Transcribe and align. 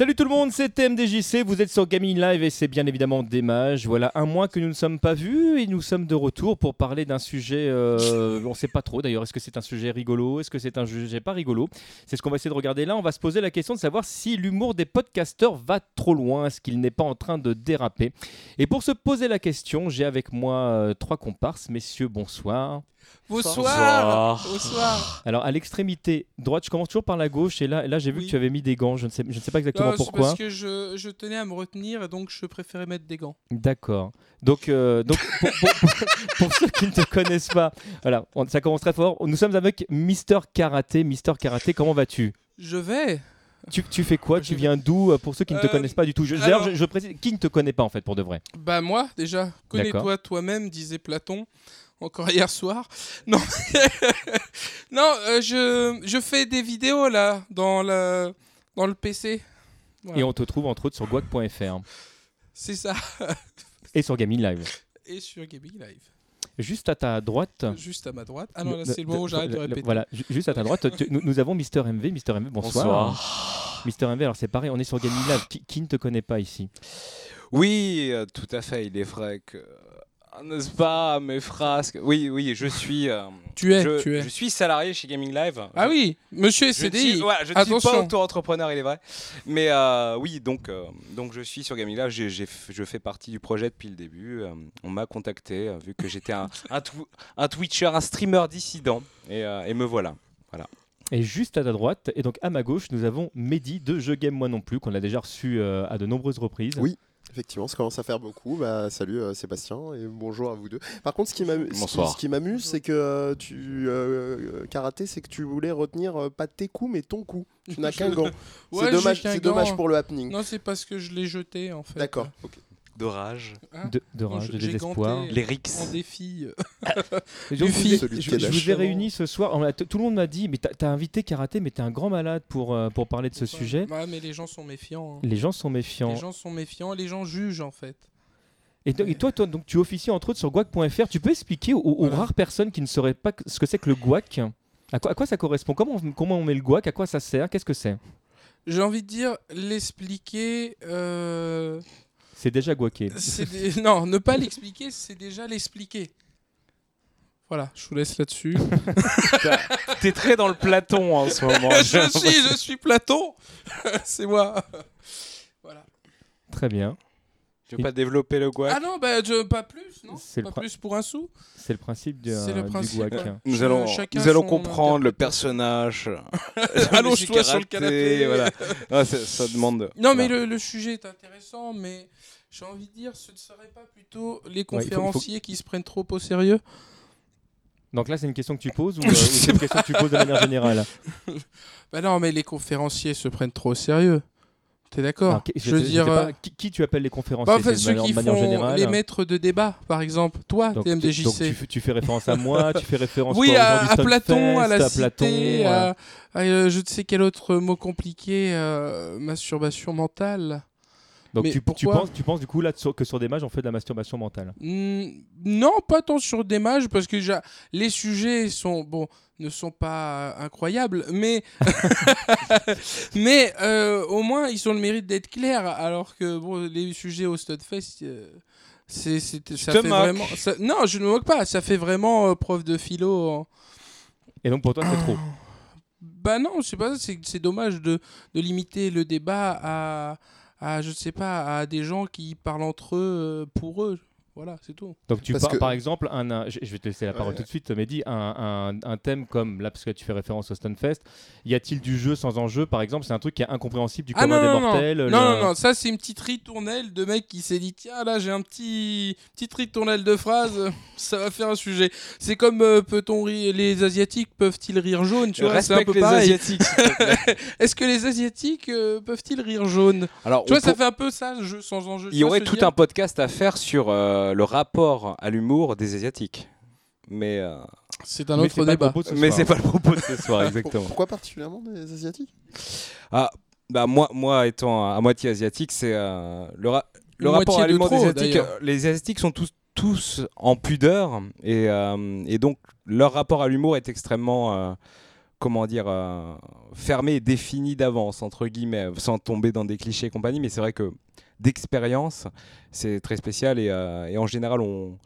Salut 0.00 0.14
tout 0.14 0.24
le 0.24 0.30
monde, 0.30 0.50
c'est 0.50 0.70
TMDJC, 0.70 1.44
vous 1.44 1.60
êtes 1.60 1.70
sur 1.70 1.86
Gaming 1.86 2.18
Live 2.18 2.42
et 2.42 2.48
c'est 2.48 2.68
bien 2.68 2.86
évidemment 2.86 3.22
Démage. 3.22 3.86
Voilà 3.86 4.10
un 4.14 4.24
mois 4.24 4.48
que 4.48 4.58
nous 4.58 4.68
ne 4.68 4.72
sommes 4.72 4.98
pas 4.98 5.12
vus 5.12 5.60
et 5.60 5.66
nous 5.66 5.82
sommes 5.82 6.06
de 6.06 6.14
retour 6.14 6.56
pour 6.56 6.74
parler 6.74 7.04
d'un 7.04 7.18
sujet, 7.18 7.68
euh, 7.68 8.40
on 8.46 8.48
ne 8.48 8.54
sait 8.54 8.66
pas 8.66 8.80
trop 8.80 9.02
d'ailleurs, 9.02 9.24
est-ce 9.24 9.34
que 9.34 9.40
c'est 9.40 9.58
un 9.58 9.60
sujet 9.60 9.90
rigolo, 9.90 10.40
est-ce 10.40 10.48
que 10.48 10.58
c'est 10.58 10.78
un 10.78 10.86
sujet 10.86 11.20
pas 11.20 11.34
rigolo? 11.34 11.68
C'est 12.06 12.16
ce 12.16 12.22
qu'on 12.22 12.30
va 12.30 12.36
essayer 12.36 12.48
de 12.48 12.54
regarder 12.54 12.86
là, 12.86 12.96
on 12.96 13.02
va 13.02 13.12
se 13.12 13.18
poser 13.18 13.42
la 13.42 13.50
question 13.50 13.74
de 13.74 13.78
savoir 13.78 14.06
si 14.06 14.38
l'humour 14.38 14.72
des 14.72 14.86
podcasteurs 14.86 15.56
va 15.56 15.80
trop 15.80 16.14
loin, 16.14 16.46
est-ce 16.46 16.62
qu'il 16.62 16.80
n'est 16.80 16.90
pas 16.90 17.04
en 17.04 17.14
train 17.14 17.36
de 17.36 17.52
déraper? 17.52 18.12
Et 18.56 18.66
pour 18.66 18.82
se 18.82 18.92
poser 18.92 19.28
la 19.28 19.38
question, 19.38 19.90
j'ai 19.90 20.06
avec 20.06 20.32
moi 20.32 20.54
euh, 20.54 20.94
trois 20.94 21.18
comparses, 21.18 21.68
messieurs, 21.68 22.08
bonsoir. 22.08 22.80
Bonsoir. 23.28 24.44
Bonsoir. 24.50 25.22
Alors 25.24 25.44
à 25.44 25.50
l'extrémité 25.52 26.26
droite, 26.38 26.64
je 26.64 26.70
commence 26.70 26.88
toujours 26.88 27.04
par 27.04 27.16
la 27.16 27.28
gauche 27.28 27.62
et 27.62 27.66
là, 27.68 27.86
là 27.86 27.98
j'ai 27.98 28.10
vu 28.10 28.18
Oui. 28.20 28.24
que 28.26 28.30
tu 28.30 28.36
avais 28.36 28.50
mis 28.50 28.62
des 28.62 28.76
gants. 28.76 28.96
Je 28.96 29.06
ne 29.06 29.10
sais, 29.10 29.24
je 29.28 29.34
ne 29.36 29.40
sais 29.40 29.50
pas 29.50 29.58
exactement 29.60 29.90
Non, 29.90 29.96
pourquoi. 29.96 30.20
parce 30.20 30.34
que 30.38 30.48
je, 30.50 30.94
je 30.96 31.10
tenais 31.10 31.36
à 31.36 31.44
me 31.44 31.52
retenir 31.52 32.02
et 32.02 32.08
donc 32.08 32.30
je 32.30 32.44
préférais 32.46 32.86
mettre 32.86 33.06
des 33.06 33.16
gants. 33.16 33.36
D'accord. 33.50 34.12
Donc, 34.42 34.68
euh, 34.68 35.02
donc 35.02 35.18
pour, 35.40 35.50
pour- 35.60 35.74
pour- 35.74 35.90
pour 36.38 36.52
ceux 36.54 36.68
qui 36.68 36.86
ne 36.86 36.90
te 36.92 37.02
connaissent 37.08 37.48
pas, 37.48 37.72
voilà, 38.02 38.24
on- 38.34 38.48
ça 38.48 38.60
commence 38.60 38.80
très 38.80 38.92
fort. 38.92 39.16
Nous 39.26 39.36
sommes 39.36 39.54
avec 39.54 39.84
Mister 39.90 40.38
Karaté. 40.52 41.04
Mister 41.04 41.32
Karaté, 41.38 41.72
comment 41.74 41.92
vas-tu? 41.94 42.32
Je 42.58 42.76
vais. 42.78 43.20
tu, 43.70 43.82
tu 43.84 44.02
fais 44.02 44.18
quoi? 44.18 44.40
Tu 44.40 44.54
viens 44.54 44.76
d'où 44.76 45.12
euh, 45.12 45.18
Pour 45.18 45.34
ceux 45.34 45.44
qui 45.44 45.54
ne 45.54 45.60
te 45.60 45.66
Euh, 45.66 45.70
connaissent 45.70 45.94
pas 45.94 46.04
du 46.06 46.14
tout? 46.14 46.24
Je, 46.24 46.34
alors- 46.36 46.64
je, 46.64 46.74
je 46.74 46.84
précise, 46.84 47.14
qui 47.20 47.32
ne 47.32 47.36
te 47.38 47.46
connaît 47.46 47.72
pas 47.72 47.82
en 47.84 47.88
fait 47.90 48.00
pour 48.00 48.16
de 48.16 48.22
vrai? 48.22 48.40
Bah 48.58 48.80
moi 48.80 49.08
déjà, 49.16 49.50
connais-toi 49.68 50.18
toi-même, 50.18 50.68
disait 50.70 50.98
Platon. 50.98 51.46
Encore 52.00 52.30
hier 52.30 52.48
soir. 52.48 52.88
Non, 53.26 53.38
non, 54.90 55.12
euh, 55.28 55.40
je, 55.40 56.00
je 56.04 56.20
fais 56.20 56.46
des 56.46 56.62
vidéos 56.62 57.08
là 57.08 57.44
dans 57.50 57.82
le 57.82 58.34
dans 58.76 58.86
le 58.86 58.94
PC. 58.94 59.42
Voilà. 60.04 60.20
Et 60.20 60.24
on 60.24 60.32
te 60.32 60.42
trouve 60.42 60.66
entre 60.66 60.86
autres 60.86 60.96
sur 60.96 61.06
guac.fr 61.06 61.80
C'est 62.54 62.76
ça. 62.76 62.94
et 63.94 64.02
sur 64.02 64.16
Gaming 64.16 64.40
Live. 64.40 64.66
Et 65.06 65.20
sur 65.20 65.44
Gaming 65.46 65.72
Live. 65.74 66.02
Juste 66.58 66.88
à 66.88 66.94
ta 66.94 67.20
droite. 67.20 67.64
Juste 67.76 68.06
à 68.06 68.12
ma 68.12 68.24
droite. 68.24 68.50
Ah 68.54 68.64
non, 68.64 68.76
là 68.76 68.84
c'est 68.84 69.00
le 69.02 69.06
moment 69.06 69.22
où 69.22 69.28
j'arrête 69.28 69.50
de 69.50 69.58
répéter. 69.58 69.82
Voilà, 69.82 70.06
ju- 70.12 70.24
juste 70.30 70.48
à 70.48 70.54
ta 70.54 70.62
droite, 70.62 70.86
tu- 70.96 71.06
nous, 71.10 71.20
nous 71.22 71.38
avons 71.38 71.54
Mister 71.54 71.82
MV. 71.82 72.10
Mister 72.12 72.32
MV, 72.32 72.50
bonsoir. 72.50 73.82
Mister 73.86 74.06
MV, 74.06 74.22
alors 74.22 74.36
c'est 74.36 74.48
pareil, 74.48 74.68
on 74.70 74.78
est 74.78 74.84
sur 74.84 74.98
Gaming 74.98 75.26
Live. 75.28 75.46
Qui, 75.48 75.64
qui 75.64 75.80
ne 75.80 75.86
te 75.86 75.96
connaît 75.96 76.22
pas 76.22 76.38
ici? 76.38 76.68
Oui, 77.52 78.08
euh, 78.12 78.26
tout 78.26 78.48
à 78.52 78.60
fait. 78.62 78.86
Il 78.86 78.96
est 78.96 79.02
vrai 79.04 79.40
que, 79.44 79.58
n'est-ce 80.44 80.70
pas, 80.70 81.20
mes 81.20 81.40
frasques? 81.40 81.98
Oui, 82.02 82.28
oui, 82.30 82.54
je 82.54 82.66
suis. 82.66 83.08
euh, 83.08 83.24
Tu 83.54 83.74
es, 83.74 83.82
je, 83.82 84.00
tu 84.02 84.16
es. 84.16 84.22
je 84.22 84.28
suis 84.28 84.50
salarié 84.50 84.92
chez 84.94 85.06
Gaming 85.08 85.34
Live. 85.34 85.60
Ah 85.74 85.84
Je- 85.86 85.90
oui, 85.90 86.16
monsieur 86.32 86.68
est 86.68 86.72
Je 86.78 86.86
ne 86.86 86.90
CDI. 86.90 87.10
suis, 87.12 87.20
voilà, 87.20 87.44
je 87.44 87.52
ne 87.52 87.64
suis 87.64 87.88
pas 87.88 88.00
auto-entrepreneur, 88.00 88.72
il 88.72 88.78
est 88.78 88.82
vrai. 88.82 88.98
Mais 89.46 89.68
euh, 89.70 90.16
oui, 90.16 90.40
donc, 90.40 90.68
euh, 90.68 90.84
donc 91.16 91.32
je 91.32 91.40
suis 91.40 91.62
sur 91.64 91.76
Gaming 91.76 91.96
Live. 91.96 92.08
Je 92.10 92.84
fais 92.84 92.98
partie 92.98 93.30
du 93.30 93.40
projet 93.40 93.70
depuis 93.70 93.88
le 93.88 93.96
début. 93.96 94.40
Euh, 94.42 94.54
on 94.82 94.90
m'a 94.90 95.06
contacté 95.06 95.68
euh, 95.68 95.78
vu 95.84 95.94
que 95.94 96.08
j'étais 96.08 96.32
un, 96.32 96.48
un, 96.70 96.78
tw- 96.78 97.06
un 97.36 97.48
Twitcher, 97.48 97.86
un 97.86 98.00
streamer 98.00 98.44
dissident. 98.48 99.02
Et, 99.28 99.44
euh, 99.44 99.64
et 99.64 99.74
me 99.74 99.84
voilà. 99.84 100.14
Et 101.12 101.24
juste 101.24 101.56
à 101.58 101.64
ta 101.64 101.72
droite, 101.72 102.12
et 102.14 102.22
donc 102.22 102.38
à 102.40 102.50
ma 102.50 102.62
gauche, 102.62 102.86
nous 102.92 103.02
avons 103.02 103.32
Mehdi 103.34 103.80
de 103.80 103.98
Je 103.98 104.12
Game 104.12 104.32
Moi 104.34 104.48
Non 104.48 104.60
Plus, 104.60 104.78
qu'on 104.78 104.94
a 104.94 105.00
déjà 105.00 105.18
reçu 105.18 105.58
euh, 105.58 105.84
à 105.88 105.98
de 105.98 106.06
nombreuses 106.06 106.38
reprises. 106.38 106.74
Oui. 106.78 106.96
Effectivement, 107.30 107.68
ça 107.68 107.76
commence 107.76 107.98
à 107.98 108.02
faire 108.02 108.18
beaucoup. 108.18 108.56
Bah, 108.56 108.90
salut 108.90 109.20
euh, 109.20 109.34
Sébastien 109.34 109.76
et 109.94 110.06
bonjour 110.08 110.50
à 110.50 110.54
vous 110.54 110.68
deux. 110.68 110.80
Par 111.04 111.14
contre, 111.14 111.30
ce 111.30 111.34
qui 111.34 111.44
m'amuse, 111.44 111.70
ce 111.78 111.84
qui- 111.86 112.66
c'est 112.66 112.80
que 112.80 112.92
euh, 112.92 113.34
tu 113.36 113.84
euh, 113.88 114.66
karaté, 114.66 115.06
c'est 115.06 115.20
que 115.20 115.28
tu 115.28 115.44
voulais 115.44 115.70
retenir 115.70 116.16
euh, 116.20 116.28
pas 116.30 116.46
tes 116.48 116.66
coups, 116.68 116.92
mais 116.92 117.02
ton 117.02 117.22
coup. 117.22 117.46
Tu 117.68 117.80
n'as 117.80 117.92
qu'un 117.92 118.10
gant. 118.10 118.24
Ouais, 118.72 118.86
c'est 118.86 118.90
dommage, 118.90 119.22
dommage 119.40 119.76
pour 119.76 119.88
le 119.88 119.96
happening. 119.96 120.30
Non, 120.30 120.42
c'est 120.42 120.58
parce 120.58 120.84
que 120.84 120.98
je 120.98 121.12
l'ai 121.12 121.26
jeté 121.26 121.72
en 121.72 121.82
fait. 121.84 121.98
D'accord. 121.98 122.28
ok. 122.42 122.52
D'orage. 122.96 123.54
Hein 123.72 123.88
De, 123.90 124.02
de 124.14 124.24
rage, 124.26 124.46
je- 124.48 124.52
de 124.52 124.58
désespoir. 124.58 125.24
Les 125.30 125.42
Rix. 125.44 125.60
En 125.80 125.90
défi. 125.90 126.44
euh. 126.46 126.52
Du 127.50 127.56
donc, 127.56 127.70
je 127.70 128.06
de 128.06 128.20
je, 128.20 128.38
je 128.38 128.46
vous 128.48 128.70
ai 128.70 128.74
réunis 128.74 129.10
ce 129.10 129.24
soir. 129.26 129.52
On 129.54 129.62
a- 129.62 129.72
t- 129.72 129.86
tout 129.86 129.96
le 129.98 130.04
monde 130.04 130.14
m'a 130.14 130.26
dit, 130.26 130.48
mais 130.48 130.58
t'as 130.58 130.86
as 130.86 130.90
invité 130.90 131.22
Karaté, 131.22 131.60
mais 131.60 131.70
t'es 131.70 131.80
un 131.82 131.90
grand 131.90 132.10
malade 132.10 132.42
pour, 132.48 132.74
euh, 132.74 132.90
pour 132.90 133.08
parler 133.08 133.30
de 133.30 133.34
ce 133.34 133.46
sujet. 133.46 133.86
Ouais, 133.90 134.06
mais 134.06 134.20
les 134.20 134.32
gens 134.34 134.46
sont 134.46 134.64
méfiants. 134.64 135.16
hein. 135.16 135.20
Les 135.26 135.36
gens 135.36 135.52
sont 135.52 135.70
méfiants. 135.70 136.10
Les 136.12 136.16
gens 136.20 136.32
sont 136.32 136.50
méfiants, 136.50 136.92
les 136.92 137.08
gens 137.08 137.24
jugent 137.24 137.60
en 137.62 137.70
fait. 137.70 137.96
Et, 138.86 138.92
toi, 138.94 139.30
toi, 139.30 139.46
donc, 139.46 139.66
tu 139.66 139.76
officies 139.76 140.10
entre 140.10 140.30
autres 140.30 140.38
sur 140.38 140.50
guac.fr. 140.50 141.08
Tu 141.08 141.20
peux 141.20 141.30
expliquer 141.30 141.74
aux, 141.74 141.80
aux 141.80 141.96
Voilà. 142.00 142.16
rares 142.16 142.34
personnes 142.34 142.70
qui 142.70 142.80
ne 142.80 142.86
sauraient 142.86 143.14
pas 143.14 143.32
ce 143.46 143.58
que 143.60 143.66
c'est 143.66 143.78
que 143.78 143.88
le 143.90 143.94
guac 143.94 144.40
à 144.92 144.98
quoi, 144.98 145.12
à 145.12 145.14
quoi 145.14 145.24
ça 145.26 145.36
correspond? 145.36 145.72
Comment 145.74 146.00
on, 146.02 146.12
comment 146.12 146.36
on 146.38 146.44
met 146.44 146.54
le 146.54 146.62
guac 146.62 146.86
À 146.86 146.92
quoi 146.92 147.06
ça 147.06 147.20
sert? 147.20 147.48
Qu'est-ce 147.48 147.64
que 147.64 147.74
c'est? 147.74 147.96
J'ai 148.66 148.82
envie 148.82 149.02
de 149.02 149.06
dire, 149.06 149.36
l'expliquer. 149.50 150.76
euh, 150.84 151.80
C'est 152.42 152.50
déjà 152.50 152.74
guaqué. 152.74 153.12
Non, 153.82 154.06
ne 154.06 154.16
pas 154.16 154.38
l'expliquer, 154.38 154.90
c'est 154.90 155.14
déjà 155.14 155.46
l'expliquer. 155.46 156.10
Voilà, 157.50 157.70
je 157.74 157.86
vous 157.88 157.96
laisse 157.96 158.16
là-dessus. 158.16 158.56
T'es 160.00 160.12
très 160.12 160.36
dans 160.36 160.48
le 160.48 160.54
Platon 160.54 161.14
en 161.18 161.28
ce 161.28 161.44
moment. 161.44 161.70
je 161.82 162.08
suis, 162.18 162.42
je 162.48 162.56
suis 162.56 162.76
Platon. 162.78 163.34
c'est 164.04 164.24
moi. 164.24 164.64
Voilà. 165.62 165.84
Très 166.50 166.68
bien. 166.70 166.96
Tu 167.68 167.76
veux 167.76 167.82
pas 167.82 167.92
développer 167.92 168.38
le 168.38 168.50
guac? 168.50 168.72
Ah 168.74 168.80
non, 168.80 168.96
bah, 168.98 169.22
je- 169.22 169.42
pas 169.42 169.62
plus, 169.62 170.02
non 170.04 170.16
C'est 170.16 170.40
le 170.40 170.50
Pas 170.50 170.60
plus 170.62 170.76
pour 170.78 170.96
un 170.96 171.02
sou 171.02 171.28
C'est 171.56 171.74
le 171.74 171.78
principe 171.78 172.20
du, 172.22 172.32
C'est 172.32 172.54
le 172.54 172.62
du 172.62 172.70
principe, 172.70 173.00
guac. 173.00 173.12
ouais. 173.12 173.32
Nous 173.44 173.62
allons, 173.62 173.84
nous 174.14 174.28
allons 174.28 174.42
comprendre 174.44 175.04
le 175.04 175.12
personnage. 175.12 176.10
Allonge-toi 176.90 177.44
sur 177.44 177.58
le 177.58 177.64
canapé. 177.66 178.26
Voilà. 178.26 178.50
Ah, 178.90 179.04
ça, 179.04 179.18
ça 179.18 179.46
demande. 179.46 179.90
Non, 179.96 180.14
mais 180.14 180.26
voilà. 180.26 180.40
le, 180.40 180.46
le 180.46 180.58
sujet 180.58 180.94
est 180.94 181.04
intéressant, 181.04 181.72
mais 181.74 182.08
j'ai 182.50 182.64
envie 182.64 182.86
de 182.88 182.92
dire, 182.92 183.14
ce 183.14 183.32
ne 183.32 183.36
serait 183.36 183.70
pas 183.74 183.82
plutôt 183.92 184.42
les 184.46 184.60
Ouais, 184.60 184.64
faut- 184.64 184.76
conférenciers 184.76 185.40
qui 185.40 185.56
se 185.56 185.62
prennent 185.62 185.84
trop 185.84 186.06
au 186.10 186.18
sérieux? 186.18 186.58
Donc 187.92 188.08
là, 188.08 188.16
c'est 188.16 188.26
une 188.26 188.34
question 188.34 188.56
que 188.56 188.62
tu 188.62 188.70
poses 188.70 188.98
ou, 188.98 189.02
euh, 189.06 189.10
ou 189.10 189.14
c'est 189.14 189.50
une 189.52 189.58
question 189.58 189.80
que 189.80 189.86
tu 189.86 189.92
poses 189.94 190.10
de 190.10 190.16
manière 190.16 190.40
générale? 190.40 190.84
Bah 191.92 192.00
non, 192.00 192.20
mais 192.20 192.30
les 192.30 192.44
conférenciers 192.44 193.14
se 193.14 193.26
prennent 193.28 193.50
trop 193.50 193.70
au 193.70 193.74
sérieux. 193.74 194.22
T'es 194.90 195.02
d'accord? 195.02 195.30
Alors, 195.30 195.42
qui- 195.44 195.52
Je 195.56 195.70
veux 195.76 195.82
dire, 195.82 196.04
pas, 196.06 196.26
euh, 196.26 196.32
qui, 196.42 196.50
qui 196.52 196.70
tu 196.72 196.82
appelles 196.82 197.02
les 197.04 197.10
conférenciers 197.10 197.52
bah, 197.54 197.60
en 197.60 197.62
fait, 197.62 197.76
ceux 197.76 197.90
manière- 197.94 198.04
qui 198.04 198.12
font 198.12 198.36
générale 198.36 198.76
les 198.78 198.86
maîtres 198.88 199.24
de 199.24 199.36
débat, 199.36 199.76
par 199.86 200.00
exemple. 200.02 200.40
Toi, 200.48 200.70
Donc, 200.72 200.84
TMDJC. 200.84 201.22
donc 201.24 201.36
tu, 201.36 201.52
fais- 201.54 201.66
tu 201.66 201.80
fais 201.80 201.92
référence 201.92 202.28
à 202.28 202.34
moi, 202.36 202.72
tu 202.74 202.84
fais 202.84 202.96
référence 202.96 203.36
oui, 203.38 203.54
à, 203.56 203.84
du 203.84 203.90
à 203.92 203.96
Platon, 203.96 204.58
à 204.58 204.66
la 204.66 204.84
à 204.84 204.90
Platon, 204.90 205.26
cité, 205.26 205.64
à- 205.64 205.90
à, 205.90 205.94
à, 206.34 206.42
euh, 206.42 206.70
je 206.70 206.80
ne 206.80 206.84
sais 206.86 207.04
quel 207.04 207.22
autre 207.22 207.56
mot 207.56 207.76
compliqué, 207.76 208.52
euh, 208.52 209.18
masturbation 209.20 209.92
mentale. 209.92 210.64
Donc 211.32 211.44
Mais 211.44 211.50
tu, 211.50 211.60
penses, 211.60 212.12
tu 212.12 212.22
penses 212.22 212.40
du 212.40 212.46
coup 212.46 212.60
là 212.60 212.72
que 212.72 213.04
sur 213.04 213.18
des 213.18 213.28
mages 213.28 213.44
on 213.44 213.48
fait 213.48 213.60
de 213.60 213.66
la 213.66 213.72
masturbation 213.72 214.18
mentale? 214.18 214.52
Hmm, 214.60 215.04
non, 215.44 215.72
pas 215.86 216.02
tant 216.02 216.18
sur 216.18 216.44
des 216.44 216.58
mages, 216.58 216.88
parce 216.88 217.06
que 217.06 217.16
déjà, 217.16 217.42
les 217.72 217.88
sujets 217.88 218.48
sont, 218.48 218.82
bon, 218.82 219.06
ne 219.38 219.48
sont 219.48 219.70
pas 219.70 220.34
incroyables, 220.38 221.04
mais, 221.12 221.44
mais 223.14 223.54
euh, 223.60 224.04
au 224.06 224.22
moins, 224.22 224.48
ils 224.48 224.68
ont 224.68 224.72
le 224.72 224.80
mérite 224.80 225.06
d'être 225.06 225.28
clairs, 225.28 225.66
alors 225.66 226.16
que 226.16 226.36
bon, 226.38 226.66
les 226.66 226.92
sujets 226.92 227.26
au 227.26 227.36
Studfest, 227.36 228.02
euh, 228.02 228.28
c'est, 228.88 229.20
ça 229.20 229.72
fait 229.72 229.88
vraiment... 229.88 230.26
ça- 230.36 230.56
non, 230.58 230.86
je 230.86 230.98
ne 230.98 231.04
me 231.04 231.10
moque 231.10 231.24
pas, 231.24 231.44
ça 231.44 231.60
fait 231.60 231.76
vraiment 231.76 232.30
euh, 232.30 232.34
prof 232.34 232.64
de 232.64 232.76
philo. 232.76 233.30
hein. 233.32 233.46
Et 234.42 234.50
donc 234.50 234.62
pour 234.62 234.74
toi 234.74 234.82
c'est 234.90 234.96
trop? 235.04 235.16
Bah 236.00 236.38
non, 236.38 236.60
je 236.62 236.66
sais 236.68 236.76
pas, 236.76 236.98
c'est, 236.98 237.20
c'est 237.22 237.38
dommage 237.38 237.80
de, 237.82 237.98
de 238.34 238.40
limiter 238.40 238.90
le 238.90 239.04
débat 239.04 239.60
à, 239.62 240.16
à, 240.60 240.82
je 240.82 240.90
sais 240.90 241.12
pas, 241.12 241.58
à 241.58 241.66
des 241.66 241.82
gens 241.82 242.06
qui 242.06 242.34
parlent 242.34 242.62
entre 242.62 242.96
eux 242.96 242.98
euh, 242.98 243.46
pour 243.58 243.84
eux. 243.84 243.98
Voilà, 244.42 244.56
c'est 244.66 244.72
tout. 244.74 244.96
Donc 245.06 245.20
tu 245.20 245.34
parles 245.34 245.52
que- 245.52 245.58
par 245.58 245.70
exemple, 245.70 246.08
un, 246.10 246.30
un- 246.30 246.48
je 246.48 246.58
vais 246.64 246.78
te 246.78 246.88
laisser 246.88 247.04
la 247.04 247.12
parole 247.12 247.32
Ouais. 247.32 247.36
tout 247.36 247.42
de 247.42 247.48
suite, 247.48 247.70
Mehdi, 247.70 248.02
un, 248.06 248.72
un, 248.82 248.90
un 248.90 248.96
thème 248.96 249.26
comme 249.26 249.60
là 249.60 249.70
parce 249.70 249.84
que 249.84 249.90
tu 249.90 250.02
fais 250.02 250.14
référence 250.14 250.50
au 250.50 250.54
Stunfest, 250.54 251.02
y 251.44 251.54
a-t-il 251.54 251.82
du 251.82 251.98
jeu 251.98 252.16
sans 252.16 252.38
enjeu 252.38 252.64
par 252.64 252.80
exemple? 252.80 253.04
C'est 253.04 253.12
un 253.12 253.18
truc 253.18 253.34
qui 253.34 253.42
est 253.42 253.50
incompréhensible 253.50 254.08
du 254.08 254.14
Ah 254.16 254.22
commun 254.22 254.36
non, 254.36 254.42
des 254.42 254.48
non, 254.54 254.60
mortels. 254.60 254.96
non, 254.98 255.04
le- 255.04 255.10
non, 255.10 255.42
non, 255.42 255.54
ça 255.54 255.74
c'est 255.74 255.90
une 255.90 255.98
petite 255.98 256.20
ritournelle 256.20 256.94
de 256.94 257.04
mec 257.04 257.28
qui 257.28 257.42
s'est 257.42 257.58
dit 257.58 257.74
tiens 257.74 258.02
là 258.02 258.18
j'ai 258.18 258.30
un 258.30 258.40
petit 258.40 259.14
petite 259.34 259.52
ritournelle 259.52 260.04
de 260.04 260.16
phrase, 260.16 260.70
ça 260.96 261.18
va 261.18 261.30
faire 261.30 261.48
un 261.50 261.54
sujet. 261.54 261.90
C'est 262.18 262.36
comme 262.36 262.62
euh, 262.62 262.80
peut-on 262.80 263.22
rire, 263.24 263.54
les 263.54 263.84
asiatiques 263.84 264.30
peuvent-ils 264.38 264.78
rire 264.78 265.04
jaune, 265.04 265.32
tu 265.32 265.42
vois, 265.42 265.60
c'est 265.60 265.74
un 265.74 265.84
peu 265.84 265.92
les 265.92 266.00
pareil. 266.00 266.32
asiatiques. 266.32 266.62
Est-ce 267.58 267.74
que 267.76 267.84
les 267.84 268.06
asiatiques 268.06 268.70
euh, 268.70 269.00
peuvent-ils 269.02 269.40
rire 269.42 269.66
jaune? 269.66 270.08
Alors, 270.24 270.44
Tu 270.46 270.52
vois, 270.54 270.58
on 270.62 270.64
ça 270.64 270.74
fait 270.74 270.84
un 270.84 270.92
peu 270.92 271.10
ça, 271.10 271.34
jeu 271.42 271.60
sans 271.60 271.86
enjeu. 271.88 272.08
il 272.12 272.18
y 272.18 272.24
aurait 272.24 272.40
tout 272.40 272.56
un 272.62 272.70
podcast 272.72 273.18
à 273.18 273.28
faire 273.28 273.56
sur 273.58 273.90
euh, 273.90 274.29
le 274.34 274.44
rapport 274.44 275.16
à 275.18 275.30
l'humour 275.30 275.76
des 275.76 275.94
asiatiques. 275.94 276.48
Mais, 277.08 277.38
euh, 277.38 277.58
C'est 278.04 278.30
un 278.30 278.36
Mais 278.36 278.44
autre 278.44 278.64
débat. 278.64 278.92
ce 279.04 279.14
mais 279.14 279.30
c'est 279.30 279.44
pas 279.44 279.56
le 279.56 279.62
propos 279.62 279.94
de 279.94 280.00
ce 280.00 280.16
soir, 280.16 280.42
exactement. 280.46 280.84
Pourquoi 280.84 281.06
particulièrement 281.06 281.60
des 281.60 281.92
Asiatiques? 281.92 282.32
Ah, 283.10 283.30
bah 283.68 283.86
moi, 283.86 284.08
moi 284.12 284.46
étant 284.46 284.92
à 284.92 285.00
moitié 285.00 285.30
asiatique, 285.30 285.72
c'est 285.72 285.92
euh, 285.92 286.46
le, 286.56 286.68
ra- 286.70 286.84
le 287.18 287.28
Une 287.28 287.34
rapport 287.34 287.60
à 287.60 287.66
l'humour 287.66 287.88
des 287.90 287.96
asiatiques. 287.96 288.36
euh, 288.36 288.58
Les 288.62 288.86
asiatiques 288.86 289.18
sont 289.18 289.32
tous, 289.32 289.50
tous 289.74 290.22
en 290.36 290.54
pudeur 290.56 291.20
et, 291.42 291.68
euh, 291.68 292.22
et 292.26 292.38
donc 292.38 292.58
leur 292.86 293.12
rapport 293.12 293.42
à 293.42 293.48
l'humour 293.48 293.76
est 293.76 293.88
extrêmement 293.88 294.54
euh, 294.54 294.72
comment 295.40 295.66
dire, 295.66 295.86
fermé 296.74 297.14
et 297.14 297.20
défini 297.20 297.74
d'avance, 297.74 298.22
entre 298.22 298.46
guillemets, 298.46 298.88
sans 298.98 299.18
tomber 299.18 299.52
dans 299.52 299.64
des 299.64 299.78
clichés 299.78 300.06
et 300.08 300.10
compagnie. 300.10 300.38
Mais 300.38 300.48
c'est 300.50 300.60
vrai 300.60 300.72
que 300.74 300.92
d'expérience, 301.40 302.28
c'est 302.70 303.00
très 303.00 303.16
spécial 303.16 303.58
et, 303.58 303.66
et, 303.66 304.18
en 304.18 304.26
général, 304.26 304.60
on, 304.60 304.98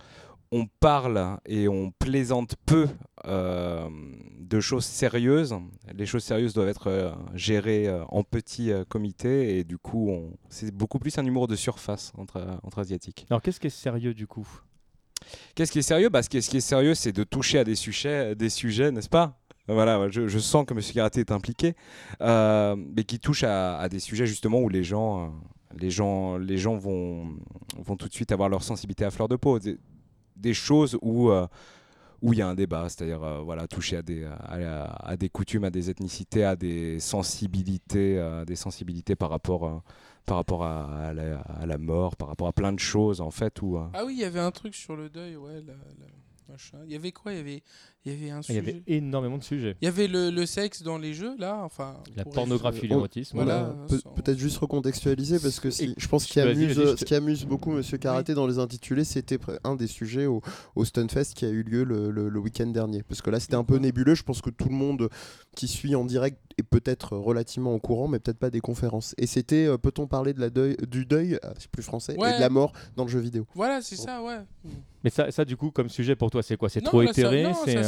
on 0.55 0.67
parle 0.67 1.39
et 1.47 1.67
on 1.67 1.91
plaisante 1.91 2.55
peu 2.65 2.87
euh, 3.27 3.89
de 4.39 4.61
choses 4.61 4.85
sérieuses. 4.85 5.57
Les 5.93 6.07
choses 6.07 6.23
sérieuses 6.23 6.55
doivent 6.55 6.69
être 6.69 6.87
euh, 6.87 7.11
gérées 7.35 7.89
euh, 7.89 8.05
en 8.09 8.23
petits 8.23 8.71
comités 8.89 9.59
et 9.59 9.65
du 9.65 9.79
coup, 9.79 10.13
c'est 10.49 10.71
beaucoup 10.73 11.01
plus 11.01 11.19
un 11.19 11.25
humour 11.25 11.49
de 11.49 11.57
surface 11.57 12.13
entre, 12.17 12.47
entre 12.63 12.79
asiatiques. 12.79 13.27
Alors, 13.31 13.43
qu'est-ce 13.43 13.59
qui 13.59 13.67
est 13.67 13.71
sérieux 13.71 14.15
du 14.15 14.29
coup? 14.29 14.47
Qu'est-ce 15.57 15.73
qui 15.73 15.81
est 15.81 15.83
sérieux? 15.83 16.09
Bah, 16.09 16.23
ce, 16.23 16.29
qui 16.29 16.37
est, 16.37 16.61
sérieux, 16.61 16.95
c'est 16.95 17.13
de 17.13 17.25
toucher 17.25 17.59
à 17.59 17.65
des 17.65 17.75
sujets, 17.75 18.37
des 18.37 18.51
sujets 18.51 18.93
n'est-ce 18.93 19.09
pas? 19.09 19.41
Voilà, 19.67 20.09
je, 20.11 20.39
sens 20.39 20.67
que 20.67 20.75
M. 20.75 20.81
Karaté 20.95 21.21
est 21.21 21.33
impliqué, 21.33 21.75
mais 22.21 23.05
qui 23.05 23.19
touche 23.19 23.43
à, 23.43 23.89
des 23.89 23.99
sujets 23.99 24.27
justement 24.27 24.61
où 24.61 24.69
les 24.69 24.85
gens, 24.85 25.33
les 25.79 25.91
gens, 25.91 26.37
les 26.37 26.59
gens 26.59 26.77
vont, 26.77 27.37
vont 27.79 27.97
tout 27.97 28.09
de 28.09 28.13
suite 28.15 28.33
avoir 28.33 28.49
leur 28.49 28.63
sensibilité 28.63 29.05
à 29.05 29.11
fleur 29.11 29.29
de 29.29 29.37
peau 29.37 29.59
des 30.37 30.55
choses 30.55 30.99
où 31.03 31.31
euh, 31.31 31.47
où 32.23 32.33
il 32.33 32.39
y 32.39 32.43
a 32.43 32.49
un 32.49 32.55
débat, 32.55 32.89
c'est-à-dire 32.89 33.23
euh, 33.23 33.41
voilà, 33.41 33.69
toucher 33.69 33.99
à 33.99 34.03
des, 34.03 34.25
à, 34.25 35.15
des 35.17 35.29
coutumes, 35.29 35.65
à 35.65 35.71
des 35.71 35.91
ethnicités, 35.91 36.43
à 36.43 36.57
des 36.57 36.99
sensibilités, 36.99 38.19
à 38.19 38.47
des 38.47 38.57
sensibilités 38.57 39.15
par 39.15 39.29
rapport, 39.29 39.67
euh, 39.67 39.79
par 40.25 40.39
rapport 40.39 40.65
à, 40.65 41.13
la, 41.13 41.79
mort, 41.79 42.17
par 42.17 42.29
rapport 42.29 42.49
à 42.49 42.55
plein 42.55 42.73
de 42.73 42.79
choses 42.79 43.21
en 43.21 43.31
fait. 43.31 43.61
Où, 43.61 43.79
Ah 43.93 44.05
oui, 44.07 44.15
il 44.15 44.21
y 44.21 44.25
avait 44.25 44.41
un 44.41 44.53
truc 44.53 44.75
sur 44.75 44.97
le 44.97 45.11
deuil, 45.11 45.37
ouais. 45.37 45.63
Il 46.85 46.93
y 46.93 46.97
avait 46.97 47.13
quoi? 47.13 47.33
Y 47.35 47.39
avait 47.39 47.63
il 48.07 48.13
y 48.13 48.17
avait 48.17 48.31
un 48.31 48.43
sujet. 48.43 48.59
Il 48.59 48.67
y 48.67 48.71
avait 48.71 48.83
énormément 48.87 49.39
de 49.39 49.43
sujets. 49.43 49.77
Il 49.81 49.87
y 49.87 49.89
avait 49.89 50.09
le, 50.09 50.31
le 50.31 50.45
sexe 50.45 50.83
dans 50.83 50.99
les 50.99 51.15
jeux, 51.15 51.35
là. 51.39 51.63
Enfin, 51.65 51.97
la 52.17 52.25
pornographie, 52.25 52.87
l'érotisme. 52.87 53.37
Voilà. 53.37 53.75
Peut-être 54.15 54.39
juste 54.39 54.59
recontextualiser, 54.59 55.39
parce 55.39 55.59
que 55.59 55.71
je 55.71 56.09
pense 56.09 56.27
qu'il 56.27 56.43
amuse, 56.43 56.97
ce 56.97 57.05
qui 57.05 57.15
amuse 57.15 57.47
beaucoup 57.47 57.71
Monsieur 57.71 57.97
Karaté 57.97 58.35
dans 58.35 58.47
les 58.47 58.59
intitulés, 58.59 59.05
c'était 59.05 59.39
un 59.65 59.75
des 59.75 59.87
sujets 59.87 60.27
au, 60.27 60.43
au 60.77 60.85
Stunfest 60.85 61.33
qui 61.35 61.47
a 61.47 61.49
eu 61.49 61.63
lieu 61.63 61.85
le, 61.85 62.11
le, 62.11 62.39
week-end 62.39 62.67
dernier. 62.67 63.03
Parce 63.03 63.23
que 63.23 63.31
là, 63.31 63.41
c'était 63.41 63.55
un 63.55 63.65
peu 63.65 63.79
nébuleux. 63.79 64.15
Je 64.15 64.23
pense 64.23 64.43
que 64.43 64.51
tout 64.51 64.69
le 64.69 64.75
monde 64.75 65.09
qui 65.57 65.67
suit 65.67 65.95
en 65.95 66.05
direct 66.05 66.39
est 66.59 66.63
peut-être 66.63 67.17
relativement 67.17 67.75
au 67.75 67.79
courant, 67.79 68.07
mais 68.09 68.19
peut-être 68.19 68.39
pas 68.39 68.51
des 68.51 68.61
conférences. 68.61 69.15
Et 69.17 69.27
c'était, 69.27 69.67
euh, 69.67 69.79
peut-on 69.79 70.07
parler 70.07 70.35
de 70.35 70.41
la 70.41 70.51
deuil, 70.51 70.77
du 70.89 71.07
deuil, 71.07 71.39
ah, 71.43 71.53
c'est 71.59 71.71
plus 71.71 71.83
français, 71.83 72.15
et 72.15 72.17
de 72.17 72.41
la 72.41 72.51
mort 72.51 72.73
dans 72.97 73.05
le 73.05 73.11
jeu 73.11 73.19
vidéo. 73.19 73.47
Voilà, 73.55 73.81
c'est 73.81 73.97
ça, 73.97 74.23
ouais. 74.23 74.39
Mais 75.03 75.11
ça, 75.11 75.31
ça, 75.31 75.45
du 75.45 75.57
coup, 75.57 75.71
comme 75.71 75.89
sujet 75.89 76.17
pour 76.17 76.31
toi, 76.31 76.43
c'est 76.43 76.57
quoi? 76.57 76.69
C'est 76.69 76.81
trop 76.81 77.03
éthéré 77.03 77.45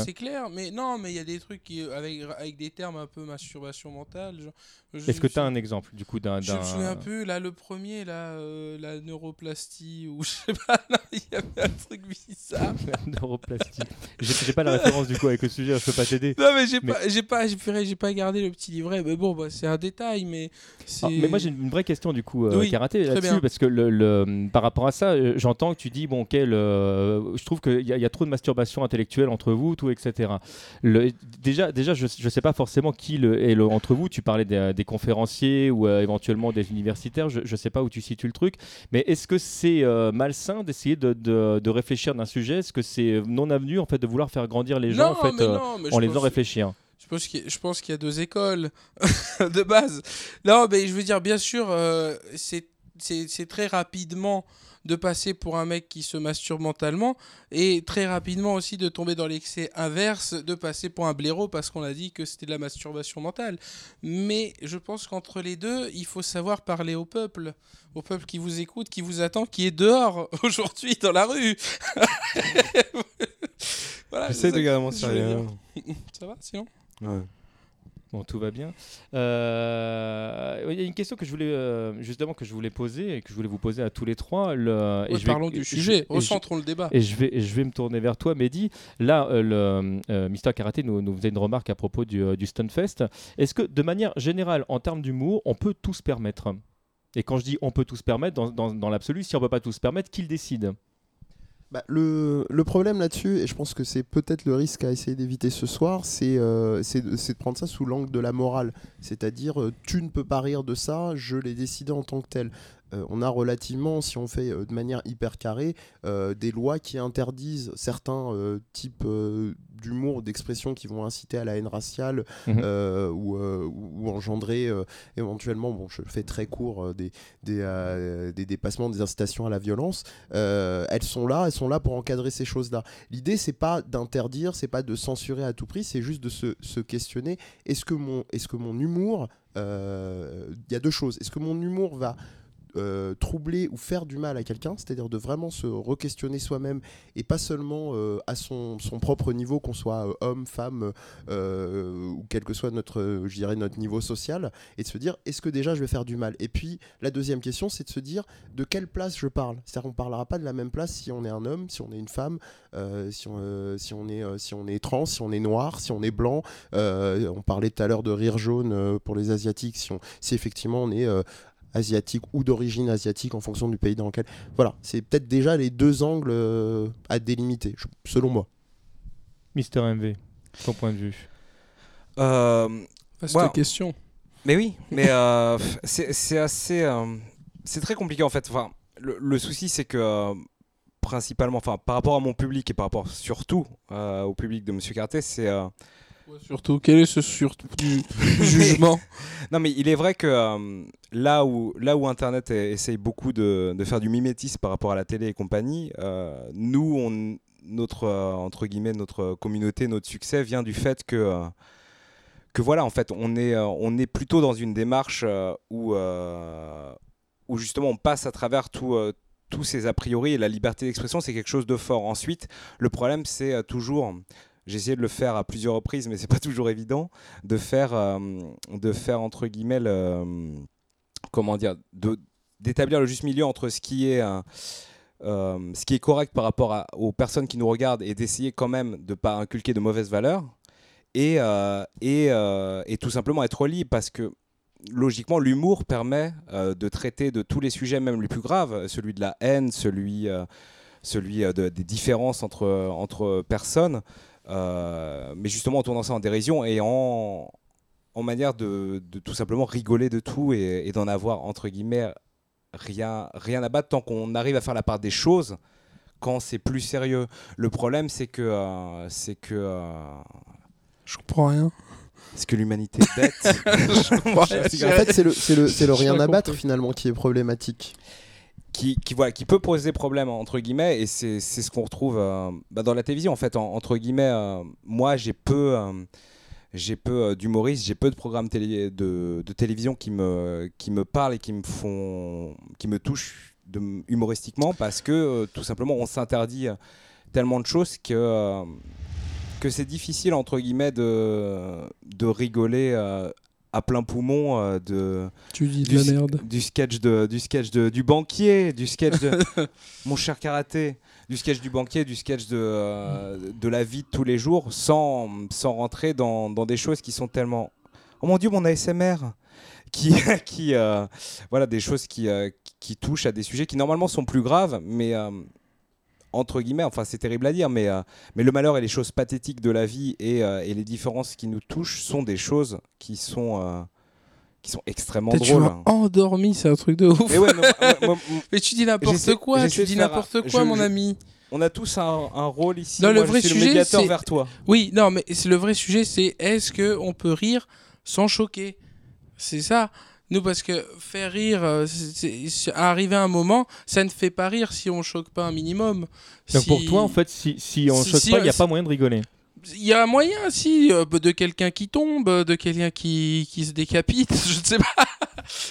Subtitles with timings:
[0.07, 0.49] c'est clair.
[0.51, 3.25] Mais non, mais il y a des trucs qui, avec, avec des termes un peu
[3.25, 4.53] masturbation mentale.
[4.95, 6.41] Est-ce que tu as un exemple du coup d'un.
[6.41, 10.53] Je me souviens un peu, là, le premier, là, euh, la neuroplastie, ou je sais
[10.67, 10.81] pas,
[11.13, 12.75] il y avait un truc bizarre.
[12.87, 13.83] la neuroplastie.
[14.21, 16.35] J'ai pas la référence du coup avec le sujet, je peux pas t'aider.
[16.39, 17.47] Non, mais j'ai pas, j'ai pas,
[17.85, 19.03] j'ai pas gardé le petit livret.
[19.03, 20.51] Mais bon, bah, c'est un détail, mais.
[21.03, 24.49] Ah, mais moi, j'ai une vraie question du coup, euh, karaté là-dessus, parce que le,
[24.53, 26.51] par rapport à ça, euh, j'entends que tu dis, bon, quel.
[26.51, 30.35] je trouve qu'il y, y, a trop de masturbation intellectuelle entre vous, tout, etc.
[30.83, 31.11] Le,
[31.41, 34.09] déjà, déjà, je ne sais pas forcément qui le, est le, entre vous.
[34.09, 37.29] Tu parlais des, conférenciers ou euh, éventuellement des universitaires.
[37.29, 38.55] Je ne sais pas où tu situes le truc.
[38.93, 42.59] Mais est-ce que c'est euh, malsain d'essayer de, de, réfléchir d'un sujet?
[42.59, 45.43] Est-ce que c'est non avenu en fait de vouloir faire grandir les gens en, fait,
[45.43, 45.59] euh,
[45.93, 46.73] en les faisant réfléchir?
[46.99, 48.71] Je pense qu'il y, a deux écoles
[49.41, 50.03] de base.
[50.45, 51.69] Non, mais je veux dire, bien sûr,
[52.35, 52.67] c'est
[53.49, 54.45] très rapidement
[54.87, 57.17] de passer pour un mec qui se masturbe mentalement
[57.51, 61.71] et très rapidement aussi de tomber dans l'excès inverse, de passer pour un blaireau parce
[61.71, 63.59] qu'on a dit que c'était de la masturbation mentale.
[64.03, 67.53] Mais je pense qu'entre les deux, il faut savoir parler au peuple,
[67.95, 71.57] au peuple qui vous écoute, qui vous attend, qui est dehors aujourd'hui dans la rue.
[74.11, 75.47] voilà, J'essaie de garder mon sérieux.
[76.19, 76.67] Ça va sinon
[77.03, 77.21] Ouais.
[78.17, 78.73] Bon, tout va bien.
[79.13, 83.17] Euh, il y a une question que je voulais euh, justement que je voulais poser
[83.17, 84.55] et que je voulais vous poser à tous les trois.
[84.55, 86.89] Le, et je parlons du sujet, recentrons le débat.
[86.93, 88.71] Et je vais, je vais me tourner vers toi, Mehdi.
[89.01, 93.05] Là, euh, le Mister Karaté nous, nous faisait une remarque à propos du, du Stunfest.
[93.37, 96.55] Est-ce que, de manière générale, en termes d'humour, on peut tout se permettre?
[97.17, 99.41] Et quand je dis on peut tout se permettre, dans, dans, dans l'absolu, si on
[99.41, 100.73] peut pas tout se permettre, qui le décide?
[101.73, 105.51] Bah, le, problème là-dessus, et je pense que c'est peut-être le risque à essayer d'éviter
[105.51, 108.73] ce soir, c'est euh, de, prendre ça sous l'angle de la morale.
[109.01, 112.29] C'est-à-dire, euh, tu ne peux pas rire de ça, je l'ai décidé en tant que
[112.29, 112.53] tel.
[112.95, 115.75] Euh, on a relativement, si on fait euh, de manière hyper carrée,
[116.05, 118.07] euh, des lois qui interdisent certains
[118.73, 119.05] types
[119.83, 122.61] d'humour, d'expressions qui vont inciter à la haine raciale mhm.
[123.13, 124.71] ou, engendrer
[125.17, 127.11] éventuellement, bon, je fais très court, des,
[127.43, 130.05] des, des, dépassements, des incitations à la violence.
[130.31, 132.83] elles sont là, elles sont là pour encadrer ces choses-là.
[133.11, 136.55] L'idée, c'est pas d'interdire, c'est pas de censurer à tout prix, c'est juste de se,
[136.61, 141.31] se questionner est-ce que, mon, est que mon humour, il y a deux choses, est-ce
[141.31, 142.17] que mon humour va
[142.77, 146.81] euh, troubler ou faire du mal à quelqu'un, c'est-à-dire de vraiment se re-questionner soi-même
[147.15, 150.93] et pas seulement euh, à son, propre niveau, qu'on soit euh, homme, femme
[151.29, 153.01] ou quel que soit notre,
[153.79, 156.37] niveau social, et de se dire est-ce que déjà je vais faire du mal?
[156.39, 159.57] Et puis la deuxième question, c'est de se dire de quelle place je parle?
[159.65, 161.93] C'est-à-dire qu'on parlera pas de la même place si on est un homme, si on
[161.93, 162.39] est une femme,
[163.11, 163.39] si, on,
[164.09, 166.43] est, trans, si on est noir, si on est blanc.
[166.73, 171.07] on parlait tout à l'heure de rire jaune pour les asiatiques, si effectivement on est
[171.77, 174.25] asiatique ou d'origine asiatique en fonction du pays dans lequel.
[174.57, 178.47] Voilà, c'est peut-être déjà les deux angles euh, à délimiter, selon moi.
[179.55, 180.15] Mister MV,
[180.65, 181.29] ton point de vue
[182.19, 182.69] euh,
[183.21, 183.95] Vaste question.
[184.45, 186.83] Mais oui, mais euh, c'est assez.
[186.83, 187.17] Euh,
[187.65, 188.49] c'est très compliqué en fait.
[188.49, 190.33] Enfin, le, souci, c'est que
[191.01, 194.95] principalement, enfin, par rapport à mon public et par rapport surtout au public de Monsieur
[194.95, 195.49] Carté, c'est
[196.41, 198.03] surtout, quel est ce surtout du
[198.45, 198.99] jugement?
[199.53, 203.75] Non, mais il est vrai que euh, là, où, là où Internet essaye beaucoup de,
[203.77, 208.05] de, faire du mimétisme par rapport à la télé et compagnie, euh, nous, on, notre,
[208.05, 211.43] euh, entre guillemets, notre communauté, notre succès vient du fait que
[212.53, 215.27] que voilà, en fait, on est, on est plutôt dans une démarche
[215.69, 218.97] où, où justement on passe à travers tout
[219.51, 222.07] tous ces a priori et la liberté d'expression, c'est quelque chose de fort.
[222.07, 224.15] Ensuite, le problème, c'est toujours,
[224.67, 227.11] j'ai essayé de le faire à plusieurs reprises, mais c'est pas toujours évident,
[227.45, 228.19] de faire,
[228.71, 229.81] de faire entre guillemets,
[231.31, 231.77] comment dire,
[232.61, 234.23] d'établir le juste milieu entre ce qui est
[235.25, 238.69] euh, ce qui est correct par rapport aux personnes qui nous regardent et d'essayer quand
[238.69, 240.45] même de ne pas inculquer de mauvaises valeurs
[241.15, 244.31] et, euh, et, euh, et, tout simplement être libre parce que
[244.93, 249.21] logiquement l'humour permet de traiter de tous les sujets même les plus graves, celui de
[249.21, 250.29] la haine, celui,
[251.03, 254.03] celui de, des différences entre, entre personnes,
[254.49, 257.51] mais justement en tournant ça en dérision et en,
[258.15, 262.13] en manière de, de, tout simplement rigoler de tout et, et d'en avoir entre guillemets
[262.73, 265.57] rien, rien à battre tant qu'on arrive à faire la part des choses
[266.21, 267.27] quand c'est plus sérieux.
[267.57, 268.43] Le problème, c'est que.
[268.43, 269.93] Euh, c'est que euh,
[271.05, 271.71] Je comprends rien.
[272.35, 273.63] C'est que l'humanité est bête.
[274.37, 277.95] en fait, c'est le, le, le rien à battre finalement qui est problématique.
[278.79, 282.83] Qui, voilà, qui peut poser problème entre guillemets et c'est ce qu'on retrouve euh, bah,
[282.83, 283.57] dans la télévision en fait.
[283.57, 284.31] Entre guillemets
[284.85, 285.75] moi j'ai peu
[286.77, 291.05] j'ai peu euh, d'humoristes, j'ai peu de programmes télé, de, télévision qui me, qui me
[291.05, 293.55] parlent et qui me font, qui me touchent
[294.09, 296.69] humoristiquement parce que euh, tout simplement on s'interdit
[297.33, 298.65] tellement de choses que, euh,
[299.61, 302.95] que c'est difficile entre guillemets de, de rigoler
[303.77, 306.41] à plein poumon de tu dis de du, la merde.
[306.45, 309.39] du sketch de du sketch de du banquier du sketch de
[310.07, 314.09] mon cher karaté du sketch du banquier, du sketch de, euh, de la vie de
[314.09, 317.73] tous les jours, sans, sans rentrer dans, dans des choses qui sont tellement...
[318.23, 319.17] Oh mon dieu, mon ASMR
[319.93, 320.15] qui,
[320.45, 321.07] qui euh,
[321.51, 324.81] voilà des choses qui, euh, qui touchent à des sujets qui normalement sont plus graves
[324.83, 325.15] mais
[326.33, 327.89] entre guillemets enfin c'est terrible à dire mais
[328.35, 331.47] mais le malheur et les choses pathétiques de la vie et, et, les différences qui
[331.47, 333.87] nous touchent sont des choses qui sont
[334.67, 335.47] qui sont extrêmement drôles.
[335.47, 337.33] Tu m'as endormi, c'est un truc de ouf.
[338.51, 341.17] Mais, tu dis n'importe quoi, tu dis n'importe quoi, mon ami.
[341.53, 343.01] On a tous un, rôle ici.
[343.03, 344.49] Non, le vrai sujet, le médiateur vers toi.
[344.67, 347.69] Oui, non, mais le vrai sujet, c'est est-ce que on peut rire
[348.05, 348.77] sans choquer?
[349.37, 349.91] C'est ça.
[350.31, 351.87] Nous, parce que faire rire, euh,
[352.75, 356.07] arriver à un moment, ça ne fait pas rire si on choque pas un minimum.
[356.53, 358.83] Donc pour toi, en fait, si, si on choque pas, il n'y a pas moyen
[358.83, 359.23] de rigoler
[359.75, 363.73] il y a moyen, si, euh, de quelqu'un qui tombe, de quelqu'un qui, qui se
[363.73, 365.05] décapite, je ne sais pas.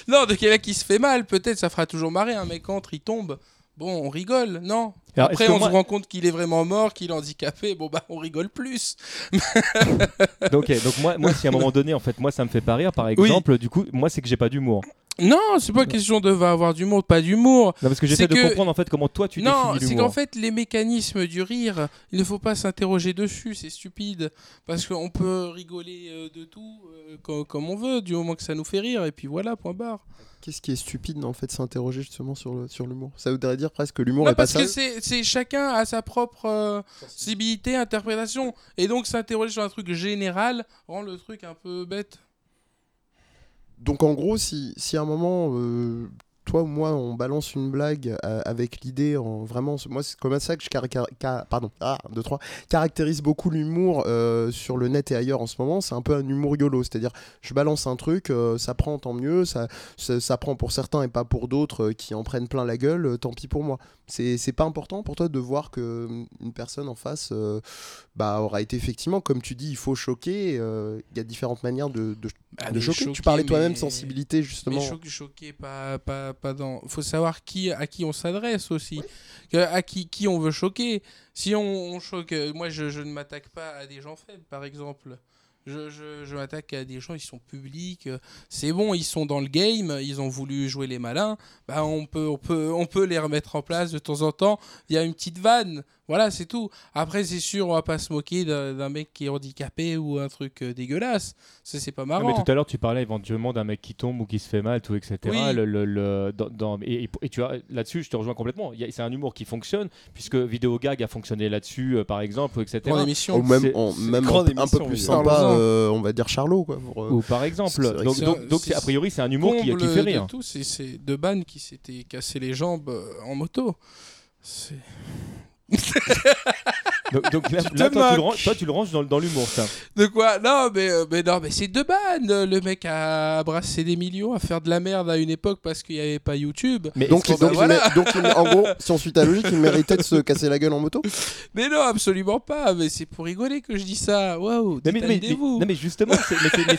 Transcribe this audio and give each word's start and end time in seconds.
non, 0.07 0.25
de 0.25 0.35
quelqu'un 0.35 0.57
qui 0.57 0.73
se 0.73 0.83
fait 0.83 0.99
mal, 0.99 1.25
peut-être, 1.25 1.57
ça 1.57 1.69
fera 1.69 1.85
toujours 1.85 2.11
marrer 2.11 2.33
un 2.33 2.45
mec 2.45 2.67
entre, 2.69 2.93
il 2.93 2.99
tombe. 2.99 3.39
Bon, 3.77 4.05
on 4.05 4.09
rigole, 4.09 4.59
non 4.63 4.93
Après, 5.17 5.49
on 5.49 5.59
se 5.59 5.69
rend 5.69 5.83
compte 5.83 6.07
qu'il 6.07 6.25
est 6.25 6.31
vraiment 6.31 6.65
mort, 6.65 6.93
qu'il 6.93 7.11
est 7.11 7.13
handicapé. 7.13 7.75
Bon, 7.75 7.89
bah, 7.91 8.03
on 8.09 8.17
rigole 8.17 8.49
plus. 8.49 8.95
donc, 10.51 10.67
donc 10.67 10.97
moi, 10.99 11.17
moi, 11.17 11.33
si 11.33 11.47
à 11.47 11.49
un 11.49 11.53
moment 11.53 11.71
donné, 11.71 11.93
en 11.93 11.99
fait, 11.99 12.19
moi, 12.19 12.31
ça 12.31 12.43
me 12.43 12.49
fait 12.49 12.61
pas 12.61 12.75
rire, 12.75 12.91
par 12.91 13.09
exemple, 13.09 13.57
du 13.57 13.69
coup, 13.69 13.85
moi, 13.91 14.09
c'est 14.09 14.21
que 14.21 14.27
j'ai 14.27 14.37
pas 14.37 14.49
d'humour. 14.49 14.83
Non, 15.19 15.59
c'est 15.59 15.71
pas 15.71 15.85
question 15.85 16.19
de 16.19 16.29
va 16.29 16.51
avoir 16.51 16.73
d'humour, 16.73 17.03
pas 17.03 17.21
d'humour. 17.21 17.67
Non, 17.81 17.89
parce 17.89 17.99
que 17.99 18.07
j'essaie 18.07 18.27
de 18.27 18.41
comprendre 18.41 18.69
en 18.69 18.73
fait 18.73 18.89
comment 18.89 19.07
toi 19.07 19.27
tu 19.27 19.41
Non, 19.41 19.73
c'est 19.79 19.95
qu'en 19.95 20.11
fait 20.11 20.35
les 20.35 20.51
mécanismes 20.51 21.25
du 21.25 21.41
rire, 21.41 21.87
il 22.11 22.19
ne 22.19 22.23
faut 22.23 22.39
pas 22.39 22.55
s'interroger 22.55 23.13
dessus, 23.13 23.55
c'est 23.55 23.69
stupide. 23.69 24.31
Parce 24.65 24.85
qu'on 24.85 25.09
peut 25.09 25.49
rigoler 25.53 26.09
euh, 26.09 26.29
de 26.33 26.43
tout 26.43 26.81
euh, 27.09 27.43
comme, 27.45 27.69
on 27.69 27.75
veut, 27.75 28.01
du 28.01 28.13
moment 28.13 28.35
que 28.35 28.43
ça 28.43 28.55
nous 28.55 28.63
fait 28.63 28.79
rire, 28.79 29.05
et 29.05 29.11
puis 29.11 29.27
voilà, 29.27 29.55
point 29.55 29.73
barre. 29.73 30.05
Qu'est-ce 30.41 30.61
qui 30.61 30.73
est 30.73 30.75
stupide 30.75 31.23
en 31.25 31.33
fait 31.33 31.51
s'interroger 31.51 32.01
justement 32.01 32.35
sur 32.35 32.53
le 32.53 32.67
sur 32.67 32.85
l'humour? 32.85 33.11
Ça 33.15 33.31
voudrait 33.31 33.57
dire 33.57 33.71
presque 33.71 33.95
que 33.95 34.03
l'humour 34.03 34.29
est 34.29 34.35
parce 34.35 34.53
pas 34.53 34.61
que 34.61 34.67
c'est 34.67 35.23
chacun 35.23 35.69
a 35.69 35.85
sa 35.85 36.01
propre 36.03 36.45
euh, 36.45 36.81
sensibilité, 36.99 37.75
interprétation, 37.75 38.53
et 38.77 38.87
donc 38.87 39.07
s'interroger 39.07 39.53
sur 39.53 39.63
un 39.63 39.69
truc 39.69 39.91
général 39.93 40.65
rend 40.87 41.01
le 41.01 41.17
truc 41.17 41.43
un 41.43 41.55
peu 41.55 41.85
bête 41.85 42.19
donc 43.79 44.03
en 44.03 44.13
gros, 44.13 44.37
si, 44.37 44.73
si 44.77 44.97
à 44.97 45.01
un 45.01 45.05
moment, 45.05 45.51
euh, 45.53 46.09
toi 46.45 46.61
ou 46.61 46.67
moi, 46.67 46.93
on 46.93 47.15
balance 47.15 47.55
une 47.55 47.71
blague 47.71 48.15
euh, 48.23 48.41
avec 48.45 48.81
l'idée 48.83 49.17
en 49.17 49.43
vraiment. 49.43 49.75
Moi, 49.89 50.03
c'est 50.03 50.17
comme 50.17 50.39
ça 50.39 50.55
que 50.55 50.63
je 50.63 50.69
pardon, 51.49 51.71
ah, 51.81 51.97
deux, 52.11 52.23
trois, 52.23 52.39
caractérise 52.69 53.21
beaucoup 53.21 53.49
l'humour 53.49 54.03
euh, 54.05 54.51
sur 54.51 54.77
le 54.77 54.87
net 54.87 55.11
et 55.11 55.15
ailleurs 55.15 55.41
en 55.41 55.47
ce 55.47 55.55
moment. 55.59 55.81
C'est 55.81 55.95
un 55.95 56.01
peu 56.01 56.15
un 56.15 56.27
humour 56.27 56.55
YOLO. 56.57 56.83
C'est-à-dire, 56.83 57.11
je 57.41 57.53
balance 57.53 57.87
un 57.87 57.95
truc, 57.95 58.31
ça 58.57 58.73
prend 58.73 58.97
tant 58.99 59.13
mieux, 59.13 59.45
ça, 59.45 59.67
ça, 59.97 60.37
prend 60.37 60.55
pour 60.55 60.71
certains 60.71 61.03
et 61.03 61.07
pas 61.07 61.23
pour 61.23 61.47
d'autres 61.47 61.91
qui 61.91 62.13
en 62.13 62.23
prennent 62.23 62.47
plein 62.47 62.65
la 62.65 62.77
gueule, 62.77 63.17
tant 63.19 63.31
pis 63.31 63.47
pour 63.47 63.63
moi. 63.63 63.77
C'est 64.07 64.53
pas 64.55 64.65
important 64.65 65.01
pour 65.01 65.15
toi 65.15 65.29
de 65.29 65.39
voir 65.39 65.71
que 65.71 66.07
mm, 66.07 66.27
une 66.41 66.53
personne 66.53 66.87
en 66.87 66.95
face 66.95 67.33
bah, 68.15 68.39
aura 68.41 68.61
été 68.61 68.77
effectivement, 68.77 69.21
comme 69.21 69.41
tu 69.41 69.55
dis, 69.55 69.69
il 69.69 69.77
faut 69.77 69.95
choquer. 69.95 70.53
Il 70.55 71.17
y 71.17 71.19
a 71.19 71.23
différentes 71.23 71.63
manières 71.63 71.89
de, 71.89 72.13
de, 72.13 72.29
bah, 72.57 72.79
choquer. 72.79 73.11
Tu 73.11 73.21
parlais 73.21 73.43
toi-même 73.43 73.73
de 73.73 73.77
sensibilité, 73.77 74.43
justement. 74.43 74.79
Mais 74.79 75.09
choquer, 75.09 75.53
pas, 75.53 75.97
pas, 75.99 76.33
pas 76.35 76.53
dans. 76.53 76.81
faut 76.87 77.01
savoir 77.01 77.43
qui, 77.43 77.71
à 77.71 77.87
qui 77.87 78.05
on 78.05 78.13
s'adresse 78.13 78.71
aussi. 78.71 79.01
À 79.53 79.81
qui, 79.81 80.07
qui 80.07 80.27
on 80.27 80.39
veut 80.39 80.51
choquer. 80.51 81.01
Si 81.33 81.55
on, 81.55 81.99
choque. 81.99 82.33
Moi, 82.53 82.69
je, 82.69 82.89
je 82.89 83.01
ne 83.01 83.11
m'attaque 83.11 83.49
pas 83.49 83.71
à 83.71 83.87
des 83.87 84.01
gens 84.01 84.15
faibles, 84.15 84.43
par 84.49 84.65
exemple. 84.65 85.17
Je, 85.65 85.89
je, 85.89 86.25
je 86.25 86.35
m'attaque 86.35 86.73
à 86.73 86.85
des 86.85 86.99
gens, 86.99 87.15
ils 87.15 87.19
sont 87.19 87.39
publics. 87.39 88.07
C'est 88.49 88.71
bon, 88.71 88.93
ils 88.93 89.03
sont 89.03 89.25
dans 89.25 89.39
le 89.39 89.47
game, 89.47 89.97
ils 90.01 90.21
ont 90.21 90.29
voulu 90.29 90.69
jouer 90.69 90.85
les 90.85 90.99
malins. 90.99 91.37
Bah, 91.67 91.83
on, 91.83 92.05
peut, 92.05 92.27
on, 92.27 92.37
peut, 92.37 92.71
on 92.71 92.85
peut 92.85 93.05
les 93.05 93.17
remettre 93.17 93.55
en 93.55 93.63
place 93.63 93.91
de 93.91 93.97
temps 93.97 94.21
en 94.21 94.31
temps. 94.31 94.59
Il 94.89 94.95
y 94.95 94.97
a 94.97 95.03
une 95.03 95.13
petite 95.13 95.39
vanne. 95.39 95.83
Voilà, 96.07 96.29
c'est 96.29 96.45
tout. 96.45 96.69
Après, 96.93 97.23
c'est 97.23 97.39
sûr, 97.39 97.67
on 97.67 97.73
va 97.73 97.81
pas 97.81 97.97
se 97.97 98.13
moquer 98.13 98.45
d'un 98.45 98.89
mec 98.89 99.09
qui 99.13 99.25
est 99.25 99.29
handicapé 99.29 99.97
ou 99.97 100.19
un 100.19 100.27
truc 100.27 100.61
euh, 100.61 100.73
dégueulasse. 100.73 101.35
Ça, 101.63 101.79
c'est 101.79 101.91
pas 101.91 102.05
marrant. 102.05 102.27
mais 102.27 102.33
tout 102.33 102.49
à 102.49 102.53
l'heure, 102.53 102.65
tu 102.65 102.77
parlais 102.77 103.01
éventuellement 103.01 103.53
d'un 103.53 103.63
mec 103.63 103.81
qui 103.81 103.95
tombe 103.95 104.21
ou 104.21 104.25
qui 104.25 104.37
se 104.37 104.47
fait 104.47 104.61
mal, 104.61 104.81
tout, 104.81 104.95
etc. 104.95 105.17
Le, 105.53 105.65
le, 105.65 106.31
dans, 106.31 106.79
et, 106.81 107.09
tu 107.31 107.39
vois, 107.39 107.53
là-dessus, 107.69 108.03
je 108.03 108.09
te 108.09 108.17
rejoins 108.17 108.35
complètement. 108.35 108.71
C'est 108.91 109.01
un 109.01 109.11
humour 109.11 109.33
qui 109.33 109.45
fonctionne, 109.45 109.89
puisque 110.13 110.35
Vidéo 110.35 110.77
Gag 110.77 111.01
a 111.01 111.07
fonctionné 111.07 111.49
là-dessus, 111.49 111.97
euh, 111.97 112.03
par 112.03 112.21
exemple, 112.21 112.61
etc. 112.61 112.81
Grande 112.85 113.01
émission. 113.01 113.37
Ou 113.37 113.43
même, 113.43 113.71
même 113.97 114.27
un 114.57 114.67
peu 114.67 114.79
plus 114.85 114.97
sympa, 114.97 115.41
euh, 115.51 115.89
on 115.89 116.01
va 116.01 116.13
dire 116.13 116.29
Charlot. 116.29 116.65
Quoi, 116.65 116.77
ou 116.95 117.21
par 117.21 117.43
exemple. 117.43 118.03
Donc, 118.03 118.19
donc, 118.47 118.71
a 118.71 118.81
priori, 118.81 119.09
c'est 119.09 119.21
un 119.21 119.31
humour 119.31 119.55
qui, 119.55 119.75
qui 119.75 119.87
fait 119.87 120.01
rire. 120.01 120.27
C'est 120.41 121.03
De 121.03 121.15
Ban 121.15 121.41
qui 121.41 121.59
s'était 121.59 122.03
cassé 122.03 122.39
les 122.39 122.53
jambes 122.53 122.93
en 123.25 123.33
moto. 123.33 123.75
C'est. 124.41 124.75
Donc, 127.31 127.51
là, 127.51 127.63
toi, 127.63 127.89
tu 128.55 128.65
le, 128.65 128.71
ranges 128.71 128.91
dans, 128.91 129.03
dans 129.03 129.19
l'humour, 129.19 129.47
ça. 129.47 129.65
De 129.95 130.05
quoi? 130.05 130.37
Non, 130.39 130.69
mais, 130.73 130.89
euh, 130.89 131.05
mais 131.09 131.23
non, 131.23 131.39
mais 131.41 131.49
c'est 131.49 131.67
de 131.67 131.81
ban. 131.81 131.95
Le 132.21 132.59
mec 132.61 132.85
a 132.85 133.43
brassé 133.43 133.83
des 133.83 133.95
millions 133.95 134.33
à 134.33 134.39
faire 134.39 134.61
de 134.61 134.69
la 134.69 134.79
merde 134.79 135.09
à 135.09 135.17
une 135.17 135.29
époque 135.29 135.59
parce 135.63 135.81
qu'il 135.81 135.95
n'y 135.95 136.01
avait 136.01 136.19
pas 136.19 136.35
YouTube. 136.35 136.87
Mais 136.95 137.07
donc, 137.07 137.27
donc, 137.27 137.39
donc 137.95 138.07
en 138.35 138.43
gros, 138.43 138.67
si 138.79 138.91
on 138.91 138.97
suit 138.97 139.13
ta 139.13 139.25
logique, 139.25 139.47
il 139.51 139.57
méritait 139.57 139.97
de 139.97 140.03
se 140.03 140.17
casser 140.17 140.49
la 140.49 140.59
gueule 140.59 140.73
en 140.73 140.79
moto? 140.79 141.01
Mais 141.53 141.67
non, 141.69 141.81
absolument 141.81 142.39
pas. 142.39 142.73
Mais 142.73 142.89
c'est 142.89 143.05
pour 143.05 143.25
rigoler 143.25 143.61
que 143.61 143.77
je 143.77 143.83
dis 143.83 143.95
ça. 143.95 144.39
Waouh, 144.39 144.81
mais, 144.85 144.91
mais, 144.91 145.21
non, 145.39 145.59
mais 145.65 145.75
justement, 145.75 146.13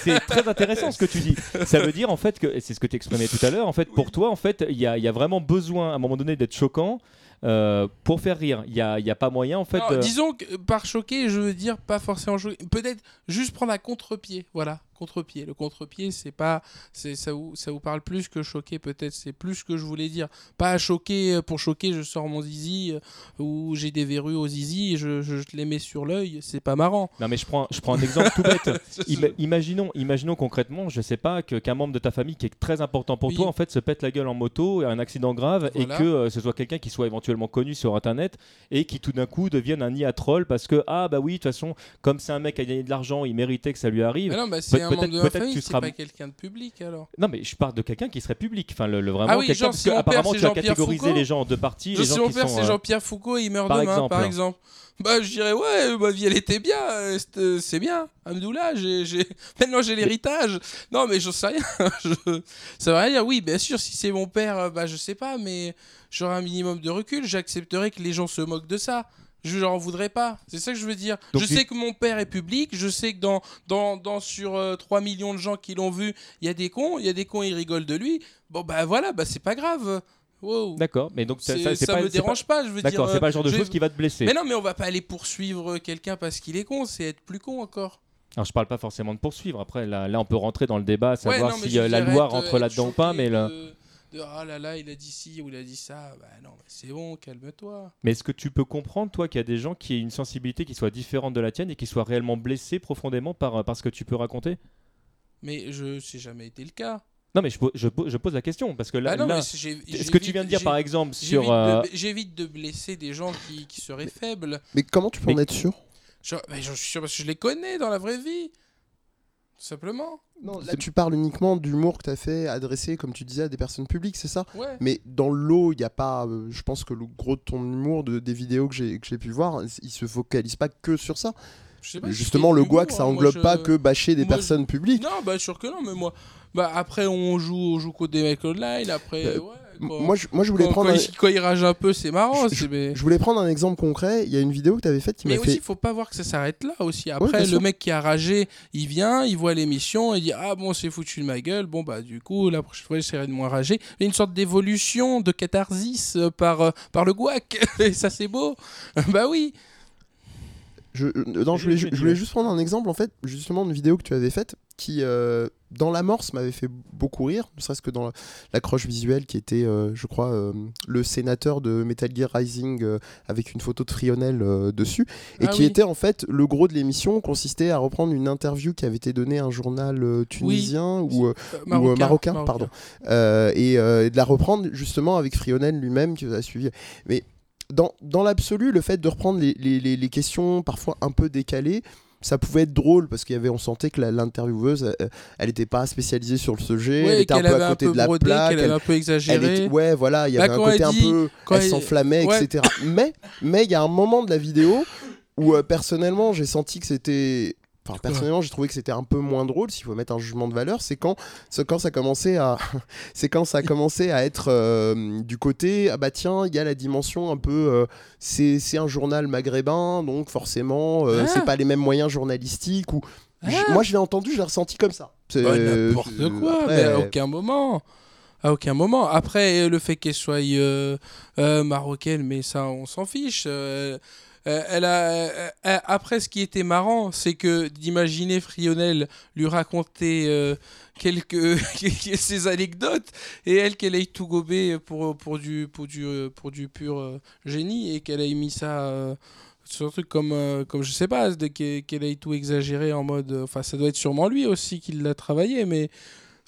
c'est 0.03 0.21
très 0.27 0.47
intéressant 0.47 0.93
ce 0.93 0.99
que 0.99 1.07
tu 1.07 1.19
dis. 1.19 1.37
Ça 1.67 1.81
veut 1.81 1.93
dire 1.93 2.11
en 2.11 2.17
fait 2.17 2.39
que, 2.39 2.61
c'est 2.61 2.75
ce 2.75 2.81
que 2.81 2.87
tu 2.87 2.97
exprimais 2.97 3.27
tout 3.27 3.45
à 3.45 3.51
l'heure, 3.51 3.67
en 3.67 3.73
fait, 3.73 3.87
pour 3.87 4.11
toi, 4.11 4.31
en 4.31 4.37
fait, 4.37 4.65
il 4.69 4.77
y 4.77 4.87
a, 4.87 4.99
y 4.99 5.09
a 5.09 5.13
vraiment 5.13 5.41
besoin 5.41 5.93
à 5.93 5.95
un 5.95 5.99
moment 5.99 6.17
donné 6.17 6.37
d'être 6.37 6.55
choquant 6.55 7.01
euh, 7.45 7.89
pour 8.05 8.21
faire 8.21 8.39
rire. 8.39 8.65
Il 8.67 8.73
n'y 8.73 8.81
a, 8.81 8.99
y 8.99 9.11
a, 9.11 9.15
pas 9.15 9.31
moyen 9.31 9.59
en 9.59 9.65
fait. 9.65 9.83
Disons 10.01 10.33
que 10.33 10.57
par 10.57 10.87
choquer, 10.87 11.29
je 11.29 11.41
veux 11.41 11.55
dire 11.55 11.79
pas 11.79 11.99
forcément 11.99 12.39
choquer. 12.39 12.65
Peut-être 12.71 13.03
juste 13.29 13.53
prendre 13.53 13.73
à 13.73 13.79
contre-pied. 13.79 14.47
Voilà 14.55 14.81
contre-pied. 14.97 15.45
Le 15.45 15.55
contre-pied, 15.55 16.11
c'est 16.11 16.33
pas, 16.33 16.63
c'est 16.93 17.15
ça 17.15 17.33
vous, 17.33 17.55
ça 17.55 17.71
vous 17.71 17.81
parle 17.81 18.01
plus 18.01 18.29
que 18.29 18.43
choquer 18.43 18.79
peut-être. 18.79 19.13
C'est 19.13 19.33
plus 19.33 19.57
ce 19.57 19.65
que 19.65 19.77
je 19.77 19.85
voulais 19.85 20.09
dire. 20.09 20.29
Pas 20.59 20.79
choquer 20.79 21.35
euh, 21.35 21.43
pour 21.43 21.59
choquer. 21.59 21.93
Je 21.93 22.03
sors 22.03 22.29
mon 22.29 22.43
zizi 22.43 22.93
euh, 22.93 23.43
ou 23.43 23.75
j'ai 23.75 23.91
des 23.91 24.05
verrues 24.05 24.35
au 24.35 24.47
zizi 24.49 24.95
et 24.95 24.97
je, 24.97 25.23
je, 25.23 25.43
les 25.53 25.65
mets 25.65 25.79
sur 25.79 26.07
l'œil. 26.07 26.39
C'est 26.41 26.61
pas 26.61 26.77
marrant. 26.77 27.11
Non 27.21 27.29
mais 27.29 27.37
je 27.37 27.47
prends, 27.47 27.67
je 27.71 27.81
prends 27.81 27.95
un 27.95 28.01
exemple 28.01 28.31
tout 28.35 28.43
bête. 28.43 28.71
imaginons, 29.39 29.91
imaginons 29.95 30.37
concrètement, 30.37 30.89
je 30.89 31.01
sais 31.01 31.17
pas 31.17 31.43
que 31.43 31.57
qu'un 31.57 31.75
membre 31.75 31.95
de 31.95 31.99
ta 31.99 32.11
famille 32.11 32.37
qui 32.37 32.47
est 32.47 32.59
très 32.59 32.81
important 32.81 33.17
pour 33.17 33.33
toi 33.33 33.47
en 33.47 33.53
fait 33.53 33.71
se 33.71 33.79
pète 33.79 34.03
la 34.03 34.11
gueule 34.11 34.29
en 34.29 34.35
moto, 34.35 34.83
un 34.83 34.99
accident 34.99 35.35
grave 35.35 35.71
et 35.75 35.87
que 35.87 36.03
euh, 36.03 36.31
ce 36.31 36.41
soit 36.41 36.53
quelqu'un 36.53 36.79
qui 36.79 36.91
soit 36.91 37.07
éventuellement 37.07 37.49
connu 37.49 37.75
sur 37.75 37.97
internet 37.97 38.39
et 38.71 38.85
qui 38.85 39.01
tout 39.01 39.13
d'un 39.13 39.27
coup 39.27 39.51
devienne 39.51 39.83
un 39.83 39.91
nid 39.91 40.07
troll 40.15 40.47
parce 40.47 40.67
que 40.67 40.83
ah 40.87 41.09
bah 41.09 41.19
oui 41.21 41.33
de 41.33 41.37
toute 41.39 41.45
façon 41.45 41.75
comme 42.03 42.19
c'est 42.19 42.33
un 42.33 42.39
mec 42.39 42.57
qui 42.57 42.61
a 42.61 42.65
gagné 42.65 42.83
de 42.83 42.91
l'argent, 42.91 43.25
il 43.25 43.35
méritait 43.35 43.73
que 43.73 43.79
ça 43.79 43.91
lui 43.91 44.03
arrive. 44.03 44.33
non, 44.33 44.49
bah, 44.49 44.61
peut-être 44.89 45.53
tu 45.53 45.61
seras 45.61 45.81
pas 45.81 45.91
quelqu'un 45.91 46.29
de 46.29 46.33
public 46.33 46.81
alors. 46.83 47.09
Non 47.19 47.29
mais 47.29 47.43
je 47.45 47.57
parle 47.57 47.75
de 47.75 47.83
quelqu'un 47.83 48.09
qui 48.09 48.21
serait 48.21 48.35
public, 48.35 48.69
enfin 48.73 48.87
le, 48.87 48.99
vraiment 49.11 49.27
ah 49.29 49.39
oui, 49.39 49.47
quelqu'un 49.47 49.67
parce 49.67 49.87
apparemment 49.87 50.33
tu 50.33 50.45
as 50.45 50.51
catégorisé 50.51 51.13
les 51.13 51.25
gens 51.25 51.41
en 51.41 51.45
deux 51.45 51.57
parties. 51.57 51.95
les 51.95 52.05
gens 52.05 52.19
mon 52.19 52.31
père 52.31 52.49
c'est 52.49 52.61
euh, 52.61 52.67
Jean-Pierre 52.67 53.03
Foucault, 53.03 53.39
il 53.39 53.51
meurt 53.51 53.71
demain 53.71 54.09
par 54.09 54.25
exemple. 54.25 54.59
Bah 54.99 55.21
je 55.21 55.29
dirais 55.29 55.53
ouais, 55.53 55.99
ma 55.99 56.11
vie 56.11 56.25
elle 56.25 56.37
était 56.37 56.59
bien, 56.59 56.81
euh, 56.91 57.19
euh, 57.37 57.61
c'est 57.61 57.79
bien. 57.79 58.09
Amdoula, 58.25 58.75
j'ai 58.75 59.05
maintenant 59.61 59.83
j'ai 59.83 59.95
l'héritage. 59.95 60.59
Non 60.91 61.07
mais 61.07 61.21
je 61.21 61.31
sais 61.31 61.49
rien. 61.49 61.61
Ça 62.79 62.93
veut 62.93 62.97
rien 62.97 63.11
dire. 63.11 63.27
Oui, 63.27 63.43
bien 63.43 63.59
sûr, 63.59 63.79
si 63.79 63.95
c'est 63.95 64.11
mon 64.11 64.27
père, 64.27 64.71
bah 64.71 64.87
je 64.87 64.97
sais 64.97 65.15
pas, 65.15 65.37
mais 65.37 65.75
j'aurais 66.11 66.37
un 66.37 66.41
minimum 66.41 66.81
de 66.81 66.89
recul. 66.89 67.27
J'accepterais 67.27 67.91
que 67.91 68.01
les 68.01 68.15
gens 68.15 68.27
se 68.27 68.41
moquent 68.41 68.67
de 68.67 68.79
ça 68.79 69.07
je 69.47 69.59
leur 69.59 69.73
en 69.73 69.79
voudrais 69.79 70.09
pas. 70.09 70.39
C'est 70.47 70.59
ça 70.59 70.73
que 70.73 70.79
je 70.79 70.87
veux 70.87 70.95
dire. 70.95 71.17
je 71.35 71.45
sais 71.45 71.65
que 71.65 71.75
mon 71.75 71.93
père 71.93 72.19
est 72.19 72.27
public, 72.27 72.71
je 72.73 72.89
sais 72.89 73.15
que 73.15 73.19
dans, 73.19 73.43
dans, 73.67 73.97
dans 73.97 74.21
sur 74.21 74.53
3 74.79 74.99
euh, 74.99 75.03
millions 75.03 75.33
de 75.33 75.39
gens 75.39 75.57
qui 75.57 75.75
l'ont 75.75 75.91
vu, 75.91 76.15
il 76.41 76.47
y 76.47 76.51
a 76.51 76.55
des 76.55 76.71
cons, 76.71 76.99
il 76.99 77.07
y 77.07 77.09
a 77.09 77.13
des 77.13 77.25
cons, 77.25 77.43
ils 77.43 77.55
rigolent 77.55 77.87
de 77.87 77.95
lui. 77.95 78.23
Bon, 78.51 78.63
bah 78.63 78.85
voilà, 78.85 79.13
bah 79.13 79.25
c'est 79.25 79.43
pas 79.43 79.55
grave. 79.55 80.03
Wow. 80.43 80.77
D'accord, 80.77 81.11
mais 81.15 81.25
donc 81.25 81.41
ça, 81.41 81.55
ça, 81.75 82.01
me 82.01 82.09
dérange 82.09 82.45
pas, 82.45 82.63
je 82.63 82.69
veux 82.69 82.83
dire. 82.83 82.91
D'accord, 82.91 83.11
c'est 83.11 83.21
pas 83.21 83.29
le 83.29 83.33
genre 83.33 83.43
de 83.43 83.51
chose 83.51 83.71
qui 83.71 83.79
va 83.79 83.89
te 83.89 83.97
blesser. 83.97 84.27
Mais 84.27 84.35
non, 84.35 84.45
mais 84.45 84.55
on 84.55 84.61
va 84.61 84.75
pas 84.75 84.85
aller 84.85 85.01
poursuivre 85.01 85.79
quelqu'un 85.79 86.17
parce 86.17 86.41
qu'il 86.41 86.57
est 86.57 86.65
con, 86.65 86.85
c'est 86.85 87.05
être 87.05 87.21
plus 87.21 87.39
con 87.39 87.63
encore. 87.63 88.01
Alors 88.37 88.45
je 88.45 88.53
parle 88.53 88.67
pas 88.67 88.77
forcément 88.77 89.15
de 89.15 89.19
poursuivre. 89.19 89.61
Après 89.61 89.87
là, 89.87 90.09
là 90.09 90.21
on 90.21 90.27
peut 90.27 90.37
rentrer 90.37 90.67
dans 90.67 90.77
le 90.77 90.85
débat, 90.85 91.17
savoir 91.17 91.55
si 91.55 91.79
euh, 91.79 91.89
la 91.89 92.01
loi 92.01 92.27
rentre 92.27 92.59
là-dedans 92.59 92.89
ou 92.89 92.93
pas, 92.93 93.15
mais 93.15 93.31
là 94.13 94.29
ah 94.37 94.45
là 94.45 94.59
là, 94.59 94.77
il 94.77 94.89
a 94.91 94.95
dit 94.95 95.11
ci 95.11 95.41
ou 95.43 95.49
il 95.49 95.57
a 95.57 95.63
dit 95.63 95.77
ça. 95.77 96.17
Bah 96.21 96.27
non, 96.43 96.51
c'est 96.67 96.89
bon, 96.89 97.17
calme-toi. 97.17 97.93
Mais 98.03 98.13
est-ce 98.13 98.25
que 98.25 98.33
tu 98.33 98.51
peux 98.51 98.65
comprendre, 98.65 99.11
toi, 99.11 99.29
qu'il 99.29 99.39
y 99.39 99.41
a 99.41 99.45
des 99.45 99.59
gens 99.59 99.75
qui 99.75 99.95
aient 99.95 100.01
une 100.01 100.11
sensibilité 100.11 100.65
qui 100.65 100.75
soit 100.75 100.91
différente 100.91 101.35
de 101.35 101.41
la 101.41 101.53
tienne 101.53 101.71
et 101.71 101.77
qui 101.77 101.87
soient 101.87 102.05
réellement 102.05 102.37
blessés 102.37 102.79
profondément 102.79 103.35
par, 103.35 103.57
euh, 103.57 103.63
par 103.63 103.77
ce 103.77 103.83
que 103.83 103.89
tu 103.89 104.05
peux 104.05 104.17
raconter? 104.17 104.59
Mais 105.43 105.73
je 105.73 106.01
sais 106.01 106.19
jamais 106.19 106.47
été 106.47 106.65
le 106.65 106.71
cas. 106.71 107.05
Non, 107.35 107.43
mais 107.43 107.51
je, 107.51 107.59
je, 107.75 107.89
je, 108.07 108.17
pose 108.17 108.33
la 108.33 108.41
question 108.41 108.75
parce 108.75 108.91
que 108.91 108.97
là, 108.97 109.15
ah 109.19 109.43
ce 109.43 110.11
que 110.11 110.17
tu 110.17 110.33
viens 110.33 110.43
de 110.43 110.49
dire 110.49 110.63
par 110.63 110.77
exemple 110.77 111.15
sur. 111.15 111.53
Euh, 111.53 111.83
j'évite 111.93 112.35
de, 112.35 112.47
blesser 112.47 112.97
des 112.97 113.13
gens 113.13 113.33
qui, 113.47 113.67
qui 113.67 113.83
seraient 113.83 114.09
faibles. 114.09 114.63
Mais 114.75 114.83
comment 114.83 115.11
tu 115.11 115.21
peux 115.21 115.33
en 115.33 115.39
être 115.39 115.53
sûr? 115.53 115.75
Je, 116.23 116.35
je 116.51 116.73
suis 116.73 116.91
sûr 116.91 117.03
parce 117.03 117.15
que 117.15 117.23
je 117.23 117.27
les 117.27 117.37
connais 117.37 117.77
dans 117.77 117.91
la 117.91 117.99
vraie 117.99 118.17
vie. 118.17 118.51
Tout 119.59 119.65
simplement. 119.65 120.21
Non, 120.43 120.61
là 120.61 120.77
tu 120.77 120.93
parles 120.93 121.15
uniquement 121.15 121.57
d'humour 121.57 121.97
que 121.97 122.05
tu 122.05 122.11
as 122.11 122.17
fait 122.17 122.47
adressé, 122.47 122.99
comme 122.99 123.15
tu 123.15 123.25
disais, 123.25 123.45
à 123.45 123.49
des 123.49 123.57
personnes 123.57 123.87
publiques, 123.87 124.17
c'est 124.17 124.29
ça? 124.29 124.45
Mais 124.81 125.01
dans 125.07 125.31
l'eau, 125.31 125.73
il 125.73 125.79
n'y 125.79 125.85
a 125.85 125.91
pas. 125.91 126.27
Euh, 126.27 126.49
je 126.51 126.63
pense 126.63 126.85
que 126.85 126.93
le 126.93 127.07
gros 127.07 127.37
de 127.37 127.41
ton 127.41 127.59
humour, 127.59 128.05
de, 128.05 128.19
des 128.19 128.35
vidéos 128.35 128.69
que 128.69 128.75
j'ai 128.75 129.19
pu 129.19 129.31
voir, 129.31 129.63
il 129.83 129.91
se 129.91 130.07
focalise 130.07 130.57
pas 130.57 130.69
que 130.69 130.97
sur 130.97 131.17
ça. 131.17 131.33
Justement, 131.81 132.53
le 132.53 132.65
guac, 132.65 132.91
ça 132.91 133.07
englobe 133.07 133.41
pas 133.41 133.59
que 133.59 133.77
bâcher 133.77 134.15
des 134.15 134.27
personnes 134.27 134.67
publiques. 134.67 135.03
Non, 135.03 135.23
bah 135.25 135.39
sûr 135.39 135.59
que 135.59 135.69
non, 135.69 135.83
mais 135.83 135.95
moi. 135.95 136.13
Bah 136.55 136.71
après, 136.75 137.07
on 137.07 137.39
joue, 137.39 137.55
on 137.55 137.79
joue 137.79 137.93
contre 137.93 138.13
des 138.13 138.23
mecs 138.23 138.45
online, 138.45 138.91
après. 138.91 139.27
Euh, 139.27 139.41
ouais 139.41 139.66
moi, 139.81 140.17
je, 140.17 140.27
moi, 140.33 140.45
je 140.45 140.51
voulais 140.51 140.69
prendre. 140.69 140.91
Quand, 140.91 140.97
un... 140.97 141.13
quand, 141.19 141.29
il 141.29 141.39
rage 141.39 141.65
un 141.65 141.75
peu, 141.75 141.93
c'est 141.93 142.11
marrant. 142.11 142.49
Je, 142.49 142.55
je, 142.95 143.03
voulais 143.03 143.19
prendre 143.19 143.41
un 143.41 143.49
exemple 143.49 143.81
concret. 143.81 144.25
Il 144.25 144.33
y 144.33 144.37
a 144.37 144.41
une 144.41 144.53
vidéo 144.53 144.77
que 144.77 144.83
tu 144.83 144.89
avais 144.89 145.01
faite 145.01 145.17
qui 145.17 145.29
m'a 145.29 145.35
fait. 145.35 145.41
Mais 145.41 145.47
aussi, 145.47 145.57
il 145.57 145.63
faut 145.63 145.75
pas 145.75 145.93
voir 145.93 146.09
que 146.11 146.17
ça 146.17 146.25
s'arrête 146.25 146.65
là 146.65 146.75
aussi. 146.81 147.11
Après, 147.11 147.47
le 147.47 147.59
mec 147.59 147.79
qui 147.79 147.91
a 147.91 148.01
ragé, 148.01 148.49
il 148.73 148.87
vient, 148.87 149.25
il 149.25 149.37
voit 149.37 149.55
l'émission, 149.55 150.15
il 150.15 150.23
dit 150.23 150.33
Ah 150.33 150.55
bon, 150.55 150.73
c'est 150.73 150.91
foutu 150.91 151.21
de 151.21 151.27
ma 151.27 151.41
gueule. 151.41 151.67
Bon, 151.67 151.83
bah, 151.83 152.03
du 152.03 152.21
coup, 152.21 152.51
la 152.51 152.63
prochaine 152.63 152.87
fois, 152.87 152.97
j'essaierai 152.97 153.27
de 153.27 153.33
moins 153.33 153.49
rager. 153.49 153.79
Il 153.99 154.03
y 154.03 154.05
a 154.05 154.07
une 154.07 154.15
sorte 154.15 154.33
d'évolution, 154.33 155.21
de 155.21 155.33
catharsis 155.33 156.17
euh, 156.17 156.31
par, 156.31 156.61
euh, 156.61 156.71
par 156.93 157.05
le 157.05 157.15
guac. 157.15 157.59
Et 157.81 157.93
ça, 157.93 158.11
c'est 158.11 158.29
beau. 158.29 158.57
bah 159.09 159.27
oui. 159.29 159.53
Je, 160.97 161.09
euh, 161.09 161.45
non, 161.45 161.57
je 161.57 161.65
voulais, 161.65 161.77
je 161.77 161.95
voulais, 161.95 162.15
juste 162.15 162.33
prendre 162.33 162.49
un 162.49 162.59
exemple, 162.59 162.89
en 162.89 162.95
fait, 162.95 163.13
justement, 163.23 163.65
d'une 163.65 163.75
vidéo 163.75 163.97
que 163.97 164.03
tu 164.03 164.15
avais 164.15 164.31
faite 164.31 164.57
qui, 164.79 164.99
euh, 165.01 165.49
dans 165.71 165.91
l'amorce, 165.91 166.35
m'avait 166.35 166.53
fait 166.53 166.69
beaucoup 166.93 167.25
rire, 167.25 167.51
ne 167.57 167.63
serait-ce 167.63 167.81
que 167.81 167.91
dans 167.91 168.13
l'accroche 168.53 168.87
visuelle 168.87 169.25
qui 169.25 169.39
était, 169.39 169.65
euh, 169.65 169.95
je 169.95 170.07
crois, 170.07 170.53
le 170.87 171.03
sénateur 171.03 171.63
de 171.63 171.83
Metal 171.83 172.11
Gear 172.15 172.31
Rising 172.35 172.85
avec 173.27 173.53
une 173.55 173.61
photo 173.61 173.85
de 173.85 173.91
Frionel 173.91 174.39
dessus, 174.75 175.07
et 175.41 175.47
ah 175.47 175.49
qui 175.49 175.65
était 175.65 175.83
en 175.83 175.95
fait 175.95 176.27
le 176.29 176.47
gros 176.47 176.69
de 176.69 176.75
l'émission, 176.75 177.23
consistait 177.23 177.71
à 177.71 177.79
reprendre 177.79 178.13
une 178.13 178.29
interview 178.29 178.75
qui 178.75 178.85
avait 178.85 178.97
été 178.97 179.15
donnée 179.15 179.39
à 179.39 179.47
un 179.47 179.51
journal 179.51 180.27
tunisien 180.29 181.01
ou, 181.01 181.33
marocain, 181.67 182.45
pardon, 182.45 182.69
et, 183.05 183.77
de 183.77 184.17
la 184.17 184.25
reprendre 184.25 184.69
justement 184.73 185.17
avec 185.17 185.37
Frionel 185.37 185.81
lui-même 185.81 186.17
qui 186.17 186.27
a 186.27 186.43
suivi. 186.43 186.71
Mais 187.07 187.25
dans, 187.73 187.93
dans 188.01 188.23
l'absolu, 188.23 188.73
le 188.73 188.81
fait 188.81 189.01
de 189.01 189.09
reprendre 189.09 189.41
les, 189.41 189.55
les, 189.55 189.97
les, 189.97 190.09
questions 190.09 190.63
parfois 190.63 190.97
un 191.01 191.11
peu 191.11 191.29
décalées, 191.29 191.83
ça 192.21 192.39
pouvait 192.39 192.63
être 192.63 192.73
drôle 192.73 193.09
parce 193.09 193.25
qu'il 193.25 193.35
y 193.35 193.39
avait, 193.39 193.49
on 193.49 193.59
sentait 193.59 193.91
que 193.91 194.01
l'intervieweuse, 194.01 194.95
elle 195.39 195.47
n'était 195.47 195.67
pas 195.67 195.87
spécialisée 195.87 196.37
sur 196.37 196.55
le 196.57 196.61
sujet, 196.61 197.05
elle 197.05 197.21
était 197.21 197.35
un 197.35 197.41
peu 197.41 197.63
à 197.63 197.69
côté 197.69 197.87
de 197.87 197.97
la 197.97 198.07
plaque, 198.07 198.53
elle, 198.53 198.61
avait 198.61 198.73
un 198.73 198.79
peu 198.79 198.95
exagéré. 198.95 199.69
ouais, 199.69 199.95
voilà, 199.95 200.29
il 200.29 200.35
y 200.35 200.39
avait 200.39 200.53
un 200.53 200.57
côté 200.57 200.83
un 200.83 200.93
peu, 200.93 201.29
elle 201.51 201.63
s'enflammait, 201.63 202.25
etc. 202.25 202.65
Mais, 202.85 203.13
mais 203.43 203.65
il 203.65 203.71
y 203.71 203.75
a 203.75 203.83
un 203.83 203.89
moment 203.89 204.23
de 204.23 204.31
la 204.31 204.39
vidéo 204.39 204.85
où 205.37 205.55
euh, 205.55 205.63
personnellement, 205.63 206.33
j'ai 206.33 206.47
senti 206.47 206.81
que 206.81 206.87
c'était 206.87 207.57
personnellement, 208.03 208.41
j'ai 208.41 208.51
trouvé 208.51 208.69
que 208.69 208.75
c'était 208.75 208.93
un 208.93 209.03
peu 209.03 209.19
moins 209.19 209.45
drôle, 209.45 209.71
s'il 209.71 209.85
faut 209.85 209.95
mettre 209.95 210.13
un 210.13 210.19
jugement 210.19 210.49
de 210.49 210.55
valeur, 210.55 210.81
c'est 210.83 210.97
quand, 210.97 211.17
quand 211.67 211.79
ça 211.79 211.91
commençait 211.91 212.37
à, 212.37 212.59
c'est 213.15 213.29
quand 213.29 213.45
ça 213.45 213.63
commençait 213.63 214.11
à 214.11 214.25
être 214.25 214.47
euh, 214.49 215.21
du 215.23 215.39
côté, 215.39 215.91
ah 215.91 215.97
bah 215.97 216.11
tiens, 216.11 216.47
il 216.47 216.55
y 216.55 216.59
a 216.59 216.65
la 216.65 216.75
dimension 216.75 217.31
un 217.31 217.37
peu, 217.37 217.51
euh, 217.51 217.87
c'est, 218.19 218.79
un 218.79 218.87
journal 218.87 219.27
maghrébin, 219.27 220.03
donc 220.03 220.31
forcément, 220.31 221.07
euh, 221.07 221.25
c'est 221.27 221.41
ah. 221.41 221.47
pas 221.47 221.57
les 221.57 221.65
mêmes 221.65 221.81
moyens 221.81 222.11
journalistiques 222.11 222.93
ou, 222.93 223.01
ah. 223.43 223.49
moi 223.71 223.83
je 223.83 223.93
l'ai 223.93 223.99
entendu, 223.99 224.33
je 224.33 224.37
l'ai 224.37 224.43
ressenti 224.43 224.77
comme 224.77 224.93
ça. 224.93 225.13
C'est 225.29 225.43
bah, 225.43 225.59
n'importe 225.59 226.31
quoi, 226.41 226.65
mais 226.69 226.85
à 226.85 226.99
aucun 226.99 227.27
moment. 227.27 227.83
À 228.43 228.53
aucun 228.53 228.75
moment. 228.75 229.09
Après, 229.09 229.69
le 229.69 229.79
fait 229.79 229.97
qu'elle 229.97 230.15
soit 230.15 230.43
marocaine, 231.39 232.23
mais 232.23 232.43
ça, 232.43 232.65
on 232.65 232.87
s'en 232.87 233.05
fiche. 233.05 233.49
Euh, 234.47 234.63
elle 234.69 234.85
a, 234.85 235.11
euh, 235.11 235.51
euh, 235.67 235.79
après, 235.85 236.21
ce 236.21 236.29
qui 236.29 236.41
était 236.41 236.63
marrant, 236.63 237.11
c'est 237.11 237.35
que 237.35 237.67
d'imaginer 237.69 238.41
Frionel 238.41 239.09
lui 239.35 239.47
raconter 239.47 240.55
quelques 240.99 241.59
ses 241.59 242.47
anecdotes 242.47 243.09
et 243.45 243.57
elle 243.57 243.77
qu'elle 243.77 243.95
ait 243.95 244.07
tout 244.07 244.27
gobé 244.27 244.79
pour, 244.79 245.17
pour, 245.17 245.39
du, 245.39 245.69
pour, 245.73 245.87
du, 245.87 246.07
pour 246.35 246.51
du 246.51 246.69
pur 246.69 247.21
génie 247.45 247.95
et 247.95 248.01
qu'elle 248.01 248.21
ait 248.21 248.35
mis 248.35 248.51
ça 248.51 249.17
sur 249.65 249.87
un 249.87 249.91
truc 249.91 250.09
comme, 250.09 250.65
comme 250.69 250.83
je 250.83 250.93
sais 250.93 251.09
pas, 251.09 251.35
qu'elle 251.35 252.05
ait 252.05 252.17
tout 252.17 252.35
exagéré 252.35 252.93
en 252.93 253.03
mode. 253.03 253.33
Enfin, 253.33 253.63
ça 253.63 253.77
doit 253.77 253.89
être 253.89 253.97
sûrement 253.97 254.29
lui 254.29 254.47
aussi 254.47 254.81
qui 254.81 254.93
l'a 254.93 255.15
travaillé, 255.15 255.65
mais 255.65 255.91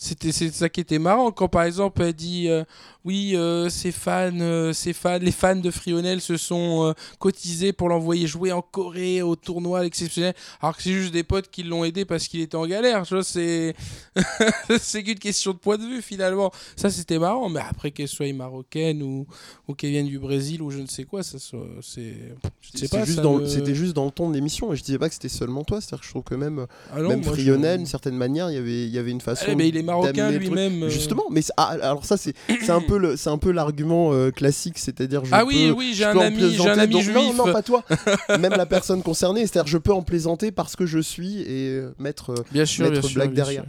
c'était 0.01 0.31
c'est 0.31 0.55
ça 0.55 0.69
qui 0.69 0.81
était 0.81 1.01
marrant 1.01 1.33
quand 1.33 1.49
par 1.49 1.65
exemple 1.65 2.01
elle 2.03 2.13
dit 2.13 2.49
euh, 2.49 2.63
oui 3.05 3.35
euh, 3.35 3.69
ses 3.69 3.91
fans 3.91 4.31
euh, 4.41 4.73
fans 4.95 5.19
les 5.21 5.33
fans 5.33 5.57
de 5.57 5.73
Frionel 5.73 6.21
se 6.21 6.37
sont 6.37 6.95
cotisés 7.19 7.73
pour 7.73 7.89
l'envoyer 7.89 8.29
jouer 8.29 8.53
en 8.53 8.63
Corée 8.63 9.23
au 9.23 9.35
tournoi 9.35 9.85
exceptionnel 9.85 10.35
alors 10.61 10.77
que 10.77 10.85
c'est 10.85 10.93
juste 10.93 11.13
des 11.13 11.25
potes 11.25 11.51
qui 11.51 11.65
l'ont 11.65 11.83
aidé 11.83 12.05
parce 12.05 12.29
qu'il 12.29 12.41
était 12.41 12.55
en 12.55 12.67
galère 12.69 13.03
tu 13.03 13.15
vois 13.15 13.25
c'est 13.25 13.75
c'est 14.81 15.03
qu'une 15.03 15.19
question 15.19 15.53
de 15.53 15.59
point 15.59 15.79
de 15.79 15.83
vue 15.83 16.01
finalement. 16.01 16.53
Ça 16.77 16.91
c'était 16.91 17.19
marrant 17.19 17.49
mais 17.49 17.61
après 17.69 17.91
qu'elle 17.91 18.07
soit 18.07 18.33
marocaine 18.33 19.03
ou 19.03 19.27
ou 19.67 19.75
qu'elle 19.75 19.91
vienne 19.91 20.07
du 20.07 20.21
Brésil 20.21 20.63
ou 20.63 20.71
je 20.71 20.79
ne 20.79 20.87
sais 20.87 21.05
quoi 21.05 21.25
ça 21.25 21.39
c'est 21.83 22.15
je 22.61 22.79
sais 22.79 22.89
pas 22.89 23.05
c'était 23.05 23.75
juste 23.75 23.95
dans 23.95 24.05
le 24.05 24.13
ton 24.13 24.29
de 24.29 24.35
l'émission 24.35 24.73
et 24.73 24.77
je 24.77 24.85
disais 24.85 24.99
pas 24.99 25.09
que 25.09 25.15
c'était 25.15 25.29
seulement 25.29 25.65
toi 25.65 25.81
c'est-à-dire 25.81 26.01
que 26.01 26.07
je 26.07 26.11
trouve 26.11 26.23
que 26.23 26.37
même 26.37 26.69
ah 26.93 27.01
même 27.01 27.25
Frionel 27.25 27.79
d'une 27.79 27.87
certaine 27.87 28.17
manière 28.17 28.49
il 28.49 28.55
y 28.55 28.59
avait 28.59 28.85
il 28.85 28.91
y 28.91 28.99
avait 28.99 29.11
une 29.11 29.21
façon 29.21 29.57
il 29.59 29.77
est 29.77 29.88
marocain 29.89 30.31
lui-même. 30.31 30.85
Euh. 30.85 30.89
Justement, 30.89 31.25
mais 31.31 31.41
ah, 31.57 31.77
alors 31.83 32.05
ça 32.05 32.17
c'est 32.17 32.35
un 32.69 32.81
peu 32.89 32.99
le 32.99 33.17
c'est 33.17 33.31
un 33.31 33.39
peu 33.39 33.51
l'argument 33.51 34.13
euh, 34.13 34.31
classique, 34.31 34.79
c'est-à-dire 34.79 35.23
ah 35.33 35.45
oui 35.45 35.73
oui 35.77 35.93
j'ai 35.95 36.05
un 36.05 36.19
ami 36.19 36.55
j'ai 36.55 36.69
un 36.69 36.79
ami 36.79 37.01
juif. 37.01 37.15
Non 37.15 37.33
non 37.35 37.53
pas 37.53 37.63
toi, 37.63 37.85
même 38.39 38.55
la 38.57 38.67
personne 38.67 39.03
concernée, 39.03 39.47
c'est-à-dire 39.47 39.67
je 39.67 39.79
peux 39.79 39.93
en 39.93 40.03
plaisanter 40.03 40.51
parce 40.53 40.77
que 40.77 40.87
je 40.87 40.99
suis 40.99 41.43
et 41.43 41.71
euh, 41.71 41.95
mettre 41.99 42.35
bien 42.53 42.67
sûr, 42.67 42.91
mettre 42.91 43.13
blague 43.13 43.33
derrière. 43.33 43.65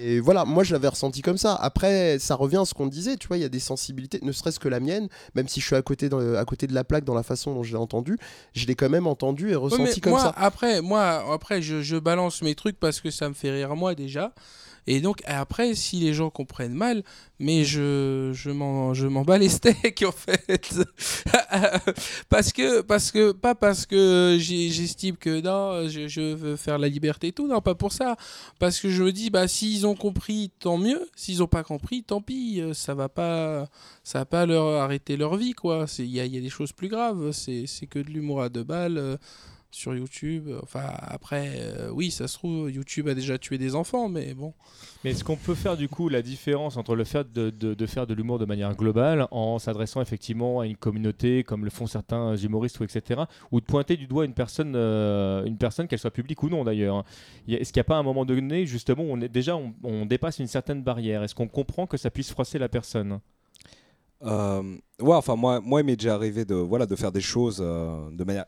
Et 0.00 0.20
voilà, 0.20 0.44
moi 0.44 0.62
je 0.64 0.72
l'avais 0.72 0.88
ressenti 0.88 1.22
comme 1.22 1.38
ça. 1.38 1.54
Après, 1.54 2.18
ça 2.18 2.34
revient 2.34 2.58
à 2.58 2.64
ce 2.64 2.74
qu'on 2.74 2.86
disait, 2.86 3.16
tu 3.16 3.28
vois, 3.28 3.36
il 3.36 3.40
y 3.40 3.44
a 3.44 3.48
des 3.48 3.58
sensibilités, 3.58 4.20
ne 4.22 4.32
serait-ce 4.32 4.60
que 4.60 4.68
la 4.68 4.80
mienne, 4.80 5.08
même 5.34 5.48
si 5.48 5.60
je 5.60 5.66
suis 5.66 5.76
à 5.76 5.82
côté, 5.82 6.08
de, 6.08 6.36
à 6.36 6.44
côté 6.44 6.66
de 6.66 6.74
la 6.74 6.84
plaque 6.84 7.04
dans 7.04 7.14
la 7.14 7.22
façon 7.22 7.54
dont 7.54 7.62
je 7.62 7.72
l'ai 7.72 7.78
entendu, 7.78 8.18
je 8.54 8.66
l'ai 8.66 8.74
quand 8.74 8.88
même 8.88 9.06
entendu 9.06 9.50
et 9.50 9.54
ressenti 9.54 10.00
comme 10.00 10.18
ça. 10.18 10.32
Après, 10.36 10.80
moi, 10.82 11.24
après 11.32 11.62
je, 11.62 11.82
je, 11.82 11.96
balance 11.96 12.42
mes 12.42 12.54
trucs 12.54 12.78
parce 12.78 13.00
que 13.00 13.10
ça 13.10 13.28
me 13.28 13.34
fait 13.34 13.50
rire 13.50 13.74
moi 13.74 13.94
déjà. 13.94 14.32
Et 14.90 15.02
donc 15.02 15.20
après, 15.26 15.74
si 15.74 15.96
les 15.96 16.14
gens 16.14 16.30
comprennent 16.30 16.72
mal, 16.72 17.02
mais 17.38 17.62
je, 17.62 18.32
je 18.32 18.50
m'en 18.50 19.22
bats 19.22 19.36
les 19.36 19.48
steaks 19.50 20.02
en 20.02 20.12
fait, 20.12 20.74
parce 22.30 22.54
que 22.54 22.80
parce 22.80 23.12
que 23.12 23.32
pas 23.32 23.54
parce 23.54 23.84
que 23.84 24.38
j'estime 24.40 25.18
que 25.18 25.42
non, 25.42 25.86
je, 25.90 26.34
veux 26.34 26.56
faire 26.56 26.78
la 26.78 26.88
liberté 26.88 27.26
et 27.26 27.32
tout, 27.32 27.46
non 27.46 27.60
pas 27.60 27.74
pour 27.74 27.92
ça, 27.92 28.16
parce 28.58 28.80
que 28.80 28.88
je 28.88 29.02
me 29.02 29.12
dis 29.12 29.28
bah 29.28 29.46
s'ils 29.46 29.86
ont 29.86 29.94
compris 29.94 30.50
tant 30.58 30.78
mieux, 30.78 31.06
s'ils 31.14 31.42
ont 31.42 31.48
pas 31.48 31.64
compris 31.64 32.02
tant 32.02 32.22
pis, 32.22 32.62
ça 32.72 32.94
va 32.94 33.10
pas 33.10 33.68
ça 34.04 34.20
va 34.20 34.24
pas 34.24 34.46
leur 34.46 34.80
arrêter 34.82 35.18
leur 35.18 35.36
vie 35.36 35.52
quoi. 35.52 35.84
Il 35.98 36.06
y 36.06 36.18
a, 36.18 36.24
y 36.24 36.38
a, 36.38 36.40
des 36.40 36.48
choses 36.48 36.72
plus 36.72 36.88
graves, 36.88 37.32
c'est 37.32 37.66
que 37.90 37.98
de 37.98 38.08
l'humour 38.08 38.40
à 38.40 38.48
deux 38.48 38.64
balles 38.64 39.18
sur 39.70 39.94
YouTube. 39.94 40.48
Enfin, 40.62 40.84
après, 41.02 41.52
euh, 41.56 41.90
oui, 41.90 42.10
ça 42.10 42.26
se 42.26 42.38
trouve, 42.38 42.70
YouTube 42.70 43.08
a 43.08 43.14
déjà 43.14 43.38
tué 43.38 43.58
des 43.58 43.74
enfants, 43.74 44.08
mais 44.08 44.34
bon. 44.34 44.54
Mais 45.04 45.10
est-ce 45.10 45.24
qu'on 45.24 45.36
peut 45.36 45.54
faire 45.54 45.76
du 45.76 45.88
coup 45.88 46.08
la 46.08 46.22
différence 46.22 46.76
entre 46.76 46.94
le 46.94 47.04
fait 47.04 47.32
de, 47.32 47.50
de, 47.50 47.86
faire 47.86 48.06
de 48.06 48.14
l'humour 48.14 48.38
de 48.38 48.44
manière 48.44 48.74
globale 48.74 49.28
en 49.30 49.58
s'adressant 49.58 50.00
effectivement 50.00 50.60
à 50.60 50.66
une 50.66 50.76
communauté 50.76 51.44
comme 51.44 51.64
le 51.64 51.70
font 51.70 51.86
certains 51.86 52.36
humoristes 52.36 52.80
ou 52.80 52.84
etc. 52.84 53.22
ou 53.52 53.60
de 53.60 53.66
pointer 53.66 53.96
du 53.96 54.06
doigt 54.06 54.24
une 54.24 54.34
personne, 54.34 54.74
euh, 54.74 55.44
une 55.44 55.58
personne 55.58 55.86
qu'elle 55.86 55.98
soit 55.98 56.10
publique 56.10 56.42
ou 56.42 56.48
non 56.48 56.64
d'ailleurs 56.64 57.04
Est-ce 57.46 57.72
qu'il 57.72 57.80
n'y 57.80 57.82
a 57.82 57.84
pas 57.84 57.96
un 57.96 58.02
moment 58.02 58.24
donné 58.24 58.66
justement 58.66 59.04
où 59.04 59.10
on 59.10 59.20
est, 59.20 59.28
déjà 59.28 59.56
on, 59.56 60.06
dépasse 60.06 60.38
une 60.38 60.46
certaine 60.46 60.82
barrière? 60.82 61.22
Est-ce 61.22 61.34
qu'on 61.34 61.48
comprend 61.48 61.86
que 61.86 61.96
ça 61.96 62.10
puisse 62.10 62.30
froisser 62.30 62.58
la 62.58 62.68
personne? 62.68 63.20
Euh, 64.24 64.62
ouais, 65.00 65.14
enfin 65.14 65.36
moi, 65.36 65.60
moi 65.60 65.80
il 65.80 65.84
m'est 65.84 65.96
déjà 65.96 66.14
arrivé 66.14 66.44
de 66.44 66.54
voilà 66.54 66.86
de 66.86 66.96
faire 66.96 67.12
des 67.12 67.20
choses 67.20 67.58
de 67.58 68.24
manière 68.24 68.46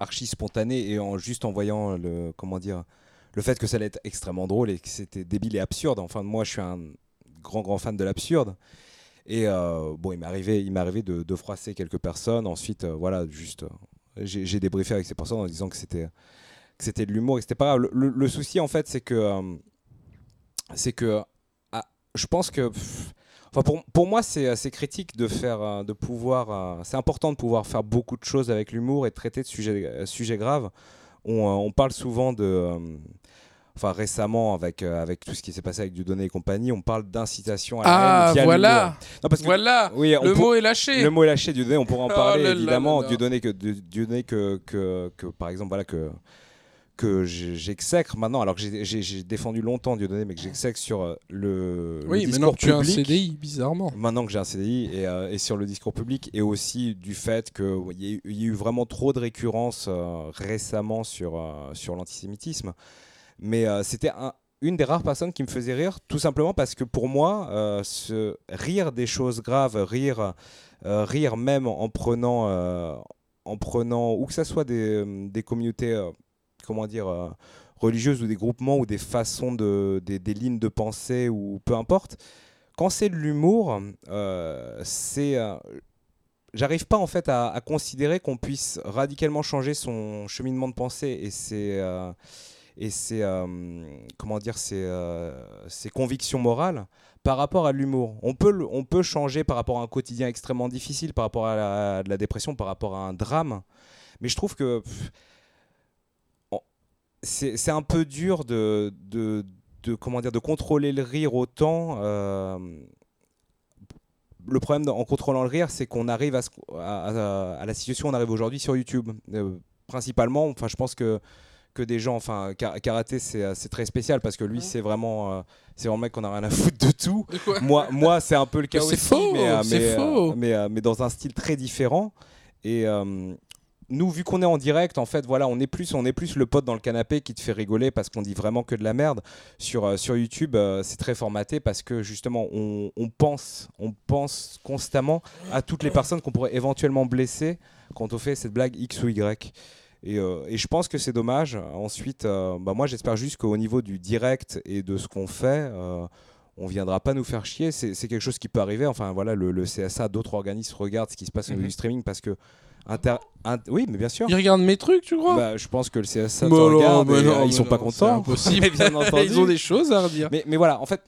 archi 0.00 0.26
spontané 0.26 0.90
et 0.90 0.98
en 0.98 1.18
juste 1.18 1.44
en 1.44 1.52
voyant 1.52 1.96
le 1.96 2.32
comment 2.36 2.58
dire 2.58 2.84
le 3.34 3.42
fait 3.42 3.58
que 3.58 3.66
ça 3.66 3.76
allait 3.76 3.86
être 3.86 4.00
extrêmement 4.04 4.46
drôle 4.46 4.70
et 4.70 4.78
que 4.78 4.88
c'était 4.88 5.24
débile 5.24 5.56
et 5.56 5.60
absurde. 5.60 5.98
Enfin, 5.98 6.22
moi, 6.22 6.44
je 6.44 6.50
suis 6.50 6.60
un 6.60 6.78
grand 7.42 7.62
grand 7.62 7.78
fan 7.78 7.96
de 7.96 8.04
l'absurde. 8.04 8.56
Et 9.26 9.46
euh, 9.46 9.94
bon, 9.98 10.12
il 10.12 10.18
m'est 10.18 10.26
arrivé, 10.26 10.62
il 10.62 10.70
m'est 10.72 10.80
arrivé 10.80 11.02
de, 11.02 11.22
de, 11.22 11.36
froisser 11.36 11.74
quelques 11.74 11.98
personnes. 11.98 12.46
Ensuite, 12.46 12.84
euh, 12.84 12.94
voilà, 12.94 13.26
juste, 13.26 13.62
euh, 13.64 13.68
j'ai 14.24 14.60
débriefé 14.60 14.94
avec 14.94 15.06
ces 15.06 15.14
personnes 15.14 15.38
en 15.38 15.46
disant 15.46 15.68
que 15.68 15.76
c'était 15.76 16.08
que 16.76 16.84
c'était 16.84 17.06
de 17.06 17.12
l'humour 17.12 17.38
et 17.38 17.40
que 17.40 17.44
c'était 17.44 17.54
pas 17.54 17.76
grave. 17.76 17.88
Le, 17.92 18.28
souci, 18.28 18.60
en 18.60 18.68
fait, 18.68 18.86
c'est 18.88 19.00
que 19.00 19.40
c'est 20.74 20.92
que 20.92 21.22
ah, 21.72 21.84
je 22.14 22.26
pense 22.26 22.50
que 22.50 22.70
pour, 23.62 23.84
pour, 23.84 24.06
moi, 24.06 24.22
c'est 24.22 24.48
assez 24.48 24.70
critique 24.70 25.16
de 25.16 25.28
faire, 25.28 25.60
euh, 25.62 25.82
de 25.84 25.92
pouvoir. 25.92 26.50
Euh, 26.50 26.82
c'est 26.84 26.96
important 26.96 27.30
de 27.30 27.36
pouvoir 27.36 27.66
faire 27.66 27.84
beaucoup 27.84 28.16
de 28.16 28.24
choses 28.24 28.50
avec 28.50 28.72
l'humour 28.72 29.06
et 29.06 29.10
traiter 29.10 29.42
de 29.42 29.46
sujets, 29.46 29.86
euh, 29.86 30.06
sujets 30.06 30.36
graves. 30.36 30.70
On, 31.24 31.44
on, 31.44 31.70
parle 31.70 31.92
souvent 31.92 32.32
de. 32.32 32.70
Enfin, 33.76 33.92
récemment, 33.92 34.54
avec, 34.54 34.82
avec 34.82 35.24
tout 35.24 35.34
ce 35.34 35.42
qui 35.42 35.52
s'est 35.52 35.62
passé 35.62 35.80
avec 35.80 35.92
Dieudonné 35.92 36.24
et 36.24 36.28
compagnie, 36.28 36.70
on 36.70 36.80
parle 36.80 37.02
d'incitation 37.02 37.80
à 37.80 37.84
la 37.84 37.90
ah, 37.90 38.30
haine. 38.30 38.38
Ah, 38.38 38.44
voilà 38.44 38.96
non, 39.22 39.28
parce 39.28 39.40
que, 39.40 39.46
Voilà 39.46 39.90
oui, 39.96 40.14
Le 40.22 40.32
mot 40.32 40.54
est 40.54 40.60
lâché 40.60 41.02
Le 41.02 41.10
mot 41.10 41.24
est 41.24 41.26
lâché, 41.26 41.52
Dieudonné, 41.52 41.76
on 41.76 41.84
pourra 41.84 42.04
en 42.04 42.06
oh 42.06 42.14
parler, 42.14 42.50
évidemment. 42.50 43.02
Dieudonné, 43.02 43.40
que, 43.40 43.48
Dieudonné 43.48 44.22
que, 44.22 44.60
que, 44.64 45.10
que, 45.16 45.26
par 45.26 45.48
exemple, 45.48 45.70
voilà, 45.70 45.82
que 45.82 46.08
que 46.96 47.24
j'exècre 47.24 48.16
maintenant, 48.16 48.40
alors 48.40 48.54
que 48.54 48.60
j'ai 48.60 49.22
défendu 49.24 49.60
longtemps 49.60 49.96
Dieudonné, 49.96 50.24
mais 50.24 50.34
que 50.34 50.40
j'exècre 50.40 50.78
sur 50.78 51.02
euh, 51.02 51.16
le, 51.28 52.00
oui, 52.06 52.26
discours 52.26 52.26
public. 52.26 52.40
maintenant 52.40 52.52
que 52.52 52.58
tu 52.58 52.72
as 52.72 52.76
un 52.76 53.04
CDI, 53.04 53.36
bizarrement. 53.40 53.92
Maintenant 53.96 54.26
que 54.26 54.32
j'ai 54.32 54.38
un 54.38 54.44
CDI 54.44 54.90
et, 54.92 55.06
euh, 55.06 55.30
et, 55.30 55.38
sur 55.38 55.56
le 55.56 55.66
discours 55.66 55.92
public, 55.92 56.30
et 56.32 56.40
aussi 56.40 56.94
du 56.94 57.14
fait 57.14 57.52
qu'il 57.52 57.92
y, 57.98 58.20
y, 58.24 58.44
a 58.44 58.46
eu 58.46 58.52
vraiment 58.52 58.86
trop 58.86 59.12
de 59.12 59.18
récurrence 59.18 59.86
euh, 59.88 60.30
récemment 60.34 61.02
sur, 61.02 61.70
sur 61.72 61.96
l'antisémitisme. 61.96 62.72
Mais 63.40 63.66
c'était 63.82 64.12
une 64.62 64.76
des 64.76 64.84
rares 64.84 65.02
personnes 65.02 65.32
qui 65.32 65.42
me 65.42 65.48
faisait 65.48 65.74
rire, 65.74 65.98
tout 66.06 66.20
simplement 66.20 66.54
parce 66.54 66.76
que 66.76 66.84
pour 66.84 67.08
moi, 67.08 67.80
se 67.82 68.36
rire 68.48 68.92
des 68.92 69.08
choses 69.08 69.42
graves, 69.42 69.76
rire, 69.82 70.34
rire 70.84 71.36
même 71.36 71.66
en 71.66 71.88
prenant, 71.88 73.02
en 73.44 73.56
prenant, 73.56 74.12
ou 74.12 74.24
que 74.26 74.32
ce 74.32 74.44
soit 74.44 74.62
des, 74.62 75.04
des 75.28 75.42
communautés 75.42 76.00
comment 76.64 76.86
dire, 76.86 77.08
euh, 77.08 77.30
religieuses 77.76 78.22
ou 78.22 78.26
des 78.26 78.36
groupements 78.36 78.78
ou 78.78 78.86
des 78.86 78.98
façons 78.98 79.52
de, 79.52 80.02
des, 80.04 80.34
lignes 80.34 80.58
de 80.58 80.68
pensée 80.68 81.28
ou 81.28 81.60
peu 81.64 81.74
importe. 81.74 82.16
Quand 82.76 82.90
c'est 82.90 83.08
de 83.08 83.14
l'humour, 83.14 83.80
euh, 84.08 84.80
c'est 84.82 85.36
euh, 85.36 85.56
j'arrive 86.54 86.86
pas 86.86 86.96
en 86.96 87.06
fait 87.06 87.28
à, 87.28 87.60
considérer 87.64 88.20
qu'on 88.20 88.36
puisse 88.36 88.80
radicalement 88.84 89.42
changer 89.42 89.74
son 89.74 90.26
cheminement 90.26 90.68
de 90.68 90.74
pensée 90.74 91.20
et 91.22 91.30
ses 91.30 91.80
et 92.76 92.90
ses 92.90 93.22
comment 94.16 94.38
dire 94.40 94.58
ses, 94.58 94.90
ses, 95.68 95.88
convictions 95.90 96.40
morales 96.40 96.86
par 97.22 97.36
rapport 97.36 97.66
à 97.68 97.72
l'humour. 97.72 98.16
On 98.22 98.34
peut 98.34 98.66
on 98.72 98.82
peut 98.82 99.02
changer 99.02 99.44
par 99.44 99.56
rapport 99.56 99.78
à 99.78 99.82
un 99.82 99.86
quotidien 99.86 100.26
extrêmement 100.26 100.68
difficile, 100.68 101.14
par 101.14 101.26
rapport 101.26 101.46
à 101.46 101.54
la, 101.54 102.02
la 102.04 102.16
dépression, 102.16 102.56
par 102.56 102.66
rapport 102.66 102.96
à 102.96 103.06
un 103.06 103.12
drame, 103.12 103.62
mais 104.20 104.28
je 104.28 104.36
trouve 104.36 104.56
que 104.56 104.82
c'est 107.24 107.70
un 107.70 107.82
peu 107.82 108.04
dur 108.04 108.44
de, 108.44 108.92
de, 109.10 109.44
comment 109.94 110.20
dire, 110.20 110.32
de 110.32 110.38
contrôler 110.38 110.92
le 110.92 111.02
rire 111.02 111.34
autant. 111.34 111.98
Euh, 112.02 112.58
le 114.46 114.60
problème 114.60 114.88
en 114.88 115.04
contrôlant 115.04 115.42
le 115.42 115.48
rire, 115.48 115.70
c'est 115.70 115.86
qu'on 115.86 116.08
arrive 116.08 116.34
à, 116.36 116.40
à, 117.58 117.66
la 117.66 117.74
situation 117.74 118.08
où 118.08 118.10
on 118.10 118.14
arrive 118.14 118.30
aujourd'hui 118.30 118.58
sur 118.58 118.76
YouTube. 118.76 119.10
Euh, 119.32 119.58
principalement, 119.86 120.48
enfin, 120.48 120.68
je 120.68 120.76
pense 120.76 120.94
que, 120.94 121.18
que 121.72 121.82
des 121.82 121.98
gens, 121.98 122.16
enfin, 122.16 122.52
karaté, 122.54 123.18
c'est 123.18 123.68
très 123.70 123.86
spécial 123.86 124.20
parce 124.20 124.36
que 124.36 124.44
lui, 124.44 124.60
c'est 124.60 124.80
vraiment, 124.80 125.32
euh, 125.32 125.42
c'est 125.76 125.88
un 125.88 125.96
mec 125.96 126.12
qu'on 126.12 126.24
a 126.24 126.32
rien 126.32 126.44
à 126.44 126.50
foutre 126.50 126.86
de 126.86 126.92
tout. 126.92 127.26
moi, 127.62 127.88
moi 127.90 128.20
c'est 128.20 128.36
un 128.36 128.46
peu 128.46 128.60
le 128.60 128.66
cas 128.66 128.82
aussi, 128.82 128.96
faux, 128.96 129.32
mais, 129.32 129.64
mais, 129.70 129.94
faux. 129.94 130.34
mais, 130.34 130.68
mais, 130.68 130.80
dans 130.80 131.02
un 131.02 131.08
style 131.08 131.32
très 131.32 131.56
différent. 131.56 132.12
Et, 132.64 132.86
nous, 133.88 134.10
vu 134.10 134.24
qu'on 134.24 134.42
est 134.42 134.46
en 134.46 134.58
direct, 134.58 134.98
en 134.98 135.06
fait, 135.06 135.26
voilà, 135.26 135.46
on 135.48 135.58
est 135.60 135.66
plus, 135.66 135.94
on 135.94 136.04
est 136.04 136.12
plus 136.12 136.36
le 136.36 136.46
pote 136.46 136.64
dans 136.64 136.74
le 136.74 136.80
canapé 136.80 137.20
qui 137.20 137.34
te 137.34 137.40
fait 137.40 137.52
rigoler 137.52 137.90
parce 137.90 138.08
qu'on 138.08 138.22
dit 138.22 138.34
vraiment 138.34 138.62
que 138.62 138.74
de 138.74 138.84
la 138.84 138.94
merde. 138.94 139.20
Sur, 139.58 139.84
euh, 139.84 139.96
sur 139.96 140.16
YouTube, 140.16 140.56
euh, 140.56 140.82
c'est 140.82 140.96
très 140.96 141.14
formaté 141.14 141.60
parce 141.60 141.82
que 141.82 142.02
justement, 142.02 142.46
on, 142.52 142.90
pense, 143.16 143.68
on 143.78 143.92
pense 144.06 144.58
constamment 144.64 145.22
à 145.52 145.62
toutes 145.62 145.82
les 145.82 145.90
personnes 145.90 146.20
qu'on 146.20 146.32
pourrait 146.32 146.54
éventuellement 146.54 147.06
blesser 147.06 147.58
quand 147.94 148.12
on 148.12 148.18
fait 148.18 148.34
cette 148.34 148.52
blague 148.52 148.76
X 148.76 149.02
ou 149.02 149.08
Y. 149.08 149.52
Et, 150.02 150.18
euh, 150.18 150.44
et 150.48 150.56
je 150.56 150.66
pense 150.66 150.88
que 150.88 150.98
c'est 150.98 151.12
dommage. 151.12 151.56
Ensuite, 151.74 152.24
bah, 152.24 152.74
moi, 152.74 152.86
j'espère 152.86 153.16
juste 153.16 153.36
qu'au 153.36 153.56
niveau 153.56 153.82
du 153.82 153.98
direct 153.98 154.60
et 154.64 154.82
de 154.82 154.96
ce 154.96 155.08
qu'on 155.08 155.26
fait, 155.26 155.70
on 156.56 156.66
viendra 156.66 157.00
pas 157.00 157.14
nous 157.14 157.24
faire 157.24 157.44
chier. 157.44 157.72
C'est 157.72 157.94
quelque 158.08 158.20
chose 158.20 158.38
qui 158.38 158.48
peut 158.48 158.60
arriver. 158.60 158.86
Enfin, 158.86 159.12
voilà, 159.12 159.34
le, 159.34 159.50
le 159.50 159.64
CSA, 159.64 160.08
d'autres 160.08 160.34
organismes 160.34 160.76
regardent 160.78 161.10
ce 161.10 161.16
qui 161.16 161.26
se 161.26 161.32
passe 161.32 161.48
au 161.48 161.52
niveau 161.52 161.62
mhm. 161.62 161.68
du 161.68 161.72
streaming 161.72 162.02
parce 162.02 162.20
que 162.20 162.36
oui, 163.68 163.86
mais 163.88 163.98
bien 163.98 164.08
sûr. 164.08 164.26
Ils 164.28 164.34
regardent 164.34 164.62
mes 164.62 164.76
trucs, 164.76 165.02
tu 165.02 165.16
crois? 165.16 165.36
Bah, 165.36 165.56
Je 165.56 165.68
pense 165.68 165.90
que 165.90 165.98
le 165.98 166.04
CSA 166.04 166.48
te 166.48 166.54
regarde 166.54 167.10
euh, 167.10 167.44
ils 167.46 167.52
sont 167.52 167.64
pas 167.64 167.78
contents. 167.78 168.16
Impossible. 168.16 168.70
ils 169.24 169.38
ont 169.38 169.46
des 169.46 169.58
choses 169.58 169.92
à 169.92 170.00
redire. 170.02 170.28
Mais, 170.30 170.44
mais 170.46 170.56
voilà, 170.56 170.80
en 170.80 170.86
fait, 170.86 171.02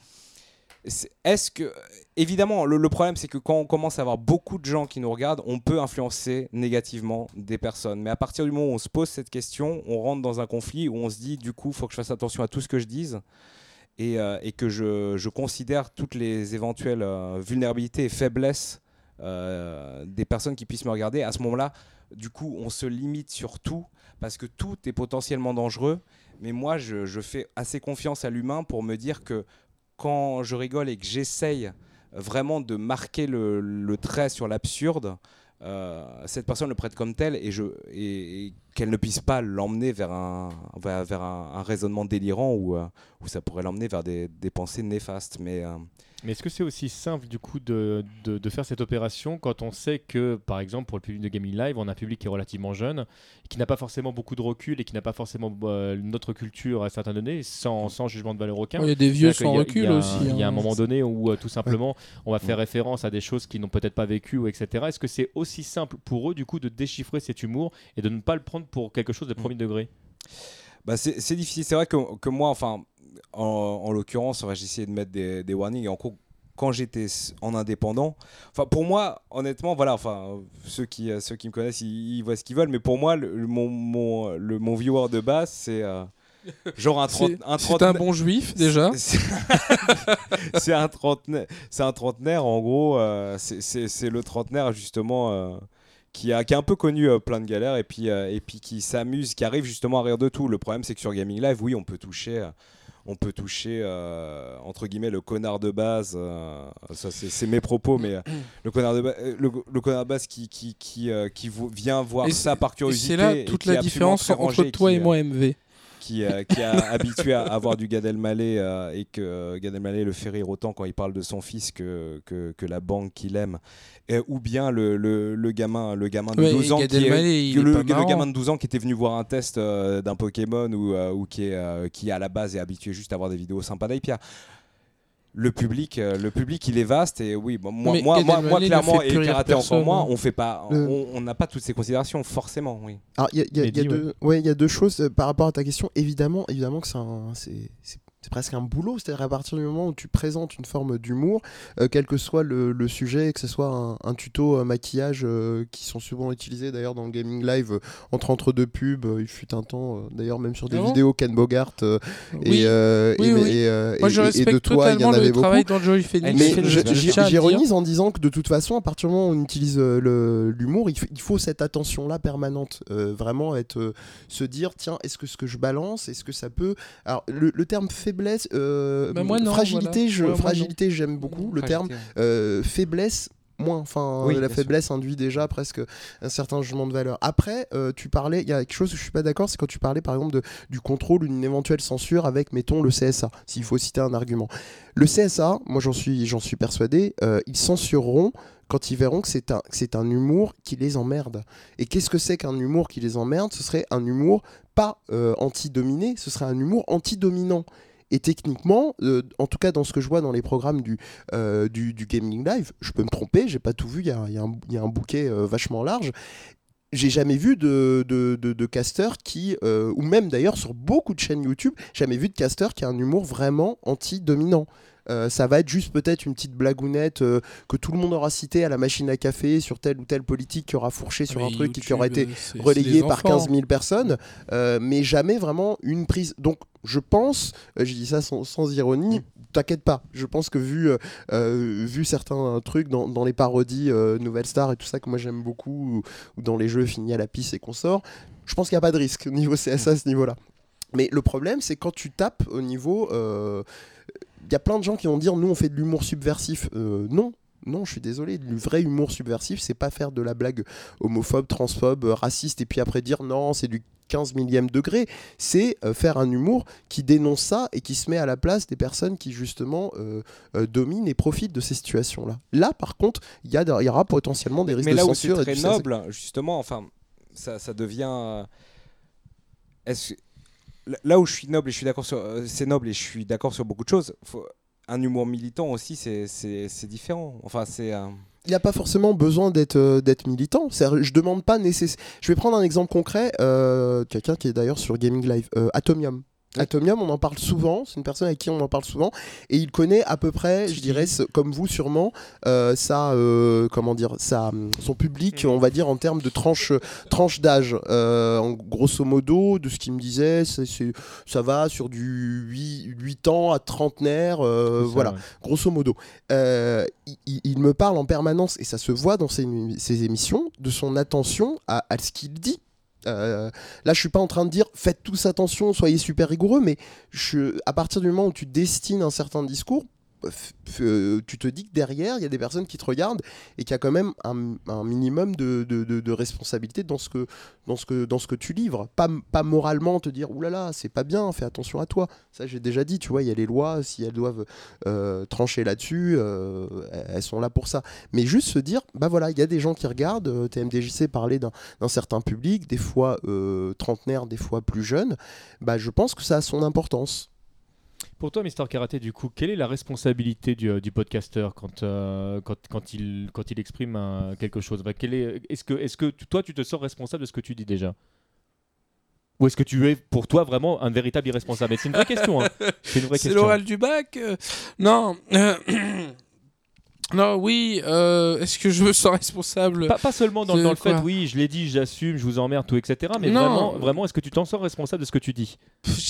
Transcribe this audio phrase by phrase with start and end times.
[1.24, 1.72] est-ce que
[2.16, 5.10] évidemment le, problème c'est que quand on commence à avoir beaucoup de gens qui nous
[5.10, 8.88] regardent on peut influencer négativement des personnes mais à partir du moment où on se
[8.88, 11.74] pose cette question on rentre dans un conflit où on se dit du coup il
[11.74, 13.20] faut que je fasse attention à tout ce que je dise
[13.98, 14.16] et,
[14.56, 17.04] que je, considère toutes les éventuelles
[17.40, 18.80] vulnérabilités et faiblesses
[19.18, 21.72] des personnes qui puissent me regarder, à ce moment-là,
[22.14, 23.86] du coup, on se limite sur tout
[24.20, 26.00] parce que tout est potentiellement dangereux.
[26.40, 29.44] Mais moi, je, fais assez confiance à l'humain pour me dire que
[29.96, 31.72] quand je rigole et que j'essaye
[32.12, 35.16] vraiment de marquer le, trait sur l'absurde,
[35.62, 37.64] euh, cette personne le prête comme tel et, je,
[38.76, 42.86] qu'elle ne puisse pas l'emmener vers un, vers, un, raisonnement délirant ou, euh,
[43.24, 45.38] ça pourrait l'emmener vers des, des, pensées néfastes.
[45.40, 45.76] Mais, euh,
[46.24, 49.70] mais est-ce que c'est aussi simple du coup de, de, faire cette opération quand on
[49.70, 52.26] sait que, par exemple, pour le public de Gaming Live, on a un public qui
[52.26, 53.06] est relativement jeune,
[53.50, 56.84] qui n'a pas forcément beaucoup de recul et qui n'a pas forcément euh, notre culture
[56.84, 58.80] à certains données, sans, sans jugement de valeur aucun?
[58.82, 60.16] Il y a des vieux sans recul aussi.
[60.22, 60.52] Il y a un hein.
[60.52, 63.68] moment donné où euh, tout simplement on va faire référence à des choses qu'ils n'ont
[63.68, 64.86] peut-être pas vécues, ou etc.
[64.88, 68.08] Est-ce que c'est aussi simple pour eux du coup de déchiffrer cet humour et de
[68.08, 69.36] ne pas le prendre pour quelque chose de mm.
[69.36, 69.88] premier degré
[70.86, 71.64] bah c'est difficile.
[71.64, 72.84] C'est vrai que, que moi, enfin,
[73.32, 75.84] en, l'occurrence, j'ai essayé de mettre des, des warnings.
[75.84, 76.14] Et en cours,
[76.56, 77.06] quand j'étais
[77.42, 78.16] en indépendant,
[78.50, 82.36] enfin pour moi, honnêtement, voilà, enfin ceux qui euh, ceux qui me connaissent, ils, voient
[82.36, 85.82] ce qu'ils veulent, mais pour moi, le, mon, mon, le, mon viewer de base, c'est
[85.82, 86.04] euh,
[86.78, 87.08] genre un,
[87.46, 88.90] un C'est un bon juif déjà.
[90.54, 92.98] C'est un trentenaire, c'est un trentenaire en gros.
[92.98, 95.60] Euh, c'est le trentenaire justement.
[96.16, 98.80] Qui a, qui a un peu connu plein de galères et puis, et puis qui
[98.80, 100.48] s'amuse, qui arrive justement à rire de tout.
[100.48, 102.48] Le problème, c'est que sur Gaming Live, oui, on peut toucher
[103.06, 106.14] on peut toucher euh, entre guillemets le connard de base.
[106.16, 108.22] Euh, ça c'est mes propos, mais euh,
[108.64, 112.56] le connard de base, le, connard de base qui qui qui, qui vient voir ça
[112.56, 113.16] par curiosité.
[113.16, 115.54] C'est là toute la différence entre toi et moi, MV
[116.00, 119.74] qui, euh, qui a habitué à avoir du Gad Elmaleh euh, et que euh, Gad
[119.74, 122.80] Elmaleh le fait rire autant quand il parle de son fils que, que, que la
[122.80, 123.58] banque qu'il aime,
[124.28, 126.88] ou bien le, le, le, gamin, le gamin de 12 ans qui est,
[127.54, 131.26] le, gamin de 12 ans qui était venu voir un test d'un Pokémon ou, ou
[131.26, 134.18] qui, est, qui à la base est habitué juste à voir des vidéos sympas d'Aipia
[135.38, 137.70] le public, euh, le public, il est vaste et oui, moi,
[138.02, 140.06] moi, moi, clairement et karaté encore moins, hein.
[140.08, 142.96] on fait pas, on n'a pas toutes ces considérations forcément, oui.
[143.18, 145.90] Alors il y, y, a deux choses euh, par rapport à ta question.
[145.94, 146.88] Évidemment, évidemment que
[147.34, 148.98] c'est c'est presque un boulot.
[148.98, 151.42] C'est-à-dire à partir du moment où tu présentes une forme d'humour,
[151.80, 156.00] euh, quel que soit le, sujet, que ce soit un, tuto maquillage euh, qui sont
[156.00, 157.80] souvent utilisés d'ailleurs dans le gaming live euh,
[158.12, 159.06] entre entre deux pubs.
[159.18, 162.64] il fut un temps, d'ailleurs même sur des ah vidéos Ken Bogart et,
[164.46, 165.46] de toi, il y en avait beaucoup.
[165.52, 165.64] Mais
[167.28, 170.90] j'ironise en disant que de toute façon, à partir du moment où on utilise l'humour,
[170.90, 172.82] il, faut cette attention-là permanente.
[172.88, 173.94] vraiment être,
[174.28, 176.74] se dire, tiens, est-ce que ce que je balance, est-ce que ça peut...
[177.04, 181.88] Alors le, le terme fait faiblesse, euh, bah, fragilité, je, fragilité, j'aime beaucoup le terme.
[182.18, 183.78] Euh, faiblesse, moins.
[183.78, 185.80] Enfin, la faiblesse induit déjà presque
[186.22, 187.18] un certain jugement de valeur.
[187.20, 189.58] Après, euh, tu parlais, il y a quelque chose où je suis pas d'accord, c'est
[189.58, 192.90] quand tu parlais par exemple de, du contrôle ou d'une éventuelle censure avec, mettons, le
[192.90, 194.48] CSA, s'il faut citer un argument.
[194.94, 197.14] Le CSA, moi j'en suis, j'en suis persuadé,
[197.46, 198.32] ils censureront
[198.68, 201.42] quand ils verront que c'est un, c'est un humour qui les emmerde.
[201.78, 203.52] Et qu'est-ce que c'est qu'un humour qui les emmerde?
[203.52, 204.42] Ce serait un humour
[204.74, 204.98] pas
[205.38, 207.64] anti-dominé, ce serait un humour anti-dominant.
[208.10, 210.96] Et techniquement, euh, en tout cas dans ce que je vois dans les programmes du,
[211.32, 214.26] euh, du, gaming live, je peux me tromper, j'ai pas tout vu, il y a,
[214.28, 216.12] y, y a, un bouquet euh, vachement large.
[216.92, 221.42] J'ai jamais vu de, de, de, casters qui, ou même d'ailleurs sur beaucoup de chaînes
[221.42, 224.66] YouTube, jamais vu de caster qui a un humour vraiment anti-dominant.
[225.28, 227.24] ça va être juste peut-être une petite blagounette
[227.68, 230.22] que tout le monde aura cité à la machine à café sur telle ou telle
[230.22, 232.28] politique qui aura fourché sur un truc qui aura été
[232.60, 234.16] relayé par 15 000 personnes,
[234.80, 236.34] mais jamais vraiment une prise.
[236.38, 239.22] Donc je pense, euh, je dis ça sans, ironie, mm.
[239.52, 240.98] t'inquiète pas, je pense que vu, euh,
[241.32, 245.42] euh, vu certains trucs dans, les parodies Nouvelle Star et tout ça que moi j'aime
[245.42, 246.02] beaucoup,
[246.36, 248.02] ou, dans les jeux finis à la piste et qu'on sort,
[248.44, 250.36] je pense qu'il n'y a pas de risque au niveau CSA à ce niveau-là.
[250.94, 253.08] Mais le problème, c'est quand tu tapes au niveau.
[254.48, 256.70] Il y a plein de gens qui vont dire nous on fait de l'humour subversif.
[256.72, 257.32] non,
[257.66, 260.64] non, je suis désolé, le vrai humour subversif, c'est pas faire de la blague
[261.00, 265.06] homophobe, transphobe, raciste, et puis après dire non, c'est du 15 millième degré,
[265.38, 268.66] c'est euh, faire un humour qui dénonce ça et qui se met à la place
[268.66, 270.22] des personnes qui justement euh,
[270.54, 272.38] euh, dominent et profitent de ces situations-là.
[272.52, 275.38] Là, par contre, il y, y, aura potentiellement des risques mais là de censure.
[275.38, 276.86] c'est très noble, justement, enfin,
[277.34, 278.44] ça, ça devient...
[279.84, 280.14] Est-ce
[281.02, 283.26] là où je suis noble et je suis d'accord sur c'est noble et je suis
[283.26, 284.14] d'accord sur beaucoup de choses
[284.88, 287.92] un humour militant aussi c'est différent enfin c'est
[288.46, 290.68] il n'a pas forcément besoin d'être euh, militant.
[290.70, 291.98] Je demande pas nécessaire.
[292.20, 293.32] Je vais prendre un exemple concret.
[293.40, 296.22] Euh, quelqu'un qui est d'ailleurs sur Gaming Live, euh, Atomium.
[296.58, 297.84] Atomium, on en parle souvent.
[297.86, 299.10] C'est une personne avec qui on en parle souvent.
[299.50, 302.12] Et il connaît à peu près, je dirais, comme vous sûrement,
[302.46, 305.48] euh, ça, euh, comment dire, ça, son public, mm.
[305.48, 306.72] on va dire, en termes de tranche,
[307.10, 307.76] tranche d'âge.
[307.88, 312.46] Euh, en grosso modo, de ce qu'il me disait, ça va sur du
[312.98, 314.38] 8, ans à trentenaire.
[314.38, 315.94] voilà, grosso modo.
[316.30, 321.58] Il, me parle en permanence, et ça se voit dans ses, émissions, de son attention
[321.66, 322.60] à, à ce qu'il dit
[323.06, 323.50] euh,
[323.84, 326.76] là, je suis pas en train de dire faites tous attention, soyez super rigoureux, mais
[327.10, 329.84] je, à partir du moment où tu destines un certain discours,
[330.64, 333.22] tu te dis que derrière, il y a des personnes qui te regardent
[333.58, 338.88] et qu'il y a quand même un, minimum de, responsabilité dans ce, que, tu livres.
[338.96, 342.08] Pas, moralement te dire, oulala, c'est pas bien, fais attention à toi.
[342.32, 344.44] Ça, j'ai déjà dit, tu vois, il y a les lois, si elles doivent
[344.86, 346.66] euh, trancher là-dessus, euh,
[347.08, 347.82] elles sont là pour ça.
[348.12, 351.38] Mais juste se dire, bah voilà, il y a des gens qui regardent, TMDJC parlait
[351.38, 353.18] d'un certain public, des fois
[353.78, 355.16] trentenaire, des fois plus jeune,
[355.60, 357.30] bah je pense que ça a son importance.
[358.18, 361.82] Pour toi, Mister Karaté, du coup, quelle est la responsabilité du, euh, du podcasteur quand,
[361.82, 364.82] euh, quand, quand, il, quand il exprime quelque chose?
[364.82, 367.54] Bah, est, Est-ce que, est que toi, tu te sens responsable de ce que tu
[367.54, 367.94] dis déjà?
[369.38, 371.76] Ou est-ce que tu es pour toi vraiment un véritable irresponsable?
[371.76, 372.40] C'est une vraie question.
[372.40, 372.48] Hein.
[372.82, 374.36] C'est l'oral du bac euh,
[374.78, 375.16] Non.
[377.14, 381.28] Non, oui, euh, est-ce que je me sens responsable Pas, seulement dans, le fait, oui,
[381.28, 383.12] je l'ai dit, j'assume, je vous emmerde, tout, etc.
[383.20, 385.56] Mais vraiment, vraiment est-ce que tu t'en sens responsable de ce que tu dis?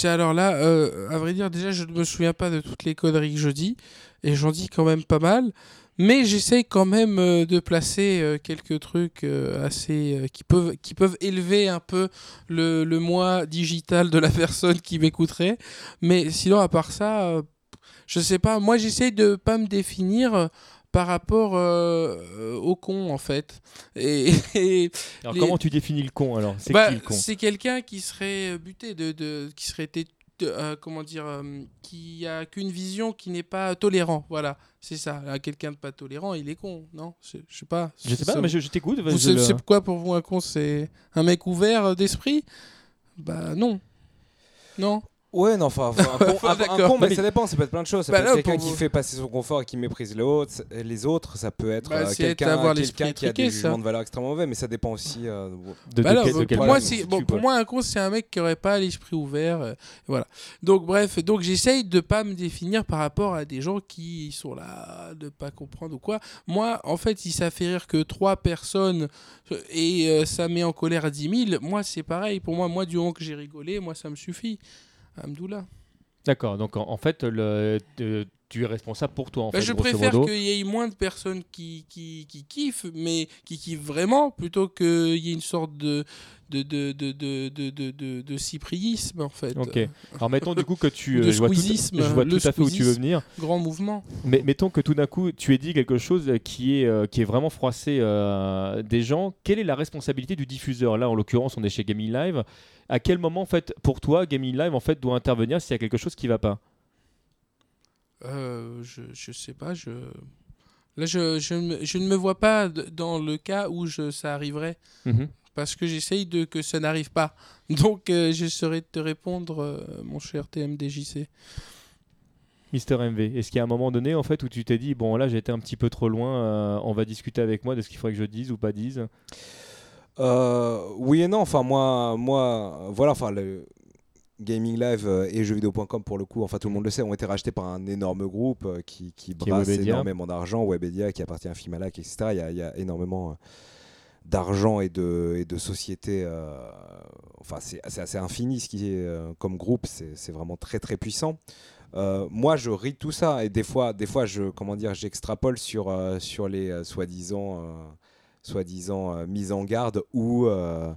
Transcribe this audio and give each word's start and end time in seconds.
Alors 0.05 0.33
là, 0.33 0.55
euh, 0.55 1.11
à 1.11 1.19
vrai 1.19 1.35
dire, 1.35 1.51
déjà, 1.51 1.71
je 1.71 1.85
ne 1.85 1.93
me 1.93 2.05
souviens 2.05 2.33
pas 2.33 2.49
de 2.49 2.61
toutes 2.61 2.85
les 2.85 2.95
conneries 2.95 3.35
que 3.35 3.41
je 3.41 3.51
dis, 3.51 3.77
et 4.23 4.35
j'en 4.35 4.51
dis 4.51 4.69
quand 4.69 4.85
même 4.85 5.05
pas 5.05 5.19
mal. 5.19 5.53
Mais 5.99 6.25
j'essaye 6.25 6.65
quand 6.65 6.85
même 6.85 7.19
euh, 7.19 7.47
de 7.47 7.59
placer 7.59 8.39
quelques 8.43 8.81
trucs 8.81 9.25
assez 9.25 10.29
qui 10.33 10.45
peuvent 10.45 10.77
qui 10.83 10.95
peuvent 10.95 11.17
élever 11.21 11.69
un 11.69 11.81
peu 11.81 12.09
le, 12.49 12.85
le 12.85 13.01
moi 13.01 13.47
digital 13.47 14.11
de 14.11 14.19
la 14.19 14.29
personne 14.31 14.81
qui 14.81 14.99
m'écouterait. 14.99 15.59
Mais 16.01 16.31
sinon, 16.31 16.59
à 16.59 16.69
part 16.69 16.91
ça, 16.91 17.43
je 18.07 18.21
sais 18.21 18.39
pas. 18.39 18.61
Moi, 18.61 18.77
j'essaye 18.79 19.13
de 19.13 19.37
pas 19.37 19.59
me 19.59 19.67
définir 19.67 20.49
par 20.97 21.09
rapport 21.09 21.57
euh, 21.57 22.55
au 22.55 22.75
con 22.75 23.11
en 23.13 23.19
fait. 23.19 23.61
Et, 23.97 24.33
alors 25.25 25.37
comment 25.37 25.59
tu 25.59 25.69
définis 25.69 26.03
le 26.03 26.09
con 26.09 26.37
alors? 26.37 26.55
C'est 26.57 26.73
bah, 26.73 26.89
C'est 27.11 27.37
quelqu'un 27.37 27.83
qui 27.83 28.01
serait 28.01 28.57
buté 28.57 28.95
de, 28.95 29.13
de 29.13 29.51
qui 29.55 29.67
serait 29.67 29.91
euh, 30.41 30.75
comment 30.81 31.03
dire 31.03 31.27
euh, 31.27 31.43
qui 31.83 32.27
a 32.27 32.47
qu'une 32.47 32.71
vision 32.71 33.13
qui 33.13 33.29
n'est 33.29 33.43
pas 33.43 33.75
tolérant. 33.75 34.25
Voilà, 34.31 34.57
c'est 34.81 34.97
ça. 34.97 35.23
Quelqu'un 35.39 35.73
de 35.73 35.77
pas 35.77 35.93
tolérant, 35.93 36.33
il 36.33 36.49
est 36.49 36.57
con, 36.57 36.87
non? 36.95 37.13
Je, 37.21 37.37
je 37.47 37.59
sais 37.59 37.67
pas. 37.67 37.93
Je 38.03 38.15
sais 38.15 38.25
pas, 38.25 38.41
mais 38.41 38.49
je, 38.49 38.67
t'écoute. 38.67 38.99
C'est 39.19 39.63
quoi 39.67 39.83
pour 39.83 39.99
vous 39.99 40.15
un 40.15 40.23
con? 40.23 40.41
C'est 40.41 40.91
un 41.15 41.23
mec 41.23 41.47
ouvert 41.47 41.95
d'esprit? 41.95 42.43
Bah 43.19 43.55
non. 43.55 43.83
Non? 44.79 45.03
Ouais, 45.37 45.59
non, 45.59 45.67
enfin, 45.67 45.93
un, 46.19 46.89
con, 46.89 46.97
mais, 47.01 47.15
ça 47.15 47.21
dépend, 47.21 47.47
ça 47.47 47.57
peut 47.57 47.65
être 47.65 47.71
plein 47.71 47.83
de 47.83 47.87
choses. 47.87 48.07
Ça 48.07 48.13
bah 48.13 48.23
peut 48.23 48.29
être 48.29 48.35
quelqu'un 48.37 48.57
qui 48.57 48.71
fait 48.71 48.89
passer 48.89 49.19
son 49.19 49.29
confort 49.29 49.61
et 49.61 49.67
qui 49.67 49.77
méprise 49.77 50.17
les 50.17 50.23
autres, 50.23 50.65
les 50.71 51.05
autres 51.05 51.37
ça 51.37 51.51
peut 51.51 51.71
être 51.73 51.91
bah, 51.91 52.09
euh, 52.09 52.15
quelqu'un 52.17 53.13
qui 53.13 53.27
a 53.27 53.33
des 53.35 53.51
jugements 53.51 53.77
de 53.77 53.83
valeur 53.83 54.01
extrêmement 54.01 54.31
mauvais, 54.31 54.47
mais 54.47 54.55
ça 54.55 54.67
dépend 54.67 54.93
aussi 54.93 55.29
euh, 55.29 55.51
de, 55.95 56.03
bah 56.03 56.15
pour, 56.23 56.65
moi, 56.65 56.79
bon, 57.07 57.23
pour 57.25 57.39
moi, 57.39 57.55
un 57.55 57.65
con, 57.67 57.83
c'est 57.83 58.01
un 58.01 58.09
mec 58.09 58.31
qui 58.31 58.41
aurait 58.41 58.57
pas 58.57 58.79
l'esprit 58.79 59.15
ouvert. 59.15 59.61
Euh, 59.61 59.75
voilà. 60.07 60.27
Donc, 60.63 60.87
bref, 60.87 61.23
donc 61.23 61.43
j'essaye 61.43 61.85
de 61.85 62.01
pas 62.01 62.25
me 62.25 62.33
définir 62.33 62.87
par 62.87 63.01
rapport 63.01 63.35
à 63.35 63.45
des 63.45 63.61
gens 63.61 63.81
qui 63.81 64.33
sont 64.33 64.55
là, 64.55 65.13
de 65.15 65.29
pas 65.29 65.51
comprendre 65.51 65.97
ou 65.97 65.99
quoi. 65.99 66.19
Moi, 66.47 66.81
en 66.83 66.97
fait, 66.97 67.19
si 67.19 67.31
ça 67.31 67.51
fait 67.51 67.67
rire 67.67 67.87
que 67.87 68.03
trois 68.03 68.37
personnes 68.37 69.09
et 69.69 70.25
ça 70.25 70.49
met 70.49 70.65
en 70.65 70.73
colère 70.73 71.11
10 71.11 71.49
000, 71.51 71.61
moi, 71.61 71.83
c'est 71.83 72.03
pareil. 72.03 72.41
Pour 72.41 72.55
moi, 72.55 72.69
moi, 72.69 72.87
du 72.87 72.97
moment 72.97 73.13
que 73.13 73.23
j'ai 73.23 73.35
rigolé, 73.35 73.81
moi, 73.81 73.95
ça 73.95 74.09
me 74.09 74.17
suffit. 74.17 74.59
Amdoula. 75.23 75.67
D'accord, 76.25 76.59
donc 76.59 76.77
en, 76.77 76.97
fait, 76.97 77.23
le, 77.23 77.79
tu 78.49 78.63
es 78.63 78.67
responsable 78.67 79.13
pour 79.15 79.31
toi. 79.31 79.45
En 79.45 79.51
bah, 79.51 79.61
fait, 79.61 79.65
je 79.65 79.73
préfère 79.73 80.13
qu'il 80.13 80.39
y 80.39 80.61
ait 80.61 80.65
moins 80.65 80.89
de 80.89 80.95
personnes 80.95 81.43
qui, 81.51 81.85
qui, 81.89 82.27
qui, 82.29 82.45
kiffent, 82.45 82.87
mais 82.95 83.29
qui 83.45 83.59
kiffent 83.59 83.83
vraiment, 83.83 84.31
plutôt 84.31 84.69
qu'il 84.69 85.17
y 85.17 85.31
ait 85.31 85.35
une 85.35 85.41
sorte 85.41 85.77
de, 85.77 86.05
de, 86.51 86.63
de, 86.63 86.93
de, 86.93 88.23
de, 88.23 88.37
cypriisme, 88.37 89.21
en 89.21 89.29
fait. 89.29 89.57
Ok. 89.57 89.79
Alors 90.15 90.31
mettons 90.31 90.55
du 90.55 90.65
coup 90.65 90.77
que 90.77 90.87
tu. 90.87 91.23
je 91.33 91.39
vois 91.39 91.49
tout, 91.49 91.55
je 91.57 92.03
vois 92.13 92.25
tout 92.25 92.37
à 92.37 92.53
fait 92.53 92.63
où 92.63 92.71
tu 92.71 92.83
veux 92.83 92.93
venir. 92.93 93.23
Grand 93.39 93.59
mouvement. 93.59 94.05
Mais 94.25 94.43
mettons 94.45 94.71
que 94.71 94.81
tout 94.81 94.95
d'un 94.95 95.07
coup, 95.07 95.33
tu 95.33 95.53
aies 95.53 95.59
dit 95.59 95.75
quelque 95.75 95.99
chose 95.99 96.33
qui 96.45 96.81
est, 96.81 96.87
euh, 96.87 97.07
qui 97.07 97.23
est 97.23 97.25
vraiment 97.25 97.51
froissé 97.51 97.99
euh, 98.01 98.83
des 98.83 99.03
gens. 99.03 99.35
Quelle 99.43 99.59
est 99.59 99.65
la 99.65 99.75
responsabilité 99.75 100.37
du 100.37 100.47
diffuseur? 100.47 100.99
Là, 100.99 101.09
en 101.09 101.15
l'occurrence, 101.15 101.57
on 101.57 101.65
est 101.65 101.69
chez 101.69 101.85
Gaming 101.85 102.13
Live 102.13 102.45
à 102.89 103.01
quel 103.01 103.19
moment, 103.19 103.43
en 103.43 103.47
fait, 103.47 103.75
pour 103.83 104.01
toi, 104.01 104.27
Gaming 104.27 104.57
Live 104.57 104.75
en 104.75 104.81
fait, 104.81 105.01
doit 105.01 105.17
intervenir 105.17 105.61
s'il 105.61 105.73
y 105.73 105.75
a 105.75 105.79
quelque 105.79 105.97
chose 105.97 106.15
qui 106.15 106.29
va 106.29 106.39
pas? 106.39 106.61
Euh, 108.27 108.83
je, 108.83 109.03
je 109.13 109.33
sais 109.33 109.55
pas, 109.55 109.75
je... 109.75 109.91
Là, 110.99 111.05
je, 111.05 111.39
je, 111.39 111.79
je, 111.83 111.99
ne 111.99 112.07
me 112.07 112.15
vois 112.15 112.39
pas 112.39 112.69
dans 112.69 113.19
le 113.19 113.37
cas 113.37 113.69
où 113.69 113.87
je, 113.87 114.11
ça 114.11 114.35
arriverait. 114.35 114.79
Mhm. 115.05 115.29
Parce 115.55 115.77
que 115.77 115.87
j'essaye 115.87 116.27
de 116.27 116.45
que 116.45 116.63
ça 116.63 116.81
n'arrive 116.81 117.11
pas. 117.11 117.35
Donc, 117.71 118.09
euh, 118.11 118.33
je 118.33 118.47
saurais 118.47 118.81
te 118.81 118.99
répondre, 118.99 119.63
euh, 119.63 120.03
mon 120.05 120.19
cher 120.19 120.49
TMDJC. 120.49 121.29
Mister 122.73 122.97
MV, 122.97 123.37
est-ce 123.37 123.51
qu'il 123.51 123.59
y 123.59 123.61
a 123.61 123.65
un 123.65 123.69
moment 123.69 123.93
donné 123.93 124.15
en 124.15 124.25
fait 124.25 124.43
où 124.43 124.49
tu 124.49 124.65
t'es 124.65 124.77
dit 124.77 124.97
bon 124.97 125.17
là 125.17 125.29
j'ai 125.29 125.39
été 125.39 125.53
un 125.53 125.59
petit 125.61 125.77
peu 125.77 125.89
trop 125.89 126.09
loin, 126.09 126.81
on 126.83 126.93
va 126.93 127.05
discuter 127.05 127.41
avec 127.41 127.65
moi 127.65 127.77
de 127.77 127.81
ce 127.81 127.89
qu'il 127.89 127.97
faudrait 127.97 128.13
que 128.13 128.19
je 128.19 128.25
dise 128.25 128.51
ou 128.51 128.59
pas 128.59 128.73
dise? 128.73 129.07
Euh, 130.19 130.81
oui 130.97 131.23
et 131.23 131.29
non. 131.29 131.41
Enfin, 131.41 131.63
moi, 131.63 132.17
moi 132.17 132.89
voilà, 132.91 133.13
enfin, 133.13 133.31
le 133.31 133.67
Gaming 134.41 134.79
Live 134.79 135.07
euh, 135.07 135.29
et 135.31 135.45
jeuxvideo.com, 135.45 136.05
pour 136.05 136.19
le 136.19 136.25
coup, 136.25 136.43
enfin, 136.43 136.59
tout 136.59 136.69
le 136.69 136.75
monde 136.75 136.85
le 136.85 136.91
sait, 136.91 137.03
ont 137.03 137.15
été 137.15 137.27
rachetés 137.27 137.53
par 137.53 137.67
un 137.67 137.87
énorme 137.87 138.27
groupe 138.27 138.65
euh, 138.65 138.81
qui, 138.85 139.13
qui, 139.13 139.35
brasse 139.35 139.69
énormément 139.69 140.27
d'argent, 140.27 140.65
Webedia, 140.65 141.13
qui 141.13 141.23
appartient 141.23 141.49
à 141.49 141.55
Fimalac, 141.55 141.99
etc. 141.99 142.17
Il 142.33 142.37
y 142.37 142.41
a, 142.41 142.51
il 142.51 142.57
y 142.57 142.63
a 142.63 142.77
énormément 142.77 143.37
d'argent 144.25 144.81
et 144.81 144.89
de, 144.89 145.37
et 145.39 145.45
de 145.45 145.57
sociétés. 145.57 146.29
enfin, 147.41 147.59
c'est 147.61 147.81
assez 147.85 148.19
infini 148.19 148.59
ce 148.61 148.69
qui 148.69 148.89
est 148.89 149.09
comme 149.39 149.57
groupe, 149.57 149.87
c'est 149.87 150.33
vraiment 150.33 150.57
très 150.57 150.81
très 150.81 150.97
puissant. 150.97 151.39
moi, 151.95 152.57
je 152.57 152.71
ris 152.71 152.97
tout 152.97 153.13
ça 153.13 153.45
et 153.45 153.49
des 153.49 153.63
fois, 153.63 153.93
des 153.93 154.07
fois, 154.07 154.27
je 154.27 154.51
comment 154.51 154.75
dire, 154.75 154.95
j'extrapole 154.95 155.59
sur 155.59 155.95
sur 156.19 156.49
les 156.49 156.83
soi-disant 156.83 157.95
soi-disant 158.47 159.17
euh, 159.17 159.27
mise 159.27 159.53
en 159.53 159.65
garde 159.65 160.03
ou 160.13 160.47
euh, 160.47 160.93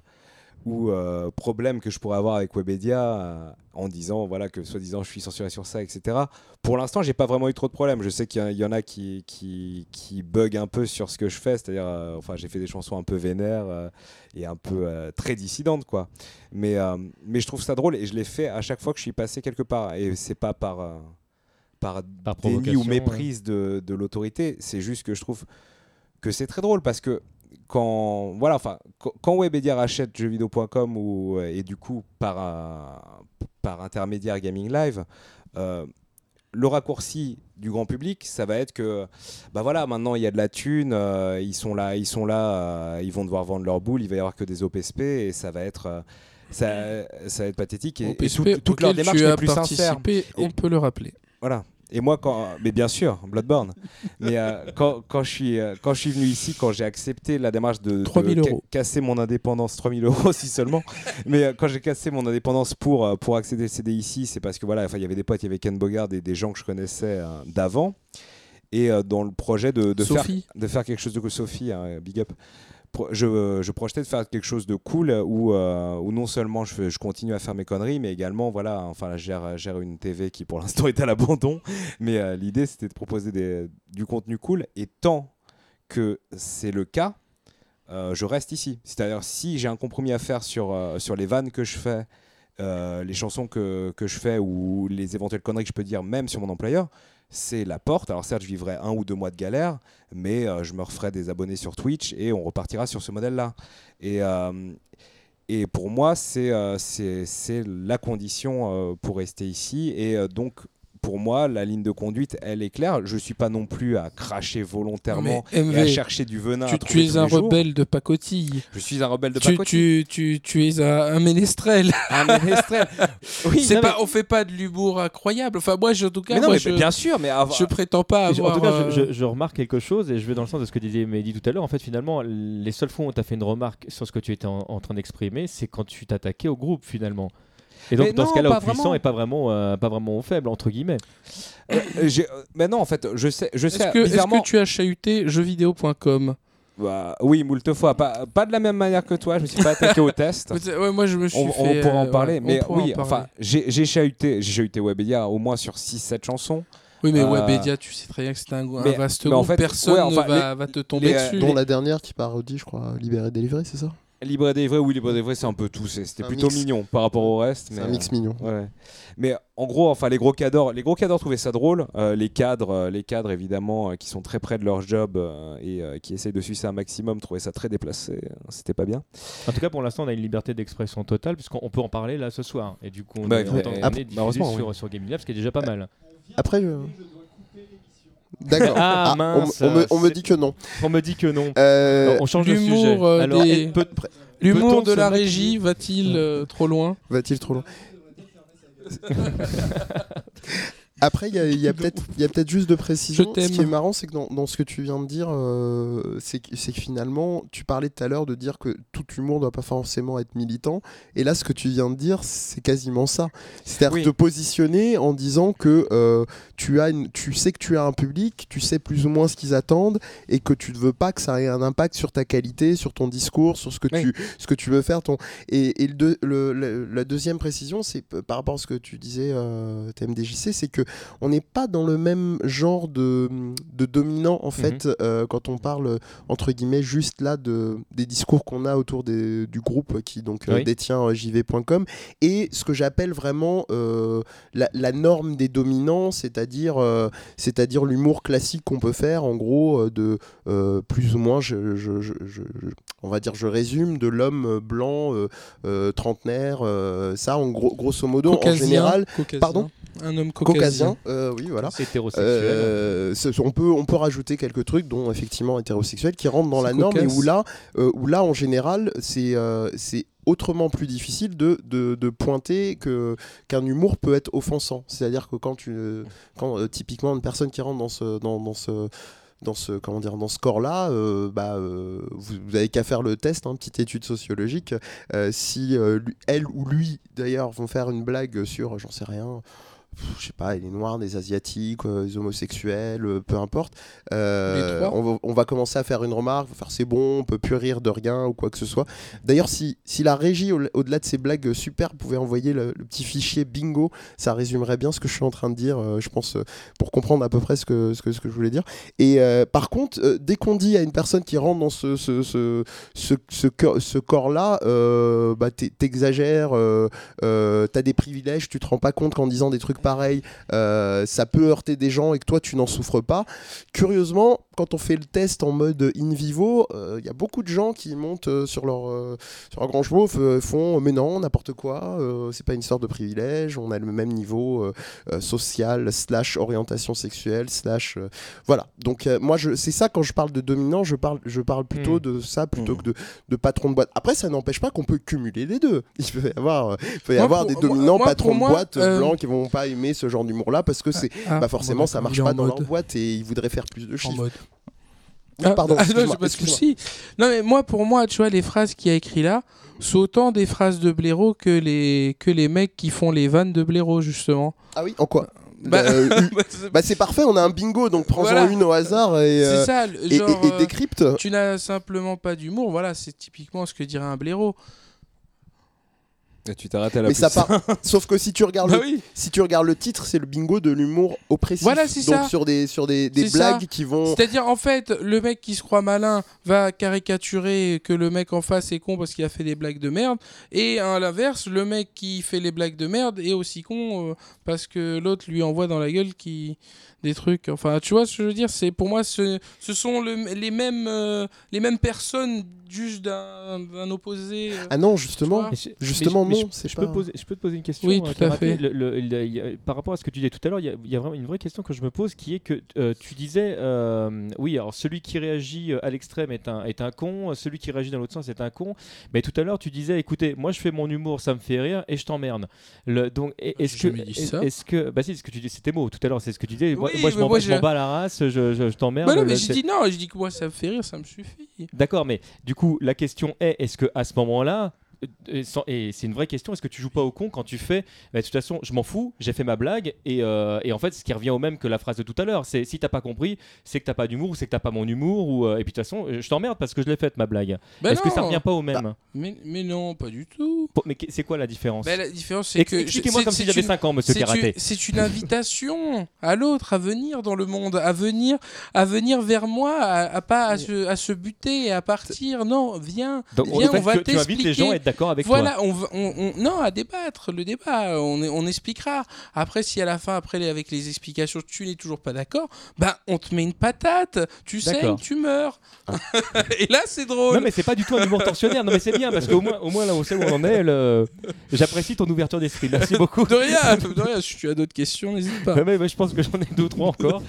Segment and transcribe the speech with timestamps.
[0.65, 5.10] ou euh, problème que je pourrais avoir avec Webedia en disant voilà que soi-disant je
[5.10, 6.17] suis censuré sur ça, etc.
[6.62, 8.02] Pour l'instant, j'ai pas vraiment eu trop de problèmes.
[8.02, 11.30] Je sais qu'il y, en a qui, qui, qui bug un peu sur ce que
[11.30, 11.86] je fais, c'est-à-dire,
[12.17, 13.89] enfin, j'ai fait des chansons un peu vénères
[14.36, 16.10] et un peu très dissidentes, quoi.
[16.52, 16.76] Mais,
[17.24, 19.13] mais je trouve ça drôle et je l'ai fait à chaque fois que je suis
[19.13, 19.93] passé quelque part.
[19.93, 21.02] Et c'est pas par,
[21.80, 25.45] par, par déni ou méprise de, de l'autorité, c'est juste que je trouve
[26.22, 27.22] que c'est très drôle parce que
[27.69, 28.79] quand voilà enfin
[29.21, 33.29] quand Webedia rachète jeuxvideo.com ou et du coup par
[33.62, 35.05] par intermédiaire Gaming Live
[35.55, 35.86] euh,
[36.51, 39.05] le raccourci du grand public, ça va être que,
[39.53, 42.25] bah voilà, maintenant il y a de la thune, euh, ils sont là, ils sont
[42.25, 45.01] là, euh, ils vont devoir vendre leur boule, il va y avoir que des OPSP
[45.01, 46.01] et ça va être, euh,
[46.49, 49.97] ça, ça, va être pathétique et, toute leur démarche n'est plus sincère.
[50.38, 51.13] On peut le rappeler.
[51.41, 51.63] Voilà.
[51.92, 53.74] Et moi, quand, mais bien sûr, Bloodborne.
[54.20, 57.38] mais euh, quand, quand, je suis, euh, quand je suis venu ici, quand j'ai accepté
[57.38, 58.04] la démarche de,
[58.70, 60.84] casser mon indépendance, 3000 euros si seulement,
[61.26, 64.60] mais euh, quand j'ai cassé mon indépendance pour, pour accéder au CD ici, c'est parce
[64.60, 66.52] que voilà, il y avait des potes, il y avait Ken Bogard et des gens
[66.52, 67.96] que je connaissais d'avant.
[68.72, 72.20] Et dans le projet de, de faire, de faire quelque chose de Sophie, hein, big
[72.20, 72.32] up,
[73.12, 77.34] je, je, projetais de faire quelque chose de cool où, euh, non seulement je, continue
[77.34, 80.88] à faire mes conneries, mais également, voilà, enfin, je gère, une TV qui pour l'instant
[80.88, 81.62] est à l'abandon.
[82.00, 83.32] Mais euh, l'idée, c'était de proposer
[83.92, 84.66] du contenu cool.
[84.76, 85.34] Et tant
[85.88, 87.16] que c'est le cas,
[87.90, 88.80] euh, je reste ici.
[88.84, 92.06] C'est-à-dire, si j'ai un compromis à faire sur, sur les vannes que je fais,
[92.60, 96.28] les chansons que, que, je fais ou les éventuelles conneries que je peux dire, même
[96.28, 96.90] sur mon employeur,
[97.30, 98.09] c'est la porte.
[98.09, 99.80] Alors certes, je vivrai un ou deux mois de galère,
[100.13, 103.53] mais euh, je me referai des abonnés sur Twitch et on repartira sur ce modèle-là.
[103.99, 104.73] Et, euh,
[105.47, 106.77] et pour moi, c'est euh,
[107.65, 109.93] la condition pour rester ici.
[109.95, 110.61] Et donc,
[111.02, 113.06] pour moi, la ligne de conduite, elle est claire.
[113.06, 116.68] Je ne suis pas non plus à cracher volontairement et à chercher du venin.
[116.86, 118.64] Tu, es un rebelle de pacotille.
[118.74, 120.06] Je suis un rebelle de pacotille.
[120.06, 121.91] Tu, tu, es un, ménestrel.
[122.10, 122.88] Un ménestrel.
[123.45, 125.58] oui, c'est pas, on fait pas de l'humour incroyable.
[125.58, 128.52] Enfin, moi, en tout cas, je, bien sûr, mais je prétends pas avoir.
[128.52, 130.66] En tout cas, euh, je, remarque quelque chose et je vais dans le sens de
[130.66, 131.64] ce que disait Mehdi tout à l'heure.
[131.64, 134.20] En fait, finalement, les seules fois où on t'a fait une remarque sur ce que
[134.20, 137.30] tu étais en train d'exprimer, c'est quand tu t'attaquais au groupe, finalement.
[137.91, 140.49] Et donc, dans ce cas-là, au puissant et pas vraiment, euh, pas vraiment au faible,
[140.49, 140.97] entre guillemets.
[141.71, 142.23] Euh, euh,
[142.55, 143.49] mais non, en fait, je sais.
[143.53, 146.36] Je sais est-ce, que, est-ce que tu as chahuté jeuxvideo.com
[146.77, 147.93] bah, oui, moult fois.
[147.93, 150.51] Pas, pas de la même manière que toi, je me suis pas attaqué au test.
[150.65, 153.65] ouais, moi je me suis on, fait, on pourra en parler, mais oui, enfin, j'ai,
[153.69, 156.63] j'ai chahuté, j'ai chahuté Webedia au moins sur 6-7 chansons.
[157.03, 159.57] Oui, mais Webedia, tu sais très bien que c'est un, un vaste mais En fait,
[159.57, 161.39] personne ne va, va, te tomber dessus.
[161.39, 163.91] Dont la dernière qui parodie, je crois, Libéré délivré, c'est ça?
[164.22, 165.88] Libre et délivré, oui, libre et délivré, c'est un peu tout.
[165.88, 167.70] C'était plutôt mignon par rapport au reste.
[167.72, 168.36] C'est un mix mignon.
[168.41, 168.67] Ouais.
[169.17, 171.88] Mais en gros, enfin, les gros cadres, les gros cadres trouvaient ça drôle.
[171.95, 175.17] Euh, les cadres, euh, les cadres évidemment, euh, qui sont très près de leur job
[175.61, 178.20] et qui essayent de sucer un maximum, trouvaient ça très déplacé.
[178.49, 179.03] C'était pas bien.
[179.47, 182.17] En tout cas, pour l'instant, on a une liberté d'expression totale puisqu'on peut en parler
[182.17, 182.78] là ce soir.
[182.82, 185.51] Et du coup, on bah, est, on sur, sur Gaming Lab, ce qui est déjà
[185.51, 185.88] pas mal.
[186.36, 186.78] Après, je...
[188.41, 188.75] D'accord.
[188.77, 189.45] Ah, ah
[189.89, 190.53] on, me, dit que non.
[190.82, 191.51] On me dit que non.
[191.57, 192.97] Euh, on change de sujet.
[193.01, 193.71] Euh,
[194.41, 196.95] l'humour de la régie va-t-il euh, trop loin?
[197.09, 197.63] Va-t-il trop loin?
[201.02, 203.34] Après, il y a, peut-être juste de précision.
[203.36, 206.39] Ce qui est marrant, c'est que dans, ce que tu viens de dire, euh, c'est
[206.39, 209.62] que finalement, tu parlais tout à l'heure de dire que tout humour ne doit pas
[209.62, 210.82] forcément être militant.
[211.16, 213.30] Et là, ce que tu viens de dire, c'est quasiment ça.
[213.66, 216.26] C'est-à-dire te positionner en disant que euh,
[216.58, 219.36] tu, as tu sais que tu as un public, tu sais plus ou moins ce
[219.36, 222.26] qu'ils attendent et que tu ne veux pas que ça ait un impact sur ta
[222.26, 225.02] qualité, sur ton discours, sur ce que, tu, ce que tu veux faire.
[225.02, 225.18] Ton...
[225.50, 230.54] Et, le, la deuxième précision, c'est par rapport à ce que tu disais, euh, TMDJC,
[230.54, 230.84] c'est que
[231.22, 233.30] on n'est pas dans le même genre de,
[233.74, 234.52] de dominant en mhm.
[234.52, 239.04] fait euh, quand on parle entre guillemets juste là de, des discours qu'on a autour
[239.04, 241.86] des, du groupe qui donc euh, détient euh, jv.com
[242.22, 243.66] et ce que j'appelle vraiment
[244.54, 246.76] la, norme des dominants, c'est-à-dire
[247.38, 250.18] c'est-à-dire l'humour classique qu'on peut faire en gros de
[250.88, 251.56] plus ou moins je,
[253.04, 255.14] on va dire je résume de l'homme blanc
[255.96, 256.62] trentenaire
[257.16, 259.06] ça en gros grosso modo en général.
[259.40, 259.70] pardon?
[260.02, 260.78] Un homme caucasien.
[261.07, 261.69] Euh, oui, voilà.
[261.71, 262.25] C'est hétérosexuel.
[262.27, 266.73] Euh, on, peut, on peut rajouter quelques trucs, dont effectivement hétérosexuel, qui rentrent dans la
[266.73, 267.43] norme, et où là,
[267.77, 269.36] euh, où là, en général, c'est
[269.75, 273.15] c'est autrement plus difficile de, de, de pointer que
[273.47, 274.84] qu'un humour peut être offensant.
[274.88, 276.03] C'est-à-dire que quand, tu,
[276.38, 278.89] quand typiquement une personne qui rentre dans ce, dans, dans ce
[279.41, 280.89] dans ce comment dire dans ce corps là
[281.30, 284.75] bah, vous, vous, avez qu'à faire le test une hein, petite étude sociologique
[285.32, 285.77] si
[286.27, 289.41] elle ou lui d'ailleurs vont faire une blague sur j'en sais rien
[290.20, 293.74] je sais pas, les noirs, des asiatiques, euh, les homosexuels, euh, peu importe.
[294.14, 297.82] Euh, on, va, commencer à faire une remarque, faire c'est bon, on peut plus rire
[297.82, 298.86] de rien ou quoi que ce soit.
[299.24, 303.45] D'ailleurs, si, si la régie, au-delà de ces blagues super, pouvait envoyer le, petit fichier
[303.45, 306.38] bingo, ça résumerait bien ce que je suis en train de dire, je pense,
[306.78, 308.64] pour comprendre à peu près ce que, ce que, ce que je voulais dire.
[309.00, 309.20] Et
[309.52, 313.16] par contre, dès qu'on dit à une personne qui rentre dans ce, ce, ce, ce,
[313.30, 314.60] ce corps-là,
[315.36, 316.52] bah, t'exagères,
[317.22, 320.22] t'as des privilèges, tu te rends pas compte qu'en disant des trucs blagues pareilles,
[320.54, 323.26] euh, ça peut heurter des gens et que toi tu n'en souffres pas.
[323.74, 327.44] Curieusement, quand on fait le test en mode in vivo, il euh, y a beaucoup
[327.44, 329.16] de gens qui montent euh, sur leur, euh,
[329.50, 331.98] sur leur grand chevaux, font mais non, n'importe quoi,
[332.34, 334.74] c'est pas une sorte de privilège, on a le même niveau
[335.22, 337.98] social, slash orientation sexuelle, slash.
[338.46, 338.68] voilà.
[338.80, 342.00] Donc, moi, c'est ça quand je parle de dominant, je parle, je parle plutôt hmm.
[342.00, 342.78] de ça plutôt hmm.
[342.78, 342.94] que de,
[343.30, 343.92] de, patron de boîte.
[343.96, 345.84] Après, ça n'empêche pas qu'on peut cumuler les deux.
[346.00, 349.26] Il peut y avoir, il peut y avoir des dominants patrons de boîte blancs qui
[349.26, 352.34] vont pas aimer ce genre d'humour-là parce que c'est ah, ah, forcément, ça marche pas
[352.34, 354.30] dans leur boîte et ils voudraient faire plus de chiffres.
[355.43, 356.75] Ah, pardon, ah, non, pas de souci.
[357.17, 359.41] Non, mais moi, pour moi, tu vois, les phrases qu'il a écrit là,
[359.80, 363.53] c'est autant des phrases de blaireau que les, que les mecs qui font les vannes
[363.53, 364.53] de blaireau, justement.
[364.75, 365.30] Ah oui, en quoi?
[365.61, 366.21] Bah, euh,
[366.73, 369.88] bah c'est parfait, on a un bingo, donc prends-en une au hasard et, euh, ça,
[369.88, 371.15] genre, et, et, décrypte.
[371.17, 374.55] Tu n'as simplement pas d'humour, voilà, c'est typiquement ce que dirait un blaireau
[376.54, 377.47] tu t'arrêtes à la Mais ça part...
[377.82, 379.00] Sauf que si tu regardes, bah le...
[379.14, 381.64] si tu regardes le titre, c'est le bingo de l'humour oppressif.
[381.64, 382.28] Voilà, c'est ça.
[382.28, 384.16] sur des, sur des, des blagues qui vont.
[384.16, 388.41] C'est-à-dire, en fait, le mec qui se croit malin va caricaturer que le mec en
[388.41, 390.18] face est con parce qu'il a fait des blagues de merde.
[390.52, 394.14] Et à l'inverse, le mec qui fait les blagues de merde est aussi con euh,
[394.45, 396.58] parce que l'autre lui envoie dans la gueule qui
[397.04, 397.50] des trucs.
[397.50, 400.52] Enfin, tu vois ce que je veux dire C'est pour moi, ce, ce sont les
[400.52, 404.52] mêmes euh, les mêmes personnes juste d'un opposé.
[404.52, 405.50] Euh, ah non, justement,
[405.82, 406.50] justement non.
[406.52, 407.88] Je, peux poser, je peux te poser une question.
[407.88, 409.58] Oui, euh, tout à fait.
[409.66, 411.26] par rapport à ce que tu disais tout à l'heure, il y, a vraiment une
[411.26, 412.62] vraie question que je me pose, qui est que
[412.93, 413.58] tu disais,
[414.38, 417.91] oui, alors celui qui réagit à l'extrême est un est un con, celui qui réagit
[417.91, 418.76] dans l'autre sens est un con.
[419.14, 421.60] Mais tout à l'heure, tu disais, écoutez, moi je fais mon humour, ça me fait
[421.60, 422.47] rire, et je t'emmerde.
[422.88, 423.88] Donc, est-ce que,
[424.45, 426.39] est-ce que, bah si, ce que tu dis, c'était mots tout à l'heure, c'est ce
[426.39, 429.08] que tu disais moi, je m'en bats la race, je, je, t'emmerde.
[429.08, 430.98] Bah non, mais je dis non, je dis que moi ça me fait rire, ça
[430.98, 431.50] me suffit.
[431.74, 434.74] D'accord, mais du coup, la question est est-ce que à ce moment-là,
[435.28, 437.86] et c'est une vraie question, est-ce que tu joues pas au con quand tu fais
[438.14, 440.80] bah, de toute façon, je m'en fous, j'ai fait ma blague, et, euh, et, en
[440.80, 442.80] fait, ce qui revient au même que la phrase de tout à l'heure, c'est si
[442.80, 445.28] t'as pas compris, c'est que t'as pas d'humour, ou c'est que t'as pas mon humour,
[445.28, 447.26] ou, euh, et puis de toute façon, je t'emmerde parce que je l'ai faite ma
[447.26, 447.58] blague.
[447.82, 450.70] Bah est-ce que ça revient pas au même bah, mais, mais, non, pas du tout.
[450.86, 451.86] mais c'est quoi la différence?
[451.86, 452.76] La différence, c'est que.
[452.76, 454.54] Expliquez-moi comme si j'avais 5 ans, monsieur Karaté.
[454.58, 458.38] C'est une invitation à l'autre à venir dans le monde, à venir,
[458.74, 462.45] à venir vers moi, à, pas à se, à se, buter et à partir.
[462.45, 464.54] Non, viens, Donc, viens on va t'expliquer.
[464.90, 469.04] D'accord avec toi on, non, à débattre, le débat, on, on expliquera.
[469.34, 472.94] Après, si à la fin, après, avec les explications, tu n'es toujours pas d'accord, ben,
[473.08, 475.60] on te met une patate, tu sais, tu meurs.
[475.88, 475.94] Ah.
[476.60, 477.36] et là, c'est drôle.
[477.36, 478.64] Non, mais c'est pas du tout un humour tensionnaire.
[478.64, 480.44] Non, mais c'est bien, parce qu'au moins, au moins, là, on sait où on en
[480.44, 480.66] est.
[481.52, 482.70] J'apprécie ton ouverture d'esprit.
[482.70, 483.26] Merci beaucoup.
[483.26, 484.22] De rien, de rien.
[484.22, 485.64] Si tu as d'autres questions, n'hésite pas.
[485.64, 487.22] mais, je pense que j'en ai deux ou trois encore.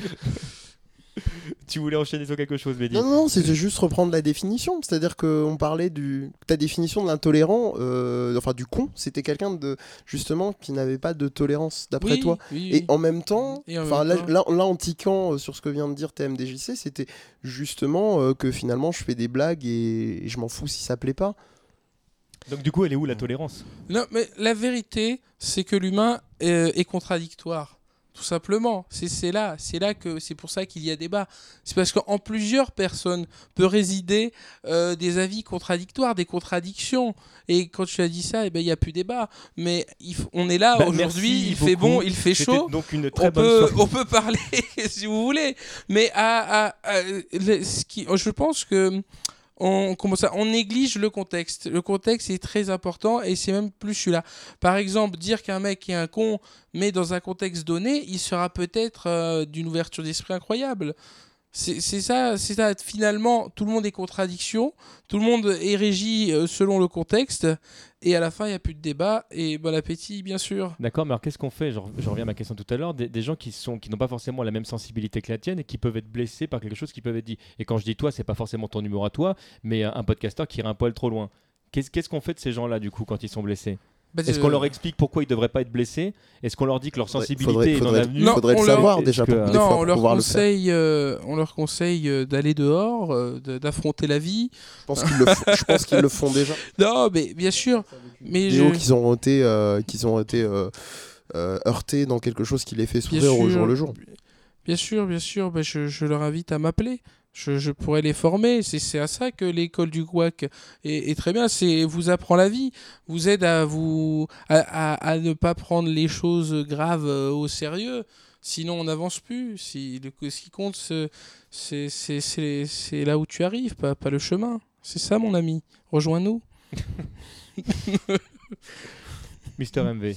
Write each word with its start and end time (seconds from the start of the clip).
tu 1.66 1.79
voulais 1.79 1.97
enchaîner 1.97 2.27
sur 2.27 2.37
quelque 2.37 2.57
chose, 2.57 2.77
Mehdi 2.79 2.95
Non, 2.95 3.03
non, 3.03 3.29
c'était 3.29 3.55
juste 3.55 3.79
reprendre 3.79 4.12
la 4.12 4.23
définition. 4.23 4.81
C'est-à-dire 4.83 5.16
qu'on 5.16 5.57
parlait 5.59 5.91
du. 5.91 6.31
Ta 6.47 6.57
définition 6.57 7.03
de 7.03 7.09
l'intolérant, 7.09 7.75
euh, 7.79 8.37
enfin 8.37 8.53
du 8.53 8.66
con, 8.66 8.91
c'était 8.95 9.23
quelqu'un 9.23 9.53
de. 9.53 9.77
Justement, 10.07 10.53
qui 10.53 10.73
n'avait 10.73 10.99
pas 10.99 11.14
de 11.14 11.29
tolérance, 11.29 11.89
d'après 11.91 12.18
toi. 12.18 12.39
et 12.53 12.85
en 12.89 12.99
même 12.99 13.23
temps, 13.23 13.64
enfin 13.79 14.05
là, 14.05 14.16
là, 14.29 14.45
en 14.47 14.77
tiquant 14.77 15.35
euh, 15.35 15.39
sur 15.39 15.57
ce 15.57 15.61
que 15.61 15.68
vient 15.68 15.89
de 15.89 15.95
dire 15.95 16.12
TMDJC, 16.12 16.77
c'était 16.77 17.07
justement 17.43 18.21
euh, 18.21 18.35
que 18.35 18.51
finalement, 18.51 18.93
je 18.93 19.05
fais 19.05 19.14
des 19.14 19.29
blagues 19.29 19.64
et, 19.64 20.23
je 20.27 20.39
m'en 20.39 20.49
fous 20.49 20.66
si 20.66 20.83
ça 20.83 20.97
plaît 20.97 21.14
pas. 21.14 21.35
Donc 22.51 22.62
du 22.62 22.73
coup, 22.73 22.85
elle 22.85 22.93
est 22.93 22.97
où 22.97 23.05
la 23.05 23.16
tolérance? 23.16 23.64
Non, 23.89 24.05
mais 24.11 24.29
la 24.39 24.55
vérité, 24.55 25.21
c'est 25.39 25.64
que 25.64 25.77
l'humain 25.77 26.21
est 26.41 26.85
contradictoire. 26.85 27.80
Tout 28.13 28.25
simplement, 28.25 28.87
c'est 28.91 29.31
là, 29.31 29.55
c'est 29.59 29.79
là 29.79 29.95
que 29.95 30.19
c'est 30.19 30.35
pour 30.35 30.51
ça 30.51 30.67
qu'il 30.67 30.83
y 30.83 30.91
a 30.91 30.97
débat. 30.97 31.29
C'est 31.65 31.75
parce 31.75 31.93
qu'en 31.93 32.19
plusieurs 32.19 32.73
personnes 32.73 33.27
peut 33.55 33.67
résider 33.67 34.33
euh, 34.67 34.97
des 34.97 35.19
avis 35.19 35.45
contradictoires, 35.45 36.15
des 36.15 36.25
contradictions. 36.25 37.15
Et 37.49 37.69
quand 37.69 37.85
tu 37.85 38.03
as 38.03 38.09
dit 38.09 38.23
ça, 38.23 38.47
eh 38.47 38.51
ben 38.51 38.61
il 38.61 38.65
n'y 38.65 38.73
a 38.73 38.77
plus 38.77 38.93
débat. 38.93 39.31
Mais 39.57 39.87
on 40.33 40.51
est 40.51 40.59
là 40.59 40.77
bah, 40.77 40.87
aujourd'hui, 40.89 41.49
il 41.49 41.57
fait 41.57 41.77
bon, 41.77 42.03
il 42.03 42.15
fait 42.15 42.35
chaud. 42.35 42.69
Donc 42.69 42.93
une 42.93 43.11
très 43.11 43.29
on, 43.29 43.31
bonne 43.31 43.69
peut, 43.69 43.75
on 43.79 43.87
peut 43.87 44.05
parler 44.05 44.39
si 44.89 45.07
vous 45.07 45.23
voulez. 45.23 45.57
Mais 45.89 46.11
à, 46.15 46.75
ce 47.33 47.85
qui, 47.85 48.07
je 48.13 48.31
pense 48.31 48.65
que 48.65 49.03
on, 49.61 49.95
on 50.33 50.45
néglige 50.47 50.97
le 50.97 51.11
contexte. 51.11 51.71
Le 51.71 51.83
contexte 51.83 52.31
est 52.31 52.43
très 52.43 52.71
important 52.71 53.23
et 53.23 53.37
c'est 53.37 53.53
même 53.53 53.71
plus 53.71 53.95
celui-là. 53.95 54.25
Par 54.59 54.77
exemple, 54.77 55.19
dire 55.19 55.43
qu'un 55.43 55.61
mec 55.61 55.89
est 55.89 55.95
un 55.95 56.07
con, 56.07 56.41
mais 56.75 56.91
dans 56.91 57.15
un 57.15 57.21
contexte 57.21 57.65
donné, 57.65 58.05
il 58.09 58.19
sera 58.19 58.49
peut-être 58.49 59.07
euh, 59.07 59.45
d'une 59.45 59.69
ouverture 59.69 60.03
d'esprit 60.03 60.35
incroyable. 60.35 60.95
C'est 61.53 61.81
ça, 61.81 62.39
c'est 62.39 62.55
ça. 62.55 62.73
Finalement, 62.77 63.49
tout 63.51 63.65
le 63.65 63.73
monde 63.73 63.85
est 63.85 63.91
contradiction, 63.91 64.73
tout 65.09 65.19
le 65.19 65.25
monde 65.25 65.59
est 65.61 65.75
régi 65.75 66.33
euh, 66.33 66.47
selon 66.47 66.79
le 66.79 66.87
contexte, 66.87 67.49
et 68.03 68.16
à 68.16 68.20
la 68.20 68.30
fin, 68.30 68.46
il 68.46 68.51
n'y 68.51 68.55
a 68.55 68.59
plus 68.59 68.74
de 68.74 68.80
débat, 68.80 69.26
et 69.30 69.59
bon 69.59 69.74
appétit, 69.74 70.22
bien 70.22 70.38
sûr. 70.38 70.74
D'accord, 70.80 71.05
mais 71.05 71.11
alors 71.11 71.20
qu'est-ce 71.20 71.36
qu'on 71.36 71.51
fait? 71.51 71.70
Je, 71.70 71.78
reviens 71.78 72.22
à 72.22 72.24
ma 72.24 72.34
question 72.34 72.55
tout 72.55 72.66
à 72.72 72.76
l'heure, 72.76 72.94
des, 72.94 73.22
gens 73.22 73.36
qui 73.36 73.53
sont 73.53 73.78
qui 73.78 73.90
n'ont 73.90 73.98
pas 73.98 74.09
forcément 74.09 74.42
la 74.42 74.51
même 74.51 74.64
sensibilité 74.64 75.20
que 75.20 75.30
la 75.30 75.38
tienne 75.38 75.59
et 75.59 75.64
qui 75.64 75.76
peuvent 75.76 75.96
être 75.96 76.11
blessés 76.11 76.46
par 76.46 76.61
quelque 76.61 76.74
chose 76.74 76.92
qui 76.92 77.03
peut 77.03 77.14
être 77.14 77.24
dit. 77.24 77.38
Et 77.59 77.64
quand 77.66 77.76
je 77.76 77.84
dis 77.84 77.96
toi, 77.96 78.11
c'est 78.11 78.24
pas 78.24 78.34
forcément 78.34 78.68
ton 78.68 78.80
numéro 78.80 79.05
à 79.05 79.11
toi, 79.11 79.36
mais 79.62 79.84
un, 79.84 80.03
podcasteur 80.03 80.48
qui 80.48 80.61
irait 80.61 80.68
un 80.68 80.74
poil 80.74 80.94
trop 80.94 81.11
loin. 81.11 81.30
Qu'est-ce 81.72 82.09
qu'on 82.09 82.20
fait 82.20 82.34
de 82.34 82.40
ces 82.40 82.53
gens-là, 82.53 82.80
du 82.80 82.90
coup, 82.90 83.05
quand 83.05 83.22
ils 83.22 83.28
sont 83.28 83.42
blessés? 83.42 83.78
Bah, 84.15 84.23
Est-ce 84.27 84.41
qu'on 84.41 84.49
leur 84.49 84.65
explique 84.65 84.97
pourquoi 84.97 85.23
ils 85.23 85.27
devraient 85.27 85.49
pas 85.49 85.61
être 85.61 85.71
blessés? 85.71 86.15
Est-ce 86.43 86.57
qu'on 86.57 86.65
leur 86.65 86.81
dit 86.81 86.91
que 86.91 86.99
leur 86.99 87.09
sensibilité 87.09 87.77
est 87.77 87.81
dans 87.81 87.93
l'avenue 87.93 88.21
Il 88.21 88.27
faudrait 88.27 88.57
le 88.57 88.65
savoir 88.65 89.03
déjà. 89.03 89.25
Pour 89.25 89.35
non, 89.35 89.79
on, 89.79 89.85
leur 89.85 90.01
conseille, 90.01 90.71
euh, 90.71 91.17
on 91.27 91.37
leur 91.37 91.55
conseille 91.55 92.09
euh, 92.09 92.25
d'aller 92.25 92.55
dehors, 92.55 93.13
euh, 93.13 93.41
d'affronter 93.61 94.07
la 94.07 94.19
vie. 94.19 94.51
Je 94.81 94.87
pense 94.87 95.05
qu'ils 95.05 95.99
le, 95.99 96.09
font 96.09 96.31
déjà. 96.31 96.55
Non, 96.79 97.09
mais 97.13 97.35
bien 97.35 97.51
sûr. 97.51 97.85
Mais 98.21 98.51
je... 98.51 98.65
qu'ils 98.73 98.93
ont 98.93 99.15
été, 99.15 99.81
qu'ils 99.87 100.07
ont 100.07 100.19
été 100.19 100.49
heurtés 101.35 102.07
dans 102.07 102.19
quelque 102.19 102.45
chose 102.45 102.65
qui 102.65 102.75
les 102.75 102.87
fait 102.87 103.01
souffrir 103.01 103.39
au 103.39 103.49
jour 103.49 103.67
le 103.67 103.75
jour. 103.75 103.95
Bien 104.65 104.77
sûr, 104.77 105.07
bien 105.07 105.19
sûr. 105.19 105.51
Bah, 105.51 105.63
je, 105.63 105.87
je 105.87 106.05
leur 106.05 106.23
invite 106.23 106.53
à 106.53 106.59
m'appeler. 106.59 107.01
Je, 107.33 107.70
pourrais 107.70 108.03
les 108.03 108.12
former. 108.12 108.62
C'est 108.62 108.99
à 108.99 109.07
ça 109.07 109.31
que 109.31 109.45
l'école 109.45 109.91
du 109.91 110.05
GUAC 110.05 110.51
est, 110.85 111.16
très 111.16 111.33
bien. 111.33 111.49
C'est 111.49 111.85
vous 111.85 112.11
apprend 112.11 112.37
la 112.37 112.49
vie, 112.49 112.72
vous 113.07 113.28
aide 113.28 113.45
à 113.45 113.64
vous 113.64 114.26
à, 114.49 115.18
ne 115.18 115.33
pas 115.33 115.55
prendre 115.55 115.89
les 115.89 116.09
choses 116.09 116.66
graves 116.66 117.07
euh, 117.07 117.31
au 117.31 117.49
sérieux. 117.49 118.05
Sinon, 118.43 118.81
on 118.81 118.85
n'avance 118.85 119.20
plus. 119.20 119.59
Si, 119.59 120.01
le, 120.01 120.12
ce 120.31 120.41
qui 120.41 120.51
compte, 120.51 120.76
c'est 121.51 123.05
là 123.05 123.18
où 123.18 123.26
tu 123.26 123.45
arrives, 123.45 123.74
pas, 123.76 123.95
pas 123.95 124.11
le 124.11 124.18
chemin. 124.18 124.61
C'est 124.83 124.99
ça, 124.99 125.18
mon 125.18 125.35
ami. 125.35 125.62
Rejoins-nous. 125.93 126.43
Mister 129.59 129.83
MV. 129.83 130.14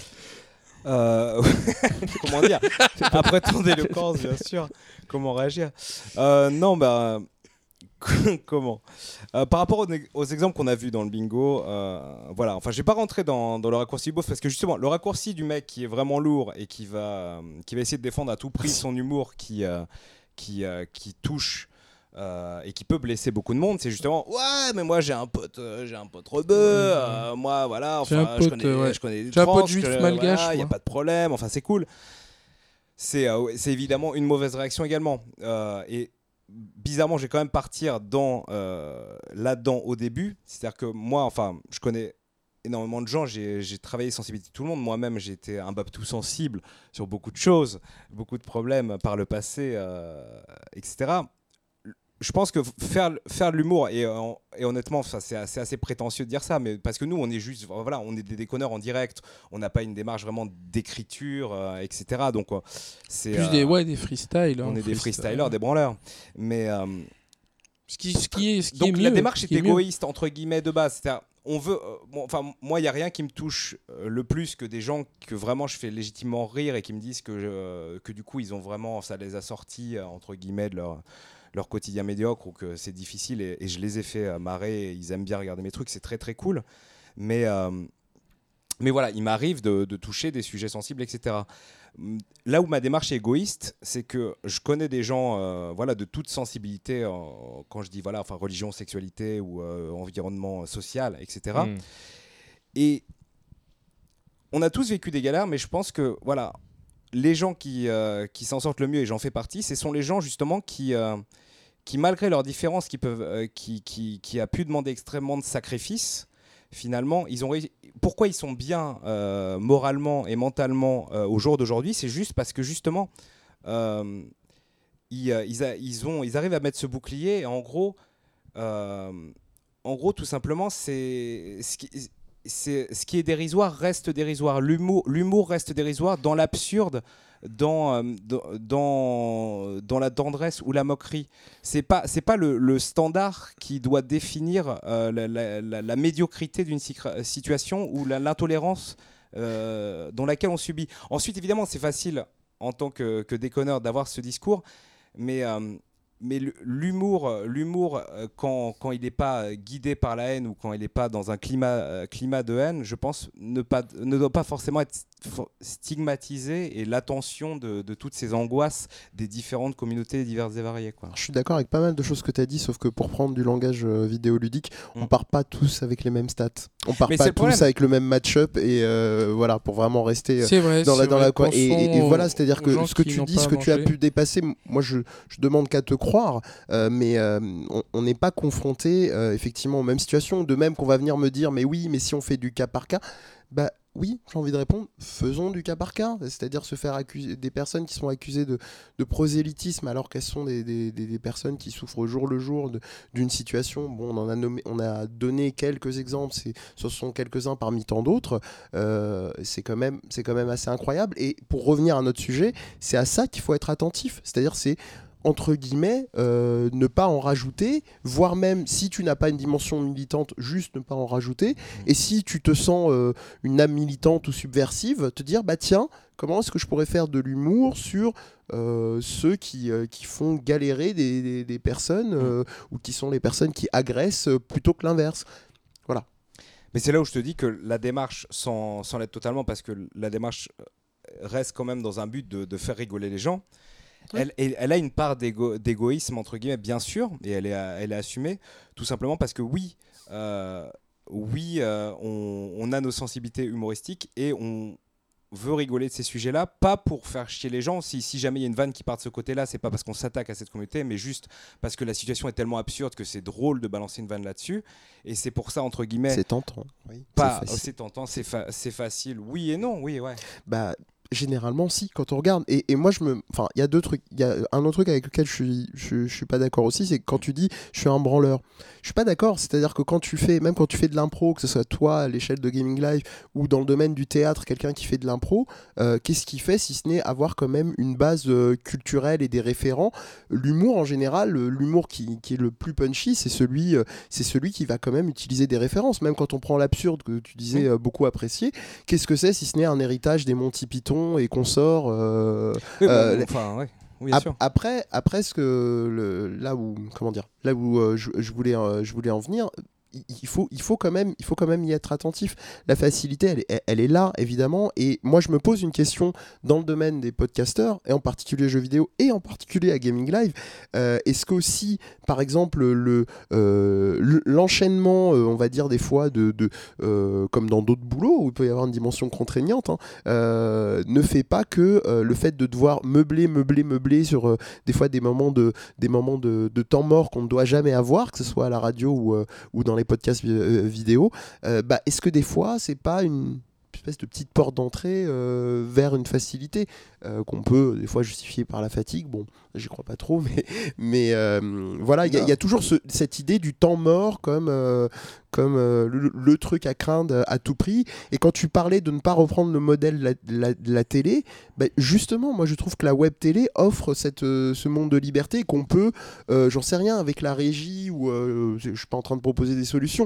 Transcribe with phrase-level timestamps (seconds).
[2.22, 2.59] comment dire?
[3.01, 4.68] Après ton éloquence, bien sûr.
[5.08, 5.72] Comment réagir?
[6.18, 7.20] Non, bah
[8.45, 8.82] comment?
[9.36, 11.99] Euh, Par rapport aux, exemples qu'on a vus dans le bingo, euh,
[12.36, 12.56] voilà.
[12.56, 15.43] Enfin, je vais pas rentrer dans, le raccourci beauf parce que justement, le raccourci du
[15.43, 18.49] mec qui est vraiment lourd et qui va, qui va essayer de défendre à tout
[18.49, 19.84] prix son humour qui, euh,
[20.36, 21.68] qui, qui touche.
[22.66, 25.60] et qui peut blesser beaucoup de monde, c'est justement ouais, mais moi j'ai un pote,
[25.86, 26.93] j'ai un pote rebeu,
[27.36, 30.68] moi voilà, enfin je connais, je connais des un pote juif malgache, il n'y a
[30.68, 31.86] pas de problème, enfin c'est cool.
[32.96, 33.28] C'est
[33.68, 35.24] évidemment une mauvaise réaction également.
[35.88, 36.12] et
[36.50, 40.38] bizarrement, j'ai quand même partir dans euh, là-dedans au début.
[40.46, 42.16] C'est-à-dire que moi, enfin, je connais
[42.64, 43.26] énormément de gens.
[43.26, 44.82] J'ai travaillé sensibilité tout le monde.
[44.82, 47.80] Moi-même, j'ai été un tout sensible sur beaucoup de choses,
[48.10, 50.41] beaucoup de problèmes par le passé, euh,
[50.76, 51.24] etc
[52.24, 56.24] je pense que faire, faire de l'humour, et, euh, et, honnêtement, c'est assez, assez, prétentieux
[56.24, 58.71] de dire ça, mais parce que nous, on est juste, voilà, on est des déconneurs
[58.71, 59.21] en direct,
[59.51, 62.30] on n'a pas une démarche vraiment d'écriture, euh, etc.
[62.32, 62.61] Donc, euh,
[63.09, 63.34] c'est.
[63.34, 64.61] Plus des, ouais, des freestyles.
[64.61, 65.97] Hein, on est des freestylers, des branleurs.
[66.38, 66.67] Mais.
[67.88, 70.71] ce qui, ce qui est, ce donc, est la démarche est, égoïste, entre guillemets, de
[70.71, 71.01] base.
[71.01, 71.78] C'est-à-dire, on veut.
[72.15, 75.36] enfin, moi, il n'y a rien qui me touche le plus que des gens que
[75.36, 78.61] vraiment je fais légitimement rire et qui me disent que, que du coup, ils ont
[78.61, 79.01] vraiment.
[79.01, 81.03] Ça les a sortis, entre guillemets, de leur
[81.54, 85.12] leur quotidien médiocre ou que c'est difficile et, je les ai fait euh, marrer, ils
[85.12, 86.64] aiment bien regarder mes trucs, c'est très très cool.
[87.16, 87.70] Mais, euh,
[88.80, 91.36] mais voilà, il m'arrive de, toucher des sujets sensibles, etc.
[92.45, 96.06] Là où ma démarche est égoïste, c'est que je connais des gens euh, voilà, de
[96.06, 97.08] toute sensibilité,
[97.70, 101.60] quand je dis voilà, enfin, religion, sexualité ou environnement social, etc.
[102.74, 103.14] Et hmm.
[104.54, 106.54] on a tous vécu des galères, mais je pense que voilà,
[107.14, 107.88] les gens qui,
[108.34, 110.95] qui s'en sortent le mieux, et j'en fais partie, ce sont les gens justement qui,
[111.86, 115.43] qui, malgré leurs différences, qui, peuvent, euh, qui, qui, qui, a pu demander extrêmement de
[115.43, 116.27] sacrifices,
[116.71, 117.51] finalement, ils ont
[118.01, 122.53] pourquoi ils sont bien euh, moralement et mentalement euh, au jour d'aujourd'hui, c'est juste parce
[122.53, 123.09] que justement,
[123.65, 124.25] ils,
[125.11, 127.41] ils, ils, ont, ils arrivent à mettre ce bouclier.
[127.41, 127.95] Et en gros,
[128.55, 131.59] en gros, tout simplement, c'est
[132.46, 134.62] ce qui est dérisoire reste dérisoire.
[134.62, 137.02] L'humour reste dérisoire dans l'absurde
[137.48, 141.30] dans, euh, dans, la tendresse ou la moquerie.
[141.62, 148.98] C'est pas, pas le, standard qui doit définir euh, la, médiocrité d'une situation ou l'intolérance
[149.36, 150.88] euh, dans laquelle on subit.
[151.10, 152.26] Ensuite, évidemment, c'est facile
[152.60, 154.64] en tant que, que déconneur d'avoir ce discours,
[155.18, 155.44] mais
[156.24, 160.55] mais l'humour, euh, l'humour euh, quand, quand, il n'est pas guidé par la haine ou
[160.55, 163.84] quand il n'est pas dans un climat, euh, climat de haine, je pense ne, pas,
[163.99, 165.05] ne doit pas forcément être
[165.61, 170.91] stigmatisé et l'attention de, de, toutes ces angoisses des différentes communautés diverses et variées.
[170.93, 171.09] Quoi.
[171.15, 173.09] Je suis d'accord avec pas mal de choses que tu as dit, sauf que pour
[173.09, 175.07] prendre du langage vidéoludique, on mm.
[175.07, 176.49] part pas tous avec les mêmes stats.
[176.88, 178.84] On part pas tous avec le même match-up et
[179.34, 180.41] voilà, pour vraiment rester
[180.86, 181.32] dans, la, dans la...
[181.53, 184.41] Et, et, voilà, c'est-à-dire que ce que tu dis, ce que tu as pu dépasser,
[184.65, 184.99] moi je,
[185.30, 186.12] je demande qu'à te croire
[186.70, 187.39] euh, mais euh,
[187.93, 190.43] on n'est pas confronté euh, effectivement aux mêmes situations.
[190.43, 192.68] De même qu'on va venir me dire, mais oui, mais si on fait du cas
[192.68, 192.99] par cas,
[193.51, 197.36] bah oui, j'ai envie de répondre, faisons du cas par cas, c'est-à-dire se faire accuser
[197.36, 198.57] des personnes qui sont accusées de,
[199.07, 202.72] prosélytisme alors qu'elles sont des, personnes qui souffrent jour le jour
[203.14, 203.88] d'une situation.
[203.88, 206.34] Bon, on en a nommé, on a donné quelques exemples,
[206.76, 208.41] ce sont quelques-uns parmi tant d'autres.
[209.43, 211.14] c'est quand même, c'est quand même assez incroyable.
[211.20, 214.78] Et pour revenir à notre sujet, c'est à ça qu'il faut être attentif, c'est-à-dire c'est
[215.24, 219.82] entre guillemets, euh, ne pas en rajouter, voire même si tu n'as pas une dimension
[219.82, 221.51] militante, juste ne pas en rajouter.
[221.51, 221.84] Mmh.
[221.88, 223.13] Et si tu te sens euh,
[223.43, 227.07] une âme militante ou subversive, te dire, bah tiens, comment est-ce que je pourrais faire
[227.07, 228.13] de l'humour sur
[228.53, 232.45] euh, ceux qui, qui, font galérer des, personnes mmh.
[232.71, 235.26] ou qui sont les personnes qui agressent plutôt que l'inverse.
[235.88, 236.05] Voilà.
[236.74, 239.61] Mais c'est là où je te dis que la démarche, sans, sans l'être totalement, parce
[239.61, 240.49] que la démarche
[241.21, 243.43] reste quand même dans un but de, de faire rigoler les gens,
[244.14, 248.39] elle, a une part d'égoïsme, entre guillemets, bien sûr, et elle est, elle est assumée,
[248.76, 249.78] tout simplement parce que oui,
[250.11, 250.70] euh,
[251.09, 254.78] oui euh, on, a nos sensibilités humoristiques et on
[255.32, 257.82] veut rigoler de ces sujets-là, pas pour faire chier les gens.
[257.82, 259.72] Si, si jamais il y a une vanne qui part de ce côté-là, c'est pas
[259.72, 261.28] parce qu'on s'attaque à cette communauté, mais juste
[261.59, 264.64] parce que la situation est tellement absurde que c'est drôle de balancer une vanne là-dessus.
[265.05, 266.14] Et c'est pour ça, entre guillemets.
[266.14, 266.66] C'est tentant.
[266.88, 267.03] Oui.
[267.16, 268.24] Pas, c'est tentant, c'est
[268.72, 269.20] facile.
[269.20, 270.16] Oui et non, oui, ouais.
[270.45, 270.76] Bah,
[271.14, 272.43] généralement, si, quand on regarde.
[272.47, 273.22] Et, et moi, je me.
[273.32, 274.01] Enfin, il y a deux trucs.
[274.11, 276.66] Il y a un autre truc avec lequel je suis, je, je suis pas d'accord
[276.66, 278.39] aussi, c'est quand tu dis je suis un branleur.
[278.84, 279.39] Je suis pas d'accord.
[279.39, 282.01] C'est-à-dire que quand tu fais, même quand tu fais de l'impro, que ce soit toi
[282.01, 283.03] à l'échelle de Gaming Live
[283.34, 285.47] ou dans le domaine du théâtre, quelqu'un qui fait de l'impro,
[285.80, 289.30] euh, qu'est-ce qu'il fait si ce n'est avoir quand même une base euh, culturelle et
[289.30, 289.93] des référents?
[290.30, 293.76] L'humour en général, euh, l'humour qui, qui, est le plus punchy, c'est celui,
[294.09, 296.01] c'est celui qui va quand même utiliser des références.
[296.01, 298.51] Même quand on prend l'absurde que tu disais beaucoup apprécié,
[298.86, 301.86] qu'est-ce que c'est si ce n'est un héritage des Monty Python et qu'on sort
[302.82, 303.70] enfin, ouais.
[304.39, 308.84] Après, après ce que le, là où comment dire, là où euh, je, voulais, euh,
[308.84, 309.49] je voulais en venir,
[309.94, 312.36] il faut, il, faut quand même, il faut quand même y être attentif.
[312.68, 314.72] La facilité, elle est, elle est là, évidemment.
[314.76, 316.14] Et moi, je me pose une question
[316.44, 320.12] dans le domaine des podcasteurs, et en particulier jeux vidéo, et en particulier à Gaming
[320.12, 320.34] Live.
[320.76, 326.32] Euh, est-ce qu'aussi, par exemple, le, euh, l'enchaînement, euh, on va dire des fois, de,
[326.32, 326.50] de
[327.32, 331.24] comme dans d'autres boulots, où il peut y avoir une dimension contraignante, hein, ne fait
[331.24, 335.54] pas que le fait de devoir meubler, meubler, meubler sur des fois des moments de,
[335.80, 338.50] des moments de, de temps mort qu'on ne doit jamais avoir, que ce soit à
[338.50, 339.16] la radio ou,
[339.54, 341.11] ou dans les podcasts euh, vidéo,
[341.45, 343.39] euh, bah, est-ce que des fois, c'est pas une
[343.73, 346.67] espèce de petite porte d'entrée euh, vers une facilité
[347.25, 349.07] qu'on peut des fois justifier par la fatigue?
[349.07, 349.25] Bon,
[349.55, 350.23] j'y crois pas trop,
[350.77, 351.13] mais
[351.81, 354.49] voilà, il y, a toujours cette idée du temps mort comme,
[355.34, 357.86] comme euh, le, truc à craindre à tout prix.
[358.11, 361.25] Et quand tu parlais de ne pas reprendre le modèle de la, télé,
[361.57, 364.97] bah, justement, moi je trouve que la web télé offre cette, euh, ce monde de
[364.97, 365.91] liberté qu'on peut,
[366.29, 368.11] euh, j'en sais rien, avec la régie ou
[368.59, 370.05] je suis pas en train de proposer des solutions,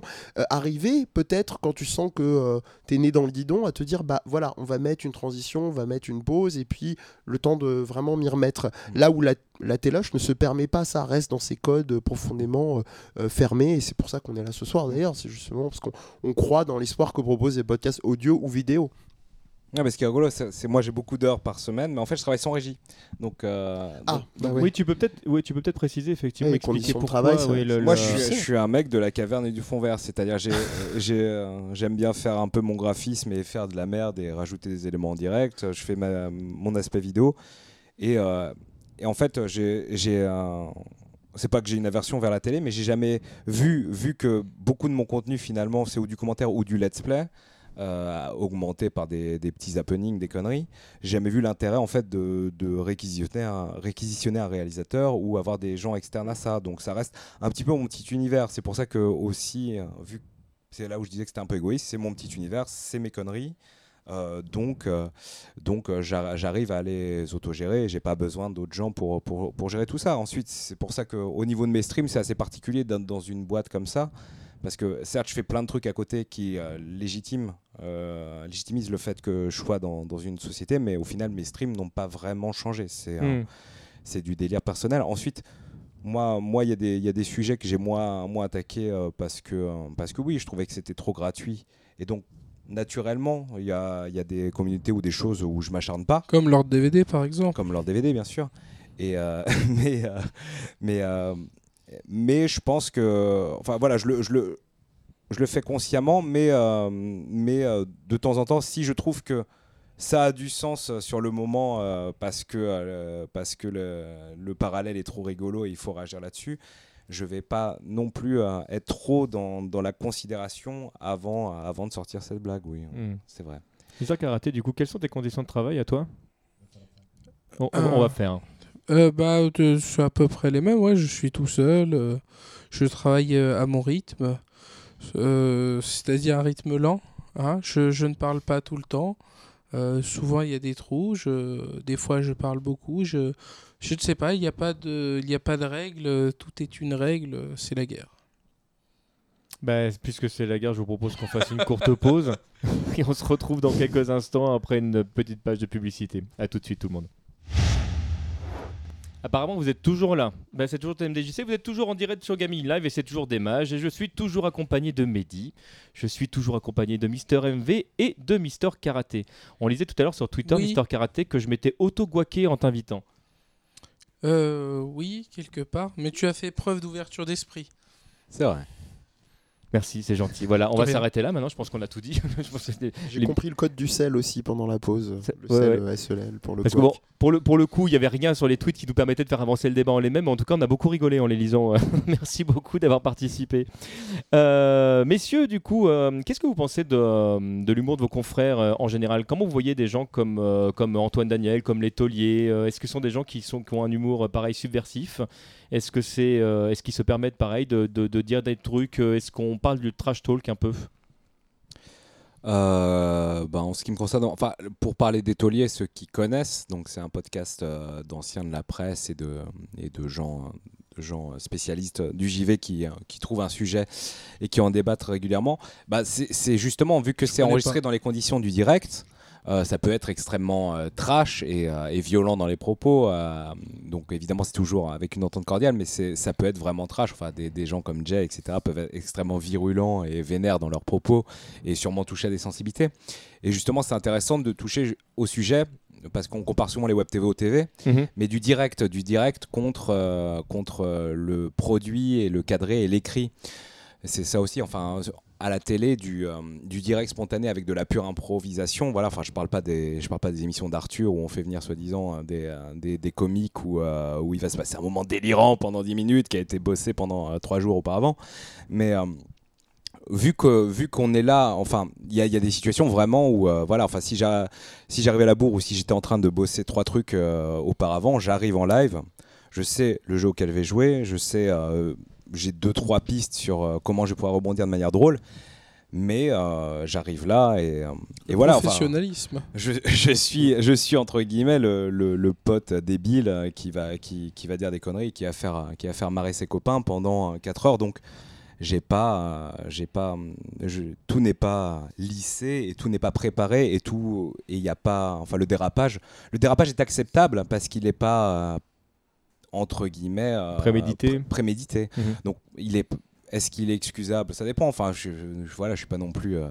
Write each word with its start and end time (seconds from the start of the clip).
arriver 0.50 1.06
peut-être 1.14 1.60
quand 1.60 1.74
tu 1.74 1.86
sens 1.86 2.12
que 2.16 2.60
tu 2.88 2.96
es 2.96 2.98
né 2.98 3.12
dans 3.12 3.24
le 3.24 3.32
guidon 3.32 3.66
à 3.66 3.74
te 3.74 3.84
dire 3.84 4.04
bah 4.04 4.22
voilà, 4.26 4.54
on 4.56 4.64
va 4.64 4.78
mettre 4.78 5.06
une 5.06 5.12
transition, 5.12 5.68
on 5.68 5.72
va 5.72 5.86
mettre 5.86 6.10
une 6.10 6.24
pause 6.24 6.58
et 6.58 6.64
puis 6.64 6.96
le 7.26 7.38
temps 7.38 7.58
de 7.58 7.68
vraiment 7.68 8.16
m'y 8.16 8.30
remettre. 8.30 8.68
Mmh. 8.68 9.00
Là 9.00 9.12
où 9.12 9.22
la, 9.22 9.34
la 9.60 9.78
téloche 9.78 10.14
ne 10.14 10.20
se 10.20 10.34
permet 10.34 10.68
pas, 10.68 10.86
ça 10.86 11.06
reste 11.06 11.32
dans 11.32 11.40
ses 11.40 11.56
codes 11.56 12.00
profondément 12.00 12.84
fermés 13.30 13.74
et 13.74 13.82
c'est 13.82 13.96
pour 13.96 14.10
ça 14.10 14.20
qu'on 14.20 14.36
est 14.36 14.44
là 14.44 14.52
ce 14.52 14.66
soir 14.66 14.88
d'ailleurs 14.88 15.16
c'est 15.16 15.30
justement 15.30 15.70
parce 15.70 15.80
qu'on 15.80 16.34
croit 16.34 16.66
dans 16.66 16.78
l'espoir 16.78 17.14
que 17.14 17.22
proposent 17.22 17.58
les 17.58 17.64
podcasts 17.64 18.00
audio 18.04 18.40
ou 18.42 18.48
vidéo. 18.48 18.90
Non, 19.74 19.84
mais 19.84 19.92
ce 19.92 19.98
qui 19.98 20.06
est 20.06 20.08
rigolo, 20.08 20.30
c'est 20.30 20.68
moi 20.68 20.82
j'ai 20.82 20.92
beaucoup 20.92 21.18
d'heures 21.18 21.42
par 21.42 21.60
semaine, 21.60 21.94
mais 21.94 22.00
en 22.00 22.06
fait 22.06 22.16
je 22.16 22.22
travaille 22.22 22.40
sans 22.40 22.52
régie. 22.52 22.78
Donc, 23.20 23.44
euh, 23.44 24.00
ah, 24.08 24.24
bah 24.40 24.50
oui, 24.54 24.72
tu 24.72 24.86
peux 24.86 24.96
peut-être, 24.96 25.16
oui, 25.26 25.44
tu 25.44 25.54
peux 25.54 25.62
peut-être 25.62 25.76
préciser 25.76 26.14
effectivement, 26.14 26.54
expliquer 26.54 26.94
pourquoi. 26.94 27.08
Travail, 27.08 27.36
moi, 27.82 27.96
je 27.96 28.18
suis, 28.18 28.56
un 28.56 28.68
mec 28.68 28.88
de 28.88 28.98
la 28.98 29.12
caverne 29.12 29.46
et 29.46 29.52
du 29.52 29.62
fond 29.62 29.82
vert, 29.82 30.00
c'est-à-dire 30.00 30.38
j'ai, 30.38 30.52
euh, 31.12 31.74
j'aime 31.74 31.98
bien 31.98 32.14
faire 32.14 32.38
un 32.38 32.48
peu 32.48 32.62
mon 32.62 32.76
graphisme 32.76 33.34
et 33.34 33.44
faire 33.44 33.68
de 33.68 33.76
la 33.76 33.86
merde 33.86 34.20
et 34.20 34.32
rajouter 34.32 34.70
des 34.70 34.88
éléments 34.88 35.12
en 35.12 35.16
direct. 35.16 35.72
Je 35.74 35.84
fais 35.84 35.98
mon 35.98 36.74
aspect 36.76 37.02
vidéo 37.02 37.36
et, 38.00 38.18
euh, 38.18 38.54
et 39.00 39.06
en 39.06 39.14
fait 39.14 39.46
j'ai 39.48 40.26
un 40.26 40.72
c'est 41.36 41.50
pas 41.50 41.62
que 41.62 41.70
j'ai 41.70 41.78
une 41.78 41.86
aversion 41.86 42.20
vers 42.20 42.32
la 42.32 42.40
télé, 42.40 42.62
mais 42.62 42.72
j'ai 42.72 42.84
jamais 42.84 43.22
vu, 43.46 43.88
vu 43.92 44.16
que 44.16 44.44
beaucoup 44.58 44.90
de 44.90 44.94
mon 44.94 45.06
contenu 45.06 45.38
finalement 45.38 45.86
c'est 45.86 46.00
ou 46.00 46.08
du 46.08 46.18
commentaire 46.18 46.52
ou 46.52 46.64
du 46.64 46.78
let's 46.78 47.02
play. 47.02 47.28
Euh, 47.80 48.32
augmenté 48.32 48.90
par 48.90 49.06
des, 49.06 49.38
petits 49.40 49.78
happenings, 49.78 50.18
des 50.18 50.28
conneries. 50.28 50.68
J'ai 51.02 51.10
jamais 51.10 51.30
vu 51.30 51.42
l'intérêt 51.42 51.78
en 51.78 51.86
fait 51.86 52.10
de, 52.10 52.52
réquisitionner, 52.76 53.44
un, 53.44 53.68
réquisitionner 53.76 54.40
un 54.40 54.48
réalisateur 54.48 55.16
ou 55.16 55.38
avoir 55.38 55.60
des 55.60 55.78
gens 55.78 55.96
externes 55.96 56.28
à 56.28 56.34
ça. 56.34 56.60
Donc 56.60 56.82
ça 56.82 56.96
reste 56.96 57.16
un 57.40 57.52
petit 57.52 57.64
peu 57.64 57.74
mon 57.74 57.86
petit 57.86 58.16
univers. 58.16 58.50
C'est 58.50 58.64
pour 58.64 58.76
ça 58.76 58.88
que 58.88 58.98
aussi, 58.98 59.78
euh, 59.78 59.86
vu 60.04 60.24
c'est 60.72 60.88
là 60.88 60.98
où 60.98 61.06
je 61.06 61.12
disais 61.12 61.24
que 61.24 61.30
c'était 61.30 61.40
un 61.40 61.46
peu 61.46 61.56
égoïste, 61.56 61.86
c'est 61.86 61.98
mon 61.98 62.16
petit 62.16 62.34
univers, 62.34 62.68
c'est 62.68 62.98
mes 62.98 63.12
conneries. 63.12 63.56
Euh, 64.10 64.42
donc, 64.42 64.88
euh, 64.88 65.10
donc 65.62 65.90
euh, 65.90 66.02
j'arrive 66.02 66.72
à 66.72 66.82
les 66.82 67.34
autogérer. 67.34 67.90
J'ai 67.90 68.00
pas 68.00 68.16
besoin 68.16 68.50
d'autres 68.50 68.74
gens 68.74 68.92
pour, 68.92 69.22
pour, 69.22 69.54
pour, 69.54 69.70
gérer 69.70 69.86
tout 69.86 69.98
ça. 69.98 70.18
Ensuite, 70.18 70.48
c'est 70.48 70.76
pour 70.76 70.94
ça 70.94 71.06
qu'au 71.06 71.46
niveau 71.46 71.66
de 71.66 71.72
mes 71.72 71.82
streams, 71.82 72.08
c'est 72.08 72.20
assez 72.20 72.36
particulier 72.36 72.84
d'être 72.84 73.06
dans 73.06 73.20
une 73.20 73.46
boîte 73.46 73.70
comme 73.70 73.88
ça. 73.88 74.12
Parce 74.64 74.76
que 74.76 75.02
certes, 75.04 75.28
je 75.28 75.34
fais 75.34 75.44
plein 75.44 75.62
de 75.62 75.68
trucs 75.68 75.86
à 75.86 75.94
côté 75.94 76.26
qui 76.26 76.58
légitimes, 76.80 77.54
légitimisent 78.46 78.90
le 78.90 78.98
fait 78.98 79.22
que 79.22 79.50
je 79.52 79.58
sois 79.58 79.78
dans, 79.78 80.04
dans, 80.04 80.18
une 80.18 80.40
société, 80.40 80.80
mais 80.80 80.98
au 80.98 81.04
final, 81.04 81.30
mes 81.30 81.44
streams 81.44 81.76
n'ont 81.76 81.90
pas 81.90 82.08
vraiment 82.08 82.52
changé. 82.52 82.88
C'est 82.88 83.22
hmm. 83.22 83.46
c'est 84.04 84.24
du 84.24 84.36
délire 84.36 84.64
personnel. 84.64 85.04
Ensuite, 85.04 85.44
moi, 86.04 86.40
moi, 86.40 86.66
il 86.66 86.82
y, 86.82 87.00
y, 87.00 87.08
a 87.10 87.14
des 87.14 87.24
sujets 87.24 87.58
que 87.58 87.68
j'ai 87.68 87.78
moins, 87.78 88.26
moins 88.28 88.46
attaqués 88.46 88.92
parce 89.18 89.42
que, 89.42 89.94
parce 89.96 90.12
que 90.12 90.22
oui, 90.22 90.40
je 90.40 90.48
trouvais 90.48 90.66
que 90.66 90.74
c'était 90.74 90.96
trop 90.96 91.14
gratuit. 91.14 91.68
Et 92.00 92.06
donc, 92.06 92.24
naturellement. 92.68 93.48
Il 93.58 93.66
y 93.66 93.72
a, 93.72 94.08
y 94.10 94.20
a, 94.20 94.24
des 94.24 94.52
communautés 94.52 94.92
ou 94.92 95.02
des 95.02 95.12
choses 95.12 95.44
où 95.44 95.62
je 95.62 95.72
m'acharne 95.72 96.06
pas. 96.06 96.24
Comme 96.28 96.50
Lord 96.50 96.66
DVD 96.66 97.06
par 97.06 97.24
exemple. 97.24 97.56
Comme 97.56 97.72
Lord 97.72 97.84
DVD 97.84 98.14
bien 98.14 98.24
sûr. 98.24 98.50
Et 99.00 99.18
euh, 99.18 99.44
mais 99.70 100.06
euh, 100.06 100.20
mais 100.82 101.02
euh, 101.02 101.36
mais 102.08 102.48
je 102.48 102.60
pense 102.60 102.90
que 102.90 103.52
enfin 103.60 103.78
voilà 103.80 103.98
je 103.98 104.08
le, 104.08 104.22
je 104.22 104.34
le 104.34 104.60
je 105.32 105.40
le 105.40 105.46
fais 105.46 105.62
consciemment, 105.62 106.22
mais 106.22 106.52
mais 106.90 107.64
de 108.08 108.18
temps 108.18 108.38
en 108.38 108.46
temps 108.46 108.62
si 108.62 108.84
je 108.84 108.94
trouve 108.94 109.24
que 109.24 109.44
ça 109.98 110.26
a 110.26 110.32
du 110.32 110.48
sens 110.48 111.00
sur 111.00 111.22
le 111.22 111.32
moment 111.32 112.14
parce 112.20 112.44
que 112.44 113.26
parce 113.34 113.56
que 113.56 113.68
le, 113.68 114.06
le, 114.38 114.56
parallèle 114.56 114.96
est 114.96 115.04
trop 115.04 115.24
rigolo 115.24 115.66
et 115.66 115.70
il 115.70 115.76
faut 115.76 115.92
réagir 115.92 116.22
là-dessus 116.22 116.60
je 117.10 117.26
vais 117.26 117.42
pas 117.42 117.78
non 117.84 118.10
plus 118.10 118.42
euh, 118.42 118.62
être 118.70 118.86
trop 118.86 119.28
dans, 119.28 119.62
dans, 119.62 119.82
la 119.82 119.94
considération 119.94 120.92
avant, 121.00 121.58
avant 121.58 121.88
de 121.88 121.94
sortir 121.94 122.22
cette 122.22 122.40
blague, 122.40 122.66
oui, 122.66 122.82
hmm. 122.82 123.18
c'est 123.26 123.44
vrai. 123.44 123.60
Lisa 124.00 124.18
Karaté, 124.18 124.52
du 124.52 124.62
coup, 124.62 124.74
quelles 124.74 124.88
sont 124.88 125.00
tes 125.00 125.10
conditions 125.10 125.42
de 125.42 125.48
travail 125.48 125.80
à 125.80 125.86
toi? 125.86 126.08
On, 127.60 127.70
on, 127.74 128.00
va 128.00 128.10
faire. 128.10 128.40
Euh, 128.92 129.12
bah, 129.12 129.40
c'est 129.80 130.04
à 130.04 130.10
peu 130.10 130.28
près 130.28 130.52
les 130.52 130.62
mêmes, 130.62 130.80
ouais, 130.80 130.96
je 130.96 131.08
suis 131.08 131.32
tout 131.32 131.48
seul, 131.48 131.94
euh, 131.94 132.18
je 132.70 132.86
travaille 132.86 133.36
à 133.38 133.66
mon 133.66 133.82
rythme, 133.82 134.38
c'est-à-dire 135.14 136.40
un 136.40 136.44
rythme 136.44 136.78
lent, 136.78 137.02
hein, 137.36 137.60
je, 137.64 137.90
je, 137.90 138.06
ne 138.06 138.14
parle 138.14 138.42
pas 138.42 138.62
tout 138.62 138.78
le 138.78 138.84
temps, 138.84 139.18
souvent 140.02 140.42
il 140.42 140.50
y 140.50 140.56
a 140.56 140.60
des 140.60 140.76
trous, 140.76 141.16
je, 141.16 141.80
des 141.82 141.98
fois 141.98 142.22
je 142.22 142.34
parle 142.34 142.60
beaucoup, 142.60 143.04
je, 143.04 143.34
je 143.80 143.94
ne 143.94 144.00
sais 144.00 144.16
pas, 144.16 144.34
il 144.34 144.40
n'y 144.40 144.48
a 144.48 144.52
pas 144.52 144.74
de, 144.74 145.22
il 145.24 145.34
a 145.34 145.40
pas 145.40 145.58
de 145.58 145.66
règle, 145.66 146.34
tout 146.34 146.62
est 146.62 146.82
une 146.82 146.94
règle, 146.94 147.50
c'est 147.56 147.76
la 147.76 147.86
guerre. 147.86 148.18
Bah, 149.62 149.90
puisque 150.04 150.30
c'est 150.30 150.46
la 150.46 150.60
guerre, 150.60 150.74
je 150.74 150.80
vous 150.80 150.86
propose 150.86 151.16
qu'on 151.16 151.28
fasse 151.28 151.50
une 151.50 151.64
courte 151.64 151.94
pause 151.96 152.34
et 152.98 153.04
on 153.08 153.14
se 153.14 153.26
retrouve 153.26 153.60
dans 153.60 153.72
quelques 153.72 154.10
instants 154.10 154.54
après 154.54 154.78
une 154.78 155.04
petite 155.04 155.42
page 155.42 155.58
de 155.58 155.66
publicité. 155.66 156.24
A 156.38 156.48
tout 156.48 156.60
de 156.60 156.66
suite 156.66 156.80
tout 156.80 156.88
le 156.90 156.94
monde. 156.94 157.08
Apparemment, 159.24 159.56
vous 159.56 159.68
êtes 159.70 159.82
toujours 159.82 160.16
là. 160.16 160.32
Bah, 160.54 160.68
c'est 160.68 160.78
toujours 160.78 160.96
TMDJC. 160.96 161.44
Vous 161.44 161.52
êtes 161.52 161.64
toujours 161.64 161.90
en 161.90 161.96
direct 161.96 162.24
sur 162.24 162.38
Gaming 162.38 162.68
Live 162.68 162.86
et 162.86 162.90
c'est 162.90 163.04
toujours 163.04 163.28
des 163.28 163.40
mages. 163.40 163.74
Et 163.74 163.80
je 163.80 163.88
suis 163.88 164.10
toujours 164.10 164.46
accompagné 164.46 164.92
de 164.92 165.06
Mehdi. 165.06 165.54
Je 165.94 166.08
suis 166.08 166.30
toujours 166.30 166.56
accompagné 166.56 166.98
de 166.98 167.08
Mister 167.08 167.40
MV 167.42 167.86
et 167.98 168.16
de 168.18 168.38
Mister 168.38 168.70
Karaté. 168.80 169.26
On 169.60 169.68
lisait 169.68 169.86
tout 169.86 169.96
à 169.98 170.04
l'heure 170.04 170.14
sur 170.14 170.30
Twitter, 170.30 170.56
Mister 170.56 170.84
Karaté, 170.88 171.26
que 171.26 171.40
je 171.40 171.48
m'étais 171.48 171.76
auto-guaqué 171.80 172.48
en 172.48 172.58
t'invitant. 172.58 173.04
Euh, 174.24 174.80
oui, 174.82 175.28
quelque 175.32 175.62
part. 175.62 175.92
Mais 175.98 176.12
tu 176.12 176.28
as 176.28 176.34
fait 176.34 176.52
preuve 176.52 176.80
d'ouverture 176.80 177.26
d'esprit. 177.26 177.70
C'est 178.30 178.44
vrai. 178.44 178.66
Merci, 179.78 180.04
c'est 180.04 180.16
gentil. 180.16 180.46
Voilà, 180.46 180.72
on 180.72 180.76
va 180.76 180.86
s'arrêter 180.86 181.22
là 181.22 181.32
maintenant. 181.32 181.50
Je 181.50 181.56
pense 181.56 181.70
qu'on 181.70 181.82
a 181.82 181.88
tout 181.88 182.02
dit. 182.02 182.20
J'ai 183.12 183.24
compris 183.24 183.50
le 183.50 183.56
code 183.56 183.76
du 183.76 183.88
sel 183.88 184.16
aussi 184.16 184.42
pendant 184.42 184.66
la 184.66 184.80
pause. 184.80 185.22
Le 185.42 185.48
sel 185.48 185.98
SEL 185.98 186.40
pour 186.42 186.56
le 186.56 186.64
Parce 186.64 186.74
que 186.74 186.82
bon, 186.82 186.94
pour 187.20 187.32
le, 187.32 187.40
pour 187.40 187.58
le 187.58 187.66
coup, 187.66 187.88
il 187.88 187.92
n'y 187.92 187.96
avait 187.96 188.08
rien 188.08 188.34
sur 188.34 188.48
les 188.48 188.58
tweets 188.58 188.78
qui 188.78 188.88
nous 188.88 188.94
permettait 188.94 189.24
de 189.24 189.30
faire 189.30 189.42
avancer 189.42 189.70
le 189.70 189.76
débat 189.76 189.92
en 189.92 190.00
les 190.00 190.10
mêmes. 190.10 190.28
En 190.28 190.36
tout 190.36 190.46
cas, 190.46 190.56
on 190.56 190.62
a 190.62 190.68
beaucoup 190.68 190.90
rigolé 190.90 191.20
en 191.20 191.28
les 191.28 191.36
lisant. 191.36 191.74
Merci 192.08 192.44
beaucoup 192.44 192.80
d'avoir 192.80 193.02
participé. 193.02 193.68
Euh, 194.34 195.06
messieurs, 195.06 195.48
du 195.48 195.60
coup, 195.60 195.88
euh, 195.90 196.22
qu'est-ce 196.26 196.40
que 196.40 196.48
vous 196.48 196.56
pensez 196.56 196.84
de, 196.84 197.64
de 197.64 197.74
l'humour 197.74 197.98
de 197.98 198.02
vos 198.02 198.08
confrères 198.08 198.60
euh, 198.60 198.74
en 198.80 198.88
général? 198.88 199.26
Comment 199.26 199.46
vous 199.46 199.52
voyez 199.52 199.76
des 199.76 199.88
gens 199.88 200.06
comme, 200.06 200.42
comme 200.76 200.96
Antoine 200.96 201.28
Daniel, 201.28 201.64
comme 201.64 201.82
les 201.82 201.92
Tauliers? 201.92 202.48
Est-ce 202.68 202.80
que 202.80 202.88
ce 202.88 202.94
sont 202.94 203.02
des 203.02 203.10
gens 203.10 203.24
qui, 203.24 203.42
sont, 203.42 203.64
qui 203.64 203.74
ont 203.74 203.84
un 203.84 203.92
humour 203.92 204.30
pareil 204.30 204.54
subversif? 204.54 205.22
Est-ce 205.72 205.92
que 205.92 206.02
c'est, 206.02 206.36
est-ce 206.36 206.82
qu'ils 206.84 206.94
se 206.94 207.04
permettent 207.04 207.38
pareil 207.38 207.66
de, 207.66 207.88
de, 207.88 208.08
de 208.08 208.22
dire 208.22 208.44
des 208.44 208.56
trucs 208.56 209.00
Est-ce 209.00 209.32
qu'on 209.32 209.58
parle 209.58 209.80
du 209.80 209.94
trash 209.94 210.22
talk 210.24 210.48
un 210.50 210.56
peu? 210.56 210.72
Euh, 212.46 213.46
bah, 213.48 213.62
en 213.62 213.74
ce 213.74 213.84
qui 213.84 213.92
me 213.92 213.98
concerne, 213.98 214.24
enfin, 214.26 214.54
pour 214.80 214.96
parler 214.96 215.22
des 215.22 215.36
tauliers, 215.36 215.68
ceux 215.68 215.88
qui 215.88 216.06
connaissent, 216.08 216.66
donc 216.70 216.88
c'est 216.88 217.02
un 217.02 217.10
podcast 217.10 217.62
euh, 217.64 218.04
d'anciens 218.04 218.44
de 218.44 218.52
la 218.52 218.64
presse 218.64 219.10
et 219.10 219.16
de, 219.16 219.40
et 219.78 219.90
de 219.90 220.08
gens, 220.08 220.54
de 220.96 221.02
gens 221.02 221.38
spécialistes 221.40 222.02
du 222.14 222.30
JV 222.30 222.58
qui, 222.58 222.86
qui 223.08 223.20
trouvent 223.20 223.42
un 223.42 223.50
sujet 223.50 223.86
et 224.40 224.48
qui 224.48 224.62
en 224.62 224.72
débattent 224.72 225.04
régulièrement. 225.04 225.60
Bah, 225.90 226.06
c'est 226.06 226.58
justement, 226.58 227.02
vu 227.02 227.14
que 227.14 227.26
c'est 227.26 227.44
enregistré 227.44 227.82
dans 227.82 227.92
les 227.92 228.00
conditions 228.00 228.40
du 228.40 228.52
direct, 228.52 229.06
euh, 229.06 229.17
ça 229.64 229.78
peut 229.78 229.92
être 229.92 230.10
extrêmement 230.10 230.76
euh, 230.76 230.90
trash 230.94 231.44
euh, 231.48 231.88
et, 231.88 232.02
violent 232.02 232.36
dans 232.36 232.48
les 232.48 232.58
propos. 232.58 233.10
donc 233.84 234.12
évidemment, 234.12 234.44
c'est 234.44 234.54
toujours 234.54 234.92
avec 234.92 235.16
une 235.16 235.24
entente 235.24 235.46
cordiale, 235.46 235.76
mais 235.76 235.86
ça 235.86 236.34
peut 236.34 236.46
être 236.46 236.58
vraiment 236.58 236.88
trash. 236.88 237.14
Enfin, 237.14 237.32
des, 237.32 237.66
gens 237.66 237.82
comme 237.82 238.06
Jay, 238.06 238.24
etc., 238.24 238.58
peuvent 238.64 238.78
être 238.78 238.94
extrêmement 238.94 239.38
virulents 239.38 240.04
et 240.04 240.22
vénères 240.22 240.60
dans 240.60 240.70
leurs 240.70 240.86
propos 240.86 241.26
et 241.66 241.76
sûrement 241.76 242.04
toucher 242.04 242.28
à 242.28 242.32
des 242.32 242.38
sensibilités. 242.38 242.90
Et 243.44 243.52
justement, 243.52 243.82
c'est 243.82 243.96
intéressant 243.96 244.40
de 244.40 244.52
toucher 244.52 244.98
au 245.16 245.26
sujet 245.26 245.66
parce 246.14 246.28
qu'on 246.28 246.44
compare 246.44 246.70
souvent 246.70 246.88
les 246.88 246.94
web 246.94 247.08
TV 247.08 247.26
au 247.26 247.34
TV, 247.34 247.68
mhm. 247.86 248.08
mais 248.16 248.28
du 248.28 248.40
direct, 248.40 248.84
du 248.84 249.04
direct 249.04 249.48
contre, 249.48 250.44
contre 250.48 251.12
le 251.14 251.50
produit 251.50 252.22
et 252.22 252.30
le 252.30 252.44
cadré 252.44 252.84
et 252.84 252.88
l'écrit. 252.88 253.32
C'est 254.04 254.24
ça 254.24 254.40
aussi, 254.40 254.62
enfin, 254.62 255.02
à 255.40 255.50
la 255.50 255.60
télé 255.60 255.96
du, 255.96 256.28
euh, 256.28 256.42
du, 256.64 256.82
direct 256.82 257.10
spontané 257.10 257.50
avec 257.50 257.66
de 257.66 257.74
la 257.74 257.86
pure 257.86 258.06
improvisation. 258.06 258.92
Voilà, 258.92 259.08
enfin, 259.08 259.22
je 259.24 259.32
parle 259.32 259.48
pas 259.48 259.62
des, 259.62 260.02
je 260.02 260.10
parle 260.10 260.20
pas 260.20 260.32
des 260.32 260.44
émissions 260.44 260.70
d'Arthur 260.70 261.14
où 261.14 261.20
on 261.20 261.28
fait 261.28 261.44
venir 261.44 261.62
soi-disant 261.62 262.16
euh, 262.16 262.24
des, 262.24 262.46
euh, 262.46 262.74
des, 262.76 262.98
des, 262.98 263.12
comiques 263.12 263.64
où, 263.64 263.82
où 263.82 264.34
il 264.34 264.40
va 264.40 264.50
se 264.50 264.58
passer 264.58 264.78
un 264.78 264.82
moment 264.82 265.04
délirant 265.04 265.58
pendant 265.58 265.84
10 265.84 265.96
minutes 265.96 266.28
qui 266.28 266.38
a 266.38 266.40
été 266.40 266.60
bossé 266.60 266.94
pendant 266.94 267.40
3 267.40 267.60
jours 267.60 267.78
auparavant. 267.78 268.16
Mais 268.70 268.94
vu 270.10 270.34
que 270.34 270.66
vu 270.66 270.88
qu'on 270.88 271.14
est 271.14 271.22
là, 271.22 271.54
enfin, 271.54 271.88
il 272.10 272.14
y, 272.14 272.28
y, 272.28 272.36
a 272.36 272.40
des 272.40 272.52
situations 272.52 272.88
vraiment 272.88 273.30
où, 273.30 273.48
voilà, 273.66 273.86
enfin, 273.86 274.02
si 274.02 274.16
j'arrivais 274.16 275.24
à 275.24 275.28
la 275.28 275.36
bourre 275.36 275.54
ou 275.54 275.60
si 275.60 275.76
j'étais 275.76 275.94
en 275.94 276.02
train 276.02 276.20
de 276.20 276.30
bosser 276.30 276.64
trois 276.64 276.84
trucs 276.84 277.14
auparavant, 277.14 278.20
j'arrive 278.20 278.58
en 278.58 278.66
live, 278.66 279.02
je 279.52 279.62
sais 279.62 280.00
le 280.06 280.18
jeu 280.18 280.30
auquel 280.30 280.50
je 280.50 280.54
vais 280.54 280.64
jouer, 280.64 281.06
je 281.06 281.18
sais 281.18 281.50
j'ai 282.34 282.52
deux 282.52 282.74
trois 282.74 283.00
pistes 283.00 283.34
sur 283.34 283.64
euh, 283.64 283.78
comment 283.84 284.06
je 284.06 284.12
vais 284.12 284.16
pouvoir 284.16 284.34
rebondir 284.34 284.66
de 284.66 284.72
manière 284.72 284.92
drôle 284.92 285.20
mais 285.94 286.32
euh, 286.32 286.86
j'arrive 286.86 287.26
là 287.26 287.56
et, 287.58 287.84
euh, 287.84 287.94
et 288.28 288.36
voilà. 288.36 288.54
Professionnalisme. 288.54 289.42
je, 289.56 289.72
je, 289.86 290.12
suis, 290.12 290.62
je 290.62 290.74
suis 290.74 290.98
entre 290.98 291.22
guillemets 291.22 291.60
le, 291.60 291.90
le, 291.90 292.34
pote 292.34 292.74
débile 292.74 293.54
qui 293.56 293.72
va, 293.72 293.98
qui, 293.98 294.34
qui, 294.36 294.48
va 294.48 294.58
dire 294.58 294.70
des 294.70 294.82
conneries, 294.82 295.14
qui 295.14 295.24
va 295.24 295.32
faire, 295.32 295.72
qui 295.78 295.88
va 295.88 295.94
faire 295.94 296.12
marrer 296.12 296.34
ses 296.34 296.46
copains 296.46 296.82
pendant 296.82 297.40
4 297.40 297.66
heures. 297.68 297.78
Donc 297.78 298.00
j'ai 298.60 298.82
pas, 298.82 299.56
j'ai 299.70 299.88
pas, 299.88 300.18
je, 300.62 300.82
tout 301.08 301.22
n'est 301.22 301.34
pas 301.34 301.88
lissé 301.98 302.68
et 302.70 302.76
tout 302.76 302.90
n'est 302.90 303.00
pas 303.00 303.12
préparé 303.12 303.74
et 303.74 303.80
tout 303.80 304.34
et 304.50 304.58
il 304.58 304.62
n'y 304.62 304.70
a 304.70 304.76
pas, 304.76 305.18
enfin 305.22 305.38
le 305.38 305.46
dérapage, 305.46 306.00
le 306.34 306.38
dérapage 306.40 306.68
est 306.68 306.82
acceptable 306.82 307.46
parce 307.48 307.70
qu'il 307.70 307.86
n'est 307.86 307.94
pas 307.94 308.60
entre 309.52 309.88
guillemets 309.88 310.34
euh, 310.34 310.58
prémédité. 310.58 311.20
prémédité. 311.20 311.90
Mhm. 311.98 312.16
Donc 312.24 312.38
il 312.58 312.76
est 312.76 312.90
est-ce 313.30 313.52
qu'il 313.52 313.70
est 313.70 313.76
excusable? 313.76 314.34
Ça 314.34 314.46
dépend. 314.46 314.68
Enfin, 314.68 314.94
je, 314.94 315.10
je, 315.12 315.56
voilà, 315.56 315.76
je 315.76 315.80
suis 315.80 315.88
pas 315.88 315.98
non 315.98 316.14
plus 316.14 316.38
euh, 316.38 316.48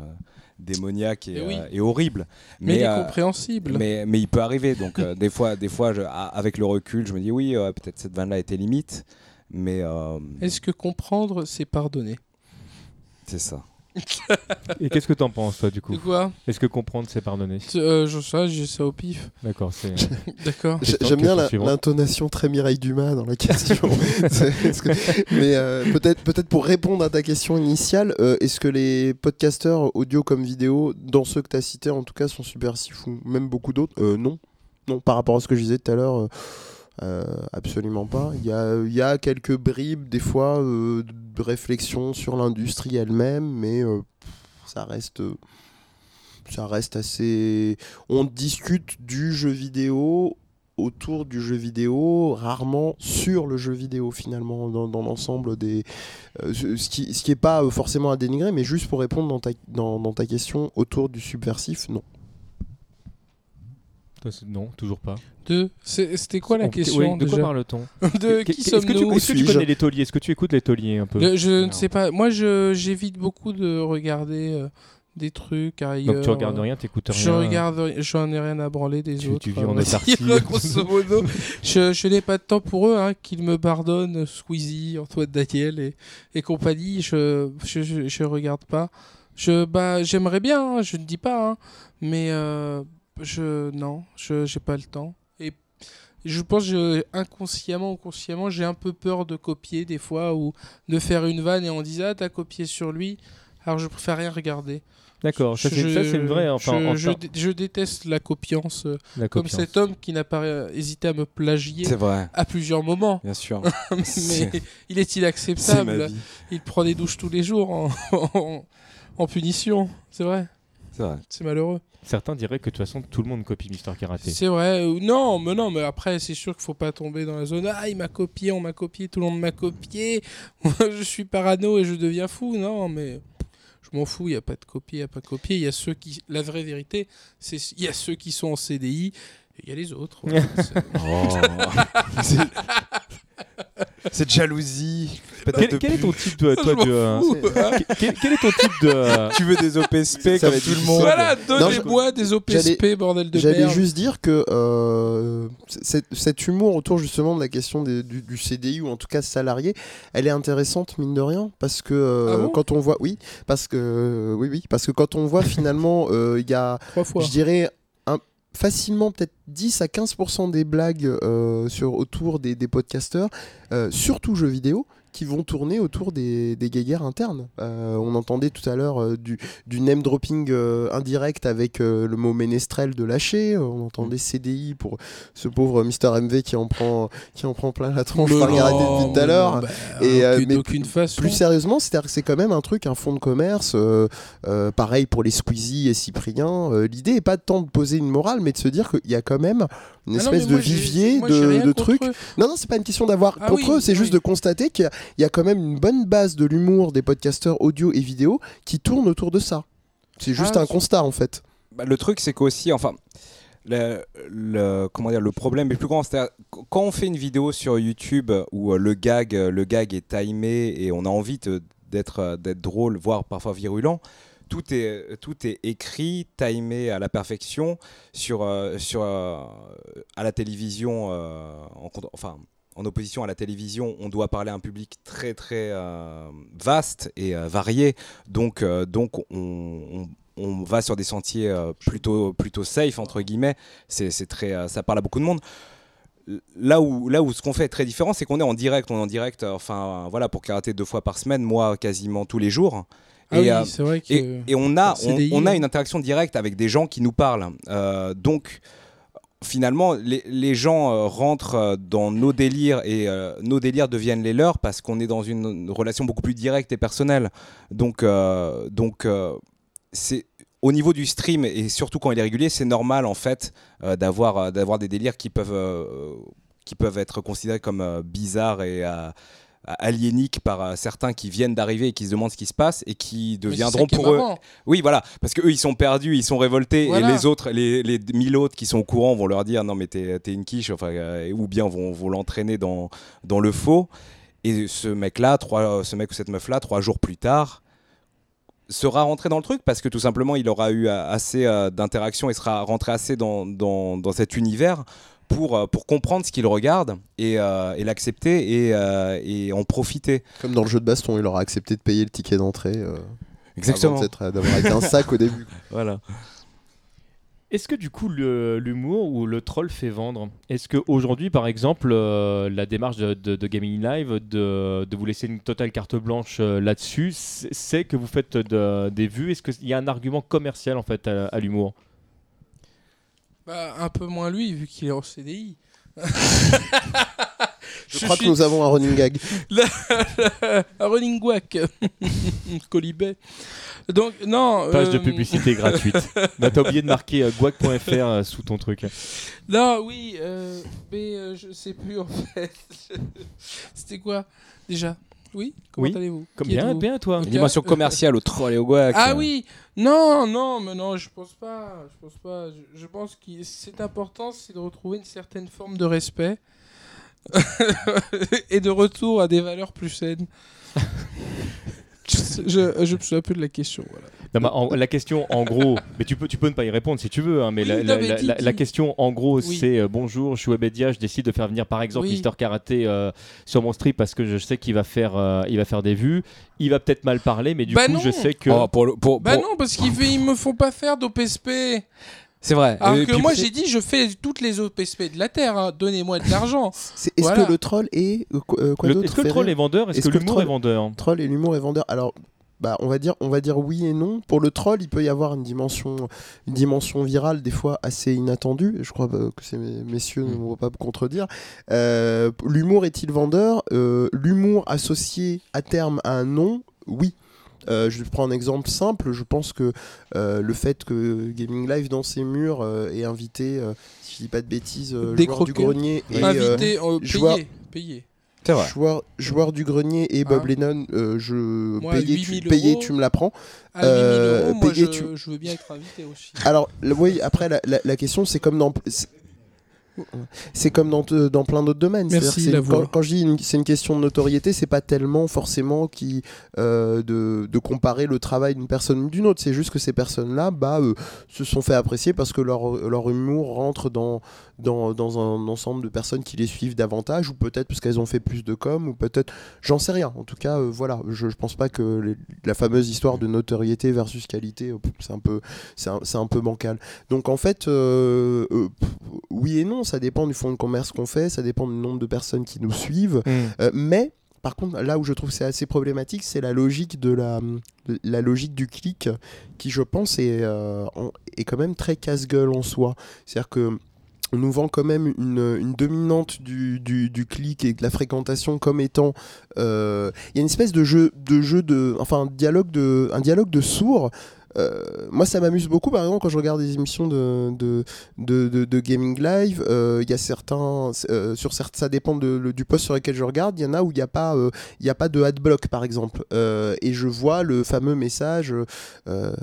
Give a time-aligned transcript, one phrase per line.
[0.59, 2.27] démoniaque et, euh, horrible.
[2.61, 3.79] Mais, mais il est compréhensible.
[3.79, 4.75] Mais, mais, il peut arriver.
[4.75, 8.39] Donc des fois, des fois, avec le recul, je me dis oui, peut-être cette vanne-là
[8.39, 9.07] était limite.
[9.49, 9.83] Mais
[10.43, 12.19] est-ce que comprendre, c'est pardonner?
[13.27, 13.65] C'est ça.
[14.81, 18.07] Et qu'est-ce que t'en penses, toi, du coup quoi Est-ce que comprendre, c'est pardonner euh,
[18.07, 19.31] Je sais, j'ai ça au pif.
[19.43, 19.95] D'accord, c'est.
[20.45, 20.81] D'accord.
[20.83, 23.77] J'aime bien l'intonation très Mireille Dumas dans la question.
[25.31, 29.95] Mais euh, peut-être peut pour répondre à ta question initiale, euh, est-ce que les podcasteurs,
[29.97, 33.19] audio comme vidéo, dans ceux que tu as cités en tout cas, sont subversifs ou
[33.25, 34.39] même beaucoup d'autres Non.
[34.89, 36.29] Non, par rapport à ce que je disais tout à l'heure.
[37.53, 38.33] Absolument pas.
[38.37, 38.45] Il
[38.93, 40.63] y a, quelques bribes, des fois,
[41.37, 44.01] de réflexion sur l'industrie elle-même, mais euh,
[44.67, 45.21] ça reste
[46.97, 47.77] assez.
[48.09, 50.37] On discute du jeu vidéo
[50.77, 55.85] autour du jeu vidéo, rarement sur le jeu vidéo finalement, dans, l'ensemble des...
[56.43, 60.13] Euh, ce qui n'est pas euh, forcément à dénigrer, mais juste pour répondre dans, dans
[60.13, 62.03] ta question autour du subversif, non.
[64.47, 65.15] Non, toujours pas.
[65.47, 65.71] De...
[65.83, 67.87] C'était quoi la question De quoi parle-t-on
[68.19, 70.03] De qui sommes-nous Est-ce que tu connais les tauliers?
[70.03, 71.37] Est-ce que tu écoutes les tauliers un peu?
[71.37, 72.11] Je ne sais pas.
[72.11, 74.69] Moi, j'évite beaucoup de regarder euh,
[75.17, 76.15] des trucs ailleurs.
[76.15, 79.29] Donc tu regardes rien, t'écoutes rien Je regarde, j'en ai rien à branler des tu,
[79.29, 79.39] autres.
[79.45, 80.17] Tu vis en autarcie.
[80.45, 81.25] grosso modo,
[81.63, 85.81] je, je n'ai pas de temps pour eux, hein, qu'ils me pardonnent, Squeezie, Antoine Daniel
[85.81, 85.95] et,
[86.35, 87.01] et compagnie.
[87.01, 88.91] Je, je, je, regarde pas.
[89.35, 91.57] Je, bah, j'aimerais bien, hein, je ne dis pas, hein,
[92.01, 92.83] mais euh,
[93.21, 95.15] je non, je j'ai pas le temps.
[95.41, 95.53] Et
[96.25, 100.53] je pense que inconsciemment ou consciemment, j'ai un peu peur de copier des fois ou
[100.89, 103.19] de faire une vanne et on dit ah t'as copié sur lui,
[103.65, 104.83] alors je préfère rien regarder.
[105.23, 106.49] D'accord, ça c'est une vraie.
[106.51, 111.15] Enfin, je, je, déteste la copiance, euh, comme cet homme qui n'a pas hésité à
[111.15, 112.29] me plagier vrai.
[112.35, 113.21] à plusieurs moments.
[113.25, 113.63] Bien sûr.
[113.91, 114.51] Mais
[114.91, 116.09] il est inacceptable.
[116.51, 117.91] il prend des douches tous les jours en,
[118.35, 118.67] en,
[119.17, 120.49] en punition, c'est vrai.
[120.93, 121.17] C'est vrai.
[121.29, 121.81] C'est malheureux.
[122.07, 124.31] Certains diraient que de toute façon tout le monde copie Mister Karaté.
[124.31, 127.47] C'est vrai, non, mais non, mais après c'est sûr qu'il faut pas tomber dans la
[127.47, 130.23] zone ah il m'a copié, on m'a copié, tout le monde m'a copié,
[130.81, 133.21] je suis parano et je deviens fou, non mais
[133.83, 135.57] je m'en fous, il y a pas de copier, il y a pas de copier,
[135.57, 137.09] il y a ceux qui la vraie vérité,
[137.41, 139.13] c'est il y a ceux qui sont en CDI,
[139.65, 140.23] il y a les autres.
[141.09, 141.29] Oh.
[144.13, 145.21] Cette jalousie.
[145.53, 147.21] Quel, quel est ton type de, toi, de, euh,
[147.99, 151.37] quel, quel, est ton type de Tu veux des OPSP comme tout le monde Voilà,
[151.37, 157.41] donnez-moi des OPSP, bordel de J'allais juste dire que euh, cet humour autour justement de
[157.41, 159.75] la question des, du, du, CDI ou en tout cas salarié,
[160.13, 162.49] elle est intéressante mine de rien parce que euh, ah bon?
[162.49, 166.41] quand on voit, oui, parce que oui, oui, parce que quand on voit finalement, euh,
[166.41, 167.71] il y a, je dirais
[168.57, 173.29] facilement peut-être 10 à 15% des blagues euh, sur, autour des, des podcasteurs,
[173.73, 174.87] euh, surtout jeux vidéo,
[175.17, 177.49] qui vont tourner autour des, des guéguerres internes.
[177.59, 182.15] Euh, on entendait tout à l'heure euh, du, du, name dropping euh, indirect avec le
[182.17, 183.57] mot ménestrel de lâcher.
[183.57, 184.99] On entendait CDI pour
[185.33, 189.15] ce pauvre Mister MV qui en prend, qui en prend plein la tronche par depuis
[189.15, 189.61] tout à l'heure.
[189.63, 189.69] Bah,
[190.03, 191.23] et mais plus, façon.
[191.23, 193.75] plus sérieusement, c'est-à-dire que c'est quand même un truc, un fonds de commerce.
[194.77, 196.71] pareil pour les Squeezie et Cyprien.
[196.93, 199.23] L'idée n'est pas tant de poser une morale, mais de se dire qu'il y a
[199.23, 199.67] quand même
[200.07, 202.03] une ah espèce de vivier de, de trucs.
[202.39, 204.85] Non, non, c'est pas une question d'avoir ah contre eux, c'est juste de constater qu'il
[204.85, 204.91] y, a
[205.33, 209.31] quand même une bonne base de l'humour des podcasteurs audio et vidéo qui tourne autour
[209.31, 209.65] de ça.
[210.19, 211.43] C'est juste ah, un constat en fait.
[211.73, 212.95] Bah, le truc, c'est qu'aussi, enfin.
[213.69, 216.05] Le, le, comment dire, le problème est plus grand.
[216.05, 220.07] C'est quand on fait une vidéo sur YouTube où euh, le gag, le gag est
[220.07, 221.41] timé et on a envie
[221.91, 224.01] d'être euh, d'être drôle, voire parfois virulent,
[224.49, 227.79] tout est, tout est écrit, timé à la perfection
[228.13, 229.45] sur, euh, sur, euh,
[230.17, 232.39] à la télévision, euh, en, enfin,
[232.77, 235.73] en opposition à la télévision, on doit parler à un public très très
[236.59, 237.97] vaste et varié.
[238.29, 243.57] Donc, donc on, on, va sur des sentiers plutôt, plutôt safe, entre guillemets.
[243.89, 245.41] C'est, très, ça parle à beaucoup de monde
[246.57, 248.91] là où, là où ce qu'on fait est très différent, c'est qu'on est en direct.
[248.91, 252.39] On est en direct, enfin voilà, pour karaté deux fois par semaine, moi quasiment tous
[252.39, 252.85] les jours.
[253.31, 254.15] Ah et, oui, vrai que
[254.47, 254.95] et, on a,
[255.33, 257.51] on, a une interaction directe avec des gens qui nous parlent.
[257.69, 258.61] Euh, donc,
[259.45, 263.07] finalement, les, gens euh, rentrent euh, dans nos délires et
[263.43, 266.77] nos délires deviennent les leurs parce qu'on est dans une relation beaucoup plus directe et
[266.77, 267.31] personnelle.
[267.71, 268.05] Donc,
[268.71, 269.07] donc
[269.93, 270.27] c'est
[270.63, 274.53] au niveau du stream et surtout quand il est régulier, c'est normal en fait d'avoir
[274.53, 275.55] d'avoir des délires qui peuvent
[276.65, 278.83] qui peuvent être considérés comme bizarres et
[279.67, 282.83] aliénique par euh, certains qui viennent d'arriver et qui se demandent ce qui se passe
[282.87, 284.21] et qui deviendront pour eux.
[284.67, 287.83] Oui, voilà, parce que eux ils sont perdus, ils sont révoltés et les autres, les,
[287.83, 290.45] les mille autres qui sont au courant vont leur dire non mais t'es es une
[290.45, 292.91] quiche, enfin, euh, ou bien vont, vont l'entraîner dans,
[293.25, 293.89] dans le faux.
[294.45, 295.39] Et ce mec-là,
[295.83, 297.63] ce mec ou cette meuf-là, trois jours plus tard,
[298.69, 302.31] sera rentré dans le truc parce que tout simplement il aura eu assez euh, d'interactions
[302.31, 304.85] et sera rentré assez dans, dans, dans cet univers
[305.29, 309.65] pour, euh, pour comprendre ce qu'il regarde et, euh, et l'accepter et, euh, et, en
[309.65, 310.23] profiter.
[310.41, 312.77] Comme dans le jeu de baston, il aura accepté de payer le ticket d'entrée.
[313.57, 314.01] Exactement.
[314.01, 315.47] D'avoir été un sac au début.
[315.71, 316.01] Voilà.
[317.53, 320.31] Est-ce que du coup l'humour ou le troll fait vendre?
[320.49, 325.39] Est-ce qu'aujourd'hui par exemple la démarche de, de, Gaming Live de, de, vous laisser une
[325.39, 329.31] totale carte blanche là-dessus, c'est que vous faites des vues?
[329.31, 331.75] Est-ce qu'il y a un argument commercial en fait à l'humour?
[333.47, 335.57] Bah, un peu moins lui, vu qu'il est en CDI.
[337.89, 339.19] Je, crois que nous avons un running gag.
[340.81, 341.57] un running guac.
[342.71, 343.17] Colibet.
[343.89, 344.69] Donc, non.
[344.71, 345.97] Page de euh, publicité gratuite.
[346.39, 348.85] bah, T'as oublié de marquer euh, guac.fr euh, sous ton truc.
[349.49, 350.19] Non, oui,
[350.91, 352.53] mais je sais plus en fait.
[353.75, 354.25] C'était quoi
[354.69, 354.97] déjà?
[355.35, 356.27] Oui Comment allez-vous?
[356.37, 357.19] Comme bien, bien toi?
[357.23, 358.95] Une dimension commerciale au troll et au guac.
[358.99, 359.45] Ah oui
[359.77, 361.87] Non, non, mais non, je pense pas.
[361.91, 362.49] Je pense pas.
[362.75, 366.39] Je, pense que c'est important, c'est de retrouver une certaine forme de respect
[368.51, 370.27] et de retour à des valeurs plus saines.
[372.09, 373.85] je, je me souviens plus de la question.
[373.91, 374.07] Voilà
[374.41, 377.21] la question, en gros, mais tu peux, tu peux ne pas y répondre si tu
[377.21, 381.27] veux, hein, mais, la, question, en gros, c'est euh, bonjour, je suis Webedia, je décide
[381.27, 383.11] de faire venir par exemple Mister Karaté euh,
[383.45, 385.95] sur mon strip parce que je sais qu'il va faire, euh, il va faire des
[385.95, 386.23] vues.
[386.59, 388.49] Il va peut-être mal parler, mais du bah coup, je sais que.
[388.49, 391.51] Oh, pour, bah non, parce qu'ils ils me font pas faire d'OPSP.
[392.47, 392.79] C'est vrai.
[392.81, 395.73] Alors que moi j'ai dit je fais toutes les OPSP de la terre, hein.
[395.77, 396.71] donnez-moi de l'argent.
[397.17, 399.91] Est-ce que le troll est quoi Est-ce que le troll est vendeur?
[399.91, 400.89] Est-ce que, l'humour est vendeur?
[400.97, 401.85] Troll et l'humour est vendeur?
[401.89, 402.15] Alors
[402.61, 404.21] bah, on va dire on va dire oui et non.
[404.29, 406.09] Pour le troll, il peut y avoir une dimension
[406.47, 408.79] une dimension virale des fois assez inattendue.
[408.81, 410.39] Je crois que ces messieurs ne mm.
[410.39, 411.27] vont pas me contredire.
[411.73, 413.65] Euh, l'humour est-il vendeur?
[413.73, 417.13] Euh, L'humour associé à terme à un nom, oui.
[417.69, 419.13] Euh, je prends un exemple simple.
[419.13, 419.73] Je pense que
[420.15, 423.61] le fait que Gaming Live dans ses murs ait invité,
[424.03, 427.39] si je dis pas de bêtises, joueur du grenier et invité, joueur...
[427.71, 428.05] payé.
[428.73, 431.81] Joueur, joueur, du grenier et Bob hein Lennon, euh, je
[432.49, 433.33] payais, tu, tu me l'apprends.
[433.77, 436.33] Euh, moi je, je, veux bien être invité aussi.
[436.45, 438.73] Alors, oui, après, la, la, question, c'est comme dans.
[440.53, 442.09] C'est comme dans, dans plein d'autres domaines.
[442.11, 446.23] Merci, quand, quand, je dis c'est une question de notoriété, c'est pas tellement forcément qui,
[446.57, 449.43] de, de, comparer le travail d'une personne d'une autre.
[449.43, 450.81] C'est juste que ces personnes-là bah,
[451.29, 454.21] se sont fait apprécier parce que leur, leur humour rentre dans,
[454.59, 458.07] dans, dans, un ensemble de personnes qui les suivent davantage, ou peut-être parce qu'elles ont
[458.07, 460.13] fait plus de com, ou peut-être, j'en sais rien.
[460.17, 463.93] En tout cas, euh, voilà, je, je pense pas que la fameuse histoire de notoriété
[463.93, 465.41] versus qualité, euh, c'est un peu,
[465.77, 466.79] c'est un, un, peu bancal.
[467.11, 468.47] Donc en fait, euh,
[469.31, 471.99] oui et non, ça dépend du fonds de commerce qu'on fait, ça dépend du nombre
[471.99, 473.71] de personnes qui nous suivent, mmh.
[473.75, 477.41] mais par contre, là où je trouve c'est assez problématique, c'est la logique de la,
[478.05, 479.09] la logique du clic,
[479.59, 480.43] qui je pense est,
[481.37, 482.95] est quand même très casse-gueule en soi.
[483.25, 483.79] C'est-à-dire que
[484.33, 489.15] on nous vend quand même une, dominante du, clic et de la fréquentation comme étant
[489.59, 493.11] euh, il y a une espèce de jeu de jeu de enfin un dialogue de
[493.13, 494.11] un dialogue de sourds
[494.59, 497.85] euh, moi, ça m'amuse beaucoup, par exemple, quand je regarde des émissions de, de,
[498.19, 499.65] de, de, gaming live.
[499.69, 503.25] Euh, il y a certains, euh, sur certes, ça dépend du poste sur lequel je
[503.25, 503.59] regarde.
[503.59, 504.35] Il y en a où il n'y a pas,
[504.81, 506.25] il a pas de adblock, par exemple.
[506.33, 508.55] et je vois le fameux message,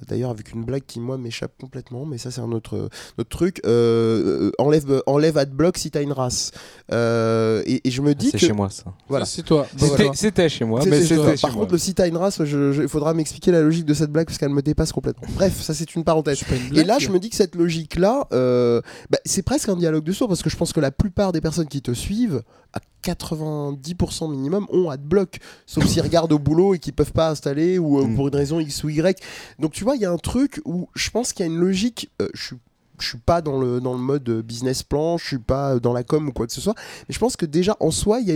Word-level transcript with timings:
d'ailleurs 0.07 0.31
avec 0.31 0.53
une 0.53 0.63
blague 0.63 0.83
qui 0.85 0.99
moi 0.99 1.17
m'échappe 1.17 1.53
complètement, 1.59 2.05
mais 2.05 2.17
ça 2.17 2.31
c'est 2.31 2.41
un 2.41 2.51
autre, 2.51 2.89
autre 3.17 3.29
truc. 3.29 3.61
enlève, 3.65 5.03
enlève 5.05 5.37
adblock 5.37 5.77
si 5.77 5.91
tu 5.91 5.97
as 5.97 6.01
une 6.01 6.11
race. 6.11 6.51
Et, 6.91 7.81
je 7.85 8.01
me 8.01 8.15
dis 8.15 8.31
c'est 8.31 8.39
que 8.39 8.45
chez 8.45 8.53
moi 8.53 8.69
ça. 8.69 8.85
Voilà, 9.07 9.25
c'est 9.25 9.43
toi. 9.43 9.67
C'était 10.15 10.49
chez 10.49 10.65
moi, 10.65 10.81
mais 10.85 11.01
Par 11.41 11.51
contre, 11.51 11.73
le 11.73 11.77
si 11.77 11.93
t'as 11.93 12.07
une 12.07 12.17
race, 12.17 12.39
il 12.39 12.87
faudra 12.87 13.13
m'expliquer 13.13 13.51
la 13.51 13.61
logique 13.61 13.85
de 13.85 13.93
cette 13.93 14.11
blague 14.11 14.25
parce 14.25 14.37
qu'elle 14.37 14.49
me 14.49 14.61
dépasse 14.61 14.91
complètement. 14.91 15.02
Bref, 15.35 15.61
ça 15.61 15.73
c'est 15.73 15.95
une 15.95 16.03
parenthèse. 16.03 16.43
et 16.73 16.83
là, 16.83 16.99
je 16.99 17.09
me 17.09 17.19
dis 17.19 17.29
que 17.29 17.35
cette 17.35 17.55
logique-là, 17.55 18.27
euh, 18.31 18.81
bah, 19.09 19.19
c'est 19.25 19.41
presque 19.41 19.69
un 19.69 19.75
dialogue 19.75 20.03
de 20.03 20.11
sourds 20.11 20.27
parce 20.27 20.41
que 20.41 20.49
je 20.49 20.57
pense 20.57 20.73
que 20.73 20.79
la 20.79 20.91
plupart 20.91 21.31
des 21.31 21.41
personnes 21.41 21.67
qui 21.67 21.81
te 21.81 21.91
suivent, 21.91 22.43
à 22.73 22.79
90% 23.03 24.31
minimum, 24.31 24.65
ont 24.71 24.89
adblock. 24.89 25.39
Sauf 25.65 25.85
s'ils 25.85 26.01
regardent 26.01 26.33
au 26.33 26.39
boulot 26.39 26.75
et 26.75 26.79
qu'ils 26.79 26.93
peuvent 26.93 27.11
pas 27.11 27.29
installer 27.29 27.77
ou 27.77 27.99
euh, 27.99 28.05
mm. 28.05 28.15
pour 28.15 28.27
une 28.27 28.35
raison 28.35 28.59
X 28.59 28.83
ou 28.83 28.89
Y. 28.89 29.21
Donc 29.59 29.73
tu 29.73 29.83
vois, 29.83 29.95
il 29.95 30.01
y 30.01 30.05
a 30.05 30.11
un 30.11 30.17
truc 30.17 30.61
où 30.65 30.89
je 30.95 31.09
pense 31.09 31.33
qu'il 31.33 31.45
y 31.45 31.49
a 31.49 31.51
une 31.51 31.59
logique. 31.59 32.09
Euh, 32.21 32.29
je 32.33 32.43
suis 32.43 32.55
je 32.99 33.07
suis 33.09 33.17
pas 33.17 33.41
dans 33.41 33.59
le, 33.59 33.79
mode 33.79 34.29
business 34.41 34.83
plan, 34.83 35.17
je 35.17 35.25
suis 35.25 35.37
pas 35.37 35.79
dans 35.79 35.93
la 35.93 36.03
com 36.03 36.27
ou 36.27 36.31
quoi 36.31 36.47
que 36.47 36.53
ce 36.53 36.61
soit. 36.61 36.75
Mais 37.07 37.13
je 37.13 37.19
pense 37.19 37.35
que 37.35 37.45
déjà 37.45 37.75
en 37.79 37.91
soi, 37.91 38.19
il 38.19 38.27
y, 38.27 38.31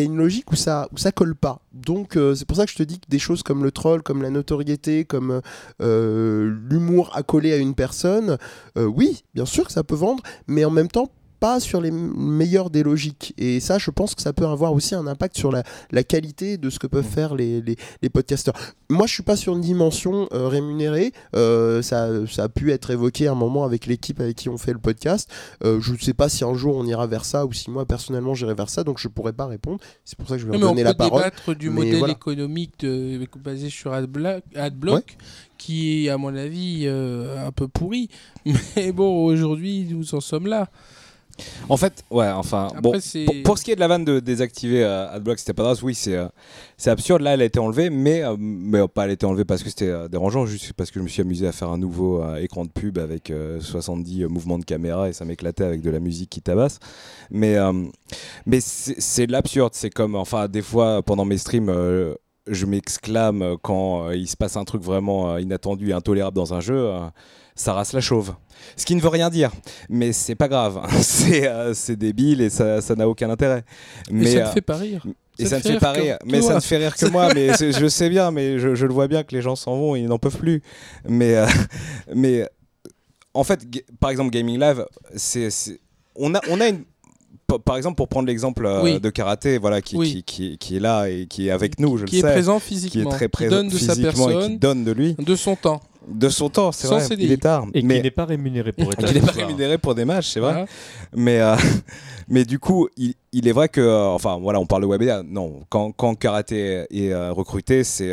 a 0.00 0.02
une, 0.02 0.16
logique 0.16 0.50
où 0.52 0.56
ça, 0.56 0.88
où 0.92 1.10
colle 1.14 1.34
pas. 1.34 1.60
Donc 1.72 2.16
euh, 2.16 2.34
c'est 2.34 2.44
pour 2.44 2.56
ça 2.56 2.66
que 2.66 2.72
je 2.72 2.76
te 2.76 2.82
dis 2.82 2.98
que 2.98 3.08
des 3.08 3.18
choses 3.18 3.42
comme 3.42 3.62
le 3.64 3.70
troll, 3.70 4.02
comme 4.02 4.22
la 4.22 4.30
notoriété, 4.30 5.04
comme 5.04 5.40
euh, 5.80 6.56
l'humour 6.68 7.10
accolé 7.14 7.52
à 7.52 7.56
une 7.56 7.74
personne, 7.74 8.38
euh, 8.76 8.84
oui, 8.84 9.24
bien 9.34 9.44
sûr 9.44 9.66
que 9.66 9.72
ça 9.72 9.84
peut 9.84 9.94
vendre, 9.94 10.22
mais 10.46 10.64
en 10.64 10.70
même 10.70 10.88
temps, 10.88 11.10
pas 11.40 11.58
sur 11.58 11.80
les 11.80 11.90
meilleures 11.90 12.70
des 12.70 12.82
logiques. 12.82 13.34
Et 13.38 13.60
ça, 13.60 13.78
je 13.78 13.90
pense 13.90 14.14
que 14.14 14.22
ça 14.22 14.32
peut 14.34 14.46
avoir 14.46 14.72
aussi 14.74 14.94
un 14.94 15.06
impact 15.06 15.36
sur 15.36 15.50
la, 15.50 15.64
la 15.90 16.04
qualité 16.04 16.58
de 16.58 16.68
ce 16.68 16.78
que 16.78 16.86
peuvent 16.86 17.06
mmh. 17.06 17.08
faire 17.08 17.34
les, 17.34 17.62
les, 17.62 17.76
les, 18.02 18.10
podcasteurs. 18.10 18.54
Moi, 18.90 19.06
je 19.06 19.14
suis 19.14 19.22
pas 19.22 19.36
sur 19.36 19.54
une 19.54 19.62
dimension 19.62 20.28
euh, 20.32 20.48
rémunérée. 20.48 21.12
Euh, 21.34 21.80
ça, 21.80 22.08
ça, 22.26 22.44
a 22.44 22.48
pu 22.48 22.70
être 22.72 22.90
évoqué 22.90 23.26
à 23.26 23.32
un 23.32 23.34
moment 23.34 23.64
avec 23.64 23.86
l'équipe 23.86 24.20
avec 24.20 24.36
qui 24.36 24.48
on 24.50 24.58
fait 24.58 24.72
le 24.72 24.78
podcast. 24.78 25.30
Euh, 25.64 25.80
je 25.80 25.92
ne 25.92 25.98
sais 25.98 26.12
pas 26.12 26.28
si 26.28 26.44
un 26.44 26.54
jour 26.54 26.76
on 26.76 26.84
ira 26.84 27.06
vers 27.06 27.24
ça 27.24 27.46
ou 27.46 27.52
si 27.52 27.70
moi, 27.70 27.86
personnellement, 27.86 28.34
j'irai 28.34 28.54
vers 28.54 28.68
ça. 28.68 28.84
Donc, 28.84 28.98
je 28.98 29.08
pourrais 29.08 29.32
pas 29.32 29.46
répondre. 29.46 29.80
C'est 30.04 30.18
pour 30.18 30.28
ça 30.28 30.36
que 30.36 30.42
je 30.42 30.46
vais 30.46 30.58
donner 30.58 30.82
la 30.82 30.94
parole. 30.94 31.22
On 31.22 31.24
peut 31.24 31.54
débattre 31.54 31.58
du 31.58 31.70
modèle 31.70 32.10
économique 32.10 32.80
de, 32.80 33.26
basé 33.42 33.70
sur 33.70 33.94
Adblock, 33.94 34.44
Adblock 34.54 35.16
qui 35.56 36.06
est, 36.06 36.10
à 36.10 36.16
mon 36.16 36.34
avis, 36.34 36.86
un 36.86 37.52
peu 37.52 37.66
pourri. 37.66 38.10
Mais 38.76 38.92
bon, 38.92 39.24
aujourd'hui, 39.24 39.86
nous 39.90 40.14
en 40.14 40.20
sommes 40.20 40.46
là. 40.46 40.68
En 41.68 41.76
fait, 41.76 42.04
ouais, 42.10 42.28
enfin, 42.28 42.68
bon, 42.82 42.92
pour, 43.44 43.58
ce 43.58 43.64
qui 43.64 43.70
est 43.70 43.74
de 43.74 43.80
la 43.80 43.88
vanne 43.88 44.04
de 44.04 44.20
désactiver 44.20 44.82
euh, 44.82 45.10
AdBlock, 45.10 45.38
c'était 45.38 45.52
pas 45.52 45.62
grave, 45.62 45.78
oui, 45.82 45.94
c'est 45.94 46.16
euh, 46.16 46.26
c'est 46.76 46.90
absurde. 46.90 47.22
Là, 47.22 47.34
elle 47.34 47.42
a 47.42 47.44
été 47.44 47.58
enlevée, 47.58 47.90
mais, 47.90 48.22
euh, 48.22 48.36
mais 48.38 48.86
pas 48.88 49.04
elle 49.04 49.10
a 49.10 49.12
été 49.12 49.26
enlevée 49.26 49.44
parce 49.44 49.62
que 49.62 49.68
c'était 49.68 50.08
dérangeant, 50.08 50.46
juste 50.46 50.72
parce 50.72 50.90
que 50.90 50.98
je 50.98 51.04
me 51.04 51.08
suis 51.08 51.22
amusé 51.22 51.46
à 51.46 51.52
faire 51.52 51.70
un 51.70 51.78
nouveau 51.78 52.22
écran 52.36 52.64
de 52.64 52.70
pub 52.70 52.98
avec 52.98 53.32
70 53.60 54.26
mouvements 54.26 54.58
de 54.58 54.64
caméra 54.64 55.08
et 55.08 55.12
ça 55.12 55.24
m'éclatait 55.24 55.64
avec 55.64 55.80
de 55.80 55.90
la 55.90 56.00
musique 56.00 56.30
qui 56.30 56.42
tabasse. 56.42 56.78
Mais, 57.30 57.56
mais 58.46 58.60
c'est 58.60 59.26
de 59.26 59.32
l'absurde. 59.32 59.72
C'est 59.74 59.90
comme, 59.90 60.14
enfin, 60.14 60.48
des 60.48 60.62
fois, 60.62 61.02
pendant 61.02 61.24
mes 61.24 61.38
streams, 61.38 61.72
je 62.46 62.66
m'exclame 62.66 63.56
quand 63.62 64.10
il 64.10 64.28
se 64.28 64.36
passe 64.36 64.56
un 64.56 64.64
truc 64.64 64.82
vraiment 64.82 65.36
inattendu 65.38 65.90
et 65.90 65.92
intolérable 65.92 66.36
dans 66.36 66.54
un 66.54 66.60
jeu. 66.60 66.90
ça 67.54 67.74
rase 67.74 67.92
la 67.92 68.00
chauve. 68.00 68.34
Ce 68.76 68.84
qui 68.84 68.94
ne 68.94 69.00
veut 69.00 69.08
rien 69.08 69.30
dire, 69.30 69.50
mais 69.88 70.12
c'est 70.12 70.34
pas 70.34 70.48
grave. 70.48 70.80
Euh, 71.30 71.74
c'est 71.74 71.96
débile 71.96 72.40
et 72.40 72.50
ça 72.50 72.80
n'a 72.96 73.08
aucun 73.08 73.30
intérêt. 73.30 73.64
Mais 74.10 74.26
ça 74.26 74.38
ne 74.40 74.44
euh, 74.44 74.46
fait 74.46 74.60
pas 74.60 74.76
rire. 74.76 75.06
Et 75.38 75.46
ça, 75.46 75.56
ne 75.56 75.62
fait 75.62 75.78
pas 75.78 75.92
rire, 75.92 76.18
mais 76.26 76.42
ça 76.42 76.56
ne 76.56 76.60
fait 76.60 76.76
rire 76.76 76.94
que 76.94 77.06
moi. 77.10 77.32
Mais 77.34 77.50
je 77.58 77.88
sais 77.88 78.08
bien, 78.08 78.30
mais 78.30 78.58
je, 78.58 78.86
le 78.86 78.92
vois 78.92 79.08
bien 79.08 79.22
que 79.22 79.34
les 79.34 79.42
gens 79.42 79.56
s'en 79.56 79.76
vont, 79.76 79.96
et 79.96 80.00
ils 80.00 80.08
n'en 80.08 80.18
peuvent 80.18 80.36
plus. 80.36 80.62
Mais, 81.08 81.36
euh, 81.36 81.46
mais 82.14 82.46
en 83.32 83.44
fait, 83.44 83.64
par 84.00 84.10
exemple, 84.10 84.30
Gaming 84.30 84.58
Live, 84.58 84.84
c'est, 85.14 85.48
on 86.16 86.34
a, 86.34 86.40
on 86.48 86.60
a 86.60 86.68
une, 86.68 86.84
par 87.58 87.76
exemple, 87.76 87.96
pour 87.96 88.08
prendre 88.08 88.28
l'exemple 88.28 88.64
de 89.00 89.10
karaté, 89.10 89.58
voilà, 89.58 89.80
qui, 89.80 90.22
qui, 90.24 90.58
qui, 90.58 90.76
est 90.76 90.80
là 90.80 91.06
et 91.06 91.26
qui 91.26 91.48
est 91.48 91.50
avec 91.50 91.78
nous, 91.78 91.96
je 91.96 92.04
qui 92.04 92.16
le 92.16 92.20
sais, 92.20 92.26
qui 92.26 92.30
est 92.30 92.32
présent 92.32 92.58
physiquement, 92.58 93.02
qui 93.02 93.14
est 93.14 93.16
très 93.16 93.28
présent 93.28 93.56
donne 93.56 93.68
de 93.68 93.78
sa 93.78 93.96
personne, 93.96 94.52
qui 94.52 94.58
donne 94.58 94.84
de 94.84 94.92
lui, 94.92 95.14
de 95.18 95.36
son 95.36 95.56
temps 95.56 95.80
de 96.08 96.28
son 96.28 96.48
temps, 96.48 96.72
c'est 96.72 96.88
vrai. 96.88 97.06
Il 97.18 97.32
est 97.32 97.42
tard. 97.42 97.66
Et 97.74 97.82
mais... 97.82 97.96
qui 97.96 98.02
n'est 98.02 98.10
pas 98.10 98.24
rémunéré 98.24 98.72
pour 98.72 98.92
être 98.92 99.02
Il 99.06 99.14
n'est 99.14 99.26
pas 99.26 99.32
rémunéré 99.32 99.78
pour 99.78 99.94
des 99.94 100.04
matchs, 100.04 100.30
c'est 100.30 100.40
vrai. 100.40 100.64
Mais, 101.14 101.40
euh, 101.40 101.56
mais 102.28 102.44
du 102.44 102.58
coup, 102.58 102.88
il, 102.96 103.14
il 103.32 103.46
est 103.46 103.52
vrai 103.52 103.68
que, 103.68 103.80
euh, 103.80 104.06
enfin 104.06 104.38
voilà, 104.40 104.58
on 104.58 104.66
parle 104.66 104.82
de 104.82 104.86
Webédia. 104.86 105.22
Non, 105.24 105.60
quand, 105.68 105.92
quand 105.92 106.16
Karaté 106.16 106.84
est 106.90 107.12
euh, 107.12 107.32
recruté, 107.32 107.84
c'est 107.84 108.12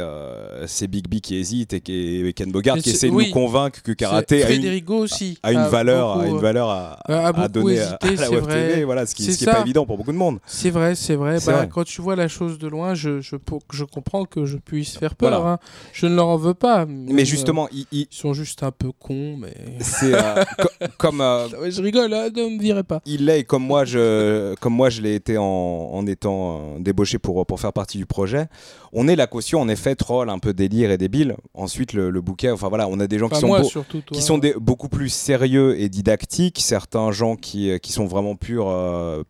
c'est 0.67 0.87
Big 0.87 1.07
B 1.07 1.19
qui 1.19 1.37
hésite 1.37 1.73
et, 1.73 2.33
Ken 2.35 2.51
Bogart 2.51 2.77
qui 2.77 2.91
essaie 2.91 3.09
de 3.09 3.13
nous 3.13 3.31
convaincre 3.31 3.81
que 3.81 3.91
Karaté 3.91 4.43
a 4.43 4.51
une, 4.51 4.83
aussi 4.89 5.39
a 5.41 5.53
une 5.53 5.65
valeur, 5.67 6.19
a 6.19 6.27
une 6.27 6.37
valeur 6.37 6.69
à, 6.69 6.99
à 7.07 7.47
donner 7.47 7.79
à 7.79 7.97
la 8.19 8.29
Web 8.29 8.47
TV. 8.47 8.83
Voilà, 8.83 9.05
ce 9.05 9.15
qui 9.15 9.27
n'est 9.27 9.51
pas 9.51 9.61
évident 9.61 9.85
pour 9.85 9.97
beaucoup 9.97 10.11
de 10.11 10.17
monde. 10.17 10.39
C'est 10.45 10.69
vrai, 10.69 10.95
c'est 10.95 11.15
vrai. 11.15 11.37
Bah, 11.45 11.65
Quand 11.65 11.83
tu 11.83 12.01
vois 12.01 12.15
la 12.15 12.27
chose 12.27 12.59
de 12.59 12.67
loin, 12.67 12.93
je, 12.93 13.21
je, 13.21 13.35
je 13.71 13.83
comprends 13.83 14.25
que 14.25 14.45
je 14.45 14.57
puisse 14.57 14.97
faire 14.97 15.15
peur. 15.15 15.45
Hein. 15.45 15.57
Je 15.93 16.05
ne 16.07 16.15
leur 16.15 16.27
en 16.27 16.37
veux 16.37 16.53
pas. 16.53 16.85
Mais 16.85 17.25
justement, 17.25 17.67
ils, 17.91 18.07
sont 18.11 18.33
juste 18.33 18.63
un 18.63 18.71
peu 18.71 18.91
cons. 18.91 19.37
Mais 19.37 19.53
c'est 19.79 20.13
comme. 20.97 21.19
je 21.19 21.81
rigole, 21.81 22.13
hein, 22.13 22.29
ne 22.35 22.55
me 22.55 22.61
virez 22.61 22.83
pas. 22.83 23.01
Il 23.05 23.25
l'est 23.25 23.43
comme 23.43 23.63
moi, 23.63 23.85
je 23.85 24.53
comme 24.55 24.73
moi 24.73 24.89
je 24.89 25.01
l'ai 25.01 25.06
été 25.15 25.37
en, 25.37 26.05
étant 26.07 26.57
euh, 26.57 26.79
débauché 26.79 27.19
pour, 27.19 27.45
pour 27.45 27.59
faire 27.59 27.73
partie 27.73 27.97
du 27.97 28.05
projet. 28.05 28.47
On 28.93 29.07
est 29.07 29.15
la 29.15 29.27
caution, 29.27 29.59
en 29.59 29.67
effet, 29.67 29.95
troll, 29.95 30.29
un 30.29 30.39
peu 30.39 30.53
délire 30.53 30.91
et 30.91 30.97
débile. 30.97 31.35
Ensuite, 31.53 31.93
le, 31.93 32.21
bouquet, 32.21 32.51
enfin 32.51 32.69
voilà, 32.69 32.87
on 32.87 32.99
a 32.99 33.07
des 33.07 33.19
gens 33.19 33.29
qui 33.29 33.39
sont, 33.39 33.81
qui 34.11 34.21
sont 34.21 34.39
beaucoup 34.59 34.89
plus 34.89 35.09
sérieux 35.09 35.79
et 35.79 35.89
didactiques. 35.89 36.59
Certains 36.61 37.11
gens 37.11 37.35
qui, 37.35 37.69
euh, 37.69 37.77
qui 37.77 37.91
sont 37.91 38.05
vraiment 38.05 38.35
purs, 38.35 38.69
euh, 38.69 39.23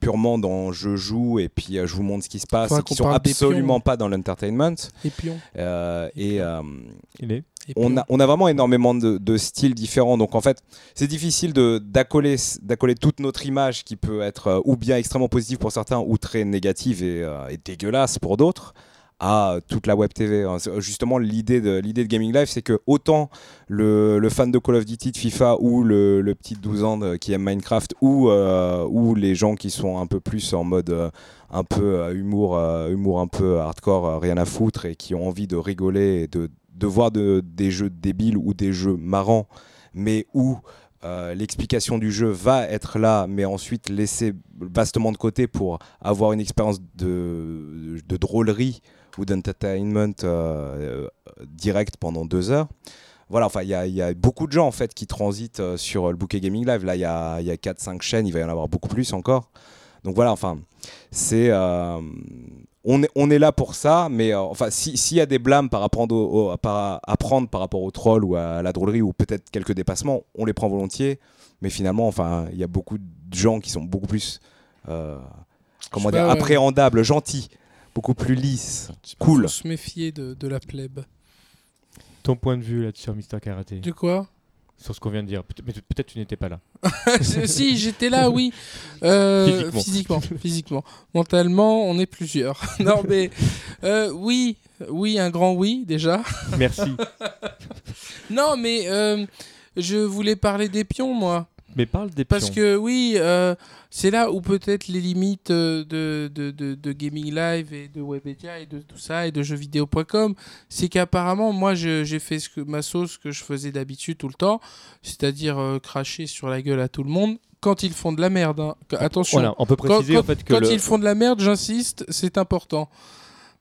purement 0.00 0.38
dans 0.38 0.72
je 0.72 0.96
joue 0.96 1.38
et 1.38 1.48
puis 1.48 1.78
je 1.84 1.94
vous 1.94 2.02
montre 2.02 2.24
ce 2.24 2.28
qui 2.28 2.38
se 2.38 2.46
passe, 2.46 2.72
et 2.72 2.82
qui 2.82 2.94
sont 2.94 3.08
absolument 3.08 3.80
pas 3.80 3.96
dans 3.96 4.08
l'entertainment. 4.08 4.76
Et 5.04 5.10
pions. 5.10 5.38
et, 5.56 6.40
on 7.76 7.96
a, 7.96 8.04
on 8.08 8.20
a 8.20 8.26
vraiment 8.26 8.48
énormément 8.48 8.94
de, 8.94 9.36
styles 9.36 9.74
différents. 9.74 10.18
Donc 10.18 10.34
en 10.34 10.40
fait, 10.40 10.62
c'est 10.94 11.06
difficile 11.06 11.52
d'accoler 11.52 12.36
toute 13.00 13.20
notre 13.20 13.46
image 13.46 13.84
qui 13.84 13.96
peut 13.96 14.20
être 14.22 14.46
euh, 14.48 14.60
ou 14.64 14.76
bien 14.76 14.96
extrêmement 14.96 15.28
positive 15.28 15.58
pour 15.58 15.72
certains 15.72 15.98
ou 15.98 16.18
très 16.18 16.44
négative 16.44 17.02
et, 17.02 17.22
euh, 17.22 17.48
dégueulasse 17.64 18.18
pour 18.18 18.36
d'autres 18.36 18.74
à 19.22 19.58
toute 19.68 19.86
la 19.86 19.96
web 19.96 20.10
TV. 20.14 20.44
Hein. 20.44 20.56
Justement, 20.78 21.18
l'idée 21.18 21.60
de, 21.60 21.78
l'idée 21.78 22.04
de 22.04 22.08
Gaming 22.08 22.32
Live, 22.32 22.46
c'est 22.46 22.62
que 22.62 22.80
autant 22.86 23.28
le, 23.68 24.26
fan 24.30 24.50
de 24.50 24.58
Call 24.58 24.76
of 24.76 24.86
Duty, 24.86 25.12
de 25.12 25.16
FIFA 25.18 25.58
ou 25.60 25.82
le, 25.82 26.32
petit 26.34 26.54
12 26.54 26.84
ans 26.84 26.98
qui 27.20 27.34
aime 27.34 27.42
Minecraft 27.42 27.94
ou, 28.00 28.30
euh, 28.30 28.86
ou 28.88 29.14
les 29.14 29.34
gens 29.34 29.56
qui 29.56 29.70
sont 29.70 29.98
un 29.98 30.06
peu 30.06 30.20
plus 30.20 30.54
en 30.54 30.64
mode 30.64 31.10
un 31.50 31.64
peu 31.64 32.14
humour, 32.14 32.58
humour 32.88 33.20
un 33.20 33.26
peu 33.26 33.58
hardcore, 33.58 34.22
rien 34.22 34.38
à 34.38 34.46
foutre 34.46 34.86
et 34.86 34.96
qui 34.96 35.14
ont 35.14 35.28
envie 35.28 35.46
de 35.46 35.56
rigoler 35.56 36.22
et 36.22 36.26
de, 36.26 36.48
de 36.74 36.86
voir 36.86 37.10
de, 37.10 37.42
des 37.44 37.70
jeux 37.70 37.90
débiles 37.90 38.36
ou 38.36 38.54
des 38.54 38.72
jeux 38.72 38.96
marrants, 38.96 39.48
mais 39.94 40.26
où 40.34 40.58
euh, 41.02 41.34
l'explication 41.34 41.98
du 41.98 42.12
jeu 42.12 42.28
va 42.28 42.66
être 42.68 42.98
là, 42.98 43.26
mais 43.26 43.44
ensuite 43.44 43.88
laissée 43.88 44.34
vastement 44.58 45.12
de 45.12 45.16
côté 45.16 45.46
pour 45.46 45.78
avoir 46.00 46.32
une 46.32 46.40
expérience 46.40 46.78
de, 46.94 47.98
de 48.06 48.16
drôlerie 48.16 48.82
ou 49.16 49.24
d'entertainment 49.24 50.12
euh, 50.24 51.08
direct 51.46 51.96
pendant 51.96 52.24
deux 52.24 52.50
heures. 52.50 52.68
Voilà, 53.30 53.46
enfin, 53.46 53.62
il 53.62 53.68
y, 53.68 54.02
a 54.02 54.12
beaucoup 54.12 54.46
de 54.48 54.52
gens 54.52 54.66
en 54.66 54.72
fait 54.72 54.92
qui 54.92 55.06
transitent 55.06 55.76
sur 55.76 56.10
le 56.10 56.16
Bouquet 56.16 56.40
Gaming 56.40 56.66
Live. 56.66 56.84
Là, 56.84 56.96
il 56.96 57.00
y 57.00 57.04
a, 57.04 57.40
y 57.40 57.50
a 57.50 57.54
4-5 57.54 58.02
chaînes, 58.02 58.26
il 58.26 58.32
va 58.32 58.40
y 58.40 58.44
en 58.44 58.48
avoir 58.48 58.68
beaucoup 58.68 58.88
plus 58.88 59.12
encore. 59.12 59.50
Donc 60.02 60.16
voilà, 60.16 60.32
enfin, 60.32 60.58
c'est 61.12 61.50
on 62.92 63.02
est, 63.02 63.10
on 63.14 63.30
est 63.30 63.38
là 63.38 63.52
pour 63.52 63.74
ça, 63.74 64.08
mais 64.10 64.32
euh, 64.32 64.40
enfin, 64.40 64.70
s'il 64.70 65.16
y 65.16 65.20
a 65.20 65.26
des 65.26 65.38
blâmes 65.38 65.68
par 65.68 65.82
apprendre 65.82 66.14
au, 66.16 66.56
par, 66.56 67.00
à 67.02 67.16
prendre 67.16 67.48
par 67.48 67.60
rapport 67.60 67.82
au 67.82 67.90
troll 67.90 68.24
ou 68.24 68.36
à 68.36 68.62
la 68.62 68.72
drôlerie 68.72 69.02
ou 69.02 69.12
peut-être 69.12 69.50
quelques 69.50 69.74
dépassements, 69.74 70.22
on 70.34 70.44
les 70.44 70.52
prend 70.52 70.68
volontiers. 70.68 71.18
Mais 71.62 71.70
finalement, 71.70 72.08
enfin, 72.08 72.46
il 72.52 72.58
y 72.58 72.64
a 72.64 72.66
beaucoup 72.66 72.98
de 72.98 73.34
gens 73.34 73.60
qui 73.60 73.70
sont 73.70 73.82
beaucoup 73.82 74.06
plus, 74.06 74.40
euh, 74.88 75.18
comment 75.90 76.10
dire, 76.10 76.28
appréhendables, 76.28 77.02
gentils, 77.02 77.48
beaucoup 77.94 78.14
plus 78.14 78.34
lisses, 78.34 78.90
cool. 79.18 79.42
Faut 79.42 79.48
se 79.48 79.68
méfier 79.68 80.10
de, 80.10 80.34
de 80.34 80.48
la 80.48 80.58
plèbe. 80.58 81.00
Ton 82.22 82.36
point 82.36 82.56
de 82.56 82.62
vue 82.62 82.84
là-dessus, 82.84 83.10
Mister 83.12 83.38
Karaté. 83.40 83.80
De 83.80 83.92
quoi? 83.92 84.26
Sur 84.80 84.94
ce 84.94 85.00
qu'on 85.00 85.10
vient 85.10 85.22
de 85.22 85.28
dire. 85.28 85.42
Mais 85.64 85.72
peut-être 85.72 86.06
tu 86.06 86.18
n'étais 86.18 86.36
pas 86.36 86.48
là. 86.48 86.60
si, 87.20 87.76
j'étais 87.76 88.08
là, 88.08 88.30
oui. 88.30 88.52
Euh, 89.02 89.70
physiquement. 89.72 90.20
physiquement. 90.20 90.84
Mentalement, 91.14 91.84
on 91.84 91.98
est 91.98 92.06
plusieurs. 92.06 92.60
non, 92.80 93.02
mais 93.08 93.30
euh, 93.84 94.10
oui, 94.10 94.56
oui, 94.88 95.18
un 95.18 95.30
grand 95.30 95.52
oui 95.52 95.84
déjà. 95.86 96.22
Merci. 96.58 96.96
non, 98.30 98.56
mais 98.56 98.88
euh, 98.88 99.26
je 99.76 99.98
voulais 99.98 100.36
parler 100.36 100.68
des 100.68 100.84
pions, 100.84 101.14
moi. 101.14 101.46
Mais 101.76 101.86
parle 101.86 102.10
des 102.10 102.24
Parce 102.24 102.50
que 102.50 102.76
oui, 102.76 103.14
euh, 103.16 103.54
c'est 103.90 104.10
là 104.10 104.30
où 104.30 104.40
peut-être 104.40 104.88
les 104.88 105.00
limites 105.00 105.50
euh, 105.50 105.84
de, 105.84 106.30
de, 106.32 106.50
de, 106.50 106.92
Gaming 106.92 107.34
Live 107.34 107.72
et 107.72 107.88
de 107.88 108.02
Webedia 108.02 108.58
et 108.58 108.66
de 108.66 108.80
tout 108.80 108.98
ça 108.98 109.26
et 109.26 109.32
de 109.32 109.42
jeuxvideo.com, 109.42 110.34
c'est 110.68 110.88
qu'apparemment, 110.88 111.52
moi, 111.52 111.74
j'ai 111.74 112.18
fait 112.18 112.38
ce 112.38 112.48
que, 112.48 112.60
ma 112.60 112.82
sauce 112.82 113.18
que 113.18 113.30
je 113.30 113.44
faisais 113.44 113.70
d'habitude 113.70 114.18
tout 114.18 114.28
le 114.28 114.34
temps, 114.34 114.60
c'est-à-dire 115.02 115.58
euh, 115.58 115.78
cracher 115.78 116.26
sur 116.26 116.48
la 116.48 116.60
gueule 116.60 116.80
à 116.80 116.88
tout 116.88 117.04
le 117.04 117.10
monde 117.10 117.38
quand 117.60 117.82
ils 117.82 117.92
font 117.92 118.12
de 118.12 118.20
la 118.20 118.30
merde. 118.30 118.60
Hein. 118.60 118.74
Attention. 118.98 119.54
on 119.58 119.66
peut 119.66 119.76
préciser 119.76 120.14
quand, 120.14 120.20
en 120.20 120.24
fait 120.24 120.42
que. 120.42 120.54
Quand 120.54 120.70
ils 120.70 120.80
font 120.80 120.98
de 120.98 121.04
la 121.04 121.14
merde, 121.14 121.40
j'insiste, 121.40 122.04
c'est 122.08 122.38
important. 122.38 122.88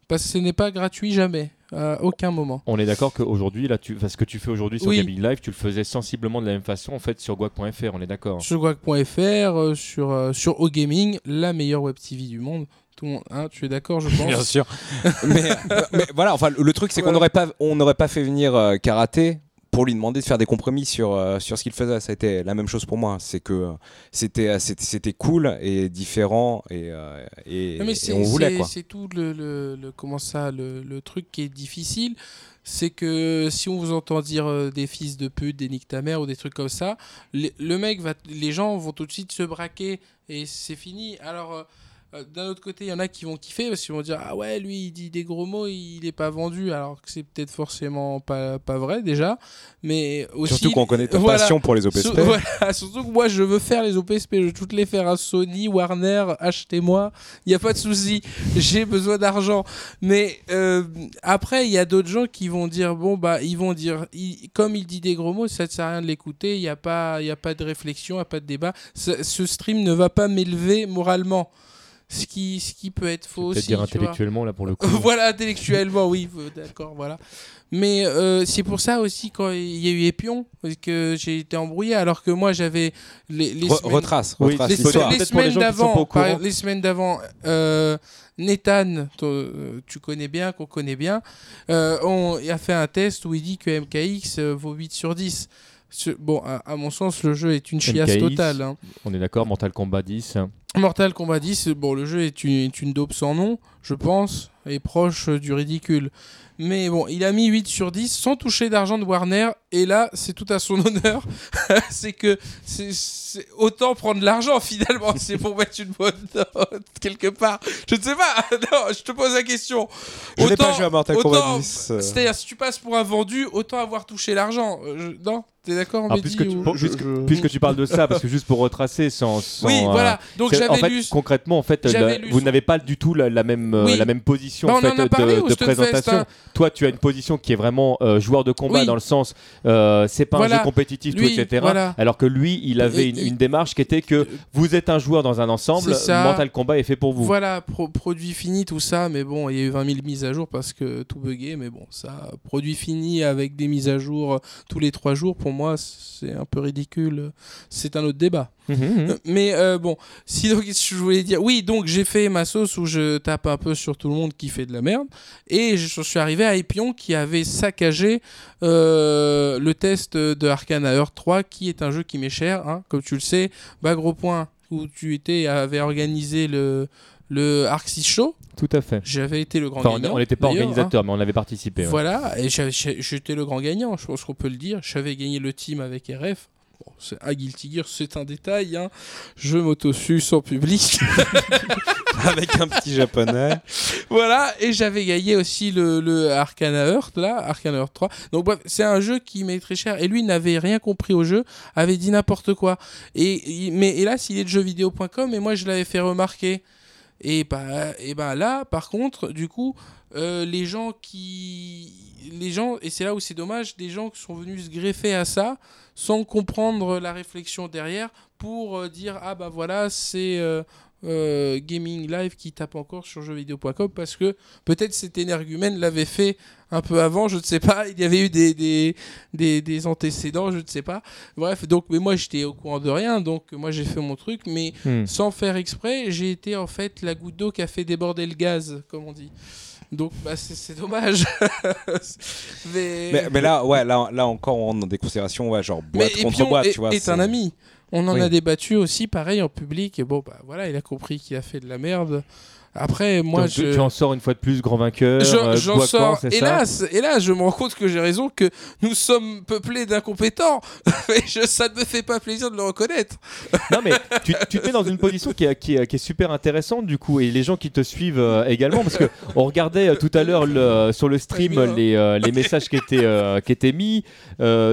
Parce 0.07 0.23
que 0.23 0.29
ce 0.29 0.37
n'est 0.39 0.53
pas 0.53 0.71
gratuit 0.71 1.11
jamais. 1.11 1.51
À 1.71 2.01
aucun 2.01 2.31
moment. 2.31 2.63
On 2.65 2.79
est 2.79 2.85
d'accord 2.85 3.13
qu'aujourd'hui, 3.13 3.67
là, 3.67 3.77
tu, 3.77 3.97
ce 3.99 4.17
que 4.17 4.25
tu 4.25 4.39
fais 4.39 4.49
aujourd'hui 4.49 4.79
sur 4.79 4.91
Gaming 4.91 5.21
Live, 5.21 5.39
tu 5.41 5.51
le 5.51 5.55
faisais 5.55 5.83
sensiblement 5.83 6.41
de 6.41 6.47
la 6.47 6.53
même 6.53 6.61
façon 6.61 6.93
en 6.93 6.99
fait 6.99 7.19
sur 7.19 7.35
guac.fr, 7.35 7.93
on 7.93 8.01
est 8.01 8.07
d'accord 8.07 8.41
Sur 8.41 8.59
guac.fr, 8.59 9.19
euh, 9.19 9.75
sur, 9.75 10.11
euh, 10.11 10.33
sur 10.33 10.59
OGaming, 10.59 11.19
la 11.25 11.53
meilleure 11.53 11.83
web 11.83 11.95
TV 11.97 12.23
du 12.23 12.39
monde. 12.39 12.65
Tout 12.95 13.05
le 13.05 13.11
monde, 13.11 13.23
hein, 13.29 13.47
tu 13.49 13.65
es 13.65 13.69
d'accord, 13.69 13.99
je 14.01 14.09
pense 14.17 14.27
Bien 14.27 14.41
sûr. 14.41 14.65
mais, 15.27 15.43
mais, 15.93 16.05
voilà, 16.15 16.33
enfin, 16.33 16.49
le 16.49 16.73
truc, 16.73 16.91
c'est 16.91 17.01
qu'on 17.01 17.11
n'aurait 17.11 17.29
pas, 17.29 17.47
on 17.59 17.75
n'aurait 17.75 17.93
pas 17.93 18.07
fait 18.07 18.23
venir 18.23 18.55
euh, 18.55 18.77
Karaté 18.77 19.39
pour 19.71 19.85
lui 19.85 19.93
demander 19.93 20.19
de 20.19 20.25
faire 20.25 20.37
des 20.37 20.45
compromis 20.45 20.85
sur, 20.85 21.13
euh, 21.13 21.39
sur 21.39 21.57
ce 21.57 21.63
qu'il 21.63 21.71
faisait. 21.71 21.99
Ça 21.99 22.11
a 22.11 22.13
été 22.13 22.43
la 22.43 22.55
même 22.55 22.67
chose 22.67 22.85
pour 22.85 22.97
moi. 22.97 23.17
C'est 23.19 23.39
que 23.39 23.53
euh, 23.53 23.73
c'était, 24.11 24.59
c'était, 24.59 25.13
cool 25.13 25.57
et 25.61 25.89
différent 25.89 26.63
et, 26.69 26.89
euh, 26.91 27.25
et, 27.45 27.79
on 28.11 28.23
voulait 28.23 28.55
quoi. 28.55 28.65
C'est 28.65 28.83
tout 28.83 29.07
le, 29.13 29.33
le, 29.33 29.91
comment 29.91 30.19
ça, 30.19 30.51
le, 30.51 30.81
le, 30.81 31.01
truc 31.01 31.31
qui 31.31 31.43
est 31.43 31.49
difficile. 31.49 32.15
C'est 32.63 32.89
que 32.89 33.47
si 33.49 33.69
on 33.69 33.77
vous 33.77 33.93
entend 33.93 34.21
dire 34.21 34.71
des 34.71 34.85
fils 34.85 35.17
de 35.17 35.27
pute, 35.27 35.55
des 35.55 35.69
nique 35.69 35.87
ta 35.87 36.01
mère 36.01 36.21
ou 36.21 36.25
des 36.25 36.35
trucs 36.35 36.53
comme 36.53 36.69
ça, 36.69 36.97
le 37.33 37.77
mec 37.77 38.01
va, 38.01 38.13
les 38.29 38.51
gens 38.51 38.77
vont 38.77 38.91
tout 38.91 39.05
de 39.05 39.11
suite 39.11 39.31
se 39.31 39.43
braquer 39.43 39.99
et 40.29 40.45
c'est 40.45 40.75
fini. 40.75 41.17
Alors 41.19 41.53
euh, 41.53 41.63
d'un 42.33 42.47
autre 42.47 42.61
côté, 42.61 42.85
il 42.85 42.87
y 42.87 42.93
en 42.93 42.97
a 42.97 43.07
qui 43.07 43.25
vont 43.25 43.37
kiffer 43.37 43.69
parce 43.69 43.81
qu'ils 43.81 43.93
vont 43.93 44.01
dire 44.01 44.19
Ah 44.19 44.35
ouais, 44.35 44.59
lui 44.59 44.87
il 44.87 44.91
dit 44.91 45.11
des 45.11 45.23
gros 45.23 45.45
mots, 45.45 45.67
il 45.67 45.99
n'est 46.03 46.11
pas 46.11 46.31
vendu, 46.31 46.73
alors 46.73 46.99
que 47.01 47.11
c'est 47.11 47.21
peut-être 47.21 47.51
forcément 47.51 48.19
pas, 48.19 48.57
pas 48.57 48.79
vrai 48.79 49.03
déjà. 49.03 49.37
Mais 49.83 50.27
aussi. 50.33 50.55
Surtout 50.55 50.71
qu'on 50.71 50.87
connaît 50.87 51.07
ta 51.07 51.19
passion 51.19 51.59
pour 51.59 51.75
les 51.75 51.85
OPSP. 51.85 52.17
surtout 52.71 53.03
que 53.03 53.11
moi 53.11 53.27
je 53.27 53.43
veux 53.43 53.59
faire 53.59 53.83
les 53.83 53.95
OPSP, 53.95 54.37
je 54.37 54.45
veux 54.45 54.53
toutes 54.53 54.73
les 54.73 54.87
faire 54.87 55.07
à 55.07 55.17
Sony, 55.17 55.67
Warner, 55.67 56.33
achetez-moi, 56.39 57.11
il 57.45 57.49
n'y 57.49 57.55
a 57.55 57.59
pas 57.59 57.73
de 57.73 57.77
souci, 57.77 58.21
j'ai 58.55 58.85
besoin 58.85 59.19
d'argent. 59.19 59.63
Mais 60.01 60.39
euh, 60.49 60.83
après, 61.21 61.67
il 61.67 61.71
y 61.71 61.77
a 61.77 61.85
d'autres 61.85 62.09
gens 62.09 62.25
qui 62.25 62.47
vont 62.47 62.67
dire 62.67 62.95
Bon, 62.95 63.17
bah, 63.17 63.39
ils 63.43 63.57
vont 63.57 63.73
dire 63.73 64.07
Comme 64.53 64.75
il 64.75 64.87
dit 64.87 64.99
des 64.99 65.13
gros 65.13 65.33
mots, 65.33 65.47
ça 65.47 65.65
ne 65.65 65.69
sert 65.69 65.85
à 65.85 65.91
rien 65.91 66.01
de 66.01 66.07
l'écouter, 66.07 66.55
il 66.55 66.61
n'y 66.61 66.69
a, 66.69 66.75
pas, 66.75 67.17
a 67.17 67.35
pas 67.35 67.53
de 67.53 67.63
réflexion, 67.63 68.15
il 68.15 68.17
n'y 68.17 68.23
a 68.23 68.25
pas 68.25 68.39
de 68.39 68.47
débat. 68.47 68.73
ce 68.95 69.45
stream 69.45 69.83
ne 69.83 69.93
va 69.93 70.09
pas 70.09 70.27
m'élever 70.27 70.87
moralement 70.87 71.51
ce 72.09 72.25
qui, 72.25 72.59
ce 72.59 72.73
qui 72.73 72.89
peut 72.89 73.07
être 73.07 73.27
faux 73.27 73.43
aussi. 73.43 73.67
dire 73.67 73.81
intellectuellement 73.81 74.43
là 74.43 74.51
pour 74.51 74.65
le 74.65 74.75
coup. 74.75 74.87
voilà, 74.87 75.27
intellectuellement, 75.27 76.07
oui, 76.07 76.27
euh, 76.37 76.49
d'accord, 76.55 76.93
voilà. 76.95 77.19
Mais 77.71 78.03
euh, 78.03 78.45
c'est 78.45 78.63
pour 78.63 78.79
ça 78.79 78.99
aussi 78.99 79.29
quand 79.29 79.51
il 79.51 79.77
y 79.77 79.87
a 79.87 79.91
eu 79.91 80.05
Epion 80.05 80.47
que 80.81 81.15
j'ai 81.19 81.37
été 81.37 81.55
embrouillé 81.55 81.93
alors 81.93 82.23
que 82.23 82.31
moi 82.31 82.51
j'avais 82.51 82.93
les, 83.29 83.53
les 83.53 83.69
semaines... 83.69 83.93
retrace, 83.93 84.35
retrace 84.39 84.69
les, 84.69 84.75
semaines 85.23 85.53
d'avant, 85.53 86.09
les 86.41 86.51
semaines 86.51 86.81
d'avant, 86.81 87.19
euh, 87.45 87.95
Nathan, 88.39 89.07
tu 89.85 89.99
connais 89.99 90.27
bien, 90.27 90.51
qu'on 90.51 90.65
connaît 90.65 90.95
bien, 90.95 91.21
on 91.69 92.39
a 92.49 92.57
fait 92.57 92.73
un 92.73 92.87
test 92.87 93.25
où 93.25 93.35
il 93.35 93.43
dit 93.43 93.59
que 93.59 93.81
MKX 93.81 94.39
vaut 94.55 94.73
8 94.73 94.91
sur 94.91 95.13
10. 95.13 95.47
Bon, 96.19 96.41
à, 96.43 96.75
mon 96.75 96.89
sens, 96.89 97.23
le 97.23 97.33
jeu 97.33 97.53
est 97.53 97.71
une 97.71 97.81
chiasse 97.81 98.17
totale. 98.17 98.61
Hein. 98.61 98.77
On 99.05 99.13
est 99.13 99.19
d'accord, 99.19 99.45
Mortal 99.45 99.71
Kombat 99.71 100.03
10. 100.03 100.37
Mortal 100.77 101.13
Kombat 101.13 101.39
10, 101.39 101.69
bon, 101.69 101.93
le 101.93 102.05
jeu 102.05 102.21
est 102.21 102.43
une, 102.43 102.51
est 102.51 102.81
une 102.81 102.93
dope 102.93 103.13
sans 103.13 103.33
nom, 103.33 103.59
je 103.81 103.95
pense, 103.95 104.51
et 104.67 104.79
proche 104.79 105.29
du 105.29 105.51
ridicule. 105.53 106.11
Mais 106.59 106.89
bon, 106.89 107.07
il 107.07 107.23
a 107.23 107.31
mis 107.31 107.47
8 107.47 107.67
sur 107.67 107.91
10 107.91 108.07
sans 108.09 108.35
toucher 108.35 108.69
d'argent 108.69 108.99
de 108.99 109.03
Warner. 109.03 109.49
Et 109.71 109.85
là, 109.85 110.09
c'est 110.13 110.33
tout 110.33 110.45
à 110.49 110.59
son 110.59 110.79
honneur. 110.85 111.23
c'est 111.89 112.13
que 112.13 112.37
c'est 112.65 113.47
autant 113.57 113.93
prendre 113.93 114.23
l'argent 114.23 114.59
finalement. 114.59 115.13
c'est 115.17 115.37
pour 115.37 115.55
mettre 115.55 115.79
une 115.79 115.91
bonne 115.97 116.27
note 116.33 116.83
quelque 116.99 117.27
part. 117.27 117.59
Je 117.87 117.95
ne 117.95 118.01
sais 118.01 118.15
pas. 118.15 118.45
Non, 118.71 118.87
je 118.89 119.01
te 119.03 119.11
pose 119.11 119.33
la 119.33 119.43
question. 119.43 119.87
Je 120.37 120.45
n'ai 120.45 120.57
pas 120.57 120.73
joué 120.73 120.85
à 120.85 120.89
Mortal 120.89 121.17
Kombat 121.17 121.57
10. 121.57 121.91
Euh. 121.91 122.01
C'est-à-dire, 122.01 122.35
si 122.35 122.45
tu 122.45 122.55
passes 122.55 122.77
pour 122.77 122.97
un 122.97 123.03
vendu, 123.03 123.47
autant 123.51 123.79
avoir 123.79 124.05
touché 124.05 124.33
l'argent. 124.33 124.79
Euh, 124.85 125.13
non? 125.23 125.43
T'es 125.61 125.75
d'accord, 125.75 126.07
ah, 126.09 126.15
puisque, 126.21 126.47
tu, 126.47 126.57
puisque, 127.27 127.49
tu 127.49 127.59
parles 127.59 127.75
de 127.75 127.85
ça, 127.85 128.07
parce 128.07 128.21
que 128.21 128.29
juste 128.29 128.47
pour 128.47 128.59
retracer 128.59 129.09
sans. 129.09 129.61
oui, 129.65 129.81
voilà. 129.83 130.13
Euh, 130.13 130.37
Donc 130.37 130.53
j'avais 130.53 130.69
en 130.69 130.75
fait, 130.75 131.09
Concrètement, 131.09 131.57
en 131.57 131.63
fait, 131.63 131.85
vous 132.31 132.39
n'avez 132.39 132.61
pas 132.61 132.79
du 132.79 132.95
tout 132.95 133.13
la, 133.13 133.43
même, 133.43 133.85
la 133.85 134.05
même 134.05 134.21
position 134.21 134.69
bah, 134.69 134.75
en 134.75 134.79
fait, 134.79 134.95
de, 134.95 135.55
présentation. 135.55 136.25
Toi, 136.53 136.69
tu 136.69 136.85
as 136.85 136.89
une 136.89 136.97
position 136.97 137.37
qui 137.37 137.51
est 137.51 137.57
vraiment 137.57 137.97
euh, 137.99 138.21
joueur 138.21 138.45
de 138.45 138.53
combat 138.53 138.85
dans 138.85 138.93
le 138.93 139.01
sens, 139.01 139.33
euh, 139.65 140.07
c'est 140.07 140.25
pas 140.25 140.39
un 140.39 140.47
jeu 140.47 140.63
compétitif, 140.63 141.15
tout, 141.15 141.23
etc. 141.23 141.65
Alors 141.97 142.17
que 142.17 142.25
lui, 142.25 142.61
il 142.63 142.81
avait 142.81 143.09
une, 143.09 143.37
démarche 143.37 143.73
qui 143.73 143.81
était 143.81 144.01
que 144.01 144.27
vous 144.53 144.75
êtes 144.75 144.89
un 144.89 144.99
joueur 144.99 145.23
dans 145.23 145.41
un 145.41 145.49
ensemble, 145.49 145.91
Mental 146.07 146.51
Combat 146.51 146.77
est 146.77 146.83
fait 146.83 146.95
pour 146.95 147.13
vous. 147.13 147.23
Voilà, 147.23 147.61
produit 147.93 148.33
fini, 148.33 148.65
tout 148.65 148.79
ça, 148.79 149.09
mais 149.09 149.23
bon, 149.23 149.49
il 149.49 149.57
y 149.57 149.61
a 149.61 149.63
eu 149.63 149.69
20 149.69 149.85
000 149.85 149.97
mises 150.03 150.25
à 150.25 150.33
jour 150.33 150.47
parce 150.47 150.73
que 150.73 151.03
tout 151.03 151.19
bugué, 151.19 151.55
mais 151.55 151.69
bon, 151.69 151.85
ça, 151.89 152.31
produit 152.43 152.75
fini 152.75 153.23
avec 153.23 153.55
des 153.55 153.67
mises 153.67 153.89
à 153.89 153.97
jour 153.97 154.33
euh, 154.33 154.37
tous 154.69 154.79
les 154.79 154.91
3 154.91 155.15
jours, 155.15 155.35
pour 155.35 155.51
moi, 155.51 155.75
c'est 155.77 156.33
un 156.33 156.45
peu 156.45 156.59
ridicule. 156.59 157.31
C'est 157.69 157.95
un 157.95 158.03
autre 158.03 158.17
débat. 158.17 158.51
Mhm, 158.69 159.07
mhm. 159.07 159.17
Mais 159.25 159.77
bon, 159.77 159.97
si 160.25 160.49
donc 160.49 160.63
je 160.63 160.95
voulais 160.95 161.23
dire, 161.23 161.41
oui, 161.41 161.63
donc 161.63 161.85
j'ai 161.87 162.05
fait 162.05 162.29
ma 162.29 162.45
sauce 162.45 162.77
où 162.77 162.85
je 162.85 163.17
tape 163.17 163.47
un 163.47 163.57
peu 163.57 163.75
sur 163.75 163.97
tout 163.97 164.09
le 164.09 164.15
monde 164.15 164.33
qui 164.37 164.49
fait 164.49 164.65
de 164.65 164.73
la 164.73 164.81
merde, 164.81 165.07
et 165.47 165.77
je 165.77 166.01
suis 166.01 166.19
arrivé 166.19 166.45
à 166.45 166.55
Epion 166.55 166.93
qui 166.93 167.15
avait 167.15 167.43
saccagé 167.43 168.21
euh, 168.61 169.59
le 169.59 169.73
test 169.73 170.17
de 170.17 170.47
Arcana 170.47 170.93
Earth 170.93 171.15
3, 171.15 171.43
qui 171.43 171.69
est 171.69 171.81
un 171.81 171.91
jeu 171.91 172.03
qui 172.03 172.17
m'est 172.17 172.29
cher, 172.29 172.67
hein, 172.67 172.83
comme 172.89 173.01
tu 173.01 173.15
le 173.15 173.21
sais. 173.21 173.51
Bah, 173.81 173.95
gros 173.95 174.13
point, 174.13 174.47
où 174.71 174.87
tu 174.87 175.13
étais, 175.13 175.47
avait 175.47 175.79
organisé 175.79 176.47
le, 176.47 176.87
le 177.29 177.65
Arxis 177.67 178.03
Show. 178.03 178.35
Tout 178.57 178.69
à 178.71 178.81
fait. 178.81 179.01
J'avais 179.03 179.41
été 179.41 179.59
le 179.59 179.69
grand 179.69 179.81
gagnant. 179.81 180.13
On 180.13 180.19
n'était 180.19 180.35
pas 180.35 180.47
organisateur, 180.47 181.01
hein. 181.01 181.03
mais 181.05 181.13
on 181.13 181.19
avait 181.19 181.33
participé. 181.33 181.83
Voilà, 181.83 182.37
et 182.37 182.49
j'étais 182.49 183.35
le 183.35 183.45
grand 183.45 183.61
gagnant, 183.61 183.95
je 183.97 184.05
pense 184.05 184.23
qu'on 184.23 184.33
peut 184.33 184.49
le 184.49 184.57
dire. 184.57 184.79
J'avais 184.81 185.15
gagné 185.15 185.39
le 185.39 185.53
team 185.53 185.79
avec 185.79 186.07
RF. 186.07 186.49
Bon, 186.85 186.93
à 187.19 187.35
Guilty 187.35 187.73
Gear, 187.73 187.85
c'est 187.87 188.15
un 188.15 188.23
détail. 188.23 188.77
Hein. 188.77 188.89
Je 189.35 189.57
m'autosuce 189.57 190.31
en 190.31 190.41
public. 190.41 190.99
Avec 192.23 192.55
un 192.59 192.67
petit 192.67 192.93
japonais. 192.93 193.57
voilà, 194.09 194.53
et 194.59 194.73
j'avais 194.73 195.05
gagné 195.05 195.35
aussi 195.35 195.71
le, 195.71 195.99
le 196.01 196.31
Arcana 196.31 196.87
Earth, 196.87 197.17
là, 197.17 197.37
Arcana 197.37 197.79
Earth 197.79 197.93
3. 197.93 198.09
Donc 198.31 198.45
bref, 198.45 198.59
c'est 198.65 198.83
un 198.83 198.99
jeu 198.99 199.19
qui 199.19 199.43
m'est 199.43 199.59
très 199.59 199.75
cher. 199.75 200.01
Et 200.01 200.07
lui 200.07 200.23
n'avait 200.23 200.57
rien 200.57 200.79
compris 200.79 201.13
au 201.13 201.23
jeu, 201.23 201.43
avait 201.75 201.97
dit 201.97 202.11
n'importe 202.11 202.53
quoi. 202.53 202.77
Et, 203.15 203.69
mais 203.71 203.97
hélas, 203.97 204.29
il 204.29 204.37
est 204.37 204.43
de 204.43 204.49
jeuxvideo.com 204.49 205.33
et 205.33 205.39
moi 205.39 205.55
je 205.55 205.65
l'avais 205.65 205.85
fait 205.85 205.99
remarquer. 205.99 206.63
Et 207.21 207.43
bah, 207.43 207.93
et 207.99 208.15
bah 208.15 208.35
là, 208.35 208.65
par 208.65 208.89
contre, 208.89 209.29
du 209.29 209.47
coup, 209.47 209.75
euh, 210.15 210.45
les 210.45 210.65
gens 210.65 210.93
qui. 211.01 212.08
Les 212.31 212.51
gens, 212.51 212.77
et 212.81 212.89
c'est 212.89 213.03
là 213.03 213.13
où 213.15 213.19
c'est 213.19 213.33
dommage, 213.33 213.75
des 213.75 213.89
gens 213.89 214.09
qui 214.09 214.19
sont 214.19 214.33
venus 214.33 214.65
se 214.65 214.69
greffer 214.69 215.13
à 215.13 215.25
ça 215.25 215.57
sans 215.95 216.23
comprendre 216.23 216.99
la 216.99 217.13
réflexion 217.13 217.67
derrière 217.67 218.09
pour 218.37 218.77
euh, 218.77 218.89
dire 218.89 219.19
Ah 219.21 219.35
bah 219.35 219.49
voilà, 219.49 219.89
c'est. 219.89 220.39
Euh, 221.05 221.61
gaming 221.61 222.11
Live 222.11 222.35
qui 222.35 222.51
tape 222.51 222.75
encore 222.75 223.07
sur 223.07 223.21
jeuxvideo.com 223.21 223.89
parce 223.89 224.17
que 224.17 224.35
peut-être 224.65 224.93
cet 224.93 225.17
énergumène 225.17 225.79
l'avait 225.79 226.03
fait 226.03 226.35
un 226.71 226.81
peu 226.81 227.01
avant, 227.01 227.29
je 227.29 227.37
ne 227.37 227.41
sais 227.41 227.61
pas, 227.61 227.87
il 227.87 227.97
y 227.97 228.03
avait 228.03 228.25
eu 228.25 228.29
des, 228.29 228.53
des, 229.33 229.61
des, 229.61 229.87
antécédents, 229.87 230.51
je 230.51 230.57
ne 230.57 230.67
sais 230.67 230.81
pas. 230.81 231.01
Bref, 231.37 231.65
donc, 231.65 231.85
mais 231.89 231.99
moi 231.99 232.17
j'étais 232.17 232.43
au 232.43 232.53
courant 232.53 232.81
de 232.81 232.89
rien, 232.89 233.21
donc 233.21 233.53
moi 233.53 233.71
j'ai 233.71 233.85
fait 233.85 234.01
mon 234.01 234.17
truc, 234.17 234.41
mais 234.45 234.73
hmm. 234.83 235.05
sans 235.05 235.31
faire 235.31 235.55
exprès, 235.55 236.11
j'ai 236.11 236.31
été 236.31 236.57
en 236.57 236.67
fait 236.67 237.01
la 237.01 237.15
goutte 237.15 237.37
d'eau 237.37 237.51
qui 237.51 237.61
a 237.61 237.67
fait 237.67 237.85
déborder 237.85 238.25
le 238.25 238.35
gaz, 238.35 238.83
comme 238.89 239.05
on 239.05 239.13
dit. 239.13 239.31
Donc 239.91 240.11
bah, 240.23 240.35
c'est 240.35 240.77
dommage. 240.77 241.25
mais... 242.73 243.27
Mais, 243.31 243.41
là, 243.41 243.65
ouais, 243.65 243.83
là, 243.83 244.09
là 244.11 244.27
encore 244.27 244.57
on 244.57 244.81
a 244.83 244.85
des 244.85 244.97
considérations, 244.97 245.49
ouais, 245.49 245.63
genre 245.63 245.81
boîte 245.81 246.21
contre 246.21 246.47
boîte, 246.47 246.69
tu 246.71 246.79
vois. 246.79 246.93
Est 246.93 247.09
un 247.09 247.19
ami. 247.19 247.53
On 247.91 248.07
en 248.07 248.19
a 248.19 248.29
débattu 248.29 248.75
aussi, 248.75 249.07
pareil, 249.07 249.41
en 249.41 249.49
public. 249.49 249.97
Et 249.97 250.03
bon, 250.03 250.21
bah 250.23 250.39
voilà, 250.45 250.69
il 250.69 250.75
a 250.75 250.81
compris 250.81 251.19
qu'il 251.19 251.35
a 251.37 251.41
fait 251.41 251.59
de 251.59 251.67
la 251.67 251.79
merde. 251.79 252.23
Après, 252.79 253.21
moi, 253.21 253.45
je... 253.47 253.73
tu 253.73 253.79
en 253.79 253.89
sors 253.89 254.13
une 254.13 254.21
fois 254.21 254.33
de 254.33 254.39
plus 254.39 254.61
grand 254.61 254.77
vainqueur. 254.77 255.21
Euh, 255.21 255.55
j'en 255.57 255.81
sors. 255.81 256.19
Hélas, 256.31 256.85
hélas, 256.91 257.21
je 257.21 257.33
me 257.33 257.41
rends 257.41 257.51
compte 257.51 257.75
que 257.75 257.87
j'ai 257.89 257.99
raison 257.99 258.29
que 258.33 258.49
nous 258.81 258.93
sommes 258.93 259.43
peuplés 259.43 259.85
d'incompétents. 259.85 260.61
je, 261.27 261.45
ça 261.45 261.67
ne 261.67 261.77
me 261.77 261.85
fait 261.85 262.03
pas 262.03 262.21
plaisir 262.21 262.49
de 262.49 262.55
le 262.55 262.63
reconnaître. 262.63 263.17
non, 263.71 263.79
mais 263.83 263.91
tu, 264.23 264.33
tu 264.49 264.59
te 264.59 264.65
mets 264.65 264.71
dans 264.71 264.83
une 264.83 264.97
position 264.97 265.33
qui 265.33 265.43
est, 265.43 265.55
qui, 265.55 265.75
est, 265.75 265.87
qui 265.87 265.97
est, 265.97 265.99
super 265.99 266.31
intéressante 266.31 266.85
du 266.85 266.97
coup, 266.97 267.19
et 267.19 267.29
les 267.29 267.43
gens 267.43 267.57
qui 267.57 267.69
te 267.69 267.81
suivent 267.81 268.19
euh, 268.19 268.45
également, 268.45 268.81
parce 268.81 268.97
que 268.97 269.09
on 269.35 269.43
regardait 269.43 269.89
euh, 269.89 269.95
tout 269.95 270.11
à 270.13 270.23
l'heure 270.23 270.47
sur 270.93 271.09
le 271.09 271.17
stream 271.17 271.75
les, 271.75 272.19
les, 272.23 272.31
messages 272.31 272.69
qui 272.69 272.77
étaient, 272.77 273.41
qui 273.45 273.51
étaient 273.51 273.73
mis 273.73 274.05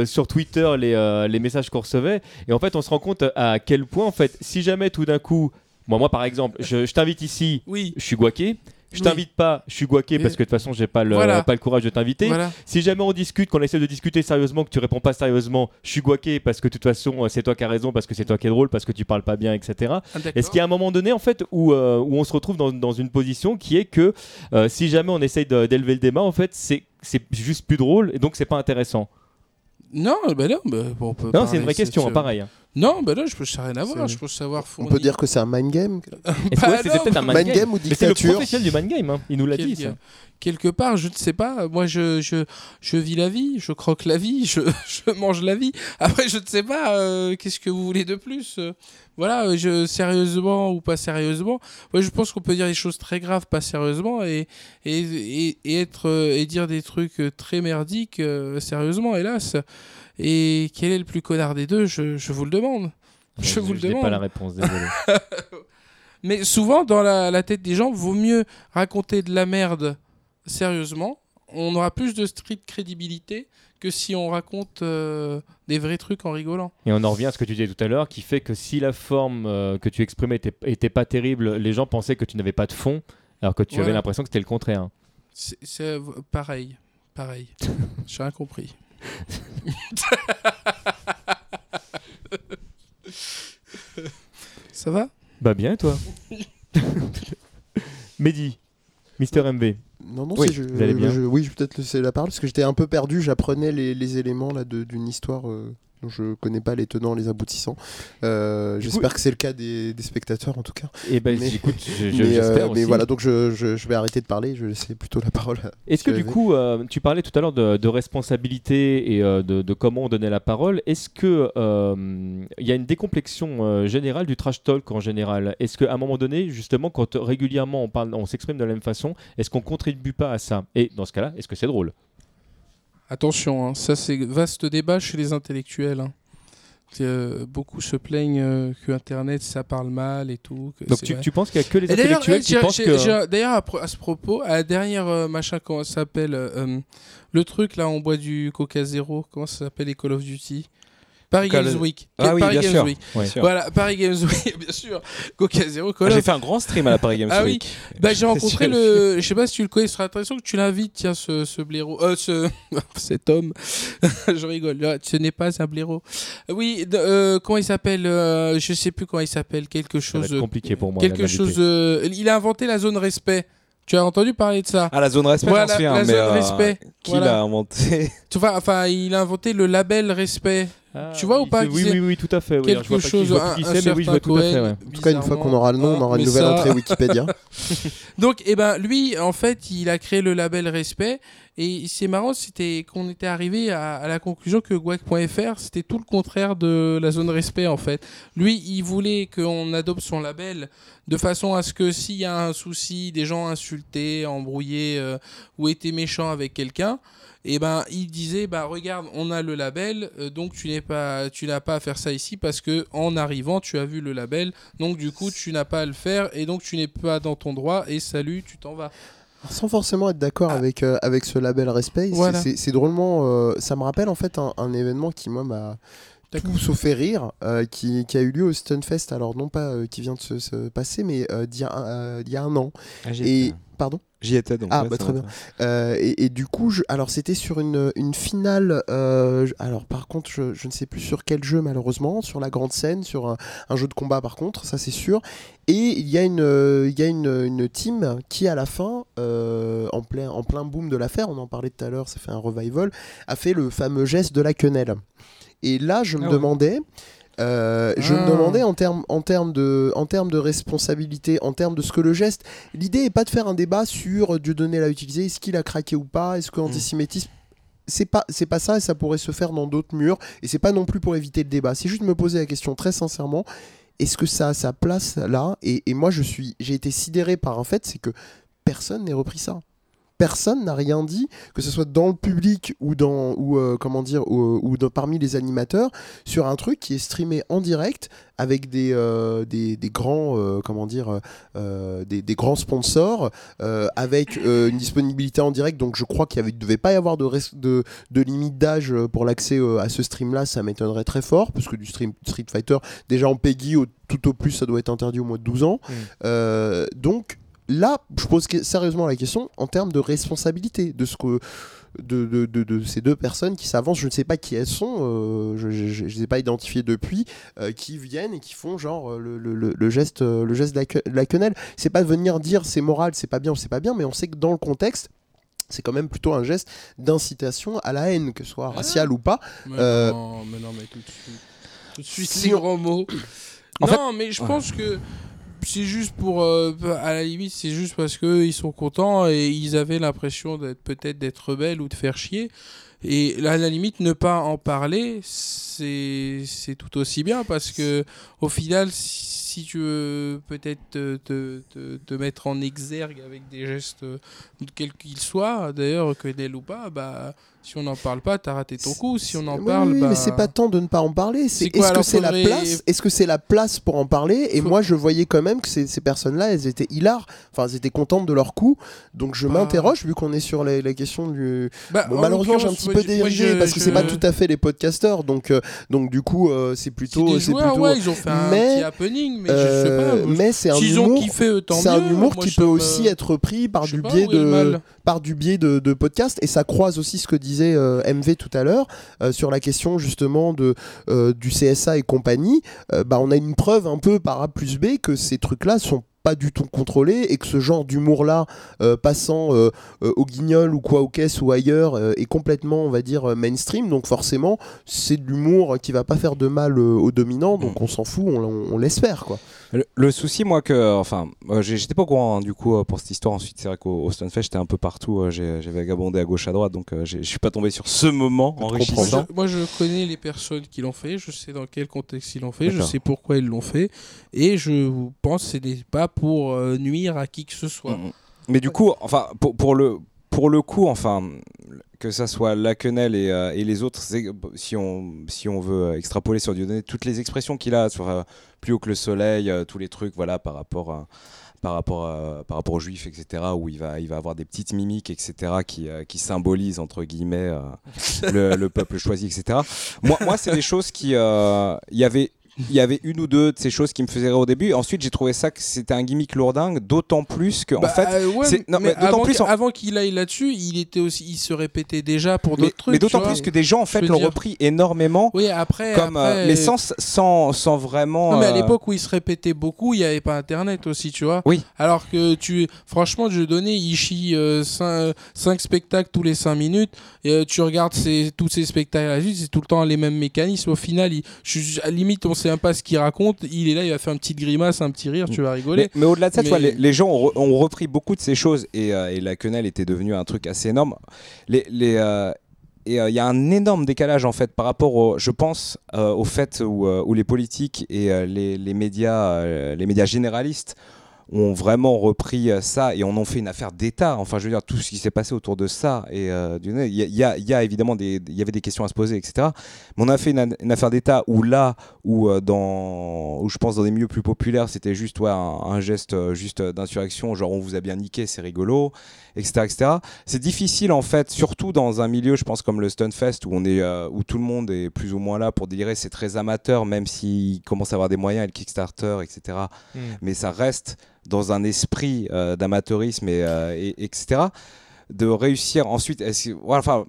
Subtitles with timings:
[0.05, 3.59] sur Twitter, les, les messages qu'on recevait, et en fait, on se rend compte à
[3.59, 5.51] quel point, en fait, si jamais tout d'un coup
[5.87, 7.95] moi, moi, par exemple, je, t'invite ici, oui.
[7.97, 8.57] je suis guaqué.
[8.93, 11.53] Je t'invite pas, je suis guaqué parce que de toute façon, j'ai pas le, pas
[11.53, 12.31] le courage de t'inviter.
[12.65, 15.91] Si jamais on discute, qu'on essaie de discuter sérieusement, que tu réponds pas sérieusement, je
[15.91, 18.25] suis guaqué parce que de toute façon, c'est toi qui as raison, parce que c'est
[18.25, 19.97] toi qui es drôle, parce que tu parles pas bien, etc.
[20.15, 22.33] Ah, Est-ce qu'il y a un moment donné, en fait, où, euh, où on se
[22.33, 24.15] retrouve dans, dans, une position qui est que
[24.53, 26.85] euh, si jamais on essaye d'élever le débat, en fait, c'est
[27.31, 29.09] juste plus drôle et donc c'est pas intéressant?
[29.93, 32.41] Non, bah non, bah, on peut Non, c'est une vraie question, pareil.
[32.41, 32.49] Hein.
[32.77, 34.07] Non, bah là, je peux rien à voir.
[34.07, 34.65] Je peux savoir.
[34.77, 36.01] On peut dire que c'est un mind game.
[36.61, 37.73] Bah c'est peut-être un mind, game.
[37.73, 39.11] ou C'est le professionnel du mind game.
[39.11, 39.21] Hein.
[39.31, 39.75] Il nous l'a dit.
[39.77, 39.95] Ça.
[40.41, 41.67] Quelque part, je ne sais pas.
[41.69, 42.45] Moi, je, je,
[42.83, 45.73] je vis la vie, je croque la vie, je, je mange la vie.
[45.99, 46.95] Après, je ne sais pas.
[46.99, 48.61] Euh, qu'est-ce que vous voulez de plus?
[49.17, 51.59] Voilà, euh, je, sérieusement ou pas sérieusement,
[51.95, 54.47] ouais, je pense qu'on peut dire des choses très graves, pas sérieusement, et,
[54.85, 58.21] et, et, être, euh, et dire des trucs très merdiques,
[58.61, 59.57] sérieusement, hélas.
[60.19, 61.87] Et quel est le plus connard des deux?
[61.87, 62.91] Je, je vous le demande.
[63.39, 64.03] Je, vous le demande.
[64.03, 64.87] pas la réponse, désolé.
[66.23, 69.97] Mais souvent, dans la, la, tête des gens, vaut mieux raconter de la merde
[70.47, 71.21] sérieusement.
[71.49, 73.49] On aura plus de street crédibilité
[73.81, 76.73] que si on raconte euh, des vrais trucs en rigolant.
[76.87, 78.55] Et on en revient à ce que tu disais tout à l'heure, qui fait que
[78.55, 82.25] si la forme euh, que tu exprimais était, était, pas terrible, les gens pensaient que
[82.25, 83.03] tu n'avais pas de fond,
[83.43, 84.89] alors que tu avais l'impression que c'était le contraire.
[85.33, 85.99] C'est
[86.31, 86.77] pareil,
[87.15, 87.49] pareil.
[88.07, 88.75] J'ai rien compris.
[94.73, 95.09] Ça va?
[95.41, 95.97] Bah bien, et toi?
[98.19, 98.59] Mehdi,
[99.19, 99.75] Mister MV.
[100.05, 102.63] Non, non, oui, je, je, oui, je vais peut-être laisser la parole parce que j'étais
[102.63, 103.21] un peu perdu.
[103.21, 105.51] J'apprenais les, les, éléments là d'une histoire.
[105.51, 105.75] Euh,
[106.09, 107.77] je connais pas les tenants, les aboutissants.
[108.25, 110.89] Euh, j'espère que c'est le cas des, spectateurs en tout cas.
[111.11, 114.55] Et eh ben, mais, écoute, j'espère euh, Mais voilà, donc je, vais arrêter de parler.
[114.55, 115.59] Je vais laisser plutôt la parole.
[115.87, 120.05] Est-ce que du coup, euh, tu parlais tout à l'heure de, responsabilité et de, comment
[120.05, 120.83] on donnait la parole.
[120.87, 121.51] Est-ce que
[122.59, 125.57] il y a une décomplexion générale du trash talk en général?
[125.61, 128.83] Est-ce qu'à un moment donné, justement, quand régulièrement on parle, on s'exprime de la même
[128.83, 130.65] façon, est-ce qu'on contribue pas à ça?
[130.75, 131.93] Et dans ce cas-là, est-ce que c'est drôle?
[133.09, 136.01] Attention, hein, ça c'est vaste débat chez les intellectuels.
[136.01, 136.13] Hein.
[137.01, 140.73] Euh, beaucoup se plaignent euh, que Internet ça parle mal et tout.
[140.87, 143.27] Donc tu, penses qu'il n'y a que les intellectuels qui pensent que...
[143.27, 146.31] D'ailleurs à, ce propos, à la dernière euh, machin, comment ça s'appelle
[147.33, 150.69] Le truc là, on boit du Coca Zero, comment ça s'appelle les Call of Duty?
[151.31, 152.09] Paris Games Week.
[152.19, 152.85] Ah oui, Paris bien Games sûr.
[152.85, 152.99] Week.
[153.37, 155.01] Voilà, Paris Games Week, bien sûr.
[155.37, 155.93] Coca Zero.
[156.09, 157.65] J'ai fait un grand stream à la Paris Games ah Week.
[157.65, 157.99] oui.
[158.01, 159.17] Bah, j'ai rencontré le.
[159.21, 161.45] Je sais pas si tu le connais, ce serait intéressant que tu l'invites, tiens, ce,
[161.45, 162.01] ce blaireau.
[162.03, 162.49] Euh, ce...
[162.97, 163.53] cet homme.
[164.29, 164.99] je rigole.
[165.03, 166.03] Ce n'est pas un blaireau.
[166.49, 169.69] Oui, euh, comment il s'appelle euh, Je sais plus comment il s'appelle.
[169.69, 170.29] Quelque chose.
[170.29, 171.01] Ça compliqué pour moi.
[171.01, 171.57] Quelque chose.
[171.59, 173.47] Euh, il a inventé la zone respect.
[173.87, 174.89] Tu as entendu parler de ça?
[174.91, 176.79] Ah, la zone respect, voilà, la, zone euh, respect.
[177.05, 178.11] Qui l'a inventé?
[178.29, 180.69] Tu vois, Enfin, il a inventé le label respect.
[180.99, 182.63] Ah, tu vois ou pas oui, oui, oui, tout à fait.
[182.63, 184.61] Quelque chose, un, mais oui, je vois tout à fait.
[184.61, 187.27] En tout cas, une fois qu'on aura le nom, on aura une nouvelle entrée Wikipédia.
[188.19, 191.21] Donc, eh ben, lui, en fait, il a créé le label respect.
[191.59, 196.05] Et c'est marrant, c'était qu'on était arrivé à, la conclusion que Guac.fr, c'était tout le
[196.05, 198.07] contraire de la zone respect, en fait.
[198.35, 200.71] Lui, il voulait qu'on adopte son label
[201.09, 205.19] de façon à ce que s'il y a un souci, des gens insultés, embrouillés euh,
[205.59, 206.99] ou étaient méchants avec quelqu'un,
[207.47, 210.81] et eh ben il disait bah regarde on a le label euh, donc tu n'es
[210.81, 214.01] pas tu n'as pas à faire ça ici parce que en arrivant tu as vu
[214.01, 216.89] le label donc du coup tu n'as pas à le faire et donc tu n'es
[216.89, 218.91] pas dans ton droit et salut tu t'en vas
[219.49, 220.57] sans forcément être d'accord ah.
[220.57, 222.11] avec, euh, avec ce label respect,
[222.57, 223.53] c'est drôlement.
[223.61, 225.77] ça me rappelle en fait un, un événement qui, moi, m'a
[226.33, 227.31] tout sauf fait rire,
[227.71, 229.13] qui, qui, a eu lieu au Stunfest.
[229.13, 232.73] Alors non pas qui vient de se, passer, mais d'il y, a un an.
[233.05, 234.01] Ah, et pardon?
[234.23, 234.71] J'y étais donc.
[234.73, 235.25] Ah, bah, très bien.
[235.61, 238.83] Euh, et, du coup, je, alors c'était sur une, une finale.
[238.89, 242.49] Euh, alors par contre, je, je, ne sais plus sur quel jeu malheureusement, sur la
[242.49, 245.21] grande scène, sur un, jeu de combat par contre, ça c'est sûr.
[245.67, 249.05] Et il y a une, il y a une, une team qui à la fin,
[249.19, 252.19] euh, en plein, en plein boom de l'affaire, on en parlait tout à l'heure, ça
[252.19, 252.91] fait un revival,
[253.27, 254.95] a fait le fameux geste de la quenelle.
[255.63, 256.81] Et là, je me ah demandais.
[257.39, 258.31] Euh, je me ah.
[258.31, 262.45] demandais en termes en de en de responsabilité, en termes de ce que le geste.
[262.73, 265.97] L'idée est pas de faire un débat sur Dieudonné l'a utilisé, est-ce qu'il a craqué
[265.97, 267.53] ou pas, est-ce que l'antisémitisme mm.
[267.87, 270.59] c'est pas c'est pas ça et ça pourrait se faire dans d'autres murs et c'est
[270.59, 271.75] pas non plus pour éviter le débat.
[271.75, 273.45] C'est juste me poser la question très sincèrement.
[273.99, 275.57] Est-ce que ça a sa place là?
[275.63, 278.11] Et, et moi je suis j'ai été sidéré par un fait, c'est que
[278.65, 279.61] personne n'ait repris ça
[280.19, 284.03] personne n'a rien dit, que ce soit dans le public ou dans ou euh, comment
[284.03, 285.91] dire ou, parmi les animateurs,
[286.25, 290.87] sur un truc qui est streamé en direct avec des, euh, des, grands euh, comment
[290.87, 291.21] dire
[291.55, 293.31] des, grands sponsors,
[293.97, 295.79] avec une disponibilité en direct.
[295.79, 299.25] Donc je crois qu'il ne devait pas y avoir de, de, de limite d'âge pour
[299.25, 302.79] l'accès à ce stream-là, ça m'étonnerait très fort, parce que du stream Street Fighter,
[303.09, 303.77] déjà en Peggy,
[304.09, 305.81] tout au plus, ça doit être interdit au moins de 12 ans.
[305.89, 306.87] Mmh.
[306.97, 307.39] donc
[307.69, 311.39] là, je pose sérieusement la question en termes de responsabilité de ce que.
[311.99, 314.97] De, de, de, ces deux personnes qui s'avancent, je ne sais pas qui elles sont,
[315.01, 317.25] euh, je ne les ai pas identifiées depuis,
[317.59, 320.85] euh, qui viennent et qui font genre euh, le, le, le geste, le geste de
[321.11, 321.55] la, quenelle.
[321.79, 324.13] C'est pas venir dire c'est moral, c'est pas bien ou c'est pas bien, mais on
[324.13, 325.09] sait que dans le contexte,
[325.71, 326.69] c'est quand même plutôt un geste
[326.99, 329.41] d'incitation à la haine, que ce soit raciale ou pas.
[329.65, 331.41] Mais non, mais non, mais tout de suite,
[331.95, 333.07] tout de suite si gros mots.
[333.81, 334.99] non, mais je pense que
[335.67, 339.49] c'est juste pour euh, à la limite c'est juste parce que ils sont contents et
[339.49, 342.51] ils avaient l'impression d'être peut-être d'être rebelles ou de faire chier.
[343.03, 348.05] Et à la limite ne pas en parler c'est c'est tout aussi bien parce que
[348.41, 351.61] au final si tu veux peut-être te, te,
[351.97, 354.05] te, mettre en exergue avec des gestes
[354.75, 357.35] quels qu'ils soient d'ailleurs que ou pas bah
[357.67, 359.19] si on n'en parle pas, t'as raté ton coup.
[359.19, 360.11] Si on en parle, oui, bah...
[360.11, 361.49] mais c'est pas tant de ne pas en parler.
[361.49, 364.51] C'est est-ce que c'est la place Est-ce que c'est la place pour en parler?
[364.53, 367.27] Et moi, je voyais quand même que ces, ces personnes-là, elles étaient hilares.
[367.51, 368.77] Enfin, elles étaient contentes de leur coup.
[369.15, 369.55] Donc, je bah.
[369.55, 371.69] m'interroge vu qu'on est sur la, la question du.
[371.91, 374.57] Bah, malheureusement, j'ai un petit peu dérigé parce que c'est pas tout à fait les
[374.57, 375.25] podcasteurs.
[375.25, 375.61] Donc, euh,
[375.91, 377.81] donc du coup, euh, c'est plutôt, c'est plutôt.
[377.81, 380.15] Ouais, ils ont fait un mais, petit happening, mais je sais pas.
[380.17, 381.23] Euh, mais c'est un humour.
[381.31, 385.59] C'est un humour qui peut aussi être pris par du biais de par du biais
[385.59, 388.87] de podcast et ça croise aussi ce que disait euh, MV tout à l'heure
[389.23, 390.75] euh, sur la question justement de,
[391.09, 392.63] euh, du CSA et compagnie,
[393.07, 396.03] bah, on a une preuve un peu par A plus B que ces trucs-là sont
[396.27, 398.47] pas du tout contrôlés et que ce genre d'humour-là,
[399.01, 399.51] passant
[400.01, 403.89] au guignol ou quoi au caisse ou ailleurs, est complètement, on va dire, mainstream.
[403.89, 407.85] Donc forcément, c'est de l'humour qui va pas faire de mal aux dominants, donc mm.
[407.85, 409.25] on s'en fout, on, on l'espère.
[409.25, 409.39] quoi.
[409.73, 410.95] Le, souci, moi, que.
[410.95, 413.35] Enfin, euh, j'étais pas au courant hein, du coup euh, pour cette histoire.
[413.35, 415.21] Ensuite, c'est vrai qu'au Stunfest, j'étais un peu partout.
[415.21, 418.57] Euh, j'ai vagabondé à gauche, à droite, donc je suis pas tombé sur ce moment
[418.63, 419.27] enrichissant.
[419.35, 421.19] Moi, je connais les personnes qui l'ont fait.
[421.19, 422.71] Je sais dans quel contexte ils l'ont fait.
[422.71, 423.91] Je sais pourquoi ils l'ont fait.
[424.33, 424.91] Et je
[425.23, 427.97] pense que ce n'est pas pour nuire à qui que ce soit.
[427.97, 428.13] Mm, mm.
[428.49, 429.99] Mais du coup, enfin, pour, pour le
[430.31, 431.31] pour le coup, enfin,
[431.99, 434.03] que ça soit la quenelle et, euh, et, les autres,
[434.55, 438.23] si on, si on veut extrapoler sur Dieudonné, toutes les expressions qu'il a sur euh,
[438.61, 441.07] plus haut que le soleil, euh, tous les trucs, voilà, par rapport
[441.63, 444.73] par rapport, par rapport aux juifs, etc., où il va, il va avoir des petites
[444.73, 447.51] mimiques, etc., qui, qui symbolisent, entre guillemets,
[448.23, 449.61] le, le, peuple choisi, etc.
[450.03, 451.13] Moi, moi c'est des choses qui...
[451.13, 454.29] Il y avait il y avait une ou deux de ces choses qui me faisaient
[454.29, 454.73] rire au début.
[454.73, 458.09] Ensuite, j'ai trouvé ça que c'était un gimmick lourdingue, d'autant plus que, en bah, fait,
[458.11, 462.03] euh, non, mais, avant, plus avant qu'il aille là-dessus, il était aussi, il se répétait
[462.03, 462.93] déjà pour d'autres trucs.
[462.93, 465.31] Mais d'autant plus que des gens en fait l'ont repris énormément.
[465.35, 468.33] Oui, après, comme, euh, mais sans, sans, sans, vraiment.
[468.33, 470.87] Non, mais à euh, l'époque où il se répétait beaucoup, il n'y avait pas Internet
[470.87, 471.43] aussi, tu vois.
[471.45, 471.63] Oui.
[471.79, 476.93] Alors que tu, franchement, je donnais Ishii 5 spectacles tous les 5 minutes.
[477.25, 477.95] Et, tu regardes
[478.37, 480.71] tous ces spectacles là c'est tout le temps les mêmes mécanismes.
[480.71, 483.45] Au final, il, je, à limite, on sait pas ce qu'il raconte.
[483.51, 485.91] Il est là, il va faire une petite grimace, un petit rire, tu vas rigoler.
[485.95, 489.37] Mais, au-delà de ça, les, gens ont, repris beaucoup de ces choses et, euh, la
[489.37, 490.95] quenelle était devenue un truc assez énorme.
[491.49, 492.33] Les, les euh,
[492.85, 495.79] et euh, il y a un énorme décalage en fait par rapport au, je pense,
[495.93, 499.45] au fait où, où, les politiques et les, les, médias,
[499.75, 500.77] les médias généralistes
[501.33, 504.17] ont vraiment repris euh, ça et on en fait une affaire d'État.
[504.17, 506.07] Enfin, je veux dire, tout ce qui s'est passé autour de ça.
[506.11, 509.17] Et euh, il y, a évidemment des, il y avait des questions à se poser,
[509.17, 509.49] etc.
[509.97, 511.75] Mais on a fait une, affaire d'État où là,
[512.05, 515.81] où, euh, dans, où je pense dans des milieux plus populaires, c'était juste ouais, un,
[515.81, 518.93] geste juste d'insurrection, genre on vous a bien niqué, c'est rigolo,
[519.35, 519.65] etc.
[519.65, 519.91] etc.
[520.27, 523.65] C'est difficile en fait, surtout dans un milieu, je pense, comme le Stunfest, où, on
[523.65, 525.95] est, où tout le monde est plus ou moins là pour délirer.
[525.95, 529.59] C'est très amateur, même s'il commence à avoir des moyens, le Kickstarter, etc.
[529.95, 530.01] Hmm.
[530.23, 530.97] Mais ça reste
[531.29, 534.43] dans un esprit euh, d'amateurisme euh, et, etc.
[535.11, 536.23] De réussir ensuite,
[536.67, 537.07] enfin,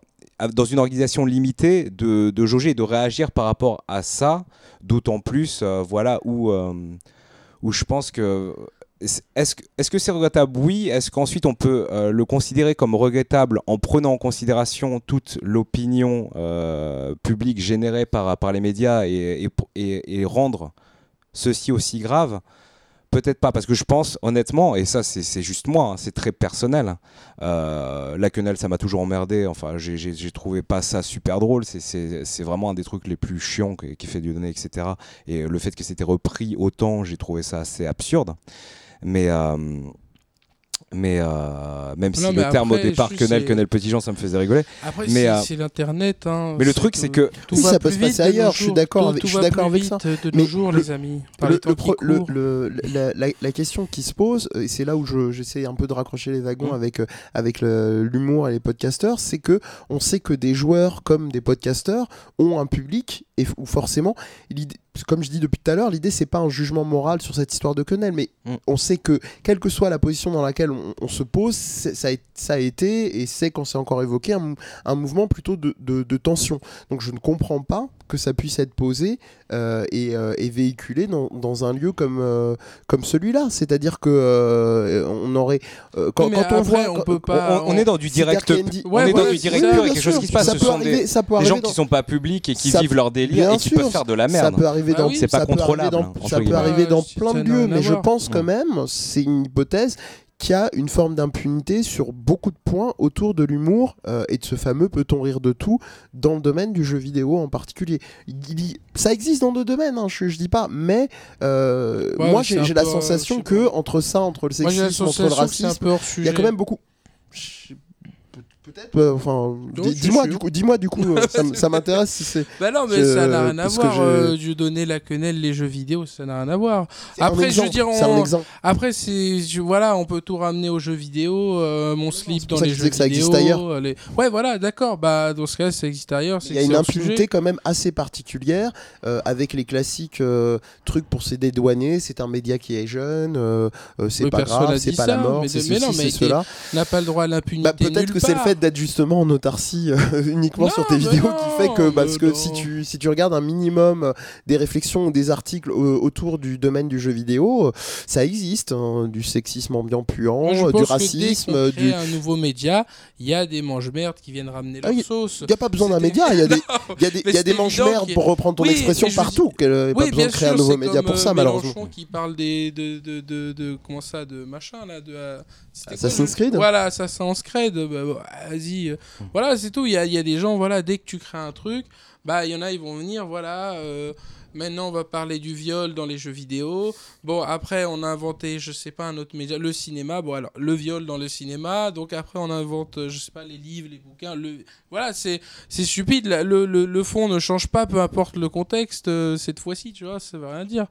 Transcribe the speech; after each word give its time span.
dans 0.54 0.66
une 0.66 0.80
organisation 0.80 1.26
limitée, 1.26 1.90
de, 1.90 2.46
jauger 2.46 2.72
et 2.72 2.76
de 2.76 2.84
réagir 2.84 3.32
par 3.32 3.46
rapport 3.46 3.84
à 3.88 4.04
ça, 4.04 4.46
d'autant 4.82 5.20
plus, 5.20 5.62
euh, 5.64 5.84
voilà, 5.88 6.20
où, 6.24 6.52
où 7.62 7.72
je 7.72 7.84
pense 7.84 8.12
que 8.12 8.56
est-ce 9.36 9.54
que 9.92 10.00
c'est 10.00 10.12
-ce 10.12 10.16
regrettable? 10.16 10.60
Oui. 10.60 10.90
Est-ce 10.90 11.12
qu'ensuite 11.12 11.46
on 11.46 11.54
peut 11.54 11.88
le 11.92 12.26
considérer 12.26 12.74
comme 12.74 12.96
regrettable 12.96 13.60
en 13.68 13.78
prenant 13.78 14.14
en 14.14 14.18
considération 14.18 15.00
toute 15.00 15.38
l'opinion 15.44 16.30
publique 17.22 17.60
générée 17.60 18.08
par, 18.08 18.38
par 18.38 18.52
les 18.52 18.60
médias 18.60 19.06
et, 19.06 19.50
et, 19.76 20.26
rendre 20.26 20.72
ceci 21.34 21.72
aussi 21.72 22.00
grave? 22.00 22.42
Peut-être 23.10 23.40
pas, 23.40 23.52
parce 23.52 23.66
que 23.66 23.74
je 23.74 23.86
pense 23.86 24.20
honnêtement, 24.22 24.76
et 24.76 24.84
ça 24.84 25.02
c'est 25.02 25.42
juste 25.42 25.68
moi, 25.68 25.86
hein, 25.86 25.98
c'est 25.98 26.12
très 26.12 26.34
personnel. 26.34 26.98
Euh, 27.42 28.18
la 28.18 28.30
quenelle, 28.30 28.58
ça 28.58 28.68
m'a 28.68 28.78
toujours 28.78 29.02
emmerdé. 29.02 29.48
Enfin, 29.48 29.78
j'ai 29.78 30.32
trouvé 30.32 30.62
pas 30.62 30.82
ça 30.82 31.02
super 31.02 31.40
drôle. 31.40 31.64
C'est 31.66 32.44
vraiment 32.44 32.70
un 32.70 32.74
des 32.74 32.84
trucs 32.84 33.08
les 33.08 33.16
plus 33.16 33.40
chiants 33.40 33.76
qui, 33.76 34.08
fait 34.08 34.22
du 34.22 34.34
donner, 34.34 34.50
etc. 34.50 34.88
Et 35.26 35.48
le 35.48 35.60
fait 35.60 35.74
que 35.74 35.84
c'était 35.84 36.04
repris 36.04 36.56
autant, 36.58 37.04
j'ai 37.04 37.18
trouvé 37.18 37.44
ça 37.44 37.60
assez 37.60 37.86
absurde. 37.86 38.36
Mais 39.02 39.30
euh, 39.30 39.58
mais 40.94 41.20
euh, 41.20 41.94
même 41.98 42.14
si 42.14 42.32
le 42.32 42.50
terme 42.50 42.72
au 42.72 42.78
départ 42.78 43.10
quenelle 43.14 43.44
quenelle 43.44 43.68
petit 43.68 43.90
Jean 43.90 44.00
ça 44.00 44.12
me 44.12 44.18
faisait 44.18 44.38
rigoler. 44.38 44.64
Après 44.84 45.06
mais 45.10 45.28
euh, 45.28 45.42
c'est 45.42 45.58
l'internet 45.58 46.26
hein, 46.28 46.56
mais 46.58 46.64
le 46.64 46.74
truc 46.74 46.96
c'est 46.96 47.10
que 47.10 47.30
tout 47.48 47.58
ça 47.58 47.78
peut 47.78 47.92
se 47.92 48.00
passer 48.00 48.22
ailleurs 48.22 48.54
je 48.54 48.64
suis 48.64 48.74
d'accord 48.74 49.10
avec, 49.10 49.22
je 49.22 49.28
suis 49.28 49.40
d'accord 49.40 49.66
avec 49.66 49.84
ça. 49.84 49.98
de 49.98 50.32
mais 50.34 50.44
nos 50.44 50.48
jours 50.48 50.72
les 50.72 50.92
amis 50.92 51.22
le, 52.02 52.72
la, 53.42 53.52
question 53.52 53.86
qui 53.86 54.02
se 54.02 54.14
pose 54.14 54.48
et 54.56 54.68
c'est 54.68 54.86
là 54.86 54.96
où 54.96 55.06
j'essaie 55.32 55.66
un 55.66 55.74
peu 55.74 55.88
de 55.88 55.94
raccrocher 55.94 56.32
les 56.32 56.40
wagons 56.40 56.72
mm. 56.72 56.76
avec 56.76 57.00
euh, 57.02 57.06
avec 57.34 57.62
l'humour 57.62 58.48
et 58.48 58.54
les 58.54 58.60
podcasteurs 58.60 59.20
c'est 59.20 59.40
que 59.40 59.60
on 59.90 60.00
sait 60.00 60.22
que 60.22 60.34
des 60.34 60.54
joueurs 60.54 61.04
comme 61.04 61.32
des 61.32 61.42
podcasteurs 61.42 62.08
ont 62.40 62.60
un 62.60 62.66
public 62.66 63.26
et 63.38 63.46
où 63.58 63.66
forcément 63.66 64.16
comme 65.04 65.24
je 65.24 65.30
dis 65.30 65.40
depuis 65.40 65.60
tout 65.64 65.72
à 65.72 65.76
l'heure, 65.76 65.90
l'idée 65.90 66.12
c'est 66.12 66.26
pas 66.26 66.40
un 66.40 66.50
jugement 66.50 66.84
moral 66.84 67.22
sur 67.22 67.36
cette 67.36 67.54
histoire 67.54 67.76
de 67.76 67.84
quenelle, 67.84 68.14
mais 68.14 68.30
mm. 68.46 68.56
on 68.68 68.78
sait 68.78 68.98
que 68.98 69.20
quelle 69.44 69.60
que 69.60 69.70
soit 69.70 69.90
la 69.90 70.00
position 70.00 70.32
dans 70.32 70.42
laquelle 70.42 70.72
on, 70.72 71.08
se 71.08 71.24
pose, 71.24 71.56
ça 71.56 72.10
a, 72.10 72.12
ça 72.34 72.54
a, 72.54 72.58
été 72.58 73.22
et 73.22 73.26
c'est 73.26 73.52
quand 73.52 73.66
c'est 73.66 73.78
encore 73.78 74.04
évoqué 74.04 74.34
un, 74.34 74.96
mouvement 74.96 75.28
plutôt 75.28 75.56
de, 75.56 75.76
de, 75.80 76.18
tension. 76.18 76.60
Donc 76.90 77.02
je 77.02 77.12
ne 77.12 77.20
comprends 77.20 77.62
pas 77.62 77.88
que 78.08 78.18
ça 78.18 78.34
puisse 78.34 78.60
être 78.60 78.74
posé 78.74 79.20
euh, 79.54 79.86
euh, 79.94 80.34
et, 80.38 80.50
véhiculé 80.50 81.08
dans, 81.08 81.30
dans, 81.32 81.64
un 81.64 81.74
lieu 81.74 81.92
comme, 81.92 82.20
euh, 82.20 82.56
comme 82.88 83.04
celui-là. 83.04 83.48
C'est-à-dire 83.50 84.00
que 84.00 85.06
on 85.08 85.36
aurait 85.36 85.60
quand, 86.16 86.30
on 86.52 86.62
voit, 86.62 86.90
on, 86.90 87.02
peut 87.02 87.20
pas, 87.20 87.64
on, 87.66 87.78
est 87.78 87.86
dans 87.86 87.98
du 87.98 88.10
direct, 88.10 88.52
on 88.86 89.00
est 89.00 89.14
dans 89.14 89.30
du 89.30 89.38
direct 89.38 89.66
pur 89.72 89.86
et 89.86 89.90
quelque 89.90 90.02
chose 90.02 90.20
qui 90.20 90.28
se 90.28 90.34
passe. 90.34 90.48
Ça 90.48 90.54
ce 90.54 90.60
sont 90.60 90.74
arriver, 90.74 90.98
des, 90.98 91.08
ça 91.08 91.24
peut 91.24 91.40
des 91.40 91.46
gens 91.46 91.60
qui 91.60 91.74
sont 91.74 91.88
pas 91.88 92.04
publics 92.04 92.50
et 92.50 92.56
qui 92.56 92.72
vivent 92.72 92.96
leur 92.96 93.12
délire 93.12 93.54
et 93.54 93.58
qui 93.58 93.70
peuvent 93.70 93.92
faire 93.92 94.06
de 94.06 94.14
la 94.14 94.28
merde. 94.28 94.54
Ça 94.54 94.60
peut 94.60 94.68
arriver 94.68 94.94
dans, 94.94 95.10
c'est 95.12 95.32
pas 95.32 95.46
contrôlable. 95.46 95.98
Ça 96.28 96.40
peut 96.40 96.56
arriver 96.56 96.86
dans 96.86 97.04
plein 97.04 97.34
de 97.34 97.42
lieux, 97.42 97.68
mais 97.68 97.82
je 97.82 97.94
pense 97.94 98.30
quand 98.30 98.44
même, 98.44 98.86
c'est 98.88 99.24
une 99.24 99.46
hypothèse 99.46 99.98
qui 100.38 100.54
a 100.54 100.70
une 100.74 100.90
forme 100.90 101.16
d'impunité 101.16 101.82
sur 101.84 102.14
beaucoup 102.14 102.52
de 102.52 102.58
points 102.64 102.94
autour 102.98 103.34
de 103.34 103.44
l'humour 103.44 103.98
euh, 104.08 104.24
et 104.30 104.38
de 104.38 104.46
ce 104.46 104.56
fameux 104.56 104.88
peut-on 104.88 105.22
rire 105.22 105.40
de 105.40 105.52
tout 105.52 105.80
dans 106.14 106.36
le 106.36 106.42
domaine 106.42 106.74
du 106.74 106.84
jeu 106.84 106.98
vidéo 106.98 107.38
en 107.38 107.48
particulier. 107.48 108.00
ça 108.94 109.12
existe 109.12 109.42
dans 109.42 109.52
d'autres 109.52 109.66
domaines, 109.66 109.98
hein, 109.98 110.08
je, 110.08 110.26
ne 110.26 110.30
dis 110.30 110.50
pas, 110.50 110.68
mais 110.70 111.10
euh, 111.44 112.14
moi 112.20 112.44
j'ai 112.44 112.74
la 112.74 112.86
sensation 112.86 113.42
que 113.42 113.68
entre 113.70 114.02
ça, 114.02 114.22
entre 114.22 114.48
le 114.48 114.54
sexisme, 114.54 115.06
entre 115.06 115.24
le 115.24 115.34
racisme, 115.34 115.98
il 116.18 116.26
y 116.26 116.30
a 116.30 116.34
quand 116.34 116.44
même 116.44 116.56
beaucoup 116.56 116.80
peut-être. 118.78 119.14
enfin, 119.14 119.56
dis-moi 119.74 120.28
du 120.28 120.38
coup, 120.38 120.50
dis-moi 120.50 120.78
du 120.78 120.90
coup, 120.90 121.16
ça, 121.54 121.70
m'intéresse 121.70 122.10
si 122.10 122.24
c'est. 122.24 122.46
Bah 122.60 122.72
non, 122.72 122.86
mais 122.88 123.04
ça 123.04 123.28
n'a 123.28 123.46
rien 123.46 123.58
à 123.58 123.68
voir. 123.68 124.00
Euh, 124.00 124.36
je 124.40 124.52
donnais 124.54 124.86
la 124.86 125.00
quenelle, 125.00 125.40
les 125.40 125.54
jeux 125.54 125.66
vidéo, 125.66 126.06
ça 126.06 126.26
n'a 126.26 126.44
rien 126.44 126.52
à 126.52 126.58
voir. 126.58 126.88
Après, 127.20 127.50
je 127.50 127.62
veux 127.62 127.70
dire, 127.70 127.88
après 128.64 128.92
c'est, 128.92 129.40
voilà, 129.60 129.96
on 129.98 130.06
peut 130.06 130.22
tout 130.22 130.38
ramener 130.38 130.70
aux 130.70 130.80
jeux 130.80 130.94
vidéo, 130.94 131.60
euh, 131.60 131.96
mon 131.96 132.12
slip 132.12 132.48
dans 132.48 132.60
les 132.60 132.70
jeux 132.70 132.84
vidéo. 132.86 132.98
Ça 132.98 133.08
existe 133.08 133.34
ailleurs. 133.34 133.80
Les... 133.80 133.96
Ouais, 134.18 134.30
voilà, 134.30 134.58
d'accord. 134.58 134.98
Bah 134.98 135.34
dans 135.34 135.46
ce 135.46 135.58
cas, 135.58 135.72
ça 135.72 135.88
existe 135.88 136.12
ailleurs. 136.12 136.42
Il 136.50 136.56
y 136.56 136.60
a 136.60 136.62
une 136.62 136.76
impunité 136.76 137.28
quand 137.28 137.42
même 137.42 137.60
assez 137.66 137.92
particulière 137.92 138.72
euh, 139.06 139.20
avec 139.26 139.54
les 139.54 139.66
classiques 139.66 140.22
trucs 140.86 141.10
pour 141.10 141.24
se 141.24 141.36
dédouaner. 141.36 142.00
C'est 142.00 142.22
un 142.22 142.28
média 142.28 142.58
qui 142.58 142.76
est 142.76 142.88
jeune, 142.88 143.38
c'est 144.10 144.30
pas 144.30 144.44
grave, 144.44 144.78
c'est 144.78 144.96
pas 144.96 145.08
la 145.08 145.18
mort, 145.18 145.44
c'est 145.48 145.60
ceci, 145.60 145.94
c'est 145.94 146.10
cela. 146.12 146.44
N'a 146.74 146.86
pas 146.86 147.00
le 147.00 147.06
droit 147.06 147.24
à 147.24 147.28
l'impunité. 147.28 147.64
Bah, 147.64 147.74
peut-être 147.74 148.14
que 148.14 148.20
c'est 148.20 148.34
le 148.34 148.40
fait 148.40 148.60
d'être 148.68 148.78
justement 148.78 149.22
en 149.22 149.30
autarcie 149.30 149.92
euh, 149.92 150.24
uniquement 150.26 150.70
sur 150.70 150.86
tes 150.88 150.98
vidéos 150.98 151.30
qui 151.30 151.62
fait 151.64 151.74
que 151.74 151.90
parce 151.90 152.18
que 152.18 152.34
si 152.34 152.52
tu 152.52 152.84
si 152.84 153.00
tu 153.00 153.08
regardes 153.10 153.34
un 153.34 153.42
minimum 153.42 154.04
euh, 154.04 154.14
des 154.46 154.58
réflexions 154.58 155.08
ou 155.08 155.12
des 155.12 155.32
articles 155.32 155.72
euh, 155.72 155.98
autour 156.00 156.38
du 156.38 156.58
domaine 156.58 156.88
du 156.88 157.00
jeu 157.00 157.12
vidéo, 157.12 157.72
ça 158.06 158.26
existe 158.26 158.74
hein, 158.74 159.08
du 159.08 159.24
sexisme 159.24 159.76
ambiant 159.76 160.04
puant, 160.04 160.70
du 160.72 160.84
racisme, 160.84 161.72
du 161.72 161.94
un 161.94 162.06
nouveau 162.08 162.36
média, 162.36 162.86
il 163.20 163.28
y 163.28 163.34
a 163.34 163.46
des 163.46 163.62
manches 163.62 163.92
merdes 163.92 164.18
qui 164.22 164.32
viennent 164.32 164.50
ramener 164.50 164.82
leur 164.82 164.94
sauce. 165.04 165.40
Il 165.42 165.50
y 165.50 165.54
a 165.54 165.58
pas 165.58 165.70
besoin 165.70 165.90
d'un 165.90 166.00
média, 166.00 166.26
il 166.34 166.40
y 166.40 166.42
a 166.42 166.48
des 166.48 166.62
il 167.00 167.04
y 167.04 167.06
a 167.06 167.10
des, 167.10 167.32
y 167.32 167.38
a 167.38 167.44
des 167.44 167.54
manches 167.54 167.80
merdes 167.80 168.14
pour 168.14 168.26
reprendre 168.26 168.56
ton 168.58 168.66
expression 168.66 169.08
partout, 169.16 169.52
qu'il 169.58 169.70
n'y 169.70 169.92
a 169.92 169.94
pas 169.94 170.06
besoin 170.06 170.26
de 170.28 170.32
créer 170.32 170.50
un 170.50 170.56
nouveau 170.56 170.78
média 170.78 171.02
pour 171.02 171.18
ça 171.18 171.34
malheureusement. 171.34 171.86
qui 171.86 172.06
parle 172.06 172.36
des 172.36 172.72
de, 172.72 173.00
de, 173.00 173.22
de, 173.22 173.78
comment 173.86 174.02
ça 174.02 174.26
de 174.26 174.44
machin 174.44 174.86
là 174.86 175.00
de 175.00 175.16
Assassin's 175.86 176.36
Creed. 176.36 176.56
Voilà, 176.56 176.86
Assassin's 176.86 177.42
Creed. 177.42 177.76
Bah, 177.76 178.18
vas-y. 178.58 178.90
Euh, 178.90 178.98
voilà, 179.34 179.58
c'est 179.58 179.72
tout. 179.72 179.86
Il 179.86 179.94
y 179.94 179.98
a, 179.98 180.06
y 180.06 180.18
a, 180.18 180.24
des 180.24 180.38
gens, 180.38 180.58
voilà, 180.58 180.82
dès 180.82 180.98
que 180.98 181.06
tu 181.06 181.18
crées 181.18 181.38
un 181.38 181.52
truc, 181.52 181.86
bah, 182.26 182.46
il 182.46 182.52
y 182.52 182.56
en 182.56 182.62
a, 182.62 182.72
ils 182.72 182.80
vont 182.80 182.96
venir, 182.96 183.26
voilà. 183.26 183.74
Euh, 183.74 184.14
Maintenant, 184.58 184.88
on 184.88 184.92
va 184.92 185.04
parler 185.04 185.38
du 185.38 185.54
viol 185.54 185.94
dans 185.94 186.08
les 186.08 186.18
jeux 186.18 186.32
vidéo. 186.32 186.96
Bon, 187.24 187.44
après, 187.44 187.86
on 187.86 188.02
a 188.02 188.08
inventé, 188.08 188.58
je 188.58 188.72
sais 188.72 188.90
pas, 188.90 189.06
un 189.06 189.16
autre 189.18 189.38
média, 189.38 189.60
le 189.60 189.72
cinéma. 189.72 190.24
Bon, 190.24 190.34
alors, 190.34 190.50
le 190.58 190.74
viol 190.74 191.06
dans 191.06 191.20
le 191.20 191.28
cinéma. 191.28 191.92
Donc, 191.92 192.12
après, 192.12 192.40
on 192.40 192.50
invente, 192.50 193.08
je 193.08 193.20
sais 193.20 193.32
pas, 193.32 193.44
les 193.44 193.58
livres, 193.58 193.88
les 193.92 194.00
bouquins. 194.00 194.34
Le... 194.34 194.66
Voilà, 194.90 195.14
c'est 195.14 195.42
stupide. 195.70 196.26
Le, 196.26 196.66
le, 196.66 196.86
le, 196.88 197.04
fond 197.04 197.30
ne 197.30 197.38
change 197.38 197.68
pas, 197.68 197.86
peu 197.86 198.02
importe 198.02 198.36
le 198.36 198.50
contexte, 198.50 199.10
euh, 199.10 199.38
cette 199.38 199.60
fois-ci, 199.60 199.94
tu 199.94 200.06
vois, 200.06 200.20
ça 200.20 200.40
veut 200.40 200.48
rien 200.48 200.66
dire. 200.66 200.88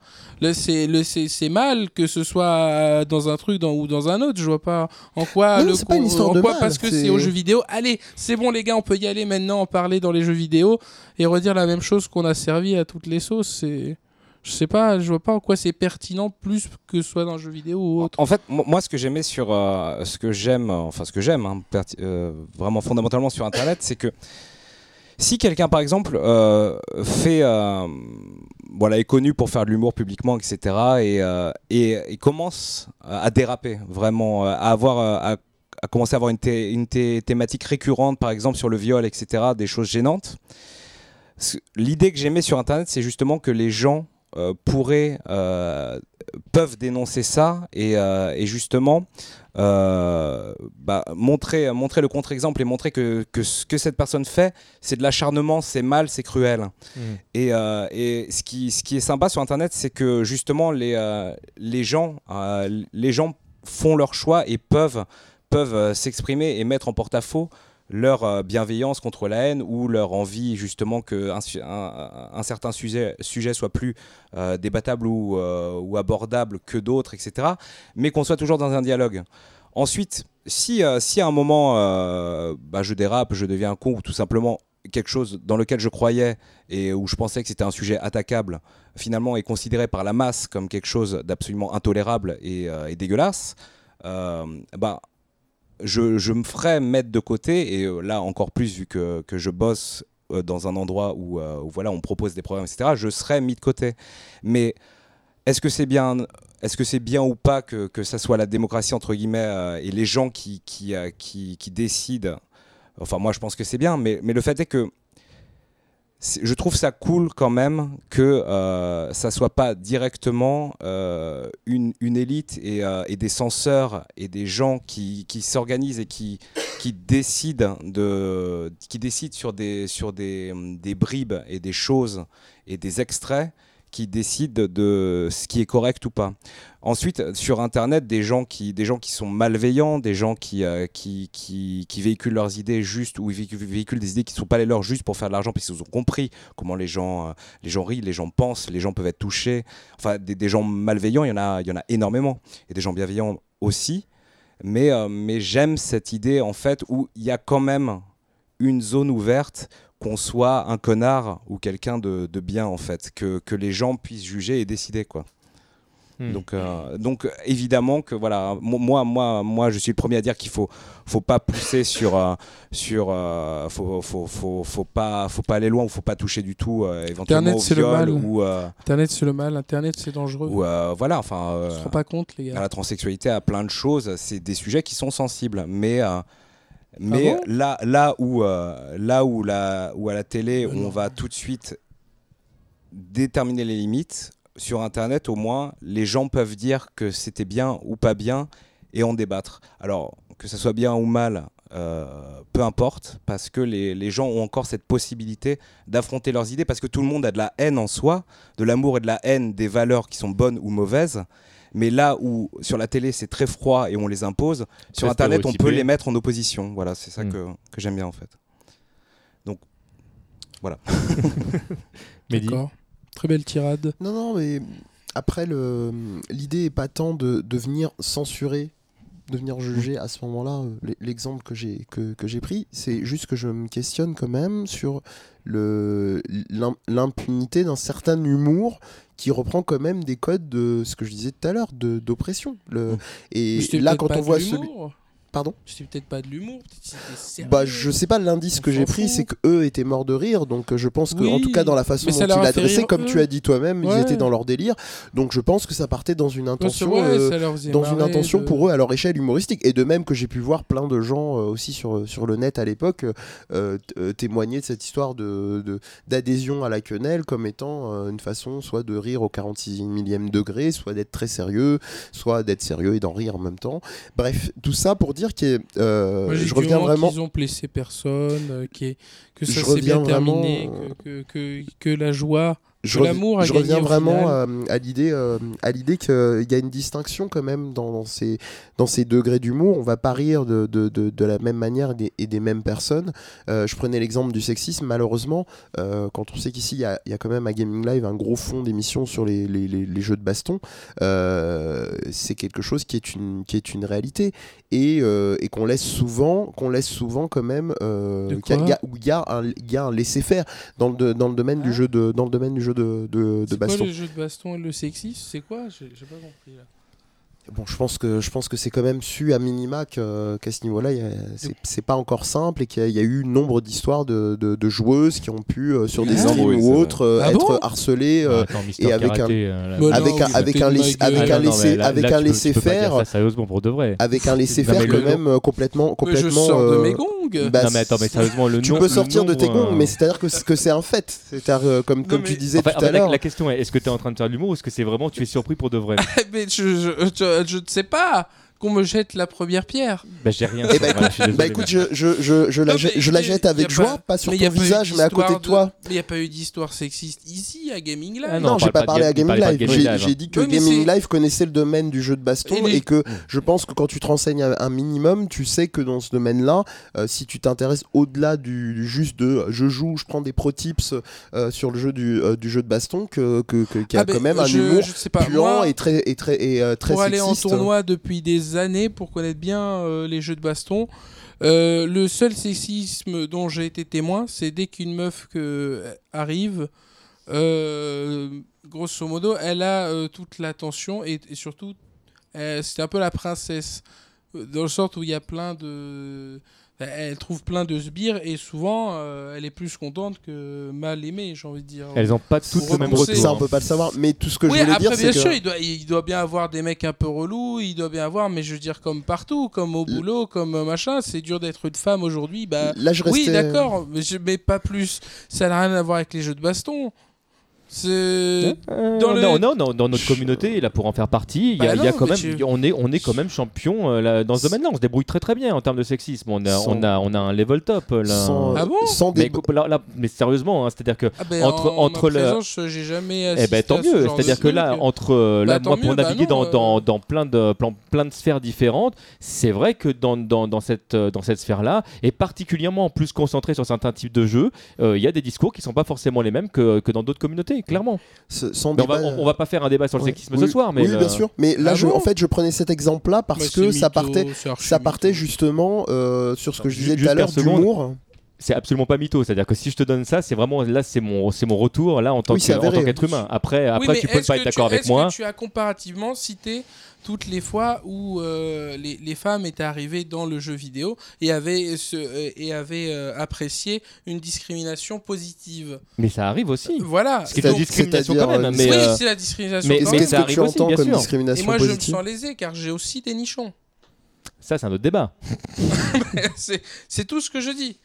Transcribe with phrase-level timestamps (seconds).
[0.52, 4.38] C'est mal que ce soit dans un truc dans, ou dans un autre.
[4.38, 5.64] Je vois pas en quoi.
[5.64, 7.64] Non, pas une histoire de quoi, Parce que c'est aux jeux vidéo.
[7.66, 10.32] Allez, c'est bon, les gars, on peut y aller maintenant, en parler dans les jeux
[10.32, 10.78] vidéo
[11.18, 13.96] et redire la même chose qu'on a servi à toutes les sauces c'est
[14.46, 17.38] je sais pas, je vois pas en quoi c'est pertinent plus que soit dans le
[17.38, 18.18] jeu vidéo ou autre.
[18.20, 21.44] En fait, moi, ce que j'aimais sur, euh, ce que j'aime, enfin ce que j'aime,
[21.46, 21.62] hein,
[21.98, 24.12] euh, vraiment fondamentalement sur Internet, c'est que
[25.18, 27.42] si quelqu'un, par exemple, euh, fait,
[28.72, 30.76] voilà, est connu pour faire de l'humour publiquement, etc.,
[31.70, 35.38] et, et, commence à déraper, vraiment, à avoir, à,
[35.90, 40.36] commencer à avoir une thématique récurrente, par exemple sur le viol, etc., des choses gênantes
[41.76, 44.06] l'idée que j'aimais sur Internet, c'est justement que les gens
[44.64, 45.18] pourraient
[46.52, 49.06] peuvent dénoncer ça et, et justement
[49.58, 54.54] euh, bah, montrer, montrer le contre-exemple et montrer que, que, ce que cette personne fait,
[54.82, 56.60] c'est de l'acharnement, c'est mal, c'est cruel.
[56.94, 57.00] Mmh.
[57.32, 60.92] Et, euh, et, ce, qui, ce qui est sympa sur Internet, c'est que justement, les,
[60.94, 62.16] euh, les, gens,
[62.92, 63.34] les gens
[63.64, 65.04] font leur choix et peuvent,
[65.48, 67.48] peuvent s'exprimer et mettre en porte-à-faux
[67.88, 73.16] leur bienveillance contre la haine ou leur envie justement qu'un un, certain sujet,
[73.52, 73.94] soit plus
[74.58, 77.54] débattable ou, ou, abordable que d'autres, etc.
[77.94, 79.22] Mais qu'on soit toujours dans un dialogue.
[79.76, 84.00] Ensuite, si, euh, si à un moment euh, bah, je dérape, je deviens con ou
[84.00, 84.58] tout simplement
[84.90, 86.36] quelque chose dans lequel je croyais
[86.70, 88.60] et où je pensais que c'était un sujet attaquable,
[88.96, 93.54] finalement est considéré par la masse comme quelque chose d'absolument intolérable et, euh, dégueulasse,
[94.02, 95.00] bah,
[95.82, 100.04] je, me ferais mettre de côté, et là encore plus vu que, que je bosse
[100.30, 103.60] dans un endroit où, où, voilà, on propose des programmes, etc., je serais mis de
[103.60, 103.94] côté.
[104.42, 104.74] Mais
[105.46, 106.16] est-ce que c'est bien
[106.62, 109.80] est-ce que c'est bien ou pas que, que ça soit la démocratie entre guillemets euh,
[109.82, 112.38] et les gens qui, qui, euh, qui, qui, décident?
[112.98, 114.90] Enfin, moi je pense que c'est bien, mais, mais le fait est que
[116.20, 122.16] je trouve ça cool quand même que euh, ça soit pas directement euh, une, une,
[122.16, 126.38] élite et, et, des censeurs et des gens qui, qui s'organisent et qui,
[126.78, 128.98] qui, décident de, qui
[129.32, 132.24] sur, des, sur des, des bribes et des choses
[132.66, 133.52] et des extraits
[133.90, 136.34] qui décident de ce qui est correct ou pas.
[136.82, 140.86] Ensuite, sur Internet, des gens qui, des gens qui sont malveillants, des gens qui, euh,
[140.86, 144.66] qui, qui, véhiculent leurs idées juste ou véhiculent des idées qui ne sont pas les
[144.66, 147.32] leurs juste pour faire de l'argent parce qu'ils ont compris comment les gens, euh,
[147.62, 149.64] les gens rient, les gens pensent, les gens peuvent être touchés.
[149.98, 152.40] Enfin, des, des, gens malveillants, il y, en a, il y en a énormément.
[152.68, 154.06] Et des gens bienveillants aussi.
[154.62, 158.00] Mais, euh, mais j'aime cette idée, en fait, où il y a quand même
[158.58, 159.68] une zone ouverte
[159.98, 164.24] qu'on soit un connard ou quelqu'un de, bien en fait, que, que, les gens puissent
[164.24, 165.24] juger et décider quoi.
[166.18, 166.32] Hmm.
[166.32, 170.35] Donc, euh, donc évidemment que voilà, moi, moi, moi, je suis le premier à dire
[170.35, 170.70] qu'il faut,
[171.05, 172.35] faut pas pousser sur, euh,
[172.73, 176.40] sur, euh, faut, faut, faut, faut, pas, faut pas aller loin ou faut pas toucher
[176.40, 178.43] du tout éventuellement Internet, au viol ou.
[178.43, 180.48] Internet c'est le mal, Internet c'est dangereux.
[180.48, 180.64] Ou
[180.97, 181.59] voilà, enfin.
[181.60, 182.59] on se rend pas compte les gars.
[182.59, 186.01] À la transsexualité, à plein de choses, c'est des sujets qui sont sensibles, mais
[186.98, 191.10] mais ah là, là, où, euh, là où, la, où à la télé, on va
[191.10, 191.78] tout de suite
[192.93, 197.97] déterminer les limites, sur Internet, au moins, les gens peuvent dire que c'était bien ou
[197.97, 198.48] pas bien
[198.93, 199.60] et en débattre.
[199.81, 202.06] Alors, que ce soit bien ou mal, euh,
[202.52, 206.81] peu importe, parce que les, les, gens ont encore cette possibilité d'affronter leurs idées, parce
[206.81, 208.24] que tout le monde a de la haine en soi,
[208.56, 211.24] de l'amour et de la haine des valeurs qui sont bonnes ou mauvaises.
[211.76, 215.44] Mais là où sur la télé c'est très froid et on les impose, sur Internet
[215.44, 216.72] on peut les mettre en opposition.
[216.72, 217.32] Voilà, c'est ça hmm.
[217.32, 218.30] que, que j'aime bien en fait.
[219.44, 219.60] Donc
[220.62, 220.78] voilà.
[222.30, 222.70] D'accord.
[223.14, 223.92] Très belle tirade.
[224.00, 224.60] Non, non, mais
[225.14, 225.46] après,
[226.30, 228.70] l'idée est pas tant de, de venir censurer
[229.30, 233.04] de venir juger à ce moment-là euh, l'exemple que j'ai que, que j'ai pris c'est
[233.04, 235.02] juste que je me questionne quand même sur
[235.44, 236.22] le
[236.86, 238.78] l'impunité d'un certain humour
[239.16, 242.56] qui reprend quand même des codes de ce que je disais tout à l'heure, d'oppression.
[242.68, 242.97] Le...
[243.32, 244.68] Et là, quand on voit celui.
[245.36, 246.60] Pardon C'est peut-être pas de l'humour.
[247.50, 250.46] Bah, je sais pas, l'indice que j'ai pris, c'est qu'eux étaient morts de rire.
[250.46, 253.20] Donc je pense que, en tout cas, dans la façon dont ils l'adressaient, comme tu
[253.20, 254.74] as dit toi-même, ils étaient dans leur délire.
[255.12, 258.70] Donc je pense que ça partait dans une intention, euh, dans une intention pour eux
[258.70, 259.60] à leur échelle humoristique.
[259.62, 262.36] Et de même que j'ai pu voir plein de gens euh, aussi sur, sur le
[262.36, 263.04] net à l'époque
[263.52, 263.76] euh,
[264.16, 268.96] témoigner de cette histoire d'adhésion de, à la quenelle comme étant une façon soit de
[268.96, 271.78] rire au 46 millième degré, soit d'être très sérieux,
[272.12, 273.82] soit d'être sérieux et d'en rire en même temps.
[274.16, 277.10] Bref, tout ça pour dire que euh, je reviens vraiment.
[277.10, 278.66] Qu'ils ont blessé personne, euh,
[279.34, 280.70] que ça s'est bien terminé,
[281.04, 285.72] que, que, que, la joie je, l'amour je reviens vraiment euh, à l'idée euh, à
[285.72, 288.38] l'idée qu'il y a une distinction quand même dans, ces,
[288.78, 289.78] dans ces degrés d'humour.
[289.78, 293.12] On va pas rire de, de, de, la même manière et des, mêmes personnes.
[293.48, 294.86] Euh, je prenais l'exemple du sexisme.
[294.86, 295.46] Malheureusement,
[295.76, 298.14] quand on sait qu'ici, il y a, y a, quand même à Gaming Live un
[298.14, 300.60] gros fond d'émissions sur les, les, les, jeux de baston,
[301.00, 304.32] c'est quelque chose qui est une, qui est une réalité
[304.70, 309.52] et, et qu'on laisse souvent qu'on laisse souvent quand même qu'il y, y, a un,
[309.70, 310.44] y a un laisser-faire
[310.78, 313.44] dans le, dans le domaine du jeu de dans le domaine du jeu de, de,
[313.48, 313.78] de baston.
[313.78, 315.68] Quoi, le jeu de baston et le sexisme, c'est quoi?
[315.68, 316.62] J'ai pas compris là.
[317.55, 320.01] Bon, je pense que je pense que c'est quand même su à minima qu'à
[320.51, 320.90] ce niveau-là,
[321.62, 325.20] c'est pas encore simple et qu'il y, a eu nombre d'histoires de, de, de, joueuses
[325.20, 328.44] qui ont pu euh, sur des streams ou autres euh, ah être harcelées euh,
[328.78, 329.24] et avec un,
[329.93, 330.66] avec, un, avec un
[331.01, 333.97] avec un laisser avec un laisser faire sérieusement pour de vrai.
[333.98, 337.06] avec un laisser faire quand même complètement complètement je sors de mes gonds
[337.51, 339.73] Bah, non mais attends, mais sérieusement, le Tu nom- peux le sortir de tes gongs,
[339.73, 341.20] euh, mais c'est-à-dire que, que c'est un fait.
[341.31, 343.10] C'est-à-dire, euh, comme, comme mais- tu disais en fait- tout en fait, à l'heure.
[343.10, 344.62] la question est est-ce que tu es en train de faire de l'humour ou est-ce
[344.62, 345.97] que c'est vraiment tu es surpris pour de vrai?
[346.32, 346.94] Mais je,
[347.42, 350.04] je, je, je ne sais pas qu'on me jette la première pierre.
[350.24, 350.66] Bah j'ai rien.
[350.72, 353.46] Eh bah, je Bah écoute, mais- je, je, je, je la, Non, je la jette
[353.46, 355.72] avec joie, pas sur ton visage, mais à côté de toi.
[355.84, 358.28] Mais il n'y a pas eu d'histoire sexiste ici à Gaming Live.
[358.30, 359.58] Ah Non, on j'ai pas pas parlé à Gaming Live.
[359.58, 360.14] Gaming J'ai Live, hein.
[360.16, 362.80] dit que Oui, Gaming Live connaissait le domaine du jeu de baston Et les- et
[362.80, 366.10] que je pense que quand tu te renseignes un minimum, tu sais que dans ce
[366.10, 366.64] domaine-là,
[366.96, 370.52] euh, si tu t'intéresses au-delà du, juste de euh, je joue, je prends des pro
[370.52, 370.94] tips
[371.34, 373.96] euh, sur le jeu du, euh, du jeu de baston, que, que, que- qu'il y
[373.96, 375.24] a Ah, ben, quand même un je, humour je sais pas.
[375.24, 379.10] puant et très, et très, et, très pour aller en tournoi depuis des années, pour
[379.10, 380.86] connaître bien euh, les jeux de baston,
[381.43, 386.68] euh, le seul sexisme dont j'ai été témoin, c'est dès qu'une meuf que, euh, arrive,
[388.68, 391.74] grosso modo, elle a toute l'attention et, et surtout,
[392.35, 393.82] c'est un peu la princesse,
[394.32, 396.40] dans le sort où il y a plein de...
[396.78, 401.32] Elle trouve plein de sbires et souvent euh, elle est plus contente que mal aimée,
[401.34, 401.86] j'ai envie de dire.
[401.94, 403.16] Elles ont pas toutes le même retour.
[403.16, 403.38] Ça, on hein.
[403.38, 403.92] peut pas le savoir.
[403.96, 405.36] Mais tout ce que oui, je voulais après, dire, bien c'est sûr, que.
[405.36, 408.28] il doit, il doit bien avoir des mecs un peu relous, il doit bien avoir,
[408.28, 411.40] mais je veux dire, comme partout, comme au Le- boulot, comme euh, machin, c'est dur
[411.40, 412.46] d'être une femme aujourd'hui.
[412.46, 413.20] Bah, Là, je restais.
[413.20, 415.00] oui, d'accord, mais, je- mais pas plus.
[415.30, 416.92] Ça n'a rien à voir avec les jeux de baston.
[417.84, 418.54] Euh,
[419.00, 421.66] Dans le- Non, non, non, dans notre communauté, là pour en faire partie, il y
[421.66, 423.14] a, Bah il y a non, quand mais même, tu- on est, on est quand
[423.14, 424.68] même champion euh, là, dans ce domaine-là.
[424.72, 426.30] On se débrouille très très bien en termes de sexisme.
[426.30, 428.04] On a, Sans- on a, on a un level top là.
[428.04, 431.84] Sans, Ah bon sans mais, là- là- sérieusement, hein, c'est-à-dire que Ah ben, Entre- en,
[431.84, 435.54] entre le- j'ai jamais Eh ben tant ce mieux, c'est-à-dire que là, entre euh, là,
[435.58, 436.98] Bah, tant moi pour mieux, bah naviguer dans, euh.
[437.06, 441.22] plein de plein, plein de sphères différentes, c'est vrai que dans, dans, dans cette dans
[441.22, 444.50] cette sphère-là, et particulièrement plus concentré sur certains types de jeux,
[444.80, 447.18] il y a des discours qui sont pas forcément les mêmes que, que dans d'autres
[447.18, 447.98] communautés, clairement.
[448.28, 450.05] ce- Sans Mais on va, débat- on, on va pas faire un débat sur le
[450.05, 450.10] Ouais.
[450.10, 451.30] sexisme Oui, ce soir, mais oui, le- bien sûr.
[451.38, 453.78] Mais là, Ah je, bon en fait, je prenais cet exemple-là parce Bah, que c'est
[453.78, 454.26] ça partait,
[454.59, 457.94] ça partait justement euh, sur ce que je disais tout à l'heure d'humour.
[458.38, 459.24] c'est absolument pas mytho.
[459.24, 462.02] C'est-à-dire que si je te donne ça, c'est vraiment là, c'est mon, c'est mon retour
[462.02, 462.84] là en tant Oui, que- c'est en tant avéré.
[462.84, 463.26] qu'être humain.
[463.30, 465.09] Après, Oui, après tu peux pas être d'accord avec moi.
[465.09, 466.62] que tu as comparativement cité
[467.06, 471.30] toutes les fois où euh, les, les femmes étaient arrivées dans le jeu vidéo et
[471.30, 475.78] avaient, ce- euh, et avaient euh, apprécié une discrimination positive.
[475.98, 476.78] Mais ça arrive aussi.
[476.80, 477.24] Voilà.
[477.24, 478.56] Ce qui est une Donc- discrimination quand même.
[478.56, 479.68] Mais, oui, euh, c'est la discrimination.
[479.68, 480.08] mais- quand Qu'est-ce mais même.
[480.08, 481.14] ça arrive aussi, bien comme sûr.
[481.36, 483.52] Et moi, je me sens lésé car j'ai aussi des nichons.
[484.40, 485.14] ça, c'est un autre débat.
[486.36, 487.78] c'est c'est tout ce que je dis.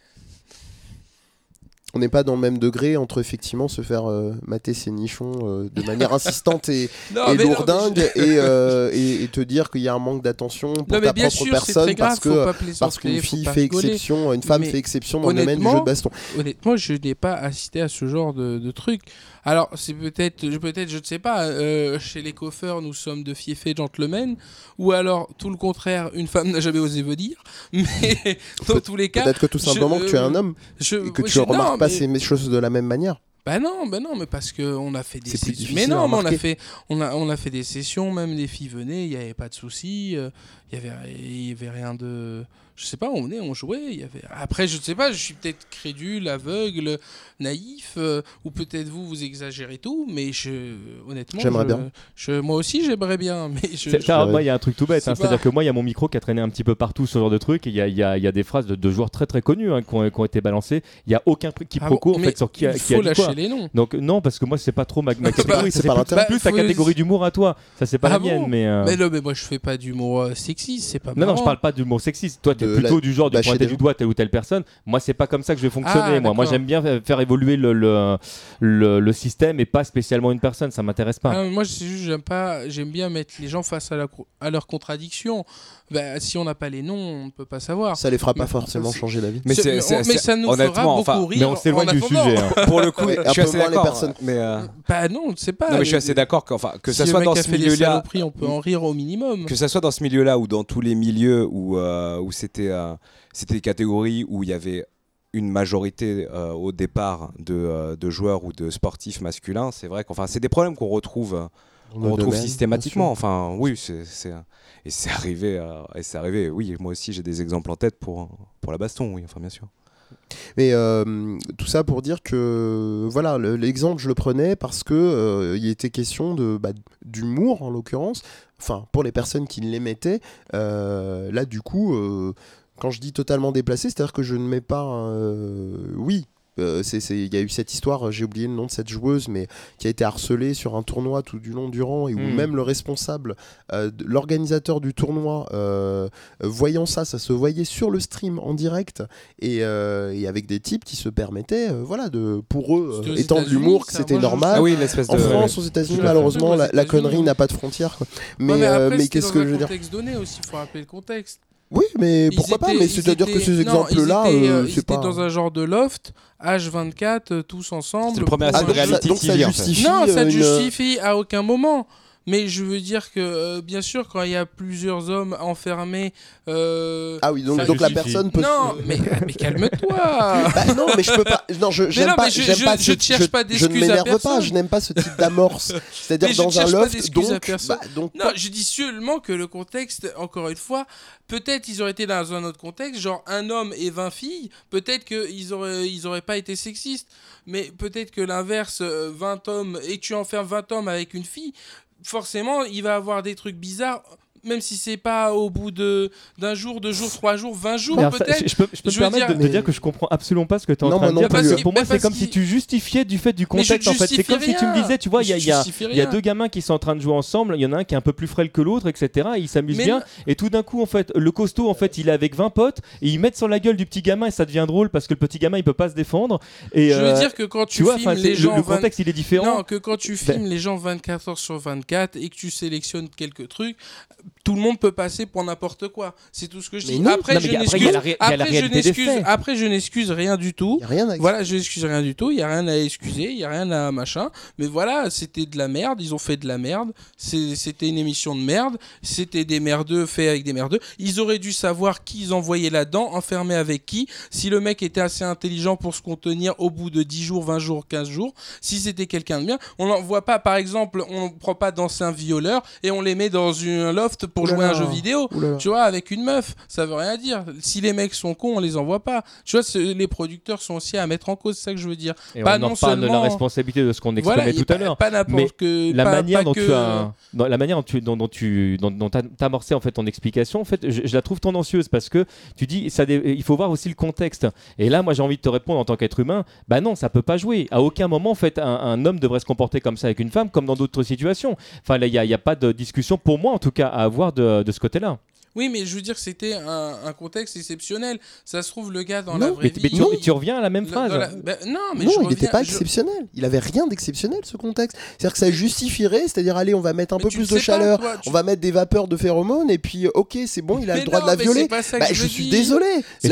[1.94, 5.32] On n'est pas dans le même degré entre effectivement se faire euh, mater ses nichons
[5.44, 9.42] euh, de manière insistante et, Non, et non, lourdingue je- et, euh, et, et te
[9.42, 12.20] dire qu'il y a un manque d'attention pour Non, ta propre sûr, personne grave, parce
[12.20, 15.66] que parce qu'une fille fait exception, une femme Mais fait exception dans le domaine du
[15.66, 16.10] jeu de baston.
[16.40, 19.02] Honnêtement, je n'ai pas assisté à ce genre de, de truc.
[19.44, 23.24] Alors, c'est peut-être, je- peut-être, je ne sais pas, euh, chez les coffeurs, nous sommes
[23.24, 24.36] de fiefés gentlemen,
[24.78, 27.44] ou alors, tout le contraire, une femme n'a jamais osé venir.
[27.74, 28.38] Mais
[28.68, 30.54] dans tous les cas, Peut-être que tout je- simplement que tu es un euh, homme
[30.80, 33.20] je, et que tu ne remarques non, pas mais- ces choses de la même manière.
[33.44, 35.74] Bah non, bah non, mais parce que on a fait des C'est sessions.
[35.74, 36.60] Mais non, mais on a fait,
[36.90, 39.50] on a, on a fait des sessions, même les filles venaient, il n'y avait pas
[39.50, 40.30] de souci, euh,
[40.72, 42.44] il y avait, il y avait rien de,
[42.76, 44.22] je sais pas, on venait, on jouait, il y avait.
[44.30, 46.98] Après, je ne sais pas, je suis peut-être crédule, aveugle,
[47.40, 50.76] naïf, euh, ou peut-être vous vous exagérez tout, mais je,
[51.10, 51.92] honnêtement, J'aimerais je- bien.
[52.16, 53.90] je- moi aussi, j'aimerais bien, mais je.
[53.90, 55.04] C'est- je- ça, moi, il y a un truc tout bête.
[55.04, 56.50] C'est hein, C'est-à-dire pas- que moi, il y a mon micro qui a traîné un
[56.50, 57.68] petit peu partout, ce genre de truc.
[57.68, 59.82] et Il y a, y y des phrases de, de joueurs très très connus hein,
[59.82, 60.84] qui, ont, qui ont été balancées.
[61.08, 62.80] Il n'y a aucun truc qui Ah proco bon, en fait sur qui a, il
[62.82, 63.34] qui a faut lâcher quoi.
[63.34, 63.70] les noms.
[63.74, 65.72] Donc non, parce que moi, c'est pas trop ma, ma C'est pas- catégorie.
[65.72, 66.26] c'est pas c'est l'intérêt.
[66.28, 67.58] plus, plus ta Bah, catégorie d'humour à toi.
[67.80, 68.66] Ça, c'est pas Ah la bon mienne, mais.
[68.68, 71.28] euh, Mais non, mais moi je fais pas d'humour euh, sexiste, c'est pas Non, non,
[71.28, 71.44] je marrant.
[71.46, 72.42] parle pas d'humour sexiste.
[72.42, 74.14] Toi, tu es De plutôt la- du genre de pointer des du doigt telle ou
[74.14, 74.64] telle personne.
[74.86, 76.18] Moi, c'est pas comme ça que je vais fonctionner.
[76.18, 76.52] Ah, moi, moi d'accord.
[76.54, 78.18] j'aime bien fa- faire évoluer le, le,
[78.60, 80.72] le, le système et pas spécialement une personne.
[80.72, 81.32] Ça m'intéresse pas.
[81.36, 84.08] Ah, moi, c'est juste, j'aime pas, j'aime bien mettre les gens face à, la,
[84.40, 85.46] à leurs contradictions.
[85.90, 87.98] Bah, si on n'a pas les noms, on ne peut pas savoir.
[87.98, 89.42] Ça les fera pas Mais- forcément changer la vie.
[89.46, 91.38] Mais C'est- c'est- c'est- ça nous fera honnêtement, beaucoup enfin, rire.
[91.40, 92.24] Mais on s'éloigne en du attendant.
[92.24, 92.38] sujet.
[92.38, 92.66] hein.
[92.66, 93.84] Pour le coup, Ouais, je un suis peu assez moins les d'accord.
[93.92, 94.14] personnes.
[94.22, 95.68] Mais euh, Bah non, c'est pas.
[95.70, 97.26] non, mais je suis euh, assez d'accord que, enfin, que si ça le soit mec
[97.26, 99.46] dans a ce fait des milieu-là, saloperies, on peut en rire au minimum.
[99.46, 102.70] que ça soit dans ce milieu-là ou dans tous les milieux où, euh, où c'était
[102.70, 102.94] euh,
[103.34, 104.86] c'était des catégories où il y avait
[105.34, 110.04] une majorité euh, au départ de, euh, de joueurs ou de sportifs masculins, c'est vrai
[110.04, 111.48] qu'enfin c'est des problèmes qu'on retrouve euh,
[111.96, 113.12] le retrouve domaine, systématiquement.
[113.12, 114.04] Enfin, oui, c'est
[114.84, 115.52] et c'est arrivé
[115.96, 116.50] et c'est arrivé.
[116.50, 118.30] Oui, moi aussi j'ai des exemples en tête pour
[118.62, 119.14] pour la baston.
[119.14, 119.68] Oui, enfin bien sûr.
[120.58, 124.94] Mais euh, tout ça pour dire que voilà, le- l'exemple je le prenais parce que
[124.94, 126.72] euh, il était question de bah,
[127.06, 128.22] d'humour en l'occurrence.
[128.60, 130.20] Enfin, pour les personnes qui l'émettaient,
[130.54, 132.34] euh, là du coup, euh,
[132.80, 134.86] quand je dis totalement déplacé, c'est-à-dire que je ne mets pas,
[135.96, 136.26] oui,
[136.58, 139.48] il y a eu cette histoire, j'ai oublié le nom de cette joueuse, mais
[139.78, 142.36] qui a été harcelée sur un tournoi tout du long durant, et où hmm.
[142.36, 143.36] même le responsable,
[144.06, 145.48] l'organisateur du tournoi,
[146.42, 149.04] voyant ça, ça se voyait sur le stream en direct,
[149.40, 153.94] et, avec des types qui se permettaient, voilà, de, pour eux, étant de l'humour, que
[153.94, 154.54] c'était normal.
[154.56, 154.76] Ah oui,
[155.10, 157.98] en France, aux États-Unis, malheureusement, la, connerie n'a pas de frontières.
[158.40, 161.40] Mais, mais, qu'est-ce que je veux dire contexte donné aussi, il faut rappeler le contexte.
[161.72, 164.98] Oui, mais pourquoi pas Mais c'est-à-dire que ces exemples-là, euh, euh, c'est pas.
[164.98, 168.12] dans un genre de loft, H24, euh, tous ensemble.
[168.16, 169.84] C'est le premier de réalité Donc ça justifie.
[169.86, 171.88] Non, ça ne justifie à aucun moment.
[172.28, 176.14] Mais je veux dire que, euh, bien sûr, quand il y a plusieurs hommes enfermés.
[176.48, 178.42] Euh, ah oui, donc, donc la personne peut.
[178.42, 179.98] Non, mais, mais calme-toi
[180.56, 181.44] bah Non, mais je peux pas.
[181.60, 182.30] Non, je n'aime pas.
[182.30, 183.68] Je, je, pas, je, ne cherche pas d'excuses.
[183.68, 185.74] Je ne m'énerve pas, je n'aime pas ce type d'amorce.
[185.92, 187.12] C'est-à-dire dans un loft.
[187.12, 190.86] Donc, bah, donc, non, je dis seulement que le contexte, encore une fois,
[191.28, 195.06] peut-être ils auraient été dans un autre contexte, genre un homme et 20 filles, peut-être
[195.06, 197.08] qu'ils auraient, ils auraient pas été sexistes.
[197.48, 201.54] Mais peut-être que l'inverse, 20 euh, hommes, et tu enfermes 20 hommes avec une fille
[202.04, 204.04] forcément, il va avoir des trucs bizarres
[204.44, 207.98] même si c'est pas au bout de d'un jour, deux jours, trois jours, vingt jours
[207.98, 208.48] peut-être.
[208.48, 210.68] Je peux, je peux me permettre de me dire que je comprends absolument pas ce
[210.68, 211.30] que tu es en train de dire.
[211.30, 213.88] Parce que pour moi, c'est comme si tu justifiais du fait du contexte.
[213.88, 216.22] En fait, c'est comme si tu me disais, tu vois, il y, y, a deux
[216.22, 217.56] gamins qui sont en train de jouer ensemble.
[217.56, 219.30] Il y en a un qui est un peu plus frêle que l'autre, etc.
[219.38, 220.02] Ils s'amusent bien.
[220.28, 222.80] Et tout d'un coup, en fait, le costaud, en fait, il est avec 20 potes
[223.02, 225.14] et ils mettent sur la gueule du petit gamin et ça devient drôle parce que
[225.14, 226.40] le petit gamin, il peut pas se défendre.
[226.74, 229.14] Et je veux euh, dire que quand tu, filmes les gens, le contexte, il est
[229.14, 229.58] différent.
[229.58, 233.10] Non, que quand tu filmes les gens 24 heures sur 24 et que tu sélectionnes
[233.10, 233.78] quelques trucs,
[234.44, 236.16] tout le monde peut passer pour n'importe quoi.
[236.32, 237.08] C'est tout ce que je dis.
[237.08, 237.52] après, je
[238.66, 239.10] n'excuse.
[239.26, 240.80] Après, je n'excuse rien du tout.
[240.84, 242.32] rien voilà, je n'excuse rien du tout.
[242.32, 243.32] Il y a rien à excuser.
[243.32, 244.30] Il y a rien à machin.
[244.58, 246.02] Mais voilà, c'était de la merde.
[246.02, 246.92] Ils ont fait de la merde.
[247.18, 248.78] C'était une émission de merde.
[249.02, 250.80] C'était des merdeux faits avec des merdeux.
[250.98, 254.08] Ils auraient dû savoir qui ils envoyaient là-dedans, enfermé avec qui.
[254.30, 257.60] Si le mec était assez intelligent pour se contenir au bout de 10 jours, 20
[257.60, 258.34] jours, 15 jours.
[258.60, 259.60] Si c'était quelqu'un de bien.
[259.78, 263.16] On n'en voit pas, par exemple, on ne prend pas d'anciens violeurs et on les
[263.16, 265.30] met dans une loft pour jouer un jeu vidéo.
[265.60, 267.44] Tu vois, avec une meuf, ça veut rien dire.
[267.60, 269.24] Si les mecs sont cons, on les envoie pas.
[269.46, 271.96] Tu vois, les producteurs sont aussi à mettre en cause, c'est ça que je veux
[271.96, 272.14] dire.
[272.36, 274.98] Et pas on non parle de la responsabilité de ce qu'on exprimait tout à l'heure.
[274.98, 275.94] Pas n'importe que.
[275.94, 279.80] La manière dont tu as, la manière dont tu, dont, tu, dont, as amorcé en
[279.80, 282.26] fait ton explication, en fait, je, la trouve tendancieuse parce que
[282.56, 284.48] tu dis, ça, il faut voir aussi le contexte.
[284.78, 287.10] Et là, moi, j'ai envie de te répondre en tant qu'être humain, bah non, ça
[287.10, 287.68] peut pas jouer.
[287.72, 290.50] À aucun moment, en fait, un, homme devrait se comporter comme ça avec une femme,
[290.50, 291.58] comme dans d'autres situations.
[291.82, 294.21] Enfin, il n'y a, a, pas de discussion pour moi, en tout cas, à avoir
[294.30, 295.18] de, de ce côté-là.
[295.56, 298.20] Oui, mais je veux dire que c'était un, contexte exceptionnel.
[298.46, 300.00] Ça se trouve, le gars dans la vraie mais, vie...
[300.12, 301.12] Mais tu, reviens à la même phrase.
[301.44, 303.28] Ben, non, mais non, il n'était pas exceptionnel.
[303.34, 304.98] Il avait rien d'exceptionnel, ce contexte.
[305.18, 308.32] C'est-à-dire que ça justifierait, c'est-à-dire, allez, on va mettre un peu plus de chaleur, on
[308.32, 311.22] va mettre des vapeurs de phéromones, et puis, ok, c'est bon, il a le droit
[311.22, 311.68] de la violer.
[311.68, 313.04] Bah, je, suis désolé.
[313.20, 313.30] C'est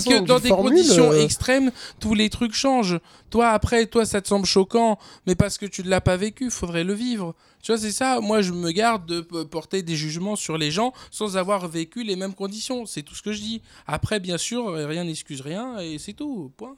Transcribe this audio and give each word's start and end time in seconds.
que 0.00 0.24
dans 0.24 0.38
des 0.38 0.50
conditions 0.50 1.12
euh, 1.12 1.24
extrêmes, 1.24 1.70
tous 2.00 2.14
les 2.14 2.30
trucs 2.30 2.54
changent. 2.54 2.98
Toi, 3.30 3.48
après, 3.48 3.86
toi, 3.86 4.04
ça 4.04 4.20
te 4.20 4.28
semble 4.28 4.46
choquant, 4.46 4.98
mais 5.26 5.34
parce 5.34 5.58
que 5.58 5.66
tu 5.66 5.82
ne 5.82 5.88
l'as 5.88 6.00
pas 6.00 6.16
vécu, 6.16 6.50
faudrait 6.50 6.84
le 6.84 6.92
vivre. 6.92 7.34
Tu 7.62 7.70
vois, 7.70 7.80
c'est 7.80 7.92
ça. 7.92 8.20
Moi, 8.20 8.42
je 8.42 8.52
me 8.52 8.72
garde 8.72 9.06
de 9.06 9.20
porter 9.44 9.82
des 9.82 9.94
jugements 9.94 10.36
sur 10.36 10.58
les 10.58 10.70
gens 10.70 10.92
sans 11.10 11.31
avoir 11.36 11.68
vécu 11.68 12.02
les 12.02 12.16
mêmes 12.16 12.34
conditions. 12.34 12.86
C'est 12.86 13.02
tout 13.02 13.14
ce 13.14 13.22
que 13.22 13.32
je 13.32 13.40
dis. 13.40 13.62
Après, 13.86 14.20
bien 14.20 14.38
sûr, 14.38 14.72
rien 14.72 15.04
n'excuse 15.04 15.40
rien 15.40 15.78
et 15.78 15.98
c'est 15.98 16.12
tout. 16.12 16.52
Point. 16.56 16.76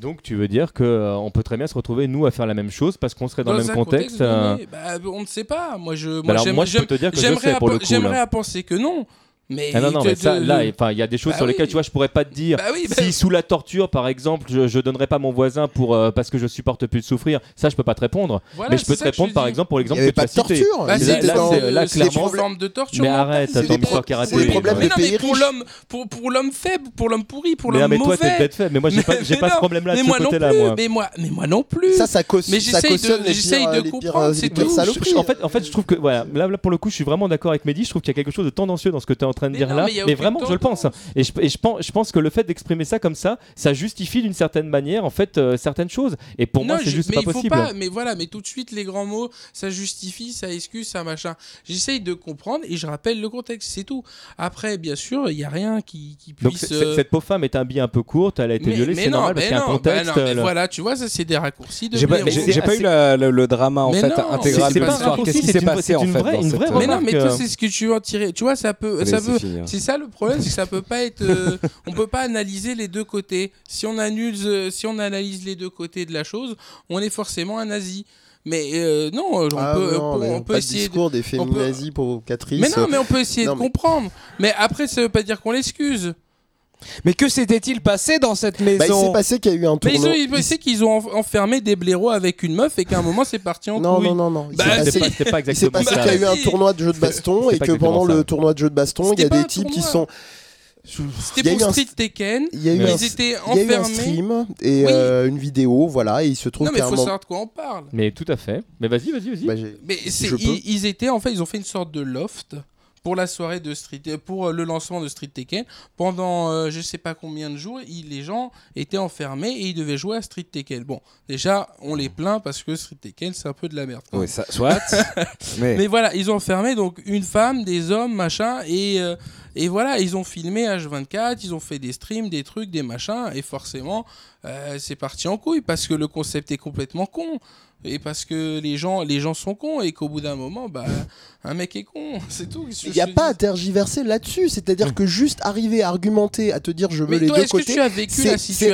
Donc 0.00 0.22
tu 0.22 0.34
veux 0.34 0.48
dire 0.48 0.72
qu'on 0.72 0.84
euh, 0.84 1.30
peut 1.30 1.42
très 1.42 1.56
bien 1.56 1.66
se 1.66 1.74
retrouver 1.74 2.08
nous 2.08 2.26
à 2.26 2.30
faire 2.30 2.46
la 2.46 2.54
même 2.54 2.70
chose 2.70 2.96
parce 2.96 3.14
qu'on 3.14 3.28
serait 3.28 3.44
dans, 3.44 3.52
le 3.52 3.62
même 3.62 3.74
contexte, 3.74 4.20
euh, 4.20 4.56
bah, 4.70 4.98
On 5.04 5.20
ne 5.20 5.26
sait 5.26 5.44
pas. 5.44 5.78
Moi 5.78 5.94
je, 5.94 6.20
moi, 6.22 6.34
moi, 6.52 6.64
je 6.64 6.78
peux 6.78 6.86
te 6.86 6.94
dire 6.94 7.10
que 7.12 7.16
J'aimerais 7.16 8.18
à 8.18 8.26
penser 8.26 8.62
que 8.64 8.74
non. 8.74 9.06
Mais 9.50 9.72
ah 9.74 9.80
non, 9.80 9.90
non, 9.90 10.02
mais 10.02 10.14
ça, 10.14 10.40
là, 10.40 10.64
il 10.64 10.98
y 10.98 11.02
a 11.02 11.06
des 11.06 11.18
choses 11.18 11.32
bah 11.32 11.36
sur 11.36 11.46
lesquelles 11.46 11.66
tu 11.66 11.74
vois, 11.74 11.82
je 11.82 11.90
pourrais 11.90 12.08
pas 12.08 12.24
te 12.24 12.32
dire. 12.32 12.56
Bah 12.56 12.64
bah 12.72 12.94
si 12.98 13.12
sous 13.12 13.28
la 13.28 13.42
torture, 13.42 13.90
par 13.90 14.08
exemple, 14.08 14.46
je, 14.50 14.68
je 14.68 14.78
donnerais 14.80 15.06
pas 15.06 15.18
mon 15.18 15.32
voisin 15.32 15.68
pour 15.68 15.94
euh, 15.94 16.10
parce 16.10 16.30
que 16.30 16.38
je 16.38 16.46
supporte 16.46 16.86
plus 16.86 17.00
de 17.00 17.04
souffrir, 17.04 17.40
ça, 17.54 17.68
je 17.68 17.76
peux 17.76 17.82
pas 17.82 17.94
te 17.94 18.00
répondre. 18.00 18.40
mais 18.70 18.78
je 18.78 18.86
peux 18.86 18.96
te 18.96 19.04
répondre, 19.04 19.34
par 19.34 19.46
exemple, 19.46 19.68
pour 19.68 19.78
l'exemple 19.78 20.00
que 20.00 20.10
tu 20.10 20.20
as 20.20 20.26
cité. 20.26 20.60
Torture. 20.64 20.86
Bah, 20.86 20.96
là, 20.96 21.20
là, 21.20 21.70
là, 21.70 21.86
clairement. 21.86 22.28
forme 22.28 22.56
de 22.56 22.68
torture. 22.68 23.02
Mais 23.02 23.08
arrête, 23.08 23.54
attends, 23.54 23.74
histoire 23.74 24.04
karaté. 24.04 24.34
C'est 24.34 24.46
des 24.46 24.50
problèmes 24.50 24.80
de 24.80 24.88
pays 24.94 25.18
pour 25.18 25.36
l'homme, 25.36 25.62
pour 25.88 26.08
pour 26.08 26.30
l'homme 26.30 26.50
faible, 26.50 26.84
pour 26.96 27.10
l'homme 27.10 27.24
pourri, 27.24 27.54
pour 27.54 27.70
l'homme 27.70 27.82
mauvais. 27.82 27.98
Mais 27.98 28.04
toi, 28.04 28.16
t'es 28.16 28.36
peut-être 28.38 28.54
faible. 28.54 28.70
Mais 28.72 28.80
moi, 28.80 28.88
j'ai 28.88 29.02
pas, 29.04 29.22
j'ai 29.22 29.36
pas 29.36 29.50
ce 29.50 29.56
problème-là 29.56 29.96
de 29.96 30.02
ce 30.02 30.18
côté-là, 30.24 30.52
moi. 30.54 30.74
Mais 30.76 30.88
moi, 30.88 31.10
mais 31.18 31.28
moi 31.28 31.46
non 31.46 31.62
plus. 31.62 31.92
Ça, 31.94 32.06
ça 32.06 32.22
cautionne. 32.22 32.54
Mais 32.54 32.60
j'essaye 32.60 33.66
de 33.66 33.90
comprendre. 33.90 34.34
C'est 34.34 34.48
tout. 34.48 34.62
En 35.16 35.22
fait, 35.22 35.44
en 35.44 35.48
fait, 35.50 35.64
je 35.66 35.70
trouve 35.70 35.84
que 35.84 35.94
voilà, 35.96 36.24
là, 36.32 36.48
pour 36.56 36.70
le 36.70 36.78
coup, 36.78 36.88
je 36.88 36.94
suis 36.94 37.04
vraiment 37.04 37.28
d'accord 37.28 37.50
avec 37.50 37.66
Mehdi. 37.66 37.84
Je 37.84 37.90
trouve 37.90 38.00
qu'il 38.00 38.10
y 38.10 38.14
a 38.18 38.22
quelque 38.22 38.34
chose 38.34 38.46
de 38.46 38.50
tendancieux 38.50 38.90
dans 38.90 39.00
ce 39.00 39.06
que 39.06 39.12
tu 39.12 39.24
en 39.34 39.40
train 39.40 39.50
de 39.50 39.56
dire 39.56 39.74
là 39.74 39.86
vraiment, 40.14 40.40
je 40.46 40.52
le 40.52 40.58
pense. 40.58 40.86
Et 41.16 41.24
je, 41.24 41.32
je, 41.32 41.58
pense, 41.58 41.84
je 41.84 41.92
pense 41.92 42.12
que 42.12 42.18
le 42.18 42.30
fait 42.30 42.44
d'exprimer 42.44 42.84
ça 42.84 42.98
comme 42.98 43.14
ça, 43.14 43.38
ça 43.56 43.72
justifie 43.72 44.22
d'une 44.22 44.32
certaine 44.32 44.68
manière 44.68 45.04
en 45.04 45.10
fait 45.10 45.38
euh, 45.38 45.56
certaines 45.56 45.90
choses. 45.90 46.16
Et 46.38 46.46
pour 46.46 46.64
moi, 46.64 46.78
c'est 46.82 46.90
juste 46.90 47.12
pas 47.14 47.22
possible. 47.22 47.56
mais 47.74 47.88
voilà, 47.88 48.14
mais 48.14 48.26
tout 48.26 48.40
de 48.40 48.46
suite 48.46 48.70
les 48.72 48.84
grands 48.84 49.06
mots, 49.06 49.30
ça 49.52 49.70
justifie, 49.70 50.32
ça 50.32 50.52
excuse, 50.52 50.88
ça 50.88 51.04
machin. 51.04 51.34
J'essaye 51.64 52.00
de 52.00 52.14
comprendre 52.14 52.64
et 52.68 52.76
je 52.76 52.86
rappelle 52.86 53.20
le 53.20 53.28
contexte, 53.28 53.70
c'est 53.70 53.84
tout. 53.84 54.02
Après, 54.38 54.78
bien 54.78 54.96
sûr, 54.96 55.30
il 55.30 55.38
y 55.38 55.44
a 55.44 55.48
rien 55.48 55.80
qui, 55.80 56.16
qui 56.18 56.32
puisse. 56.32 56.70
Donc 56.70 56.72
euh, 56.72 56.94
cette 56.96 57.10
pauvre 57.10 57.24
femme 57.24 57.44
est 57.44 57.56
un 57.56 57.64
bien 57.64 57.84
un 57.84 57.88
peu 57.88 58.02
courte, 58.02 58.38
elle 58.40 58.50
a 58.50 58.54
été 58.54 58.70
violée, 58.70 58.94
c'est 58.94 59.10
normal 59.10 59.34
parce 59.34 59.46
qu'il 59.46 59.56
y 59.56 59.60
a 59.60 59.62
un 59.62 59.66
contexte. 59.66 60.12
mais 60.16 60.34
voilà, 60.34 60.68
tu 60.68 60.80
vois, 60.80 60.96
ça 60.96 61.08
c'est 61.08 61.24
des 61.24 61.36
raccourcis. 61.36 61.90
J'ai 61.92 62.06
pas, 62.06 62.18
pas 62.18 62.76
eu 62.76 62.82
le, 63.32 63.46
drama 63.46 63.82
en 63.82 63.92
fait 63.92 64.12
intégral 64.30 64.72
de 64.72 64.80
l'histoire. 64.80 65.18
Qu'est-ce 65.24 65.40
qui 65.40 65.46
s'est 65.46 65.60
passé 65.60 65.96
en 65.96 66.06
fait 66.06 66.72
Mais 66.78 66.86
non, 66.86 67.00
mais 67.00 67.12
toi, 67.12 67.30
c'est 67.30 67.46
ce 67.46 67.56
que 67.56 67.66
tu 67.66 67.86
veux 67.86 67.94
en 67.94 68.00
tirer. 68.00 68.32
Tu 68.32 68.44
vois, 68.44 68.56
ça 68.56 68.74
peut, 68.74 69.04
ça 69.24 69.32
veut. 69.32 69.62
C'est 69.66 69.80
ça 69.80 69.98
le 69.98 70.08
problème 70.08 70.40
ça 70.54 70.66
peut 70.66 70.82
pas 70.82 71.02
être. 71.02 71.22
Euh, 71.22 71.58
on 71.86 71.92
peut 71.92 72.06
pas 72.06 72.20
analyser 72.20 72.74
les 72.74 72.88
deux 72.88 73.04
côtés. 73.04 73.52
Si 73.68 73.86
on, 73.86 73.98
annule, 73.98 74.34
euh, 74.44 74.70
si 74.70 74.86
on 74.86 74.98
analyse 74.98 75.44
les 75.44 75.56
deux 75.56 75.70
côtés 75.70 76.06
de 76.06 76.12
la 76.12 76.24
chose, 76.24 76.56
on 76.88 77.00
est 77.00 77.10
forcément 77.10 77.58
un 77.58 77.66
nazi. 77.66 78.06
Mais 78.46 78.72
euh, 78.74 79.10
non, 79.10 79.24
on 79.32 79.48
ah 79.56 79.74
peut, 79.74 79.98
on, 79.98 80.42
peut 80.42 80.56
essayer. 80.56 80.80
discours 80.80 81.10
des 81.10 81.22
féminazis 81.22 81.90
provocatrices. 81.90 82.60
Mais 82.60 82.68
non, 82.76 82.88
mais 82.88 82.98
on 82.98 83.04
peut 83.04 83.20
essayer 83.20 83.46
de 83.46 83.52
comprendre. 83.52 84.10
Mais 84.38 84.52
après, 84.58 84.86
ça 84.86 85.00
veut 85.00 85.08
pas 85.08 85.22
dire 85.22 85.40
qu'on 85.40 85.52
l'excuse. 85.52 86.14
Mais 87.04 87.14
que 87.14 87.28
s'était-il 87.28 87.80
passé 87.80 88.18
dans 88.18 88.34
cette 88.34 88.60
maison 88.60 88.78
bah, 88.78 88.86
Il 88.88 89.06
s'est 89.06 89.12
passé 89.12 89.38
qu'il 89.38 89.52
y 89.52 89.54
a 89.54 89.58
eu 89.58 89.66
un 89.66 89.76
tournoi. 89.76 90.08
Mais 90.08 90.20
ils 90.20 90.32
ont, 90.32 90.56
qu'ils 90.58 90.84
ont 90.84 91.16
enfermé 91.16 91.60
des 91.60 91.76
blaireaux 91.76 92.10
avec 92.10 92.42
une 92.42 92.54
meuf 92.54 92.78
et 92.78 92.84
qu'à 92.84 92.98
un 92.98 93.02
moment 93.02 93.24
c'est 93.24 93.38
parti 93.38 93.70
en 93.70 93.80
non, 93.80 94.00
Non, 94.00 94.14
non, 94.14 94.30
non. 94.30 94.48
Bah, 94.54 94.84
c'est 94.84 95.24
pas, 95.24 95.30
pas, 95.30 95.38
exactement 95.40 95.44
ça. 95.44 95.50
Il 95.50 95.56
s'est 95.56 95.70
passé 95.70 95.94
qu'il 96.00 96.20
y 96.20 96.24
a 96.24 96.28
eu 96.28 96.38
un 96.38 96.42
tournoi 96.42 96.72
de 96.72 96.84
jeu 96.84 96.92
de 96.92 96.98
baston 96.98 97.50
et 97.50 97.58
que 97.58 97.72
pendant 97.72 98.04
le 98.04 98.24
tournoi 98.24 98.54
de 98.54 98.58
jeu 98.58 98.70
de 98.70 98.74
baston, 98.74 99.12
il 99.12 99.20
y 99.20 99.24
a 99.24 99.28
des 99.28 99.44
types 99.44 99.70
qui 99.70 99.82
sont 99.82 100.06
C'était 100.84 101.56
pour 101.56 101.70
Street 101.70 101.86
Tekken. 101.96 102.48
Il 102.52 102.62
y 102.62 102.68
a 102.68 102.74
eu 102.74 102.82
ils 102.82 103.04
étaient 103.04 103.36
enfermés. 103.38 103.74
un 103.74 103.84
stream 103.84 104.46
et 104.60 104.84
euh, 104.86 105.26
une 105.26 105.38
vidéo, 105.38 105.88
voilà, 105.88 106.24
et 106.24 106.28
il 106.28 106.36
se 106.36 106.48
trouve. 106.48 106.66
Non, 106.66 106.72
mais 106.72 106.80
il 106.80 106.84
faut 106.84 106.96
savoir 106.96 107.20
de 107.20 107.24
quoi 107.24 107.40
on 107.40 107.46
parle. 107.46 107.84
Mais 107.92 108.10
tout 108.10 108.26
à 108.28 108.36
fait. 108.36 108.62
Mais 108.80 108.88
vas-y, 108.88 109.10
vas-y, 109.10 109.30
vas-y. 109.30 109.46
Bah, 109.46 109.54
mais 109.86 109.98
ils, 110.64 110.86
étaient, 110.86 111.08
en 111.08 111.20
fait, 111.20 111.32
ils 111.32 111.42
ont 111.42 111.46
fait 111.46 111.58
une 111.58 111.64
sorte 111.64 111.90
de 111.90 112.00
loft 112.00 112.56
pour 113.04 113.14
la 113.14 113.26
soirée 113.26 113.60
de 113.60 113.74
Street, 113.74 114.00
pour 114.24 114.48
euh, 114.48 114.52
le 114.52 114.64
lancement 114.64 115.00
de 115.00 115.08
Street 115.08 115.28
Tekken. 115.28 115.64
Pendant 115.96 116.50
je 116.50 116.54
euh, 116.54 116.70
je 116.70 116.80
sais 116.80 116.98
pas 116.98 117.14
combien 117.14 117.50
de 117.50 117.56
jours, 117.56 117.78
les 117.86 118.22
gens 118.22 118.50
étaient 118.74 118.98
enfermés 118.98 119.50
et 119.50 119.68
ils 119.68 119.74
devaient 119.74 119.98
jouer 119.98 120.16
à 120.16 120.22
Street 120.22 120.42
Tekken. 120.42 120.82
Bon, 120.84 121.00
déjà, 121.28 121.68
on 121.80 121.94
les 121.94 122.08
plaint 122.08 122.42
parce 122.42 122.62
que 122.62 122.74
Street 122.74 122.96
Tekken, 123.00 123.32
c'est 123.34 123.46
un 123.46 123.52
peu 123.52 123.68
de 123.68 123.76
la 123.76 123.86
merde. 123.86 124.02
Oui, 124.12 124.26
ça, 124.26 124.44
soit. 124.48 124.80
mais... 125.58 125.76
mais... 125.76 125.86
voilà, 125.86 126.14
ils 126.14 126.30
ont 126.30 126.34
enfermé 126.34 126.74
donc 126.74 127.00
une 127.04 127.22
femme, 127.22 127.62
des 127.62 127.90
hommes, 127.90 128.14
machin, 128.14 128.62
et, 128.66 129.00
euh, 129.00 129.16
et 129.54 129.68
voilà, 129.68 129.98
ils 129.98 130.16
ont 130.16 130.24
filmé 130.24 130.66
H24, 130.66 131.40
ils 131.44 131.54
ont 131.54 131.60
fait 131.60 131.78
des 131.78 131.92
streams, 131.92 132.30
des 132.30 132.42
trucs, 132.42 132.70
des 132.70 132.82
machins, 132.82 133.30
et 133.34 133.42
forcément, 133.42 134.06
c'est 134.78 134.96
parti 134.96 135.26
en 135.26 135.38
couille 135.38 135.62
parce 135.62 135.86
que 135.86 135.94
le 135.94 136.06
concept 136.06 136.50
est 136.50 136.58
complètement 136.58 137.06
con 137.06 137.40
et 137.84 137.98
parce 137.98 138.24
que 138.24 138.60
les 138.60 138.76
gens, 138.76 139.02
les 139.02 139.20
gens 139.20 139.34
sont 139.34 139.54
cons 139.54 139.80
et 139.80 139.92
qu'au 139.92 140.08
bout 140.08 140.20
d'un 140.20 140.36
moment, 140.36 140.68
bah, 140.68 140.84
un 141.44 141.54
mec 141.54 141.76
est 141.76 141.84
con, 141.84 142.18
c'est 142.28 142.48
tout. 142.48 142.66
Il 142.84 142.92
n'y 142.92 143.00
a 143.00 143.06
pas 143.06 143.26
à 143.26 143.34
tergiverser 143.34 144.02
là-dessus, 144.02 144.48
c'est-à-dire 144.48 144.94
que 144.94 145.04
juste 145.06 145.40
arriver 145.42 145.82
à 145.82 145.88
argumenter, 145.88 146.52
à 146.52 146.60
te 146.60 146.70
dire 146.70 146.88
je 146.90 147.04
veux 147.04 147.18
les 147.18 147.26
deux 147.26 147.46
côtés. 147.46 147.76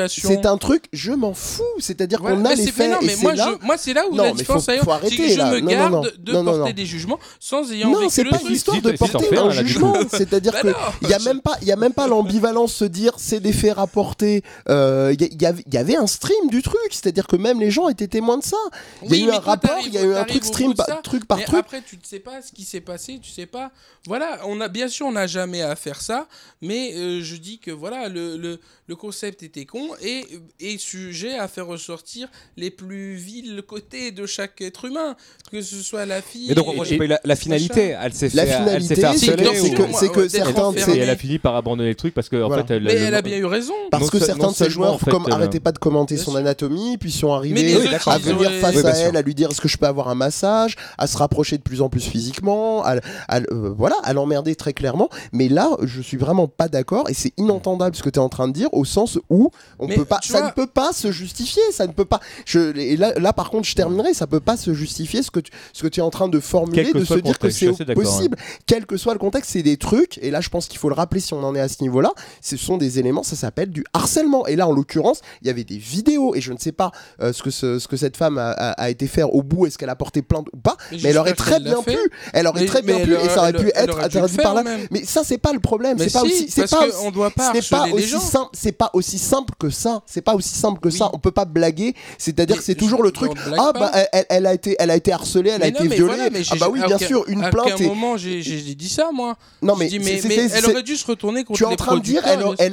C'est 0.08 0.46
un 0.46 0.56
truc, 0.56 0.84
je 0.92 1.12
m'en 1.12 1.34
fous, 1.34 1.64
c'est-à-dire 1.78 2.20
qu'on 2.20 2.44
a 2.44 2.54
les 2.54 2.66
faits. 2.66 2.96
mais 3.02 3.16
moi, 3.16 3.34
moi 3.62 3.76
c'est 3.76 3.92
là 3.92 4.04
où 4.08 4.16
la 4.16 4.32
différence 4.32 4.66
faut, 4.66 4.84
faut 4.84 4.92
arrêter, 4.92 5.16
que 5.16 5.28
je 5.28 5.40
me 5.40 5.60
garde 5.60 6.12
de 6.18 6.32
porter 6.32 6.72
des 6.72 6.86
jugements 6.86 7.18
sans 7.38 7.70
ayant 7.72 7.90
non, 7.90 8.08
c'est 8.08 8.24
pas 8.24 8.38
l'histoire 8.46 8.80
de 8.80 8.92
porter 8.92 9.36
un 9.36 9.50
jugement, 9.50 9.96
c'est-à-dire 10.10 10.52
bah 10.52 10.72
qu'il 10.98 11.08
n'y 11.08 11.14
a 11.14 11.18
même 11.18 11.40
pas, 11.40 11.56
il 11.62 11.68
y 11.68 11.72
a 11.72 11.76
même 11.76 11.92
pas 11.92 12.06
l'ambivalence 12.06 12.72
se 12.74 12.84
dire 12.84 13.14
c'est 13.16 13.40
des 13.40 13.52
faits 13.52 13.74
rapportés. 13.74 14.42
Euh, 14.68 15.14
il 15.18 15.42
y 15.72 15.76
avait 15.76 15.96
un 15.96 16.06
stream 16.06 16.48
du 16.48 16.62
truc, 16.62 16.78
c'est-à-dire 16.90 17.26
que 17.26 17.36
même 17.36 17.60
les 17.60 17.70
gens 17.70 17.88
étaient 17.88 18.08
témoins 18.08 18.38
de 18.38 18.44
ça. 18.44 18.56
Il 19.04 19.16
y 19.16 19.22
a 19.22 19.26
eu 19.26 19.30
un 19.30 19.38
rapport, 19.38 19.78
il 19.84 19.92
y 19.92 19.98
a 19.98 20.02
eu 20.02 20.14
un 20.14 20.24
truc 20.24 20.44
stream, 20.44 20.74
truc 21.02 21.26
par 21.26 21.42
truc. 21.44 21.58
Après, 21.58 21.82
tu 21.82 21.96
ne 21.96 22.02
sais 22.04 22.20
pas 22.20 22.42
ce 22.42 22.52
qui 22.52 22.64
s'est 22.64 22.80
passé, 22.80 23.18
tu 23.22 23.30
sais 23.30 23.46
pas. 23.46 23.70
Voilà, 24.06 24.40
on 24.46 24.60
a 24.60 24.68
bien 24.68 24.88
sûr, 24.88 25.06
on 25.06 25.12
n'a 25.12 25.26
jamais 25.26 25.62
à 25.62 25.76
faire 25.76 26.00
ça, 26.00 26.26
mais 26.62 26.94
euh, 26.94 27.20
je 27.22 27.36
dis 27.36 27.58
que 27.58 27.70
voilà, 27.70 28.08
le, 28.08 28.36
le, 28.38 28.58
le, 28.86 28.96
concept 28.96 29.42
était 29.42 29.66
con 29.66 29.88
et 30.02 30.24
est 30.58 30.78
sujet 30.78 31.36
à 31.38 31.48
faire 31.48 31.66
ressortir 31.66 32.28
les 32.56 32.70
plus 32.70 33.14
vils 33.14 33.62
côtés 33.66 34.10
de 34.10 34.24
chaque 34.24 34.60
être 34.62 34.86
humain, 34.86 35.16
que 35.52 35.60
ce 35.60 35.76
soit 35.82 36.06
la 36.06 36.22
fille. 36.22 36.50
Et 36.50 36.54
donc, 36.54 36.74
moi, 36.74 36.84
j'ai 36.84 36.96
pas 36.96 37.04
eu 37.04 37.12
la, 37.22 37.36
finalité. 37.36 37.94
Elle 38.00 38.14
s'est 38.14 38.30
fait, 38.30 38.38
elle 38.38 38.82
s'est 38.82 38.96
fait 38.96 39.16
C'est 39.16 40.08
que, 40.10 40.28
certains. 40.28 40.72
Et 40.72 40.98
elle 40.98 41.10
a 41.10 41.16
fini 41.16 41.38
par 41.38 41.56
abandonner 41.56 41.90
le 41.90 41.94
truc 41.94 42.14
parce 42.14 42.28
que, 42.28 42.42
en 42.42 42.50
fait, 42.50 42.74
elle. 42.74 42.84
Mais 42.84 42.94
elle 42.94 43.14
a 43.14 43.22
bien 43.22 43.36
eu 43.36 43.44
raison. 43.44 43.74
Parce 43.90 44.10
que 44.10 44.18
certains 44.18 44.50
de 44.50 44.56
ses 44.56 44.70
joueurs, 44.70 44.98
comme 44.98 45.30
arrêtaient 45.30 45.60
pas 45.60 45.72
de 45.72 45.78
commenter 45.78 46.16
son 46.16 46.36
anatomie, 46.36 46.96
puis 46.98 47.12
sont 47.12 47.32
arrivés 47.32 47.74
à 48.06 48.18
venir 48.18 48.50
face 48.60 48.84
à 48.84 48.89
elle, 48.98 49.16
à 49.16 49.22
lui 49.22 49.34
dire 49.34 49.50
est-ce 49.50 49.60
que 49.60 49.68
je 49.68 49.76
peux 49.76 49.86
avoir 49.86 50.08
un 50.08 50.14
massage, 50.14 50.76
à 50.98 51.06
se 51.06 51.16
rapprocher 51.16 51.58
de 51.58 51.62
plus 51.62 51.82
en 51.82 51.88
plus 51.88 52.04
physiquement, 52.04 52.84
à, 52.84 52.96
euh, 53.32 53.72
voilà, 53.76 53.96
à 54.02 54.12
l'emmerder 54.12 54.54
très 54.54 54.72
clairement. 54.72 55.08
Mais 55.32 55.48
là, 55.48 55.70
je 55.82 56.00
suis 56.00 56.16
vraiment 56.16 56.48
pas 56.48 56.68
d'accord 56.68 57.08
et 57.08 57.14
c'est 57.14 57.32
inentendable 57.36 57.96
ce 57.96 58.02
que 58.02 58.10
tu 58.10 58.18
es 58.18 58.22
en 58.22 58.28
train 58.28 58.48
de 58.48 58.52
dire 58.52 58.68
au 58.72 58.84
sens 58.84 59.18
où 59.28 59.50
on 59.78 59.88
peut 59.88 60.04
pas, 60.04 60.20
ça 60.22 60.46
ne 60.46 60.50
peut 60.50 60.66
pas 60.66 60.92
se 60.92 61.12
justifier, 61.12 61.62
ça 61.72 61.86
ne 61.86 61.92
peut 61.92 62.04
pas. 62.04 62.20
Je, 62.44 62.76
et 62.76 62.96
là, 62.96 63.12
là, 63.18 63.32
par 63.32 63.50
contre, 63.50 63.66
je 63.66 63.74
terminerai, 63.74 64.14
ça 64.14 64.26
peut 64.26 64.40
pas 64.40 64.56
se 64.56 64.74
justifier 64.74 65.22
ce 65.22 65.30
que 65.30 65.40
tu, 65.40 65.52
ce 65.72 65.82
que 65.82 65.88
tu 65.88 66.00
es 66.00 66.02
en 66.02 66.10
train 66.10 66.28
de 66.28 66.40
formuler, 66.40 66.92
de 66.92 67.04
se 67.04 67.14
dire 67.14 67.38
que 67.38 67.50
c'est 67.50 67.94
possible, 67.94 68.36
quel 68.66 68.86
que 68.86 68.96
soit 68.96 69.12
le 69.12 69.18
contexte, 69.18 69.50
c'est 69.52 69.62
des 69.62 69.76
trucs. 69.76 70.18
Et 70.18 70.30
là, 70.30 70.40
je 70.40 70.48
pense 70.48 70.66
qu'il 70.66 70.78
faut 70.78 70.88
le 70.88 70.94
rappeler 70.94 71.20
si 71.20 71.34
on 71.34 71.42
en 71.42 71.54
est 71.54 71.60
à 71.60 71.68
ce 71.68 71.82
niveau-là. 71.82 72.12
Ce 72.40 72.56
sont 72.56 72.76
des 72.76 72.98
éléments, 72.98 73.22
ça 73.22 73.36
s'appelle 73.36 73.70
du 73.70 73.84
harcèlement. 73.92 74.46
Et 74.46 74.56
là, 74.56 74.66
en 74.66 74.72
l'occurrence, 74.72 75.20
il 75.42 75.46
y 75.46 75.50
avait 75.50 75.64
des 75.64 75.78
vidéos 75.78 76.34
et 76.34 76.40
je 76.40 76.52
ne 76.52 76.58
sais 76.58 76.72
pas 76.72 76.92
euh, 77.20 77.32
ce 77.32 77.42
que 77.42 77.50
ce, 77.50 77.78
ce, 77.78 77.88
que 77.88 77.96
cette 77.96 78.16
femme 78.16 78.38
a, 78.38 78.50
a 78.50 78.79
été 78.88 79.06
faire 79.06 79.34
au 79.34 79.42
bout, 79.42 79.66
est-ce 79.66 79.76
qu'elle 79.76 79.90
a 79.90 79.96
porté 79.96 80.22
plainte 80.22 80.46
ou 80.52 80.56
pas, 80.56 80.76
mais, 80.92 81.10
elle 81.10 81.18
aurait 81.18 81.34
très 81.34 81.60
bien 81.60 81.82
pu, 81.82 81.98
elle 82.32 82.46
aurait 82.46 82.64
très 82.64 82.80
bien 82.82 83.00
pu, 83.00 83.14
et 83.14 83.28
ça 83.28 83.40
aurait 83.40 83.52
pu 83.52 83.70
être 83.74 84.00
interdit 84.00 84.36
par 84.36 84.54
là. 84.54 84.62
Mais 84.90 85.04
ça, 85.04 85.24
c'est 85.24 85.38
pas 85.38 85.52
le 85.52 85.60
problème. 85.60 85.98
C'est 85.98 86.12
pas 86.12 86.22
aussi, 86.22 86.48
c'est 86.48 86.70
pas, 86.70 86.86
on 87.02 87.10
doit 87.10 87.30
pas 87.30 87.52
pas 87.68 87.88
aussi 87.90 88.18
simple. 88.18 88.50
C'est 88.52 88.72
pas 88.72 88.90
aussi 88.92 89.18
simple 89.18 89.54
que 89.58 89.70
ça. 89.70 90.02
C'est 90.06 90.22
pas 90.22 90.34
aussi 90.34 90.54
simple 90.54 90.80
que 90.80 90.90
ça. 90.90 91.10
On 91.12 91.18
peut 91.18 91.30
pas 91.30 91.44
blaguer. 91.44 91.94
C'est-à-dire 92.18 92.56
que 92.56 92.62
c'est 92.62 92.74
toujours 92.74 93.02
le 93.02 93.10
truc. 93.10 93.32
Ah 93.58 93.72
bah 93.74 93.90
elle 94.28 94.46
a 94.46 94.54
été, 94.54 94.76
elle 94.78 94.90
a 94.90 94.96
été 94.96 95.12
harcelée, 95.12 95.50
elle 95.50 95.62
a 95.62 95.66
été 95.66 95.88
violée. 95.88 96.28
Ah 96.50 96.54
bah 96.58 96.68
oui, 96.70 96.80
bien 96.86 96.98
sûr, 96.98 97.24
une 97.28 97.48
plainte. 97.50 97.80
À 97.80 97.84
un 97.84 97.86
moment, 97.86 98.16
j'ai 98.16 98.40
dit 98.74 98.88
ça 98.88 99.10
moi. 99.12 99.36
Non 99.62 99.76
mais 99.76 99.90
elle 99.90 100.66
aurait 100.66 100.82
dû 100.82 100.96
se 100.96 101.06
retourner 101.06 101.44
contre 101.44 101.58
Tu 101.58 101.64
es 101.64 101.66
en 101.66 101.76
train 101.76 101.96
de 101.96 102.02
dire, 102.02 102.22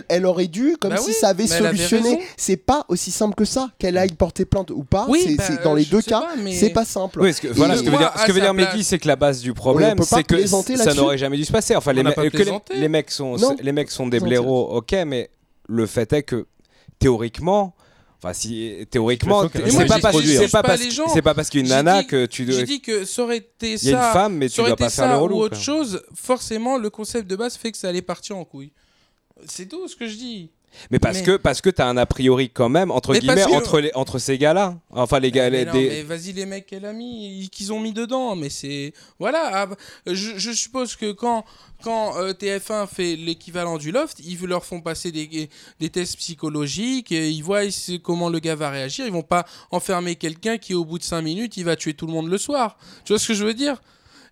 elle 0.09 0.25
aurait 0.25 0.47
dû, 0.47 0.77
comme 0.79 0.91
bah 0.91 0.97
si 0.97 1.13
ça 1.13 1.29
avait 1.29 1.47
solutionné. 1.47 2.19
C'est 2.37 2.57
pas 2.57 2.85
aussi 2.87 3.11
simple 3.11 3.35
que 3.35 3.45
ça 3.45 3.69
qu'elle 3.79 3.97
aille 3.97 4.13
porter 4.13 4.45
plainte 4.45 4.71
ou 4.71 4.83
pas. 4.83 5.07
C'est 5.39 5.63
dans 5.63 5.73
les 5.73 5.85
deux 5.89 6.01
cas, 6.01 6.27
c'est 6.51 6.69
pas 6.69 6.85
simple. 6.85 7.21
Oui, 7.21 7.33
ce 7.33 7.41
que, 7.41 7.47
voilà, 7.47 7.77
ce 7.77 7.83
que 7.83 7.89
veut 7.89 7.97
dire, 7.97 8.11
ce 8.17 8.25
que 8.25 8.31
veut 8.31 8.41
dire 8.41 8.53
Mehdi, 8.53 8.83
c'est 8.83 8.99
que 8.99 9.07
la 9.07 9.15
base 9.15 9.41
du 9.41 9.53
problème, 9.53 9.97
c'est 10.03 10.23
que 10.23 10.45
ça 10.45 10.93
n'aurait 10.93 11.17
jamais 11.17 11.37
dû 11.37 11.45
se 11.45 11.51
passer. 11.51 11.75
Enfin, 11.75 11.93
les, 11.93 12.03
les, 12.03 12.89
mecs 12.89 13.11
sont, 13.11 13.35
les 13.61 13.71
mecs 13.71 13.91
sont 13.91 14.07
des 14.07 14.19
blaireaux, 14.19 14.67
ok, 14.77 14.95
mais 15.05 15.29
le 15.67 15.85
fait 15.85 16.11
est 16.13 16.23
que 16.23 16.47
théoriquement. 16.99 17.75
Enfin, 18.19 18.33
si 18.33 18.87
théoriquement, 18.89 19.43
c'est 19.43 19.85
pas, 19.85 19.99
parce, 19.99 20.19
c'est 20.23 20.49
pas, 20.49 20.63
parce, 20.63 20.81
c'est 21.13 21.21
pas 21.21 21.35
parce 21.35 21.49
qu'une 21.51 21.67
nana 21.67 22.03
que 22.03 22.25
tu. 22.25 22.51
Je 22.51 22.61
dis 22.61 22.81
que 22.81 23.05
ça 23.05 23.21
aurait 23.21 23.37
été 23.37 23.77
ça. 23.77 23.85
Il 23.85 23.91
y 23.91 23.93
a 23.93 24.07
une 24.07 24.13
femme, 24.13 24.37
mais 24.37 24.49
tu 24.49 24.59
dois 24.59 24.75
pas 24.75 24.89
faire 24.89 25.07
le 25.11 25.17
relou. 25.17 25.35
Ou 25.35 25.41
autre 25.41 25.59
chose, 25.59 26.01
forcément, 26.15 26.79
le 26.79 26.89
concept 26.89 27.29
de 27.29 27.35
base 27.35 27.57
fait 27.57 27.71
que 27.71 27.77
ça 27.77 27.89
allait 27.89 28.01
partir 28.01 28.35
en 28.35 28.43
couille. 28.43 28.71
C'est 29.45 29.67
tout 29.67 29.87
ce 29.87 29.95
que 29.95 30.07
je 30.07 30.15
dis. 30.15 30.49
Mais 30.91 30.99
parce 30.99 31.21
que 31.21 31.37
parce 31.37 31.61
que 31.61 31.69
t'as 31.69 31.87
un 31.87 31.97
a 31.97 32.05
priori 32.05 32.49
quand 32.49 32.69
même 32.69 32.91
entre 32.91 33.13
guillemets 33.13 33.43
entre 33.45 33.79
les 33.79 33.91
entre 33.95 34.19
ces 34.19 34.37
gars-là. 34.37 34.77
Enfin 34.89 35.19
les 35.19 35.31
gars. 35.31 35.49
Mais, 35.49 35.65
mais 35.65 36.03
vas-y 36.03 36.33
les 36.33 36.45
mecs 36.45 36.65
qu'elle 36.65 36.85
a 36.85 36.93
mis, 36.93 37.49
qu'ils 37.51 37.73
ont 37.73 37.79
mis 37.79 37.93
dedans. 37.93 38.35
Mais 38.35 38.49
c'est 38.49 38.93
voilà. 39.19 39.67
Je, 40.05 40.51
suppose 40.51 40.95
que 40.95 41.11
quand 41.11 41.45
quand 41.83 42.17
euh, 42.17 42.33
TF1 42.33 42.87
fait 42.87 43.15
l'équivalent 43.15 43.77
du 43.77 43.91
loft, 43.91 44.19
ils 44.19 44.39
leur 44.45 44.65
font 44.65 44.81
passer 44.81 45.11
des, 45.11 45.49
des 45.79 45.89
tests 45.89 46.17
psychologiques, 46.17 47.11
et 47.11 47.29
ils 47.29 47.43
voient 47.43 47.61
comment 48.03 48.29
le 48.29 48.39
gars 48.39 48.55
va 48.55 48.69
réagir. 48.69 49.05
Ils 49.05 49.13
vont 49.13 49.21
pas 49.21 49.45
enfermer 49.71 50.15
quelqu'un 50.15 50.57
qui 50.57 50.73
au 50.73 50.85
bout 50.85 50.97
de 50.97 51.03
5 51.03 51.21
minutes 51.21 51.57
il 51.57 51.65
va 51.65 51.75
tuer 51.75 51.93
tout 51.93 52.07
le 52.07 52.13
monde 52.13 52.29
le 52.29 52.37
soir. 52.37 52.77
Tu 53.05 53.13
vois 53.13 53.19
ce 53.19 53.27
que 53.27 53.33
je 53.33 53.45
veux 53.45 53.53
dire? 53.53 53.81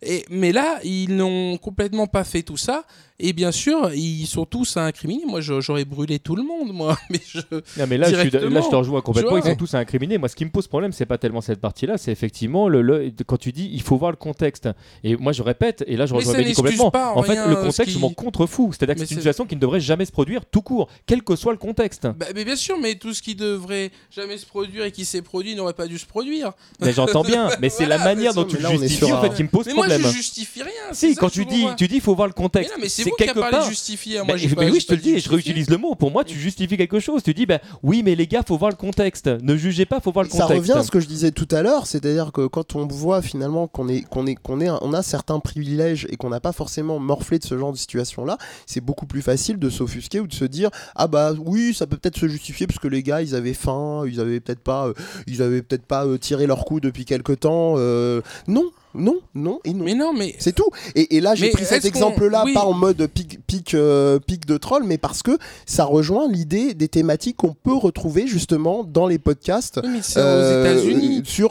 Et, 0.01 0.25
mais 0.29 0.51
là, 0.51 0.79
ils 0.83 1.15
n'ont 1.15 1.57
complètement 1.57 2.07
pas 2.07 2.23
fait 2.23 2.43
tout 2.43 2.57
ça. 2.57 2.85
Et 3.17 3.31
bien 3.31 3.53
sûr, 3.53 3.93
ils 3.93 4.27
sont 4.27 4.45
tous 4.45 4.75
à 4.75 4.83
incriminer. 4.83 5.25
Moi, 5.25 5.39
j'aurais 5.39 5.85
brûlé 5.85 6.19
tout 6.19 6.35
le 6.35 6.43
monde, 6.43 6.73
moi. 6.73 6.97
Mais, 7.09 7.21
je, 7.25 7.39
non, 7.77 7.85
mais 7.87 7.97
là, 7.97 8.09
je, 8.09 8.15
là, 8.15 8.61
je 8.61 8.69
te 8.69 8.75
rejoins 8.75 9.01
complètement. 9.01 9.37
Ils 9.37 9.43
sont 9.43 9.55
tous 9.55 9.73
à 9.73 9.79
incriminer. 9.79 10.17
Moi, 10.17 10.27
ce 10.27 10.35
qui 10.35 10.43
me 10.43 10.49
pose 10.49 10.67
problème, 10.67 10.91
c'est 10.91 11.05
pas 11.05 11.17
tellement 11.17 11.39
cette 11.39 11.61
partie-là, 11.61 11.97
c'est 11.97 12.11
effectivement 12.11 12.67
le, 12.67 13.11
quand 13.25 13.37
tu 13.37 13.51
dis 13.51 13.69
il 13.71 13.81
faut 13.81 13.95
voir 13.97 14.11
le 14.11 14.17
contexte. 14.17 14.67
Et 15.03 15.15
moi, 15.15 15.31
je 15.31 15.43
répète, 15.43 15.83
et 15.87 15.95
là, 15.95 16.05
je 16.05 16.13
rejoins 16.13 16.33
complètement. 16.53 16.91
en, 17.15 17.23
fait, 17.23 17.47
le 17.47 17.55
contexte, 17.55 17.93
je 17.93 17.99
m'en 17.99 18.09
contrefous. 18.09 18.73
C'est-à-dire 18.73 18.95
que 18.95 19.01
c'est 19.05 19.11
une 19.11 19.19
situation 19.19 19.45
qui 19.45 19.55
ne 19.55 19.61
devrait 19.61 19.79
jamais 19.79 20.05
se 20.05 20.11
produire 20.11 20.45
tout 20.45 20.61
court, 20.61 20.89
quel 21.05 21.23
que 21.23 21.35
soit 21.35 21.53
le 21.53 21.57
contexte. 21.57 22.07
Bah, 22.17 22.25
mais 22.35 22.43
bien 22.43 22.55
sûr, 22.55 22.77
mais 22.79 22.95
tout 22.95 23.13
ce 23.13 23.21
qui 23.21 23.35
devrait 23.35 23.91
jamais 24.11 24.37
se 24.37 24.45
produire 24.45 24.83
et 24.83 24.91
qui 24.91 25.05
s'est 25.05 25.21
produit 25.21 25.55
n'aurait 25.55 25.73
pas 25.73 25.87
dû 25.87 25.97
se 25.97 26.05
produire. 26.05 26.51
Mais 26.81 26.91
j'entends 26.91 27.23
bien, 27.23 27.49
mais 27.61 27.69
c'est 27.69 27.85
la 27.85 27.97
manière 27.97 28.33
dont 28.33 28.43
tu 28.43 28.57
le 28.57 28.67
justifies 28.67 29.13
en 29.13 29.21
fait 29.21 29.33
qui 29.33 29.43
me 29.43 29.49
pose 29.49 29.67
problème. 29.67 29.97
Mais 29.97 29.99
moi, 29.99 30.11
je 30.11 30.17
justifie 30.17 30.63
rien. 30.63 30.93
Si, 30.93 31.15
quand 31.15 31.29
tu 31.29 31.45
dis, 31.45 31.65
tu 31.77 31.87
dis, 31.87 31.95
il 31.95 32.01
faut 32.01 32.15
voir 32.15 32.27
le 32.27 32.33
contexte. 32.33 32.73
C'est 33.05 33.25
quelque 33.25 33.39
part 33.39 33.69
justifier. 33.69 34.17
Moi, 34.17 34.35
mais, 34.57 34.71
oui, 34.71 34.79
je 34.79 34.87
te 34.87 34.93
le 34.93 35.01
dis, 35.01 35.19
je 35.19 35.29
réutilise 35.29 35.69
le 35.69 35.77
mot. 35.77 35.95
Pour 35.95 36.11
moi, 36.11 36.23
tu 36.23 36.37
justifies 36.37 36.77
quelque 36.77 36.99
chose. 36.99 37.23
Tu 37.23 37.33
dis, 37.33 37.45
ben 37.45 37.59
oui, 37.83 38.01
mais 38.03 38.15
les 38.15 38.27
gars, 38.27 38.43
faut 38.45 38.57
voir 38.57 38.71
le 38.71 38.75
contexte. 38.77 39.27
Ne 39.27 39.55
jugez 39.55 39.85
pas, 39.85 39.99
faut 39.99 40.11
voir 40.11 40.23
le 40.23 40.29
contexte. 40.29 40.49
Ça 40.49 40.55
revient 40.55 40.73
à 40.73 40.83
ce 40.83 40.91
que 40.91 40.99
je 40.99 41.07
disais 41.07 41.31
tout 41.31 41.47
à 41.51 41.61
l'heure, 41.61 41.87
c'est-à-dire 41.87 42.31
que 42.31 42.47
quand 42.47 42.75
on 42.75 42.87
voit 42.87 43.21
finalement 43.21 43.67
qu'on 43.67 43.87
est, 43.89 44.01
qu'on 44.01 44.25
est, 44.27 44.35
qu'on 44.35 44.61
est, 44.61 44.69
on 44.69 44.93
a 44.93 45.03
certains 45.03 45.39
privilèges 45.39 46.07
et 46.09 46.17
qu'on 46.17 46.29
n'a 46.29 46.39
pas 46.39 46.51
forcément 46.51 46.99
morflé 46.99 47.39
de 47.39 47.43
ce 47.43 47.57
genre 47.57 47.71
de 47.71 47.77
situation-là, 47.77 48.37
c'est 48.65 48.81
beaucoup 48.81 49.05
plus 49.05 49.21
facile 49.21 49.57
de 49.59 49.69
s'offusquer 49.69 50.19
ou 50.19 50.27
de 50.27 50.33
se 50.33 50.45
dire, 50.45 50.69
ah 50.95 51.07
bah 51.07 51.33
oui, 51.37 51.73
ça 51.73 51.87
peut 51.87 51.97
peut-être 51.97 52.17
se 52.17 52.27
justifier 52.27 52.67
parce 52.67 52.79
que 52.79 52.87
les 52.87 53.03
gars, 53.03 53.21
ils 53.21 53.35
avaient 53.35 53.53
faim, 53.53 54.03
ils 54.07 54.19
avaient 54.19 54.39
peut-être 54.39 54.61
pas, 54.61 54.87
euh, 54.87 54.93
ils 55.27 55.41
avaient 55.41 55.61
peut-être 55.61 55.85
pas 55.85 56.05
euh, 56.05 56.17
tiré 56.17 56.47
leur 56.47 56.65
coup 56.65 56.79
depuis 56.79 57.05
quelque 57.05 57.33
temps. 57.33 57.75
Euh, 57.77 58.21
non, 58.47 58.71
non, 58.97 59.19
non 59.33 59.59
et 59.63 59.73
non. 59.73 59.85
Mais 59.85 59.93
non, 59.93 60.13
mais 60.13 60.35
c'est 60.39 60.53
tout. 60.53 60.69
Et, 60.95 61.19
là, 61.19 61.35
j'ai 61.35 61.49
pris 61.49 61.65
cet 61.65 61.85
exemple-là 61.85 62.45
pas 62.53 62.65
en 62.65 62.73
mode 62.73 63.07
pic, 63.07 63.39
pic, 63.45 63.73
euh, 63.73 64.19
pic 64.19 64.45
de 64.45 64.57
troll, 64.57 64.83
mais 64.85 64.97
parce 64.97 65.21
que 65.21 65.37
ça 65.65 65.85
rejoint 65.85 66.27
l'idée 66.27 66.73
des 66.73 66.87
thématiques 66.87 67.37
qu'on 67.37 67.53
peut 67.53 67.75
retrouver 67.75 68.27
justement 68.27 68.83
dans 68.83 69.07
les 69.07 69.19
podcasts. 69.19 69.79
mais 69.83 69.99
c'est 70.01 70.19
aux 70.19 70.23
euh, 70.23 70.61
États-Unis. 70.63 71.21
Sur 71.25 71.49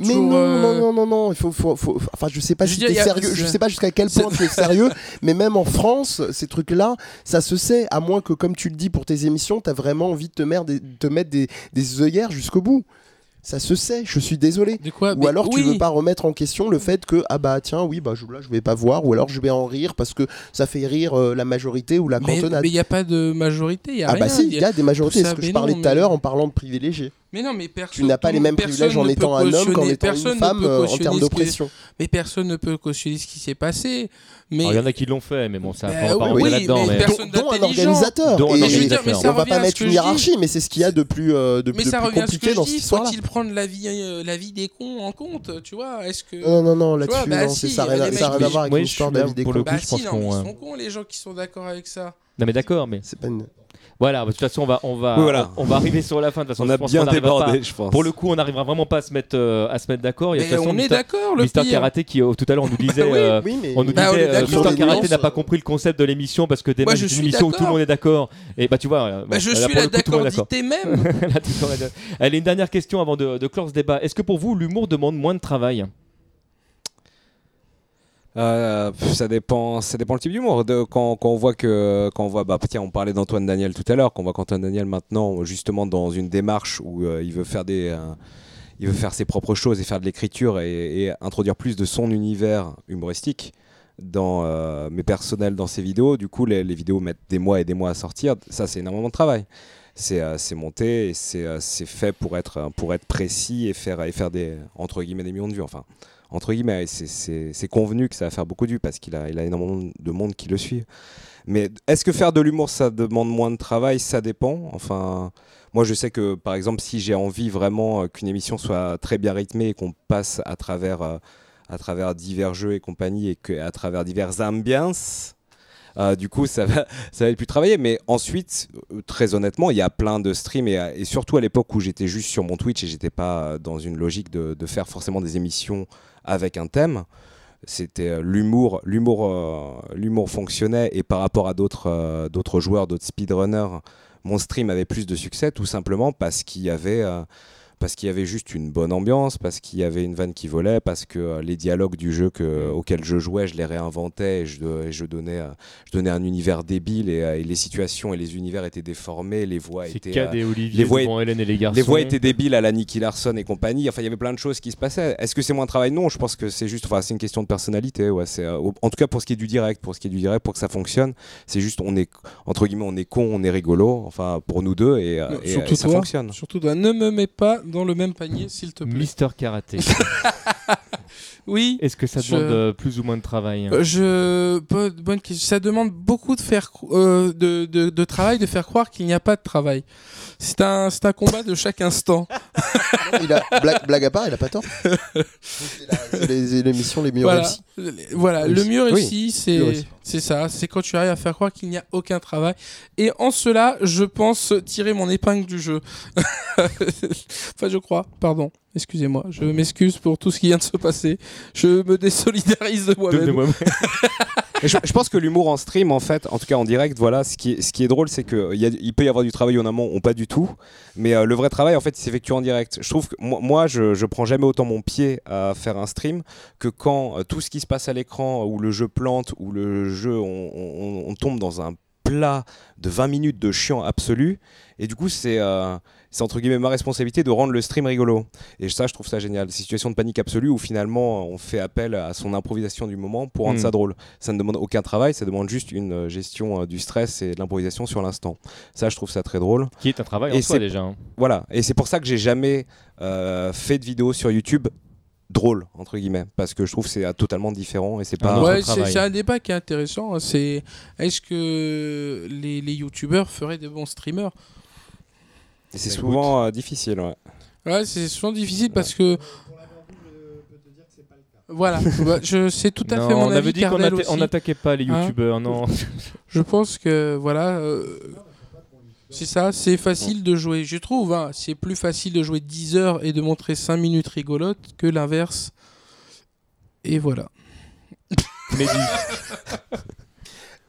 Mais 0.00 0.14
non, 0.14 0.32
euh, 0.34 0.62
non, 0.62 0.74
non, 0.80 0.92
non, 0.92 1.06
non, 1.06 1.32
il 1.32 1.36
faut, 1.36 1.52
faut, 1.52 1.72
enfin, 2.12 2.28
je 2.30 2.40
sais 2.40 2.54
pas 2.54 2.66
si 2.66 2.82
es 2.84 2.94
sérieux. 2.94 3.30
Je 3.34 3.46
sais 3.46 3.58
pas 3.58 3.68
jusqu'à 3.68 3.90
quel 3.90 4.08
point 4.08 4.30
tu 4.34 4.44
es 4.44 4.48
sérieux, 4.48 4.90
mais 5.22 5.34
même 5.34 5.56
en 5.56 5.64
France, 5.64 6.22
ces 6.32 6.46
trucs-là, 6.46 6.96
ça 7.24 7.40
se 7.40 7.56
sait. 7.56 7.86
À 7.90 8.00
moins 8.00 8.20
que, 8.20 8.32
comme 8.32 8.56
tu 8.56 8.68
le 8.68 8.76
dis 8.76 8.90
pour 8.90 9.04
tes 9.04 9.26
émissions, 9.26 9.60
tu 9.60 9.70
as 9.70 9.74
vraiment 9.74 10.10
envie 10.10 10.28
de 10.28 10.34
te 10.34 10.42
mettre 10.42 10.64
des, 10.64 10.80
te 10.80 11.06
mettre 11.06 11.30
des, 11.30 11.48
des 11.72 12.00
œillères 12.00 12.30
jusqu'au 12.30 12.62
bout. 12.62 12.84
Ça 13.44 13.58
se 13.58 13.74
sait, 13.74 14.04
je 14.06 14.18
suis 14.18 14.38
désolé. 14.38 14.78
De 14.78 14.88
quoi 14.88 15.14
Ou 15.14 15.28
alors 15.28 15.50
tu 15.50 15.62
veux 15.62 15.76
pas 15.76 15.88
remettre 15.88 16.24
en 16.24 16.32
question 16.32 16.70
le 16.70 16.78
fait 16.78 17.04
que 17.04 17.22
ah 17.28 17.36
bah 17.36 17.60
tiens 17.60 17.82
oui 17.82 18.00
bah 18.00 18.14
je, 18.14 18.24
là 18.32 18.40
je 18.40 18.48
vais 18.48 18.62
pas 18.62 18.74
voir 18.74 19.04
ou 19.04 19.12
alors 19.12 19.28
je 19.28 19.38
vais 19.38 19.50
en 19.50 19.66
rire 19.66 19.94
parce 19.94 20.14
que 20.14 20.26
ça 20.54 20.66
fait 20.66 20.86
rire 20.86 21.12
euh, 21.12 21.34
la 21.34 21.44
majorité 21.44 21.98
ou 21.98 22.08
la 22.08 22.20
cantonade. 22.20 22.62
Mais 22.62 22.70
il 22.70 22.72
n'y 22.72 22.78
a 22.78 22.84
pas 22.84 23.04
de 23.04 23.32
majorité, 23.32 23.96
y 23.96 24.02
a 24.02 24.08
Ah 24.10 24.16
bah 24.16 24.30
si, 24.30 24.46
il 24.46 24.54
y 24.54 24.64
a 24.64 24.72
des 24.72 24.82
majorités, 24.82 25.22
ce 25.22 25.34
que 25.34 25.42
je 25.42 25.52
parlais 25.52 25.74
tout 25.74 25.86
à 25.86 25.94
l'heure 25.94 26.10
en 26.10 26.18
parlant 26.18 26.46
de 26.46 26.52
privilégiés. 26.52 27.12
Mais 27.34 27.42
non, 27.42 27.52
mais 27.52 27.66
personne. 27.66 27.96
Tu 27.96 28.04
n'as 28.04 28.16
pas 28.16 28.30
les 28.30 28.38
mêmes 28.38 28.54
privilèges 28.54 28.96
en 28.96 29.08
étant 29.08 29.34
un 29.34 29.52
homme 29.52 29.72
qu'en 29.72 29.88
étant 29.88 30.14
une 30.14 30.36
femme 30.36 30.64
euh, 30.64 30.86
en 30.86 30.98
termes 30.98 31.18
d'oppression. 31.18 31.68
Mais 31.98 32.06
personne 32.06 32.46
ne 32.46 32.54
peut 32.54 32.78
cautionner 32.78 33.18
ce 33.18 33.26
qui 33.26 33.40
s'est 33.40 33.56
passé. 33.56 34.08
Mais 34.52 34.66
il 34.66 34.76
y 34.76 34.78
en 34.78 34.86
a 34.86 34.92
qui 34.92 35.04
l'ont 35.04 35.20
fait, 35.20 35.48
mais 35.48 35.58
bon, 35.58 35.72
ça 35.72 35.88
bah, 35.88 36.16
pas 36.16 36.32
oui, 36.32 36.48
là-dedans. 36.48 36.86
Mais, 36.86 36.98
personne 36.98 37.28
dont, 37.32 37.50
un 37.50 37.60
organisateur. 37.60 38.36
Dont 38.36 38.54
un 38.54 38.62
organisateur. 38.62 39.20
On 39.24 39.32
va 39.32 39.46
pas 39.46 39.58
mettre 39.58 39.82
une 39.82 39.90
hiérarchie, 39.90 40.36
mais 40.38 40.46
c'est 40.46 40.60
ce 40.60 40.70
qu'il 40.70 40.82
y 40.82 40.84
a 40.84 40.92
de 40.92 41.02
plus, 41.02 41.34
euh, 41.34 41.60
de, 41.60 41.72
mais 41.72 41.82
ça 41.82 42.02
plus 42.02 42.12
compliqué 42.12 42.54
dans 42.54 42.64
cette 42.64 42.76
histoire. 42.76 43.04
Faut-il 43.04 43.20
prendre 43.20 43.52
la 43.52 43.66
vie, 43.66 43.88
euh, 43.88 44.22
la 44.22 44.36
vie 44.36 44.52
des 44.52 44.68
cons 44.68 45.00
en 45.00 45.10
compte, 45.10 45.60
tu 45.64 45.74
vois 45.74 46.06
Est-ce 46.06 46.22
que 46.22 46.36
non, 46.36 46.62
non, 46.62 46.76
non, 46.76 46.94
là-dessus, 46.94 47.26
bah 47.26 47.48
ça 47.48 47.86
n'a 47.86 47.94
rien 47.94 48.02
à 48.04 48.48
voir 48.48 48.64
avec 48.64 48.74
l'histoire 48.74 49.10
de 49.10 49.18
la 49.18 49.26
vie 49.26 49.34
des 49.34 49.42
cons. 49.42 49.60
Bah 49.66 49.76
si, 49.82 49.96
ils 49.96 50.02
sont 50.04 50.54
cons 50.60 50.74
les 50.76 50.88
gens 50.88 51.02
qui 51.02 51.18
sont 51.18 51.34
d'accord 51.34 51.66
avec 51.66 51.88
ça. 51.88 52.14
Non, 52.38 52.46
mais 52.46 52.52
d'accord, 52.52 52.86
mais 52.86 53.00
c'est 53.02 53.18
pas 53.18 53.26
une. 53.26 53.44
Voilà, 54.00 54.24
de 54.24 54.30
toute 54.30 54.40
façon, 54.40 54.62
on 54.62 54.66
va, 54.66 54.80
on 54.82 54.96
va, 54.96 55.50
on, 55.56 55.64
va 55.64 55.76
arriver 55.76 56.02
sur 56.02 56.20
la 56.20 56.30
fin. 56.30 56.42
De 56.42 56.48
toute 56.48 56.56
façon, 56.56 56.68
on 56.68 56.72
a 56.72 56.76
bien 56.76 57.04
débordé, 57.04 57.62
je 57.62 57.72
pense. 57.72 57.90
Pour 57.90 58.02
le 58.02 58.12
coup, 58.12 58.28
on 58.28 58.36
n'arrivera 58.36 58.64
vraiment 58.64 58.86
pas 58.86 58.98
à 58.98 59.02
se 59.02 59.12
mettre, 59.12 59.36
euh, 59.36 59.68
à 59.70 59.78
se 59.78 59.90
mettre 59.90 60.02
d'accord. 60.02 60.30
on 60.30 60.34
est 60.78 60.88
d'accord, 60.88 61.36
le 61.36 61.42
Mister 61.42 61.62
Karaté 61.68 62.04
qui 62.04 62.20
euh, 62.20 62.32
tout 62.34 62.46
à 62.48 62.54
l'heure 62.54 62.64
on 62.64 62.68
nous 62.68 62.76
disait, 62.78 63.02
euh, 63.02 63.40
on 63.76 63.84
nous 63.84 63.92
bah, 63.92 64.10
disait, 64.12 64.42
Mister 64.42 64.74
Karaté 64.76 65.08
n'a 65.08 65.18
pas 65.18 65.30
compris 65.30 65.56
le 65.56 65.62
concept 65.62 65.98
de 65.98 66.04
l'émission 66.04 66.46
parce 66.46 66.62
que 66.62 66.70
des 66.70 66.84
Moi, 66.84 66.94
je 66.94 67.06
une 67.06 67.20
émission 67.20 67.48
où 67.48 67.52
tout 67.52 67.64
le 67.64 67.70
monde 67.70 67.80
est 67.80 67.86
d'accord. 67.86 68.30
Et 68.58 68.68
bah 68.68 68.78
tu 68.78 68.88
vois, 68.88 69.24
bah, 69.28 69.38
je 69.38 69.50
suis 69.50 69.74
là 69.74 69.86
d'accord, 69.86 70.22
même. 70.52 71.10
Allez, 72.18 72.38
une 72.38 72.44
dernière 72.44 72.70
question 72.70 73.00
avant 73.00 73.16
de 73.16 73.46
clore 73.46 73.68
ce 73.68 73.74
débat. 73.74 74.00
Est-ce 74.02 74.14
que 74.14 74.22
pour 74.22 74.38
vous, 74.38 74.54
l'humour 74.54 74.88
demande 74.88 75.16
moins 75.16 75.34
de 75.34 75.40
travail? 75.40 75.84
Euh, 78.36 78.92
ça 79.12 79.28
dépend, 79.28 79.80
ça 79.80 79.96
dépend 79.96 80.14
le 80.14 80.20
type 80.20 80.32
d'humour. 80.32 80.64
Quand, 80.90 81.16
quand, 81.16 81.28
on 81.28 81.36
voit 81.36 81.54
que, 81.54 82.10
quand 82.14 82.24
on 82.24 82.28
voit, 82.28 82.44
bah 82.44 82.58
tiens, 82.68 82.82
on 82.82 82.90
parlait 82.90 83.12
d'Antoine 83.12 83.46
Daniel 83.46 83.74
tout 83.74 83.84
à 83.90 83.94
l'heure, 83.94 84.12
qu'on 84.12 84.24
voit 84.24 84.32
qu'Antoine 84.32 84.62
Daniel 84.62 84.86
maintenant, 84.86 85.44
justement 85.44 85.86
dans 85.86 86.10
une 86.10 86.28
démarche 86.28 86.80
où 86.82 87.04
euh, 87.04 87.22
il 87.22 87.32
veut 87.32 87.44
faire 87.44 87.64
des, 87.64 87.90
euh, 87.90 88.14
il 88.80 88.88
veut 88.88 88.92
faire 88.92 89.14
ses 89.14 89.24
propres 89.24 89.54
choses 89.54 89.80
et 89.80 89.84
faire 89.84 90.00
de 90.00 90.04
l'écriture 90.04 90.58
et, 90.58 91.12
introduire 91.20 91.54
plus 91.54 91.76
de 91.76 91.84
son 91.84 92.10
univers 92.10 92.74
humoristique 92.88 93.52
dans 94.02 94.42
mes 94.90 95.04
personnels 95.04 95.54
dans 95.54 95.68
ses 95.68 95.80
vidéos. 95.80 96.16
Du 96.16 96.26
coup, 96.26 96.46
les, 96.46 96.64
les, 96.64 96.74
vidéos 96.74 96.98
mettent 96.98 97.20
des 97.28 97.38
mois 97.38 97.60
et 97.60 97.64
des 97.64 97.74
mois 97.74 97.90
à 97.90 97.94
sortir. 97.94 98.34
Ça, 98.50 98.66
c'est 98.66 98.80
énormément 98.80 99.06
de 99.06 99.12
travail. 99.12 99.44
C'est 99.94 100.54
monté 100.56 101.10
et 101.10 101.14
c'est 101.14 101.86
fait 101.86 102.10
pour 102.10 102.36
être, 102.36 102.72
pour 102.76 102.92
être 102.92 103.06
précis 103.06 103.68
et 103.68 103.74
faire, 103.74 104.02
et 104.02 104.10
faire 104.10 104.32
des 104.32 104.56
entre 104.74 105.04
guillemets 105.04 105.22
des 105.22 105.30
millions 105.30 105.46
de 105.46 105.54
vues. 105.54 105.62
Enfin, 105.62 105.84
entre 106.34 106.52
guillemets, 106.52 106.86
c'est 106.86 107.68
convenu 107.68 108.08
que 108.08 108.16
ça 108.16 108.26
va 108.26 108.30
faire 108.30 108.44
beaucoup 108.44 108.66
de 108.66 108.72
vues 108.72 108.80
parce 108.80 108.98
qu'il 108.98 109.14
a, 109.14 109.22
a 109.22 109.28
énormément 109.28 109.88
de 109.98 110.10
monde 110.10 110.34
qui 110.34 110.48
le 110.48 110.56
suit. 110.56 110.84
Mais 111.46 111.70
est-ce 111.86 112.04
que 112.04 112.12
faire 112.12 112.32
de 112.32 112.40
l'humour, 112.40 112.70
ça 112.70 112.90
demande 112.90 113.28
moins 113.28 113.50
de 113.50 113.56
travail? 113.56 114.00
Ça 114.00 114.20
dépend. 114.20 114.70
Enfin, 114.72 115.30
moi, 115.74 115.84
je 115.84 115.92
sais 115.92 116.10
que, 116.10 116.34
par 116.34 116.54
exemple, 116.54 116.80
si 116.80 117.00
j'ai 117.00 117.14
envie 117.14 117.50
vraiment 117.50 118.02
euh, 118.02 118.06
qu'une 118.08 118.28
émission 118.28 118.58
soit 118.58 118.96
très 118.98 119.18
bien 119.18 119.32
rythmée 119.32 119.68
et 119.68 119.74
qu'on 119.74 119.92
passe 120.08 120.40
à 120.46 120.56
travers, 120.56 121.02
euh, 121.02 121.18
à 121.68 121.78
travers 121.78 122.14
divers 122.14 122.54
jeux 122.54 122.74
et 122.74 122.80
compagnie 122.80 123.28
et 123.28 123.36
qu'à 123.36 123.70
travers 123.70 124.04
divers 124.04 124.40
ambiances, 124.40 125.34
euh, 125.96 126.16
du 126.16 126.28
coup, 126.28 126.46
ça 126.46 126.64
va, 126.64 126.86
ça 127.12 127.24
va 127.26 127.30
être 127.30 127.36
plus 127.36 127.46
travailler. 127.46 127.76
Mais 127.76 127.98
ensuite, 128.06 128.68
très 129.06 129.34
honnêtement, 129.34 129.70
il 129.70 129.76
y 129.76 129.82
a 129.82 129.90
plein 129.90 130.20
de 130.20 130.32
streams 130.32 130.68
et, 130.68 131.04
surtout 131.04 131.36
à 131.36 131.40
l'époque 131.42 131.74
où 131.74 131.80
j'étais 131.80 132.08
juste 132.08 132.30
sur 132.30 132.42
mon 132.42 132.56
Twitch 132.56 132.82
et 132.82 132.86
j'étais 132.86 133.10
pas 133.10 133.58
dans 133.58 133.78
une 133.78 133.96
logique 133.96 134.30
de, 134.30 134.66
faire 134.66 134.88
forcément 134.88 135.20
des 135.20 135.36
émissions 135.36 135.86
avec 136.24 136.56
un 136.56 136.66
thème. 136.66 137.04
C'était 137.66 138.08
euh, 138.08 138.22
l'humour, 138.22 138.80
l'humour, 138.84 139.26
euh, 139.26 139.94
l'humour 139.94 140.30
fonctionnait 140.30 140.90
et 140.92 141.02
par 141.02 141.20
rapport 141.20 141.48
à 141.48 141.54
d'autres, 141.54 141.86
euh, 141.86 142.28
d'autres 142.28 142.60
joueurs, 142.60 142.86
d'autres 142.86 143.06
speedrunners, 143.06 143.80
mon 144.24 144.38
stream 144.38 144.70
avait 144.70 144.84
plus 144.84 145.06
de 145.06 145.14
succès 145.14 145.50
tout 145.50 145.66
simplement 145.66 146.12
parce 146.12 146.42
qu'il 146.42 146.62
y 146.62 146.70
avait 146.70 147.04
parce 147.78 147.94
qu'il 147.94 148.06
y 148.06 148.10
avait 148.10 148.26
juste 148.26 148.54
une 148.54 148.70
bonne 148.70 148.92
ambiance, 148.92 149.38
parce 149.38 149.60
qu'il 149.60 149.78
y 149.78 149.84
avait 149.84 150.04
une 150.04 150.14
vanne 150.14 150.34
qui 150.34 150.48
volait, 150.48 150.80
parce 150.80 151.04
que 151.04 151.18
euh, 151.18 151.42
les 151.42 151.56
dialogues 151.56 151.96
du 151.96 152.12
jeu 152.12 152.30
que, 152.30 152.70
auquel 152.70 153.04
je 153.04 153.18
jouais, 153.18 153.46
je 153.46 153.56
les 153.56 153.64
réinventais 153.64 154.42
et 154.42 154.46
je, 154.46 154.90
je, 154.90 155.04
donnais, 155.04 155.38
euh, 155.38 155.48
je 155.86 155.92
donnais 155.92 156.10
un 156.10 156.22
univers 156.22 156.64
débile 156.64 157.10
euh, 157.10 157.36
et, 157.36 157.44
les 157.44 157.54
situations 157.54 158.14
et 158.14 158.16
les 158.16 158.36
univers 158.36 158.64
étaient 158.64 158.82
déformés, 158.82 159.46
les 159.46 159.58
voix 159.58 159.88
étaient. 159.88 160.12
les 160.32 160.84
voix, 160.84 161.22
Hélène 161.22 161.40
et 161.40 161.44
les 161.44 161.58
garçons. 161.58 161.76
Les 161.76 161.82
voix 161.82 162.00
étaient 162.00 162.20
débiles 162.20 162.54
à 162.54 162.60
la 162.60 162.72
Nicky 162.72 163.00
Larson 163.00 163.36
et 163.36 163.44
compagnie. 163.44 163.88
Enfin, 163.88 164.02
il 164.02 164.04
y 164.04 164.08
avait 164.08 164.16
plein 164.16 164.32
de 164.32 164.38
choses 164.38 164.60
qui 164.60 164.70
se 164.70 164.76
passaient. 164.76 165.16
Est-ce 165.18 165.34
que 165.34 165.42
c'est 165.42 165.52
moins 165.52 165.64
de 165.64 165.68
travail? 165.68 165.90
Non, 165.90 166.08
je 166.08 166.18
pense 166.18 166.36
que 166.36 166.48
c'est 166.48 166.68
juste. 166.68 166.86
Enfin, 166.86 167.02
c'est 167.02 167.14
une 167.14 167.18
question 167.18 167.42
de 167.42 167.46
personnalité. 167.46 168.10
Ouais, 168.10 168.26
c'est, 168.26 168.46
en 168.46 168.72
tout 168.72 168.96
cas, 168.96 169.06
pour 169.06 169.20
ce 169.20 169.26
qui 169.26 169.32
est 169.32 169.36
du 169.36 169.46
direct, 169.46 169.80
pour 169.82 169.94
ce 169.94 170.00
qui 170.00 170.06
est 170.06 170.10
du 170.10 170.18
direct, 170.18 170.44
pour 170.44 170.54
que 170.54 170.58
ça 170.58 170.68
fonctionne, 170.68 171.14
c'est 171.46 171.60
juste, 171.60 171.80
on 171.80 171.96
est 171.96 172.08
entre 172.46 172.66
guillemets, 172.66 172.86
on 172.86 172.96
est 172.96 173.04
con, 173.04 173.28
on 173.32 173.42
est 173.42 173.50
rigolo. 173.50 174.04
Enfin, 174.06 174.40
pour 174.46 174.62
nous 174.62 174.74
deux 174.74 174.98
et, 174.98 175.20
et, 175.42 175.74
ça 175.74 175.88
fonctionne. 175.88 176.32
Surtout 176.32 176.60
toi, 176.60 176.74
ne 176.74 176.92
me 176.92 177.10
mets 177.10 177.26
pas 177.26 177.60
dans 177.64 177.84
le 177.84 177.94
même 177.94 178.14
panier, 178.14 178.48
s'il 178.48 178.72
te 178.72 178.84
plaît. 178.84 178.94
Mister 178.94 179.28
Karaté. 179.36 179.78
oui. 181.46 181.78
Est-ce 181.80 181.96
que 181.96 182.06
ça 182.06 182.20
demande 182.20 182.42
euh, 182.42 182.72
plus 182.72 182.98
ou 182.98 183.02
moins 183.02 183.16
de 183.16 183.22
travail 183.22 183.68
euh, 183.70 183.82
Je 183.82 184.58
bonne 184.60 185.20
question. 185.20 185.46
Ça 185.46 185.60
demande 185.60 185.90
beaucoup 185.90 186.36
de 186.36 186.40
faire 186.40 186.70
euh, 186.90 187.32
de, 187.32 187.66
de, 187.66 187.90
de, 187.90 188.04
travail, 188.04 188.38
de 188.38 188.46
faire 188.46 188.64
croire 188.64 188.90
qu'il 188.90 189.06
n'y 189.06 189.12
a 189.12 189.20
pas 189.20 189.36
de 189.36 189.42
travail. 189.42 189.84
C'est 190.38 190.60
un, 190.60 190.88
un 191.02 191.12
combat 191.12 191.42
de 191.42 191.54
chaque 191.54 191.80
instant. 191.80 192.26
il 193.22 193.32
a, 193.32 193.42
blague, 193.86 194.04
à 194.04 194.10
part, 194.10 194.26
il 194.26 194.34
a 194.34 194.36
pas 194.36 194.48
tort. 194.48 194.62
c'est 196.10 196.26
les, 196.26 196.66
émissions 196.66 197.02
les 197.02 197.12
mieux 197.12 197.22
voilà. 197.22 197.42
réussies. 197.42 197.60
Voilà, 198.12 198.46
le 198.46 198.64
mieux 198.64 198.82
réussi, 198.82 199.30
c'est 199.30 199.84
c'est 200.02 200.20
ça. 200.20 200.48
C'est 200.48 200.68
quand 200.68 200.82
tu 200.82 200.96
arrives 200.96 201.10
à 201.10 201.16
faire 201.16 201.34
croire 201.34 201.52
qu'il 201.52 201.68
n'y 201.68 201.78
a 201.78 201.84
aucun 201.92 202.20
travail. 202.20 202.54
Et 202.96 203.10
en 203.18 203.30
cela, 203.30 203.76
je 203.80 204.04
pense 204.04 204.52
tirer 204.64 204.92
mon 204.92 205.08
épingle 205.10 205.46
du 205.46 205.58
jeu. 205.58 205.80
enfin, 206.58 207.68
je 207.68 207.78
crois. 207.78 208.06
Pardon. 208.20 208.50
Excusez-moi. 208.74 209.24
Je 209.30 209.44
m'excuse 209.44 209.98
pour 209.98 210.18
tout 210.18 210.30
ce 210.30 210.40
qui 210.40 210.48
vient 210.48 210.56
de 210.56 210.62
se 210.62 210.76
passer. 210.76 211.18
Je 211.54 211.86
me 211.86 211.96
désolidarise 211.96 212.86
de 212.86 212.94
moi-même. 212.98 213.52
je, 214.64 214.92
pense 214.92 215.08
que 215.08 215.18
l'humour 215.18 215.48
en 215.48 215.56
stream, 215.56 215.92
en 215.92 216.00
fait, 216.00 216.26
en 216.30 216.38
tout 216.38 216.46
cas 216.46 216.56
en 216.56 216.64
direct, 216.64 216.98
voilà, 216.98 217.24
ce 217.24 217.36
qui 217.36 217.52
est, 217.52 217.62
ce 217.62 217.72
qui 217.72 217.84
est 217.84 217.88
drôle, 217.88 218.08
c'est 218.08 218.24
qu'il 218.24 218.78
il 218.80 218.94
peut 218.94 219.04
y 219.04 219.08
avoir 219.08 219.24
du 219.24 219.32
travail 219.32 219.58
en 219.58 219.66
amont, 219.66 219.90
ou 219.94 220.00
pas 220.00 220.14
du 220.14 220.26
tout. 220.26 220.50
Mais 220.96 221.14
euh, 221.14 221.24
le 221.24 221.34
vrai 221.34 221.50
travail, 221.50 221.76
en 221.76 221.80
fait, 221.80 221.96
il 221.98 222.02
s'effectue 222.02 222.32
en 222.32 222.40
direct. 222.40 222.78
Je 222.80 222.88
trouve 222.88 223.08
que 223.08 223.14
moi, 223.18 223.66
je, 223.66 223.94
je 223.94 224.06
prends 224.06 224.24
jamais 224.24 224.44
autant 224.44 224.64
mon 224.64 224.82
pied 224.82 225.20
à 225.26 225.52
faire 225.54 225.76
un 225.76 225.86
stream 225.86 226.22
que 226.58 226.68
quand 226.68 227.18
euh, 227.18 227.24
tout 227.24 227.40
ce 227.40 227.50
qui 227.50 227.60
se 227.60 227.66
passe 227.66 227.88
à 227.88 227.92
l'écran, 227.92 228.44
où 228.44 228.58
le 228.58 228.70
jeu 228.70 228.88
plante, 228.88 229.34
où 229.38 229.52
le 229.52 229.88
jeu, 229.88 230.18
on, 230.18 231.14
tombe 231.20 231.38
dans 231.38 231.60
un 231.60 231.74
plat 232.04 232.44
de 232.78 232.88
20 232.88 233.08
minutes 233.08 233.38
de 233.38 233.50
chiant 233.50 233.82
absolu. 233.82 234.38
Et 234.78 234.86
du 234.86 234.94
coup, 234.94 235.08
c'est 235.08 235.38
euh, 235.38 235.76
c'est 236.14 236.22
entre 236.22 236.38
guillemets 236.38 236.60
ma 236.60 236.68
responsabilité 236.68 237.24
de 237.24 237.30
rendre 237.32 237.52
le 237.52 237.60
stream 237.60 237.86
rigolo. 237.86 238.26
Et 238.60 238.68
ça, 238.68 238.86
je 238.86 238.94
trouve 238.94 239.08
ça 239.08 239.18
génial. 239.18 239.50
Situation 239.50 239.90
de 239.90 239.96
panique 239.96 240.20
absolue 240.20 240.48
où 240.48 240.58
finalement 240.58 241.26
on 241.26 241.38
fait 241.38 241.58
appel 241.58 241.96
à 241.96 242.14
son 242.14 242.34
improvisation 242.34 242.86
du 242.86 242.96
moment 242.96 243.26
pour 243.26 243.46
rendre 243.46 243.58
hmm. 243.58 243.62
ça 243.62 243.72
drôle. 243.72 243.96
Ça 244.20 244.32
ne 244.32 244.38
demande 244.38 244.54
aucun 244.56 244.80
travail, 244.80 245.12
ça 245.12 245.24
demande 245.24 245.48
juste 245.48 245.72
une 245.72 245.92
euh, 245.92 246.08
gestion 246.08 246.62
euh, 246.62 246.66
du 246.66 246.78
stress 246.78 247.20
et 247.20 247.34
de 247.34 247.40
l'improvisation 247.40 247.84
sur 247.84 248.00
l'instant. 248.00 248.38
Ça, 248.74 248.90
je 248.90 248.94
trouve 248.94 249.10
ça 249.10 249.24
très 249.24 249.40
drôle. 249.40 249.66
Qui 249.80 249.88
est 249.88 249.98
un 249.98 250.04
travail 250.04 250.38
en 250.38 250.40
soi 250.40 250.60
déjà. 250.60 250.82
Hein. 250.82 250.94
Voilà. 251.16 251.46
Et 251.50 251.62
c'est 251.62 251.74
pour 251.74 251.88
ça 251.88 251.98
que 251.98 252.06
j'ai 252.06 252.18
jamais 252.18 252.66
euh, 253.00 253.52
fait 253.52 253.80
de 253.80 253.84
vidéo 253.84 254.12
sur 254.12 254.30
YouTube 254.30 254.68
drôle 255.34 255.66
entre 255.74 255.98
guillemets 255.98 256.24
parce 256.36 256.54
que 256.54 256.64
je 256.64 256.72
trouve 256.72 256.84
que 256.84 256.90
c'est 256.90 257.12
totalement 257.14 257.52
différent 257.52 258.00
et 258.00 258.04
c'est 258.04 258.16
pas 258.18 258.42
ouais, 258.42 258.62
c'est 258.62 258.98
un 258.98 259.10
débat 259.10 259.38
qui 259.40 259.52
est 259.52 259.54
intéressant 259.54 260.18
c'est 260.18 260.62
est-ce 260.98 261.20
que 261.20 262.26
les, 262.30 262.62
les 262.62 262.72
youtubeurs 262.72 263.28
feraient 263.28 263.58
des 263.58 263.68
bons 263.68 263.84
streamers? 263.86 264.30
C'est 265.76 265.90
souvent 265.90 266.44
euh, 266.44 266.50
difficile, 266.50 267.00
ouais. 267.00 267.14
Ouais, 267.66 267.84
c'est 267.84 268.08
souvent 268.08 268.32
difficile 268.32 268.70
parce 268.70 268.94
que. 268.94 269.18
Voilà, 271.46 271.80
bah, 272.06 272.18
je 272.22 272.48
c'est 272.48 272.70
tout 272.70 272.86
à 272.90 272.96
fait 272.96 273.14
mon 273.14 273.26
on 273.26 273.30
avis. 273.30 273.36
avait 273.36 273.52
dit 273.52 273.64
qu'on 273.64 274.16
n'attaquait 274.16 274.54
pas 274.54 274.76
les 274.76 274.88
hein? 274.88 275.02
youtubeurs, 275.02 275.40
non. 275.40 275.66
je 276.28 276.40
pense 276.40 276.78
que 276.78 277.16
voilà, 277.20 277.58
euh, 277.58 277.98
c'est 279.14 279.26
ça, 279.26 279.52
c'est 279.52 279.76
facile 279.76 280.22
de 280.22 280.34
jouer. 280.34 280.64
Je 280.64 280.76
trouve, 280.76 281.12
hein, 281.12 281.30
c'est 281.32 281.54
plus 281.54 281.76
facile 281.76 282.12
de 282.12 282.22
jouer 282.22 282.40
10 282.40 282.76
heures 282.76 283.04
et 283.04 283.12
de 283.12 283.20
montrer 283.20 283.54
5 283.54 283.76
minutes 283.76 284.08
rigolotes 284.08 284.74
que 284.76 284.86
l'inverse. 284.86 285.52
Et 286.82 286.98
voilà. 286.98 287.30
Mais 288.58 288.66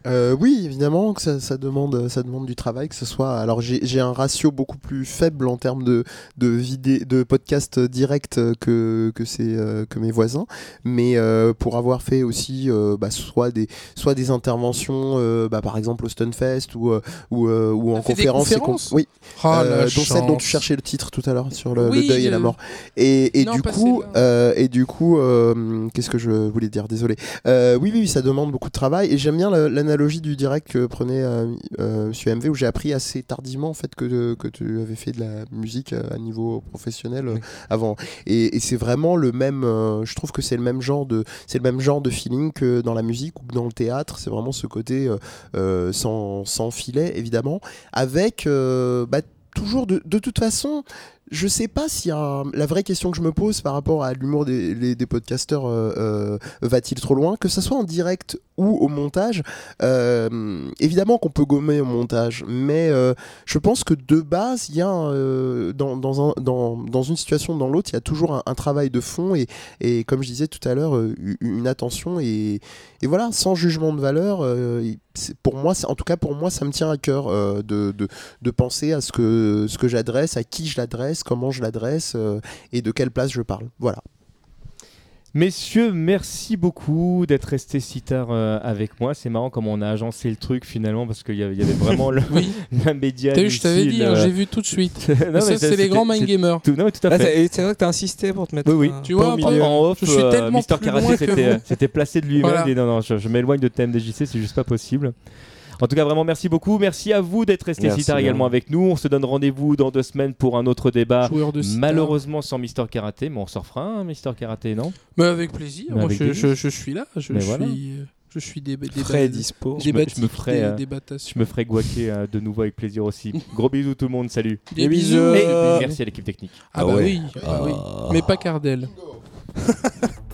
euh, 0.05 0.35
oui, 0.39 0.61
évidemment 0.63 1.13
que 1.13 1.21
ça, 1.21 1.39
ça, 1.39 1.57
demande, 1.57 2.07
ça 2.09 2.21
demande 2.21 2.45
du 2.45 2.55
travail, 2.55 2.89
que 2.89 2.95
ce 2.95 3.05
soit. 3.05 3.37
Alors 3.37 3.61
j'ai 3.61 3.99
un 3.99 4.13
ratio 4.13 4.51
beaucoup 4.51 4.77
plus 4.77 5.05
faible 5.05 5.47
en 5.47 5.57
termes 5.57 5.83
de 5.83 6.03
de, 6.37 6.47
vidé, 6.47 6.99
de 7.05 7.23
podcasts 7.23 7.79
directs 7.79 8.35
que 8.59 9.11
que, 9.15 9.23
euh, 9.39 9.85
que 9.85 9.99
mes 9.99 10.11
voisins, 10.11 10.45
mais 10.83 11.17
euh, 11.17 11.53
pour 11.53 11.77
avoir 11.77 12.01
fait 12.01 12.23
aussi 12.23 12.69
euh, 12.69 12.97
bah, 12.99 13.09
soit 13.09 13.51
des 13.51 13.67
soit 13.95 14.13
des 14.13 14.29
interventions, 14.29 15.17
bah, 15.49 15.61
par 15.61 15.77
exemple 15.77 16.05
au 16.05 16.09
Stunfest 16.09 16.75
ou 16.75 16.93
ou, 17.31 17.49
ou 17.49 17.95
en 17.95 18.01
conférence. 18.01 18.91
oui. 18.91 19.07
Oh, 19.43 19.53
dont 19.83 20.01
celle 20.01 20.25
dont 20.27 20.37
tu 20.37 20.47
cherchais 20.47 20.75
le 20.75 20.81
titre 20.81 21.09
tout 21.09 21.23
à 21.25 21.33
l'heure 21.33 21.51
sur 21.51 21.73
le, 21.73 21.89
deuil 21.89 22.27
et 22.27 22.29
la 22.29 22.39
mort. 22.39 22.57
Et, 22.95 23.41
et, 23.41 23.45
du 23.45 23.61
coup, 23.61 24.03
et 24.15 24.67
du 24.67 24.85
coup, 24.85 25.17
qu'est-ce 25.93 26.09
que 26.09 26.17
je 26.17 26.31
voulais 26.31 26.69
dire? 26.69 26.87
Désolé. 26.87 27.15
oui, 27.45 27.91
oui, 27.93 28.07
ça 28.07 28.21
demande 28.21 28.51
beaucoup 28.51 28.69
de 28.69 28.73
travail 28.73 29.11
et 29.11 29.17
j'aime 29.17 29.37
bien 29.37 29.49
l'analyse 29.49 29.94
l'analogie 29.95 30.19
du 30.19 30.35
direct 30.35 30.67
que 30.67 30.87
prenait 30.87 31.23
euh, 31.23 31.55
euh 31.79 32.11
MV 32.25 32.49
où 32.49 32.53
j'ai 32.53 32.65
appris 32.65 32.91
assez 32.91 33.23
tardivement 33.23 33.69
en 33.69 33.73
fait 33.73 33.95
que, 33.95 34.33
que 34.33 34.47
tu 34.49 34.81
avais 34.81 34.95
fait 34.95 35.13
de 35.13 35.21
la 35.21 35.45
musique 35.51 35.93
euh, 35.93 36.03
à 36.11 36.17
niveau 36.17 36.61
professionnel 36.69 37.27
euh, 37.29 37.37
avant. 37.69 37.95
Et, 38.25 38.59
c'est 38.59 38.75
vraiment 38.75 39.15
le 39.15 39.31
même. 39.31 39.61
je 39.61 40.15
trouve 40.15 40.31
que 40.31 40.41
c'est 40.41 40.57
le 40.57 40.63
même 40.63 40.81
genre 40.81 41.05
de 41.05 41.23
c'est 41.47 41.59
le 41.59 41.63
même 41.63 41.79
genre 41.79 42.01
de 42.01 42.09
feeling 42.09 42.51
que 42.51 42.81
dans 42.81 42.93
la 42.93 43.03
musique 43.03 43.39
ou 43.41 43.45
dans 43.53 43.65
le 43.65 43.71
théâtre. 43.71 44.17
C'est 44.17 44.29
vraiment 44.29 44.51
ce 44.51 44.65
côté 44.65 45.09
sans, 45.53 46.45
sans, 46.45 46.71
filet 46.71 47.17
évidemment, 47.17 47.59
avec 47.93 48.47
bah, 48.47 49.21
toujours 49.55 49.85
de, 49.85 50.01
de 50.05 50.19
toute 50.19 50.39
façon 50.39 50.83
je 51.31 51.47
sais 51.47 51.67
pas 51.67 51.89
si 51.89 52.09
la 52.09 52.65
vraie 52.67 52.83
question 52.83 53.09
que 53.09 53.17
je 53.17 53.21
me 53.23 53.31
pose 53.31 53.61
par 53.61 53.73
rapport 53.73 54.03
à 54.03 54.13
l'humour 54.13 54.45
des, 54.45 54.95
des, 54.95 55.05
podcasteurs 55.07 55.65
euh, 55.65 55.93
euh, 55.97 56.37
va-t-il 56.61 57.01
trop 57.01 57.15
loin, 57.15 57.35
que 57.35 57.47
ce 57.47 57.61
soit 57.61 57.77
en 57.77 57.83
direct 57.83 58.39
ou 58.57 58.77
au 58.77 58.87
montage. 58.87 59.41
Euh, 59.81 60.69
évidemment 60.79 61.17
qu'on 61.17 61.29
peut 61.29 61.45
gommer 61.45 61.81
au 61.81 61.85
montage, 61.85 62.45
mais 62.47 62.91
je 63.45 63.57
pense 63.57 63.83
que 63.83 63.95
de 63.95 64.21
base, 64.21 64.69
il 64.69 64.75
y 64.75 64.81
a 64.81 64.87
dans, 65.73 66.29
un, 66.29 66.33
dans, 66.39 67.03
une 67.03 67.15
situation 67.15 67.55
ou 67.55 67.57
dans 67.57 67.69
l'autre, 67.69 67.89
il 67.91 67.95
y 67.95 67.97
a 67.97 68.01
toujours 68.01 68.43
un, 68.45 68.55
travail 68.55 68.89
de 68.89 69.01
fond 69.01 69.33
et, 69.81 70.03
comme 70.03 70.21
je 70.21 70.27
disais 70.27 70.47
tout 70.47 70.65
à 70.67 70.75
l'heure, 70.75 70.93
une 71.41 71.67
attention 71.67 72.19
et, 72.19 72.59
voilà, 73.03 73.29
sans 73.31 73.55
jugement 73.55 73.93
de 73.93 73.99
valeur. 73.99 74.45
pour 75.41 75.55
moi, 75.55 75.73
en 75.87 75.95
tout 75.95 76.03
cas 76.03 76.17
pour 76.17 76.35
moi, 76.35 76.49
ça 76.49 76.65
me 76.65 76.71
tient 76.71 76.89
à 76.89 76.97
cœur 76.97 77.27
de, 77.63 77.91
de, 77.91 78.07
de, 78.41 78.51
penser 78.51 78.93
à 78.93 79.01
ce 79.01 79.11
que, 79.11 79.65
ce 79.67 79.77
que 79.77 79.87
j'adresse, 79.87 80.37
à 80.37 80.43
qui 80.43 80.67
je 80.67 80.77
l'adresse 80.77 81.14
comment 81.23 81.51
je 81.51 81.61
l'adresse 81.61 82.13
euh, 82.15 82.39
et 82.71 82.81
de 82.81 82.91
quelle 82.91 83.11
place 83.11 83.31
je 83.31 83.41
parle. 83.41 83.69
Voilà. 83.79 84.01
Messieurs, 85.35 85.91
merci 85.91 86.55
beaucoup 86.55 87.25
d'être 87.27 87.43
restés 87.43 87.81
si 87.81 88.01
tard 88.01 88.29
euh, 88.31 88.57
avec 88.63 89.01
moi. 89.01 89.13
C'est 89.13 89.29
marrant 89.29 89.49
comment 89.49 89.73
on 89.73 89.81
a 89.81 89.89
agencé 89.89 90.29
le 90.29 90.37
truc 90.37 90.63
finalement 90.63 91.05
parce 91.05 91.23
qu'il 91.23 91.35
y, 91.35 91.43
avait 91.43 91.61
vraiment 91.73 92.09
le, 92.09 92.21
oui. 92.31 92.49
média. 92.95 93.33
je 93.35 93.59
t'avais 93.59 93.85
dit, 93.85 94.01
hein, 94.01 94.13
euh. 94.13 94.23
j'ai 94.23 94.29
vu 94.29 94.47
tout 94.47 94.61
de 94.61 94.65
suite. 94.65 94.97
ça, 95.41 95.57
c'est 95.57 95.75
les 95.75 95.89
grands 95.89 96.05
mind 96.05 96.23
gamers. 96.23 96.61
Tout, 96.61 96.75
non, 96.77 96.89
tout 96.89 97.05
à 97.05 97.11
ah, 97.11 97.19
fait. 97.19 97.49
c'est 97.51 97.63
vrai 97.63 97.73
que 97.73 97.79
t'as 97.79 97.89
insisté 97.89 98.31
pour 98.31 98.47
te 98.47 98.55
mettre. 98.55 98.71
Oui, 98.73 98.87
oui. 98.87 98.93
Tu 99.03 99.11
vois, 99.11 99.33
en 99.33 99.81
off, 99.83 99.97
je 100.01 100.05
suis 100.05 100.29
tellement 100.31 100.59
Mister 100.59 100.75
Karaté 100.81 101.17
s'était 101.65 101.89
placé 101.89 102.21
de 102.21 102.27
lui-même. 102.27 102.73
Non, 102.73 102.85
non, 102.85 103.01
je, 103.01 103.17
je 103.17 103.27
m'éloigne 103.27 103.59
de 103.59 103.67
TMDJC, 103.67 104.27
c'est 104.27 104.39
juste 104.39 104.55
pas 104.55 104.63
possible. 104.63 105.11
En 105.81 105.87
tout 105.87 105.95
cas, 105.95 106.03
vraiment, 106.03 106.23
merci 106.23 106.49
beaucoup. 106.49 106.77
Merci 106.77 107.13
à 107.13 107.21
vous 107.21 107.45
d'être 107.45 107.63
resté 107.63 107.89
si 107.91 108.05
tard 108.05 108.19
également 108.19 108.45
avec 108.45 108.69
nous. 108.69 108.81
On 108.81 108.95
se 108.95 109.07
donne 109.07 109.25
rendez-vous 109.25 109.75
dans 109.75 109.91
deux 109.91 110.03
semaines 110.03 110.33
pour 110.33 110.57
un 110.57 110.65
autre 110.65 110.91
débat. 110.91 111.29
Malheureusement 111.77 112.41
sans 112.41 112.57
Mister 112.57 112.83
Karaté, 112.89 113.29
mais 113.29 113.39
on 113.39 113.47
s'en 113.47 113.61
refera 113.61 113.83
un 113.83 114.03
Mister 114.03 114.31
Karaté, 114.37 114.75
non? 114.75 114.93
Mais 115.17 115.25
Avec 115.25 115.51
plaisir. 115.51 115.87
Moi, 115.91 116.09
je, 116.09 116.69
suis 116.69 116.93
là. 116.93 117.05
Je, 117.15 117.33
suis. 117.37 117.91
Euh, 117.91 118.05
je 118.29 118.39
suis 118.39 118.61
des, 118.61 118.77
très 118.77 119.29
dispo. 119.29 119.79
je, 119.79 119.91
me, 119.91 120.27
ferai, 120.27 120.63
euh, 120.63 120.77
je 120.77 121.39
me 121.39 121.45
ferai 121.45 121.65
guaquer 121.65 122.11
euh, 122.11 122.27
de 122.27 122.39
nouveau 122.39 122.63
avec 122.63 122.75
plaisir 122.75 123.05
aussi. 123.05 123.33
Gros 123.55 123.69
bisous 123.69 123.95
tout 123.95 124.05
le 124.05 124.11
monde, 124.11 124.29
salut. 124.29 124.59
Des, 124.75 124.87
bisous. 124.87 125.17
Et 125.35 125.47
merci 125.79 126.01
à 126.01 126.05
l'équipe 126.05 126.25
technique. 126.25 126.51
Ah, 126.73 126.83
bah 126.83 126.95
oui, 126.97 127.21
ah 127.45 127.61
oui. 127.63 127.71
Ah. 127.73 128.09
mais 128.11 128.21
pas 128.21 128.37
Cardel. 128.37 128.89